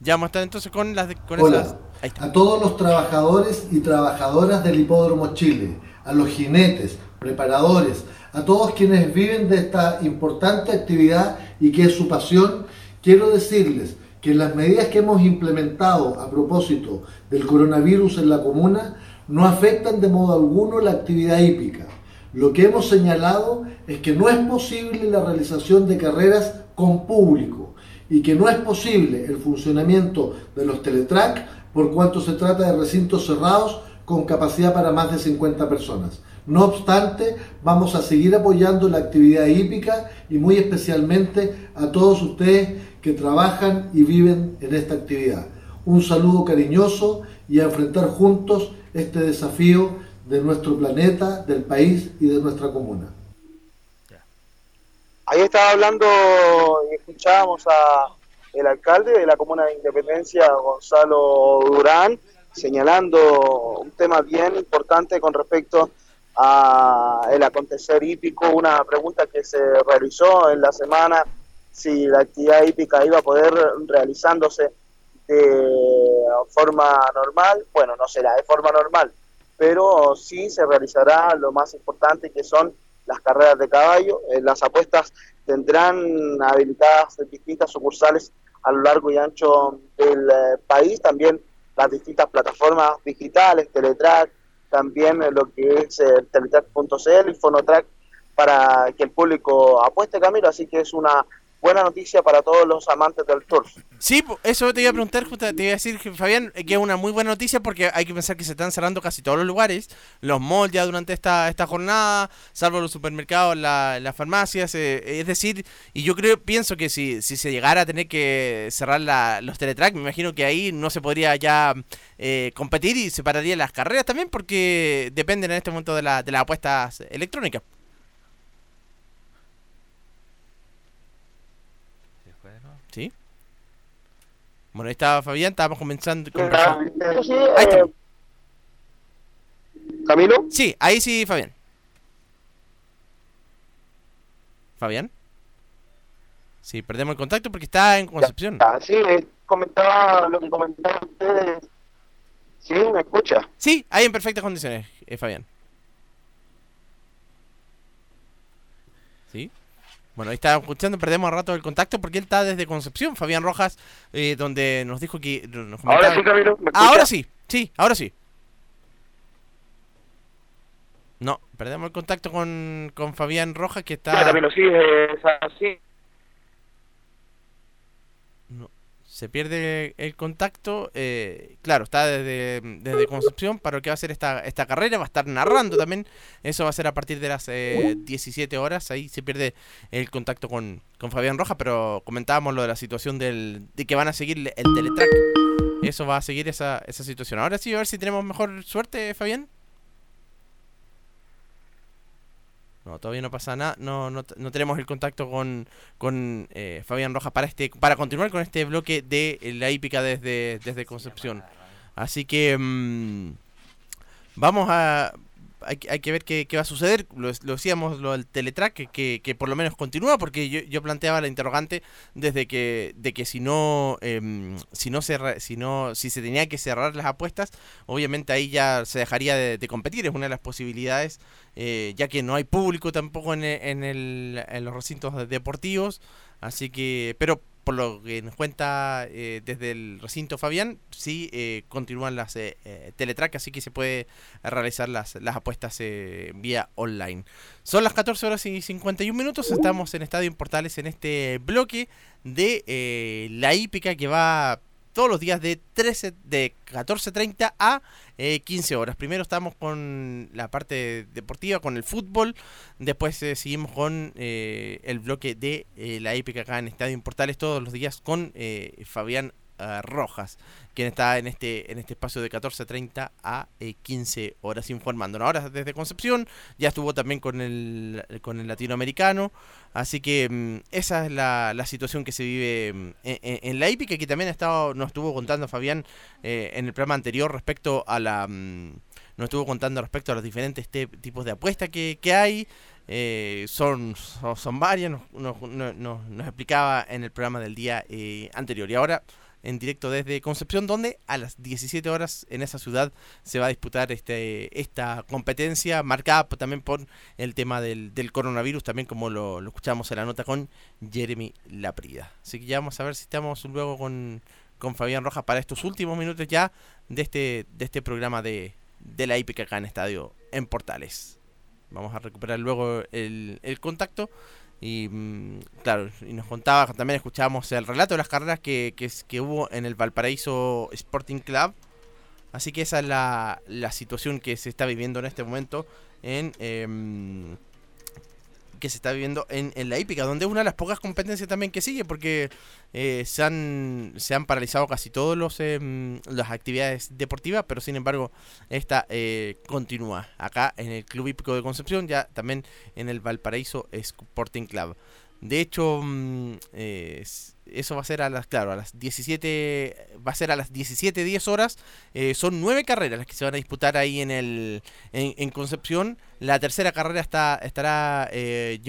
Ya 0.00 0.14
vamos 0.14 0.26
a 0.26 0.28
estar 0.28 0.42
entonces 0.42 0.70
con 0.70 0.94
las 0.94 1.14
con 1.26 1.40
Hola. 1.40 1.60
esas. 1.60 1.76
Ahí 2.02 2.08
está. 2.08 2.26
A 2.26 2.32
todos 2.32 2.60
los 2.60 2.76
trabajadores 2.76 3.68
y 3.70 3.80
trabajadoras 3.80 4.62
del 4.62 4.80
Hipódromo 4.80 5.32
Chile, 5.32 5.78
a 6.04 6.12
los 6.12 6.28
jinetes, 6.28 6.98
preparadores, 7.18 8.04
a 8.34 8.44
todos 8.44 8.74
quienes 8.74 9.14
viven 9.14 9.48
de 9.48 9.56
esta 9.56 9.98
importante 10.02 10.72
actividad 10.72 11.38
y 11.58 11.72
que 11.72 11.84
es 11.84 11.94
su 11.94 12.06
pasión, 12.06 12.66
quiero 13.02 13.30
decirles 13.30 13.96
que 14.20 14.34
las 14.34 14.54
medidas 14.54 14.88
que 14.88 14.98
hemos 14.98 15.22
implementado 15.22 16.20
a 16.20 16.30
propósito 16.30 17.02
del 17.30 17.46
coronavirus 17.46 18.18
en 18.18 18.28
la 18.28 18.42
comuna 18.42 18.96
no 19.28 19.46
afectan 19.46 20.00
de 20.00 20.08
modo 20.08 20.34
alguno 20.34 20.80
la 20.80 20.90
actividad 20.90 21.38
hípica. 21.38 21.86
Lo 22.32 22.52
que 22.52 22.64
hemos 22.64 22.88
señalado 22.88 23.64
es 23.86 24.00
que 24.00 24.14
no 24.14 24.28
es 24.28 24.36
posible 24.36 25.10
la 25.10 25.24
realización 25.24 25.88
de 25.88 25.96
carreras 25.96 26.54
con 26.74 27.06
público 27.06 27.74
y 28.08 28.22
que 28.22 28.34
no 28.34 28.48
es 28.48 28.56
posible 28.56 29.24
el 29.24 29.38
funcionamiento 29.38 30.34
de 30.54 30.66
los 30.66 30.82
teletrack 30.82 31.72
por 31.72 31.92
cuanto 31.92 32.20
se 32.20 32.32
trata 32.32 32.70
de 32.70 32.78
recintos 32.78 33.26
cerrados 33.26 33.80
con 34.10 34.24
capacidad 34.24 34.74
para 34.74 34.92
más 34.92 35.10
de 35.10 35.18
50 35.18 35.68
personas. 35.68 36.20
No 36.46 36.64
obstante, 36.64 37.36
vamos 37.62 37.94
a 37.94 38.02
seguir 38.02 38.34
apoyando 38.34 38.88
la 38.88 38.98
actividad 38.98 39.46
hípica 39.46 40.10
y 40.28 40.38
muy 40.38 40.56
especialmente 40.56 41.70
a 41.74 41.90
todos 41.92 42.20
ustedes 42.20 42.82
que 43.00 43.12
trabajan 43.12 43.88
y 43.94 44.02
viven 44.02 44.58
en 44.60 44.74
esta 44.74 44.94
actividad. 44.94 45.46
Un 45.86 46.02
saludo 46.02 46.44
cariñoso 46.44 47.22
y 47.48 47.60
a 47.60 47.64
enfrentar 47.64 48.08
juntos 48.08 48.72
este 48.92 49.20
desafío 49.20 49.92
de 50.28 50.40
nuestro 50.40 50.76
planeta, 50.76 51.42
del 51.42 51.62
país 51.62 52.10
y 52.20 52.26
de 52.26 52.42
nuestra 52.42 52.72
comuna. 52.72 53.14
Ahí 55.26 55.42
estaba 55.42 55.70
hablando 55.70 56.06
y 56.90 56.96
escuchábamos 56.96 57.64
a 57.68 58.12
el 58.52 58.66
alcalde 58.66 59.12
de 59.12 59.26
la 59.26 59.36
comuna 59.36 59.64
de 59.66 59.74
Independencia, 59.74 60.52
Gonzalo 60.52 61.60
Durán, 61.66 62.18
señalando 62.52 63.80
un 63.80 63.90
tema 63.92 64.20
bien 64.22 64.56
importante 64.56 65.20
con 65.20 65.32
respecto 65.32 65.90
a 66.36 67.28
el 67.30 67.42
acontecer 67.42 68.02
hípico, 68.02 68.48
una 68.50 68.82
pregunta 68.84 69.26
que 69.26 69.44
se 69.44 69.58
realizó 69.86 70.50
en 70.50 70.60
la 70.60 70.72
semana 70.72 71.24
si 71.70 72.06
la 72.06 72.20
actividad 72.20 72.64
hípica 72.64 73.04
iba 73.04 73.18
a 73.18 73.22
poder 73.22 73.52
realizándose 73.86 74.70
de 75.26 76.26
forma 76.48 76.98
normal, 77.14 77.64
bueno, 77.72 77.94
no 77.96 78.08
será 78.08 78.34
de 78.34 78.42
forma 78.42 78.72
normal, 78.72 79.12
pero 79.56 80.16
sí 80.16 80.50
se 80.50 80.66
realizará 80.66 81.34
lo 81.36 81.52
más 81.52 81.72
importante 81.74 82.30
que 82.30 82.42
son 82.42 82.74
las 83.06 83.20
carreras 83.20 83.58
de 83.58 83.68
caballo. 83.68 84.20
Eh, 84.30 84.40
las 84.40 84.62
apuestas 84.62 85.12
tendrán 85.46 86.42
habilitadas 86.42 87.16
distintas 87.30 87.70
sucursales 87.70 88.32
a 88.62 88.72
lo 88.72 88.82
largo 88.82 89.10
y 89.10 89.18
ancho 89.18 89.80
del 89.96 90.28
eh, 90.28 90.58
país, 90.66 91.00
también 91.00 91.40
las 91.76 91.90
distintas 91.90 92.26
plataformas 92.26 92.92
digitales, 93.04 93.70
Teletrack, 93.72 94.30
también 94.70 95.18
lo 95.32 95.52
que 95.52 95.68
es 95.68 96.00
eh, 96.00 96.26
teletrack.cl 96.30 97.30
y 97.30 97.34
Fonotrack 97.34 97.86
para 98.34 98.92
que 98.96 99.04
el 99.04 99.10
público 99.10 99.84
apueste, 99.84 100.20
Camilo, 100.20 100.48
así 100.48 100.66
que 100.66 100.80
es 100.80 100.94
una 100.94 101.26
buena 101.60 101.82
noticia 101.82 102.22
para 102.22 102.42
todos 102.42 102.66
los 102.66 102.88
amantes 102.88 103.26
del 103.26 103.44
turf. 103.44 103.70
Sí, 103.98 104.24
eso 104.42 104.72
te 104.72 104.80
iba 104.80 104.90
a 104.90 104.92
preguntar, 104.94 105.26
te 105.28 105.62
iba 105.62 105.72
a 105.72 105.74
decir, 105.74 105.98
Fabián, 105.98 106.50
que 106.52 106.74
es 106.74 106.78
una 106.78 106.96
muy 106.96 107.12
buena 107.12 107.30
noticia 107.30 107.60
porque 107.60 107.90
hay 107.92 108.06
que 108.06 108.14
pensar 108.14 108.36
que 108.36 108.44
se 108.44 108.52
están 108.52 108.72
cerrando 108.72 109.02
casi 109.02 109.20
todos 109.20 109.36
los 109.36 109.46
lugares, 109.46 109.88
los 110.22 110.40
malls 110.40 110.72
ya 110.72 110.86
durante 110.86 111.12
esta, 111.12 111.48
esta 111.50 111.66
jornada, 111.66 112.30
salvo 112.52 112.80
los 112.80 112.90
supermercados, 112.90 113.56
la- 113.56 114.00
las 114.00 114.16
farmacias, 114.16 114.74
eh, 114.74 115.20
es 115.20 115.26
decir, 115.26 115.66
y 115.92 116.02
yo 116.02 116.16
creo, 116.16 116.42
pienso 116.42 116.76
que 116.78 116.88
si, 116.88 117.20
si 117.20 117.36
se 117.36 117.52
llegara 117.52 117.82
a 117.82 117.86
tener 117.86 118.08
que 118.08 118.68
cerrar 118.70 119.00
la- 119.02 119.40
los 119.42 119.58
teletrack, 119.58 119.94
me 119.94 120.00
imagino 120.00 120.34
que 120.34 120.46
ahí 120.46 120.72
no 120.72 120.88
se 120.88 121.02
podría 121.02 121.36
ya 121.36 121.74
eh, 122.16 122.52
competir 122.54 122.96
y 122.96 123.10
se 123.10 123.22
pararían 123.22 123.58
las 123.58 123.72
carreras 123.72 124.04
también 124.06 124.28
porque 124.30 125.10
dependen 125.12 125.50
en 125.50 125.58
este 125.58 125.70
momento 125.70 125.94
de, 125.94 126.02
la, 126.02 126.22
de 126.22 126.32
las 126.32 126.42
apuestas 126.42 127.02
electrónicas. 127.10 127.62
Bueno, 134.72 134.88
ahí 134.88 134.92
estaba 134.92 135.22
Fabián, 135.22 135.52
estábamos 135.52 135.78
comenzando 135.78 136.30
con... 136.30 136.48
Sí, 136.50 137.32
Ahí 137.56 137.64
está. 137.64 137.78
eh, 137.78 137.92
¿Camilo? 140.06 140.44
Sí, 140.50 140.74
ahí 140.78 141.00
sí, 141.00 141.24
Fabián. 141.26 141.52
¿Fabián? 144.78 145.10
Sí, 146.62 146.82
perdemos 146.82 147.12
el 147.12 147.18
contacto 147.18 147.50
porque 147.50 147.64
está 147.64 147.98
en 147.98 148.06
Concepción. 148.06 148.58
Ah, 148.60 148.78
sí, 148.80 148.94
eh, 148.94 149.26
comentaba 149.46 150.28
lo 150.28 150.38
que 150.40 150.48
comentaban 150.48 151.00
ustedes. 151.02 151.58
Sí, 152.60 152.74
me 152.74 153.00
escucha. 153.00 153.48
Sí, 153.56 153.84
ahí 153.90 154.04
en 154.06 154.12
perfectas 154.12 154.42
condiciones, 154.42 154.86
eh, 155.06 155.16
Fabián. 155.16 155.44
Bueno, 160.20 160.32
ahí 160.32 160.34
está 160.34 160.54
escuchando, 160.56 160.98
perdemos 160.98 161.30
rato 161.30 161.54
el 161.54 161.62
contacto 161.62 161.98
porque 161.98 162.18
él 162.18 162.24
está 162.24 162.44
desde 162.44 162.66
Concepción, 162.66 163.16
Fabián 163.16 163.42
Rojas, 163.42 163.78
eh, 164.12 164.36
donde 164.36 164.84
nos 164.86 165.00
dijo 165.00 165.18
que... 165.18 165.48
nos 165.48 165.82
Ahora 165.82 166.14
sí, 166.14 166.22
Camilo. 166.22 166.58
Ahora 166.74 167.06
sí, 167.06 167.24
sí, 167.48 167.72
ahora 167.78 167.94
sí. 167.94 168.12
No, 171.20 171.40
perdemos 171.56 171.86
el 171.86 171.92
contacto 171.92 172.30
con, 172.30 172.92
con 172.92 173.14
Fabián 173.14 173.54
Rojas 173.54 173.82
que 173.82 173.94
está... 173.94 174.26
Camilo, 174.26 174.50
sí, 174.50 174.60
es 174.62 175.24
así. 175.40 175.78
Se 179.20 179.28
pierde 179.28 179.94
el 179.98 180.16
contacto. 180.16 180.90
eh, 180.94 181.58
claro, 181.60 181.84
está 181.84 182.06
desde, 182.06 182.62
desde 182.80 183.06
Concepción 183.06 183.58
para 183.58 183.76
lo 183.76 183.82
que 183.82 183.90
va 183.90 183.94
a 183.94 183.98
ser 183.98 184.10
esta, 184.10 184.40
esta 184.40 184.64
carrera. 184.64 184.96
Va 184.96 185.04
a 185.04 185.06
estar 185.06 185.26
narrando 185.26 185.76
también. 185.76 186.06
Eso 186.42 186.64
va 186.64 186.70
a 186.70 186.72
ser 186.72 186.86
a 186.86 186.94
partir 186.94 187.20
de 187.20 187.28
las 187.28 187.46
eh, 187.48 187.96
17 187.98 188.56
horas. 188.56 188.90
Ahí 188.90 189.10
se 189.10 189.22
pierde 189.22 189.54
el 189.90 190.10
contacto 190.10 190.48
con, 190.48 190.82
con 190.98 191.10
Fabián 191.10 191.36
Rojas. 191.36 191.58
Pero 191.58 192.02
comentábamos 192.06 192.54
lo 192.54 192.62
de 192.62 192.68
la 192.68 192.76
situación 192.76 193.18
del, 193.18 193.66
de 193.74 193.84
que 193.84 193.94
van 193.94 194.08
a 194.08 194.14
seguir 194.14 194.38
el 194.38 194.74
teletrack. 194.74 195.10
Eso 195.82 196.06
va 196.06 196.16
a 196.16 196.22
seguir 196.22 196.48
esa, 196.48 196.82
esa 196.86 197.04
situación. 197.04 197.40
Ahora 197.40 197.58
sí, 197.58 197.74
a 197.74 197.76
ver 197.76 197.86
si 197.86 197.98
tenemos 197.98 198.24
mejor 198.24 198.64
suerte, 198.64 199.12
Fabián. 199.12 199.50
No, 202.90 202.98
todavía 202.98 203.22
no 203.22 203.30
pasa 203.30 203.54
nada. 203.54 203.76
No, 203.78 204.10
no, 204.10 204.24
no 204.36 204.50
tenemos 204.50 204.76
el 204.78 204.84
contacto 204.84 205.30
con, 205.30 205.68
con 205.96 206.48
eh, 206.50 206.82
Fabián 206.84 207.14
Rojas 207.14 207.32
para 207.32 207.46
este 207.46 207.70
para 207.70 207.94
continuar 207.94 208.32
con 208.32 208.40
este 208.40 208.64
bloque 208.64 209.00
de 209.00 209.38
la 209.54 209.70
hípica 209.70 210.02
desde, 210.02 210.58
desde 210.64 210.84
Concepción. 210.84 211.44
Así 211.94 212.24
que 212.24 212.56
mm, 212.58 213.32
vamos 214.34 214.66
a... 214.70 215.12
Hay, 215.62 215.78
hay 215.88 216.00
que 216.00 216.12
ver 216.12 216.24
qué, 216.24 216.46
qué 216.46 216.56
va 216.56 216.62
a 216.62 216.64
suceder. 216.64 217.06
Lo, 217.16 217.30
lo 217.42 217.52
decíamos, 217.52 218.00
lo 218.00 218.12
del 218.12 218.26
teletrack, 218.26 218.90
que, 218.90 219.20
que, 219.22 219.34
por 219.34 219.48
lo 219.48 219.56
menos 219.56 219.76
continúa, 219.76 220.18
porque 220.18 220.48
yo, 220.48 220.60
yo 220.60 220.82
planteaba 220.82 221.20
la 221.20 221.28
interrogante 221.28 221.82
desde 222.14 222.46
que 222.46 222.94
de 222.96 223.12
que 223.12 223.24
si 223.24 223.40
no 223.40 223.98
em, 224.00 224.56
si 224.72 224.90
no 224.90 225.02
se 225.02 225.40
si 225.40 225.56
no 225.56 225.94
si 225.94 226.10
se 226.10 226.22
tenía 226.22 226.48
que 226.48 226.58
cerrar 226.58 226.96
las 226.96 227.06
apuestas, 227.06 227.50
obviamente 227.86 228.32
ahí 228.32 228.48
ya 228.50 228.84
se 228.84 228.98
dejaría 228.98 229.36
de, 229.36 229.68
competir. 229.68 230.06
Es 230.06 230.14
una 230.14 230.26
de 230.26 230.30
las 230.30 230.40
posibilidades, 230.40 231.20
eh, 231.56 231.94
ya 231.96 232.08
que 232.08 232.22
no 232.22 232.34
hay 232.34 232.44
público 232.44 232.92
tampoco 232.92 233.34
en, 233.34 233.44
e- 233.44 233.70
en, 233.70 233.84
el, 233.84 234.44
en 234.48 234.64
los 234.64 234.74
recintos 234.74 235.28
deportivos. 235.28 236.00
Así 236.40 236.70
que, 236.70 237.14
pero 237.18 237.42
por 237.64 237.74
lo 237.74 238.02
que 238.02 238.22
nos 238.22 238.34
cuenta 238.34 239.06
eh, 239.08 239.42
desde 239.44 239.70
el 239.70 240.00
recinto 240.00 240.38
Fabián, 240.38 240.78
sí 240.90 241.28
eh, 241.32 241.64
continúan 241.68 242.16
las 242.16 242.36
eh, 242.36 242.56
eh, 242.64 242.92
teletrack, 242.96 243.36
así 243.36 243.50
que 243.50 243.60
se 243.60 243.70
puede 243.70 244.06
realizar 244.42 244.88
las, 244.88 245.16
las 245.16 245.36
apuestas 245.36 245.78
vía 246.34 246.70
online. 246.74 247.24
Son 247.62 247.84
las 247.84 247.92
14 247.92 248.26
horas 248.26 248.46
y 248.46 248.62
51 248.62 249.16
minutos, 249.16 249.50
estamos 249.50 249.92
en 249.94 250.02
Estadio 250.02 250.28
en 250.28 250.34
Portales 250.34 250.78
en 250.78 250.86
este 250.86 251.38
bloque 251.38 251.88
de 252.24 253.28
la 253.30 253.54
hípica 253.54 253.94
que 253.94 254.06
va 254.06 254.60
todos 255.00 255.08
los 255.08 255.20
días 255.20 255.40
de 255.40 255.58
13 255.72 256.12
de 256.24 256.52
14.30 256.70 257.54
a 257.58 257.80
eh, 258.18 258.40
15 258.40 258.76
horas. 258.76 258.96
Primero 258.96 259.22
estamos 259.22 259.54
con 259.54 260.28
la 260.34 260.50
parte 260.50 261.06
deportiva, 261.14 261.58
con 261.58 261.78
el 261.78 261.84
fútbol. 261.84 262.36
Después 262.78 263.22
eh, 263.22 263.34
seguimos 263.34 263.72
con 263.72 264.12
eh, 264.16 264.78
el 264.84 264.98
bloque 264.98 265.34
de 265.34 265.66
eh, 265.74 266.00
la 266.02 266.16
hípica 266.16 266.42
acá 266.42 266.58
en 266.58 266.68
Estadio 266.68 267.00
Portales 267.00 267.38
todos 267.38 267.62
los 267.62 267.72
días 267.72 268.02
con 268.02 268.32
eh, 268.34 268.82
Fabián 268.84 269.32
eh, 269.60 269.82
Rojas, 269.82 270.38
quien 270.74 270.88
está 270.88 271.18
en 271.18 271.26
este 271.26 271.70
en 271.70 271.78
este 271.78 271.92
espacio 271.94 272.22
de 272.22 272.30
14.30 272.30 273.10
a 273.22 273.46
eh, 273.60 273.74
15 273.82 274.36
horas 274.40 274.70
informándonos. 274.70 275.26
Ahora 275.26 275.48
desde 275.50 275.74
Concepción, 275.74 276.26
ya 276.58 276.68
estuvo 276.68 276.94
también 276.94 277.20
con 277.20 277.40
el, 277.40 278.04
con 278.22 278.40
el 278.40 278.46
latinoamericano. 278.48 279.30
Así 279.72 280.00
que 280.00 280.28
mm, 280.28 280.56
esa 280.72 281.06
es 281.06 281.12
la, 281.12 281.52
la 281.54 281.66
situación 281.66 282.02
que 282.04 282.12
se 282.12 282.24
vive 282.24 282.72
mm, 282.74 282.90
en, 283.04 283.60
la 283.60 283.68
hípica, 283.70 283.96
que 283.96 284.06
también 284.06 284.28
ha 284.30 284.72
nos 284.74 284.86
estuvo 284.88 285.14
contando 285.14 285.46
Fabián 285.48 285.84
eh, 286.22 286.50
en 286.54 286.66
el 286.66 286.72
programa 286.72 286.94
anterior 286.94 287.30
respecto 287.32 287.84
a 287.86 288.00
la... 288.00 288.26
mm, 288.28 288.72
nos 289.16 289.24
estuvo 289.24 289.44
contando 289.44 289.80
respecto 289.82 290.12
a 290.12 290.14
los 290.14 290.24
diferentes 290.24 290.68
te- 290.68 290.86
tipos 290.86 291.24
de 291.26 291.32
apuestas 291.32 291.68
que, 291.68 291.98
que 292.00 292.14
hay. 292.14 292.48
eh, 292.88 293.44
son, 293.48 293.94
son, 294.34 294.58
varias, 294.58 294.90
nos, 295.12 295.40
nos- 295.42 296.00
explicaba 296.26 296.84
en 296.88 297.04
el 297.04 297.10
programa 297.12 297.38
del 297.38 297.54
día 297.54 297.84
eh, 297.88 298.30
anterior. 298.34 298.68
Y 298.70 298.74
ahora 298.74 299.02
en 299.42 299.58
directo 299.58 299.90
desde 299.90 300.20
Concepción, 300.20 300.66
donde 300.66 300.98
a 301.06 301.18
las 301.18 301.42
17 301.42 301.88
horas 301.90 302.26
en 302.30 302.42
esa 302.42 302.58
ciudad 302.58 302.92
se 303.22 303.38
va 303.38 303.46
a 303.46 303.48
disputar 303.48 303.92
este, 303.92 304.60
esta 304.60 305.04
competencia, 305.08 305.82
marcada 305.82 306.28
también 306.28 306.62
por 306.62 306.86
el 307.16 307.34
tema 307.34 307.60
del, 307.60 307.92
coronavirus, 308.12 308.64
también 308.64 308.86
como 308.86 309.10
lo, 309.10 309.40
escuchamos 309.40 309.90
en 309.90 309.96
la 309.96 310.04
nota 310.04 310.24
con 310.24 310.48
Jeremy 310.90 311.34
Laprida. 311.46 312.12
Así 312.22 312.40
que 312.40 312.46
ya 312.46 312.58
vamos 312.58 312.78
a 312.80 312.84
ver 312.84 312.94
si 312.94 313.02
estamos 313.02 313.44
luego 313.44 313.78
con, 313.78 314.22
con 314.58 314.74
Fabián 314.74 315.04
Rojas 315.04 315.24
para 315.24 315.40
estos 315.40 315.64
últimos 315.64 315.96
minutos 315.98 316.26
ya 316.26 316.52
de 316.88 317.02
este, 317.02 317.46
de 317.56 317.64
este 317.64 317.82
programa 317.82 318.22
de, 318.22 318.54
de 318.80 319.06
la 319.06 319.18
IPC 319.18 319.40
acá 319.40 319.58
en 319.58 319.64
Estadio 319.64 320.14
en 320.32 320.46
Portales. 320.46 321.18
Vamos 321.70 321.94
a 321.94 322.00
recuperar 322.00 322.38
luego 322.38 322.82
el, 322.90 323.38
el 323.42 323.60
contacto. 323.60 324.10
Y 324.60 324.88
mm, 324.90 325.40
claro, 325.62 325.90
y 326.06 326.12
nos 326.12 326.26
contaba, 326.26 326.72
también 326.72 326.96
escuchábamos 326.96 327.50
el 327.52 327.66
relato 327.66 327.94
de 327.94 327.98
las 327.98 328.08
carreras 328.08 328.40
que, 328.40 328.74
que, 328.76 329.20
hubo 329.20 329.50
en 329.50 329.64
el 329.64 329.74
Valparaíso 329.74 330.68
Sporting 330.72 331.20
Club. 331.20 331.54
Así 332.32 332.52
que 332.52 332.62
esa 332.62 332.78
es 332.78 332.84
la, 332.84 333.42
la 333.46 333.72
situación 333.72 334.20
que 334.20 334.36
se 334.36 334.50
está 334.50 334.66
viviendo 334.66 335.00
en 335.00 335.06
este 335.06 335.24
momento 335.24 335.66
en, 336.02 336.32
em, 336.38 337.36
que 338.60 338.70
se 338.70 338.76
está 338.76 338.92
viviendo 338.92 339.26
en, 339.28 339.52
en, 339.56 339.68
la 339.68 339.78
hípica, 339.78 340.04
donde 340.04 340.24
es 340.24 340.30
una 340.30 340.40
de 340.40 340.44
las 340.44 340.54
pocas 340.54 340.78
competencias 340.78 341.28
también 341.28 341.50
que 341.50 341.60
sigue, 341.60 341.84
porque 341.84 342.30
eh, 342.72 343.02
se, 343.06 343.22
han, 343.24 343.94
se 343.96 344.14
han 344.14 344.26
paralizado 344.26 344.68
casi 344.68 344.90
todas 344.90 345.18
los 345.18 345.40
em, 345.40 346.00
las 346.08 346.30
actividades 346.30 346.96
deportivas, 346.96 347.44
pero 347.48 347.60
sin 347.60 347.76
embargo 347.76 348.12
esta 348.48 348.86
eh, 348.88 349.38
continúa 349.48 350.08
acá 350.18 350.54
en 350.56 350.70
el 350.70 350.84
Club 350.84 351.08
Hípico 351.08 351.34
de 351.34 351.42
Concepción, 351.42 351.88
ya 351.88 352.04
también 352.12 352.44
en 352.76 352.88
el 352.88 353.00
Valparaíso 353.00 353.68
Sporting 353.72 354.46
Club. 354.46 354.76
De 355.20 355.40
hecho, 355.40 355.80
mm, 355.82 356.34
eso 357.52 357.74
va 357.74 357.80
a 357.82 357.84
ser 357.84 358.02
a 358.02 358.10
las, 358.10 358.26
claro, 358.26 358.52
a 358.52 358.56
las 358.56 358.78
17, 358.78 359.98
va 360.06 360.12
a 360.12 360.14
ser 360.14 360.30
a 360.30 360.36
las 360.36 360.52
17, 360.52 361.04
10 361.04 361.28
horas. 361.28 361.58
Eh, 361.94 362.14
son 362.14 362.40
nueve 362.40 362.64
carreras 362.64 362.98
las 362.98 363.06
que 363.06 363.14
se 363.14 363.24
van 363.24 363.34
a 363.34 363.36
disputar 363.36 363.76
ahí 363.76 364.00
en 364.00 364.10
el 364.10 364.62
en, 364.92 365.30
Concepción. 365.30 365.98
La 366.18 366.38
tercera 366.38 366.72
carrera 366.72 367.00
está, 367.00 367.40
estará 367.42 368.08
eh, 368.12 368.60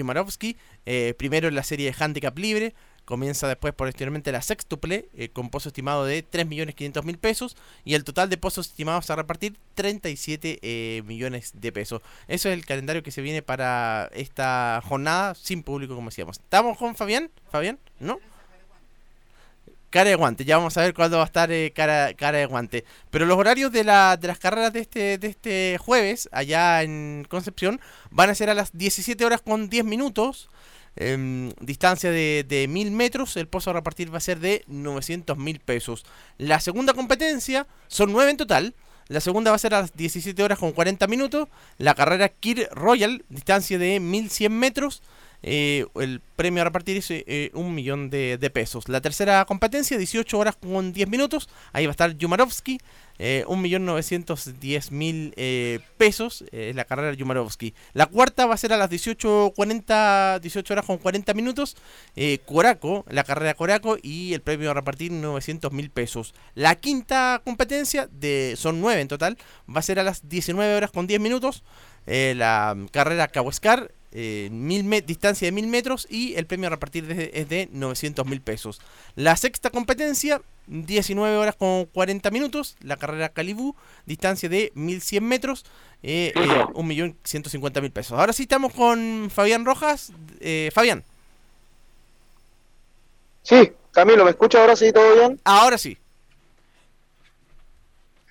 eh, 0.84 1.14
primero 1.18 1.48
en 1.48 1.54
la 1.54 1.62
serie 1.62 1.90
de 1.90 2.04
handicap 2.04 2.36
libre. 2.38 2.74
Comienza 3.04 3.48
después 3.48 3.74
posteriormente 3.74 4.30
la 4.32 4.42
sextuple 4.42 5.08
eh, 5.14 5.28
con 5.28 5.50
pozo 5.50 5.68
estimado 5.68 6.04
de 6.04 6.24
3.500.000 6.24 7.18
pesos 7.18 7.56
y 7.84 7.94
el 7.94 8.04
total 8.04 8.30
de 8.30 8.36
pozos 8.36 8.68
estimados 8.68 9.10
a 9.10 9.16
repartir 9.16 9.56
37 9.74 10.60
eh, 10.62 11.02
millones 11.04 11.52
de 11.54 11.72
pesos. 11.72 12.00
Eso 12.28 12.48
es 12.48 12.54
el 12.54 12.64
calendario 12.64 13.02
que 13.02 13.10
se 13.10 13.22
viene 13.22 13.42
para 13.42 14.08
esta 14.14 14.80
jornada 14.86 15.34
sin 15.34 15.62
público 15.62 15.94
como 15.94 16.10
decíamos. 16.10 16.38
¿Estamos 16.38 16.78
con 16.78 16.94
Fabián? 16.94 17.30
¿Fabián? 17.50 17.78
¿No? 17.98 18.20
cara 19.92 20.08
de 20.08 20.16
guante. 20.16 20.44
Ya 20.44 20.56
vamos 20.56 20.76
a 20.76 20.80
ver 20.80 20.94
cuándo 20.94 21.18
va 21.18 21.24
a 21.24 21.26
estar 21.26 21.52
eh, 21.52 21.70
cara, 21.72 22.14
cara 22.14 22.38
de 22.38 22.46
guante. 22.46 22.84
Pero 23.10 23.26
los 23.26 23.36
horarios 23.36 23.70
de, 23.70 23.84
la, 23.84 24.16
de 24.16 24.26
las 24.26 24.38
carreras 24.38 24.72
de 24.72 24.80
este, 24.80 25.18
de 25.18 25.28
este 25.28 25.78
jueves, 25.78 26.28
allá 26.32 26.82
en 26.82 27.26
Concepción, 27.28 27.78
van 28.10 28.30
a 28.30 28.34
ser 28.34 28.48
a 28.50 28.54
las 28.54 28.76
17 28.76 29.24
horas 29.24 29.42
con 29.42 29.68
10 29.68 29.84
minutos. 29.84 30.48
Em, 30.96 31.52
distancia 31.60 32.10
de, 32.10 32.44
de 32.46 32.68
1000 32.68 32.90
metros, 32.90 33.36
el 33.36 33.48
pozo 33.48 33.70
a 33.70 33.72
repartir 33.72 34.12
va 34.12 34.18
a 34.18 34.20
ser 34.20 34.40
de 34.40 34.64
900 34.66 35.38
mil 35.38 35.60
pesos. 35.60 36.04
La 36.38 36.60
segunda 36.60 36.92
competencia, 36.92 37.66
son 37.88 38.12
9 38.12 38.30
en 38.30 38.36
total. 38.36 38.74
La 39.08 39.20
segunda 39.20 39.50
va 39.50 39.56
a 39.56 39.58
ser 39.58 39.74
a 39.74 39.80
las 39.82 39.94
17 39.94 40.42
horas 40.42 40.58
con 40.58 40.72
40 40.72 41.06
minutos. 41.06 41.48
La 41.78 41.94
carrera 41.94 42.28
Kir 42.28 42.68
Royal, 42.72 43.24
distancia 43.28 43.78
de 43.78 44.00
1100 44.00 44.58
metros. 44.58 45.02
Eh, 45.42 45.86
el 45.96 46.20
premio 46.36 46.62
a 46.62 46.64
repartir 46.64 46.96
es 46.96 47.10
eh, 47.10 47.50
un 47.54 47.74
millón 47.74 48.10
de, 48.10 48.38
pesos. 48.52 48.88
La 48.88 49.00
tercera 49.00 49.44
competencia, 49.44 49.98
18 49.98 50.38
horas 50.38 50.56
con 50.56 50.92
10 50.92 51.08
minutos. 51.08 51.48
Ahí 51.72 51.86
va 51.86 51.90
a 51.90 51.92
estar 51.92 52.16
Yumarovsky, 52.16 52.78
eh, 53.18 53.44
un 53.48 53.60
millón 53.60 53.84
910 53.84 54.92
mil 54.92 55.34
pesos. 55.96 56.44
Es 56.52 56.76
la 56.76 56.84
carrera 56.84 57.14
Yumarovsky. 57.14 57.74
La 57.92 58.06
cuarta 58.06 58.46
va 58.46 58.54
a 58.54 58.58
ser 58.58 58.72
a 58.72 58.76
las 58.76 58.90
18.40, 58.90 60.40
18 60.40 60.74
horas 60.74 60.86
con 60.86 60.98
40 60.98 61.34
minutos. 61.34 61.76
Coraco, 62.46 63.04
la 63.08 63.24
carrera 63.24 63.54
Coraco 63.54 63.96
y 64.00 64.34
el 64.34 64.42
premio 64.42 64.70
a 64.70 64.74
repartir 64.74 65.12
900 65.12 65.72
mil 65.72 65.90
pesos. 65.90 66.34
La 66.54 66.76
quinta 66.76 67.40
competencia, 67.44 68.08
de, 68.12 68.54
son 68.56 68.80
9 68.80 69.00
en 69.00 69.08
total, 69.08 69.38
va 69.68 69.80
a 69.80 69.82
ser 69.82 69.98
a 69.98 70.02
las 70.02 70.28
19 70.28 70.76
horas 70.76 70.90
con 70.90 71.06
10 71.06 71.20
minutos. 71.20 71.64
la 72.06 72.76
carrera 72.90 73.28
Cahuescar 73.28 73.92
eh, 74.12 74.48
mil 74.52 74.88
distancia 75.06 75.46
de 75.46 75.52
1000 75.52 75.66
metros 75.68 76.06
y 76.10 76.34
el 76.34 76.46
premio 76.46 76.66
a 76.66 76.70
repartir 76.70 77.10
es 77.32 77.48
de 77.48 77.68
900 77.72 78.26
mil 78.26 78.40
pesos. 78.40 78.80
La 79.16 79.36
sexta 79.36 79.70
competencia, 79.70 80.42
19 80.66 81.36
horas 81.36 81.56
con 81.56 81.86
40 81.86 82.30
minutos. 82.30 82.76
La 82.80 82.96
carrera 82.96 83.30
Calibú, 83.30 83.74
distancia 84.06 84.48
de 84.48 84.72
1100 84.74 85.24
metros, 85.24 85.64
eh, 86.02 86.32
eh, 86.34 86.64
1.150.000 86.74 87.92
pesos. 87.92 88.18
Ahora 88.18 88.32
sí 88.32 88.42
estamos 88.42 88.72
con 88.72 89.30
Fabián 89.30 89.64
Rojas. 89.64 90.12
Eh, 90.40 90.70
Fabián. 90.74 91.04
Sí, 93.42 93.72
Camilo, 93.90 94.24
¿me 94.24 94.30
escucha 94.30 94.60
ahora 94.60 94.76
sí 94.76 94.92
todo 94.92 95.14
bien? 95.14 95.40
Ahora 95.44 95.78
sí. 95.78 95.98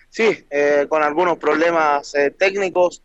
Sí, 0.09 0.45
eh, 0.49 0.85
con 0.89 1.03
algunos 1.03 1.37
problemas 1.37 2.13
técnicos 2.37 3.01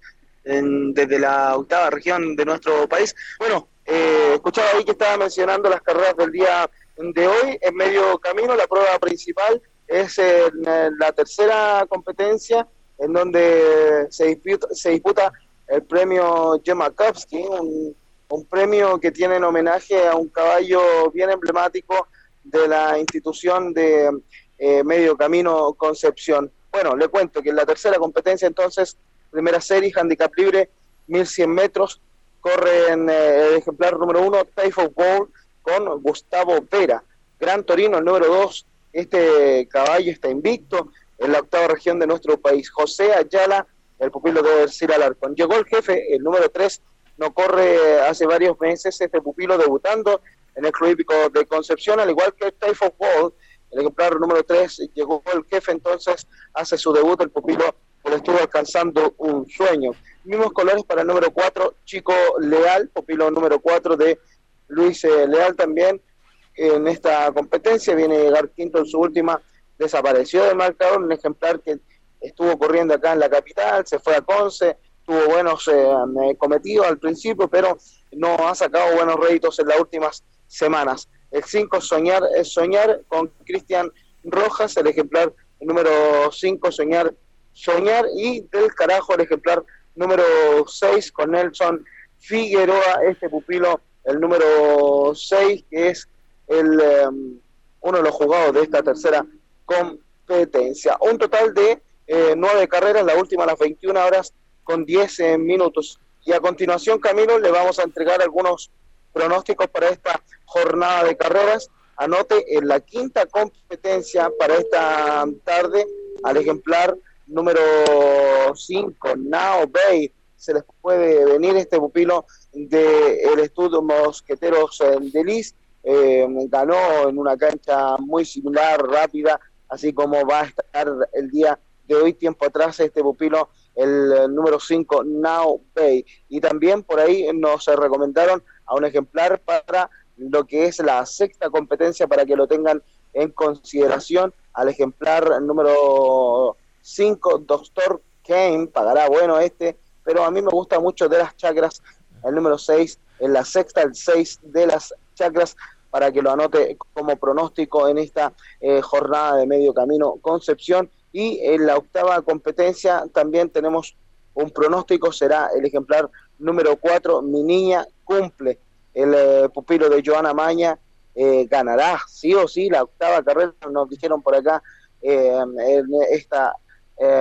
desde 0.46 1.18
la 1.18 1.56
octava 1.56 1.90
región 1.90 2.36
de 2.36 2.44
nuestro 2.44 2.88
país. 2.88 3.14
Bueno, 3.38 3.68
eh, 3.84 4.32
escuchaba 4.34 4.70
ahí 4.70 4.84
que 4.84 4.92
estaba 4.92 5.16
mencionando 5.16 5.68
las 5.68 5.82
carreras 5.82 6.16
del 6.16 6.30
día 6.30 6.70
de 6.96 7.26
hoy. 7.26 7.58
En 7.60 7.74
medio 7.74 8.18
camino, 8.18 8.54
la 8.54 8.66
prueba 8.66 8.98
principal 8.98 9.60
es 9.86 10.20
la 10.62 11.12
tercera 11.12 11.84
competencia 11.88 12.66
en 12.98 13.12
donde 13.12 14.06
se 14.10 14.26
disputa, 14.26 14.68
se 14.72 14.90
disputa 14.90 15.32
el 15.68 15.82
premio 15.82 16.60
un, 16.62 17.96
un 18.28 18.44
premio 18.46 18.98
que 18.98 19.10
tiene 19.10 19.36
en 19.36 19.44
homenaje 19.44 20.06
a 20.06 20.14
un 20.14 20.28
caballo 20.28 21.10
bien 21.10 21.30
emblemático 21.30 22.08
de 22.44 22.68
la 22.68 22.98
institución 22.98 23.72
de 23.74 24.10
eh, 24.58 24.84
Medio 24.84 25.16
Camino 25.16 25.74
Concepción. 25.74 26.50
Bueno, 26.70 26.96
le 26.96 27.08
cuento 27.08 27.42
que 27.42 27.50
en 27.50 27.56
la 27.56 27.66
tercera 27.66 27.98
competencia 27.98 28.46
entonces 28.46 28.96
primera 29.36 29.60
serie, 29.60 29.92
handicap 29.94 30.34
libre, 30.34 30.70
1100 31.08 31.50
metros, 31.50 32.00
corre 32.40 32.88
en 32.88 33.10
eh, 33.10 33.48
el 33.48 33.54
ejemplar 33.56 33.98
número 33.98 34.22
uno, 34.22 34.46
Typhoon 34.46 34.94
Bowl, 34.94 35.30
con 35.60 36.00
Gustavo 36.00 36.64
Vera. 36.70 37.04
Gran 37.38 37.64
Torino, 37.64 37.98
el 37.98 38.04
número 38.04 38.28
dos, 38.28 38.66
este 38.94 39.68
caballo 39.68 40.10
está 40.10 40.30
invicto 40.30 40.90
en 41.18 41.32
la 41.32 41.40
octava 41.40 41.68
región 41.68 41.98
de 41.98 42.06
nuestro 42.06 42.38
país. 42.38 42.70
José 42.70 43.12
Ayala, 43.12 43.66
el 43.98 44.10
pupilo 44.10 44.40
de 44.42 44.68
Sir 44.68 44.90
Alarcón. 44.90 45.34
Llegó 45.34 45.54
el 45.56 45.66
jefe, 45.66 46.14
el 46.14 46.22
número 46.22 46.48
tres, 46.48 46.80
no 47.18 47.34
corre 47.34 48.00
hace 48.00 48.24
varios 48.26 48.58
meses, 48.58 48.98
este 48.98 49.20
pupilo 49.20 49.58
debutando 49.58 50.22
en 50.54 50.64
el 50.64 50.72
Club 50.72 50.92
Hípico 50.92 51.28
de 51.28 51.44
Concepción, 51.44 52.00
al 52.00 52.08
igual 52.08 52.34
que 52.34 52.52
Typhoon 52.52 52.94
Bowl, 52.98 53.34
el 53.70 53.80
ejemplar 53.80 54.18
número 54.18 54.42
tres, 54.44 54.78
llegó 54.94 55.22
el 55.34 55.44
jefe, 55.44 55.72
entonces 55.72 56.26
hace 56.54 56.78
su 56.78 56.90
debut 56.94 57.20
el 57.20 57.30
pupilo 57.30 57.74
estuvo 58.14 58.38
alcanzando 58.38 59.14
un 59.18 59.48
sueño. 59.48 59.92
Mismos 60.24 60.52
colores 60.52 60.84
para 60.84 61.02
el 61.02 61.06
número 61.06 61.30
4, 61.32 61.74
Chico 61.84 62.12
Leal, 62.40 62.88
pupilo 62.88 63.30
número 63.30 63.60
4 63.60 63.96
de 63.96 64.18
Luis 64.68 65.04
eh, 65.04 65.26
Leal 65.26 65.54
también 65.56 66.00
en 66.56 66.86
esta 66.88 67.30
competencia, 67.32 67.94
viene 67.94 68.16
a 68.16 68.20
llegar 68.20 68.50
quinto 68.50 68.78
en 68.78 68.86
su 68.86 68.98
última, 68.98 69.40
desapareció 69.78 70.44
de 70.44 70.54
marcador, 70.54 71.02
un 71.02 71.12
ejemplar 71.12 71.60
que 71.60 71.78
estuvo 72.20 72.58
corriendo 72.58 72.94
acá 72.94 73.12
en 73.12 73.20
la 73.20 73.28
capital, 73.28 73.86
se 73.86 73.98
fue 73.98 74.16
a 74.16 74.22
Conce, 74.22 74.78
tuvo 75.04 75.26
buenos 75.26 75.68
eh, 75.68 76.36
cometidos 76.38 76.86
al 76.86 76.98
principio, 76.98 77.48
pero 77.48 77.78
no 78.12 78.48
ha 78.48 78.54
sacado 78.54 78.94
buenos 78.96 79.16
réditos 79.16 79.58
en 79.58 79.68
las 79.68 79.78
últimas 79.78 80.24
semanas. 80.46 81.08
El 81.30 81.44
5, 81.44 81.80
Soñar 81.80 82.22
es 82.36 82.52
Soñar, 82.52 83.02
con 83.08 83.30
Cristian 83.44 83.92
Rojas, 84.24 84.76
el 84.76 84.86
ejemplar 84.86 85.32
número 85.60 86.32
5, 86.32 86.72
Soñar 86.72 87.12
Soñar 87.56 88.04
y 88.14 88.42
del 88.52 88.74
carajo 88.74 89.14
el 89.14 89.22
ejemplar 89.22 89.64
número 89.94 90.22
6 90.66 91.10
con 91.10 91.30
Nelson 91.30 91.82
Figueroa, 92.18 93.00
este 93.08 93.30
pupilo, 93.30 93.80
el 94.04 94.20
número 94.20 95.14
6, 95.14 95.64
que 95.70 95.88
es 95.88 96.06
el 96.48 96.78
em, 96.80 97.40
uno 97.80 97.98
de 97.98 98.04
los 98.04 98.14
jugados 98.14 98.52
de 98.52 98.60
esta 98.60 98.82
tercera 98.82 99.24
competencia. 99.64 100.98
Un 101.00 101.16
total 101.16 101.54
de 101.54 101.82
eh, 102.06 102.34
nueve 102.36 102.68
carreras, 102.68 103.04
la 103.06 103.16
última 103.16 103.46
las 103.46 103.58
21 103.58 104.04
horas 104.04 104.34
con 104.62 104.84
10 104.84 105.20
eh, 105.20 105.38
minutos. 105.38 105.98
Y 106.26 106.32
a 106.34 106.40
continuación, 106.40 106.98
Camilo, 106.98 107.38
le 107.38 107.50
vamos 107.50 107.78
a 107.78 107.84
entregar 107.84 108.20
algunos 108.20 108.70
pronósticos 109.14 109.68
para 109.68 109.88
esta 109.88 110.22
jornada 110.44 111.04
de 111.04 111.16
carreras. 111.16 111.70
Anote 111.96 112.58
en 112.58 112.68
la 112.68 112.80
quinta 112.80 113.24
competencia 113.24 114.30
para 114.38 114.56
esta 114.56 115.24
tarde 115.42 115.86
al 116.22 116.36
ejemplar 116.36 116.94
número 117.26 117.60
5, 118.54 119.16
Now 119.16 119.66
Bay, 119.68 120.12
se 120.36 120.54
les 120.54 120.64
puede 120.80 121.24
venir 121.24 121.56
este 121.56 121.78
pupilo 121.78 122.26
del 122.52 123.18
el 123.32 123.38
estudio 123.40 123.82
Mosqueteros 123.82 124.82
de 125.00 125.24
Liz, 125.24 125.54
eh, 125.82 126.26
ganó 126.48 127.08
en 127.08 127.18
una 127.18 127.36
cancha 127.36 127.96
muy 127.98 128.24
similar, 128.24 128.80
rápida, 128.82 129.40
así 129.68 129.92
como 129.92 130.24
va 130.26 130.42
a 130.42 130.44
estar 130.44 130.92
el 131.12 131.30
día 131.30 131.58
de 131.86 131.94
hoy, 131.94 132.12
tiempo 132.12 132.46
atrás, 132.46 132.80
este 132.80 133.02
pupilo, 133.02 133.48
el, 133.74 134.34
número 134.34 134.58
5, 134.58 135.04
Now 135.04 135.60
Bay. 135.74 136.04
Y 136.28 136.40
también 136.40 136.82
por 136.82 136.98
ahí 136.98 137.28
nos 137.32 137.66
recomendaron 137.66 138.42
a 138.66 138.74
un 138.74 138.84
ejemplar 138.84 139.40
para 139.40 139.90
lo 140.16 140.44
que 140.44 140.66
es 140.66 140.78
la 140.80 141.04
sexta 141.06 141.50
competencia 141.50 142.06
para 142.06 142.24
que 142.24 142.36
lo 142.36 142.46
tengan 142.46 142.82
en 143.12 143.30
consideración 143.30 144.34
al 144.54 144.68
ejemplar 144.68 145.40
número 145.42 146.56
5, 146.86 147.38
Doctor 147.38 148.00
Kane, 148.24 148.68
pagará 148.68 149.08
bueno 149.08 149.40
este, 149.40 149.76
pero 150.04 150.24
a 150.24 150.30
mí 150.30 150.40
me 150.40 150.50
gusta 150.50 150.78
mucho 150.78 151.08
de 151.08 151.18
las 151.18 151.36
chakras, 151.36 151.82
el 152.24 152.34
número 152.34 152.58
6, 152.58 153.00
en 153.18 153.32
la 153.32 153.44
sexta, 153.44 153.82
el 153.82 153.94
6 153.94 154.38
de 154.42 154.68
las 154.68 154.94
chakras, 155.14 155.56
para 155.90 156.12
que 156.12 156.22
lo 156.22 156.30
anote 156.30 156.76
como 156.94 157.16
pronóstico 157.16 157.88
en 157.88 157.98
esta 157.98 158.32
eh, 158.60 158.80
jornada 158.82 159.36
de 159.36 159.46
medio 159.46 159.74
camino 159.74 160.16
Concepción. 160.20 160.88
Y 161.12 161.40
en 161.42 161.66
la 161.66 161.76
octava 161.76 162.22
competencia 162.22 163.04
también 163.12 163.50
tenemos 163.50 163.96
un 164.34 164.50
pronóstico, 164.50 165.10
será 165.10 165.48
el 165.56 165.64
ejemplar 165.64 166.08
número 166.38 166.76
4, 166.76 167.22
Mi 167.22 167.42
Niña 167.42 167.86
Cumple. 168.04 168.60
El 168.94 169.14
eh, 169.14 169.48
pupilo 169.52 169.88
de 169.88 170.02
Joana 170.04 170.34
Maña 170.34 170.78
eh, 171.16 171.46
ganará 171.50 171.98
sí 172.06 172.32
o 172.34 172.46
sí 172.46 172.68
la 172.70 172.84
octava 172.84 173.24
carrera, 173.24 173.52
nos 173.70 173.88
dijeron 173.88 174.22
por 174.22 174.36
acá 174.36 174.62
en 175.02 175.56
esta 176.10 176.54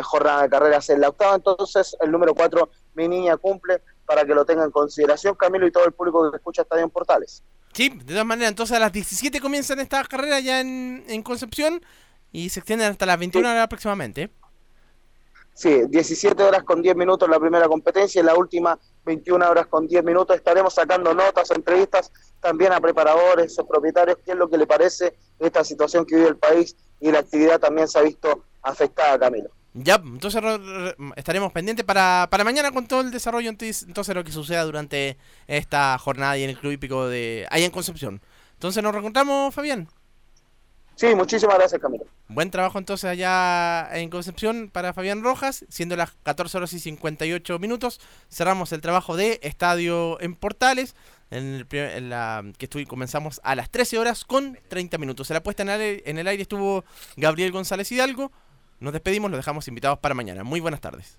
jornada 0.03 0.43
de 0.43 0.49
carreras 0.49 0.89
en 0.89 1.01
la 1.01 1.09
octava, 1.09 1.35
entonces 1.35 1.95
el 1.99 2.11
número 2.11 2.33
4, 2.33 2.69
Mi 2.95 3.07
Niña 3.07 3.37
Cumple, 3.37 3.81
para 4.05 4.25
que 4.25 4.33
lo 4.33 4.45
tenga 4.45 4.63
en 4.63 4.71
consideración 4.71 5.35
Camilo 5.35 5.67
y 5.67 5.71
todo 5.71 5.85
el 5.85 5.91
público 5.91 6.31
que 6.31 6.37
escucha 6.37 6.61
Estadio 6.61 6.83
en 6.83 6.89
Portales. 6.89 7.43
Sí, 7.73 7.89
de 7.89 8.05
todas 8.05 8.25
maneras, 8.25 8.51
entonces 8.51 8.77
a 8.77 8.79
las 8.79 8.93
17 8.93 9.41
comienzan 9.41 9.79
estas 9.79 10.07
carreras 10.07 10.43
ya 10.43 10.61
en, 10.61 11.03
en 11.07 11.21
Concepción 11.23 11.81
y 12.31 12.49
se 12.49 12.59
extienden 12.59 12.91
hasta 12.91 13.05
las 13.05 13.19
21 13.19 13.49
horas 13.49 13.63
aproximadamente. 13.63 14.29
Sí, 15.53 15.83
17 15.87 16.43
horas 16.43 16.63
con 16.63 16.81
10 16.81 16.97
minutos 16.97 17.29
la 17.29 17.39
primera 17.39 17.67
competencia 17.69 18.21
y 18.21 18.25
la 18.25 18.35
última 18.35 18.77
21 19.05 19.49
horas 19.49 19.67
con 19.67 19.87
10 19.87 20.03
minutos. 20.03 20.35
Estaremos 20.35 20.73
sacando 20.73 21.13
notas, 21.13 21.49
entrevistas 21.51 22.11
también 22.41 22.73
a 22.73 22.81
preparadores, 22.81 23.57
a 23.57 23.63
propietarios, 23.63 24.17
qué 24.25 24.31
es 24.31 24.37
lo 24.37 24.49
que 24.49 24.57
le 24.57 24.67
parece 24.67 25.15
esta 25.39 25.63
situación 25.63 26.05
que 26.05 26.17
vive 26.17 26.27
el 26.27 26.37
país 26.37 26.75
y 26.99 27.09
la 27.09 27.19
actividad 27.19 27.59
también 27.59 27.87
se 27.87 27.97
ha 27.97 28.01
visto 28.01 28.43
afectada, 28.61 29.17
Camilo. 29.17 29.49
Ya, 29.77 29.95
entonces 29.95 30.41
estaremos 31.17 31.51
pendientes 31.51 31.85
para, 31.85 32.29
para 32.31 32.45
mañana 32.45 32.71
con 32.71 32.87
todo 32.87 33.01
el 33.01 33.11
desarrollo, 33.11 33.49
entonces 33.49 34.15
lo 34.15 34.23
que 34.23 34.31
suceda 34.31 34.63
durante 34.63 35.17
esta 35.47 35.97
jornada 35.97 36.37
y 36.37 36.43
en 36.43 36.49
el 36.49 36.57
Club 36.57 36.71
Hípico 36.71 37.09
de 37.09 37.45
ahí 37.51 37.65
en 37.65 37.71
Concepción. 37.71 38.21
Entonces 38.53 38.81
nos 38.81 38.93
reencontramos, 38.93 39.53
Fabián. 39.53 39.89
Sí, 40.95 41.13
muchísimas 41.13 41.57
gracias, 41.57 41.81
Camilo. 41.81 42.05
Buen 42.29 42.51
trabajo 42.51 42.79
entonces 42.79 43.09
allá 43.09 43.89
en 43.91 44.09
Concepción 44.09 44.69
para 44.71 44.93
Fabián 44.93 45.21
Rojas, 45.21 45.65
siendo 45.67 45.97
las 45.97 46.11
14 46.23 46.57
horas 46.57 46.71
y 46.71 46.79
58 46.79 47.59
minutos. 47.59 47.99
Cerramos 48.31 48.71
el 48.71 48.79
trabajo 48.79 49.17
de 49.17 49.41
Estadio 49.43 50.21
en 50.21 50.35
Portales, 50.35 50.95
en, 51.31 51.67
la, 52.09 52.45
que 52.57 52.65
estuve, 52.67 52.85
comenzamos 52.85 53.41
a 53.43 53.55
las 53.55 53.69
13 53.69 53.97
horas 53.99 54.23
con 54.23 54.57
30 54.69 54.97
minutos. 54.99 55.29
En 55.29 55.33
la 55.33 55.43
puesta 55.43 55.63
en 55.63 55.69
el, 55.69 56.01
en 56.05 56.17
el 56.17 56.27
aire 56.27 56.43
estuvo 56.43 56.85
Gabriel 57.17 57.51
González 57.51 57.91
Hidalgo. 57.91 58.31
Nos 58.85 58.93
despedimos, 58.93 59.31
los 59.31 59.39
dejamos 59.39 59.67
invitados 59.67 59.97
para 59.97 60.13
mañana. 60.13 60.43
Muy 60.43 60.59
buenas 60.59 60.79
tardes. 60.79 61.17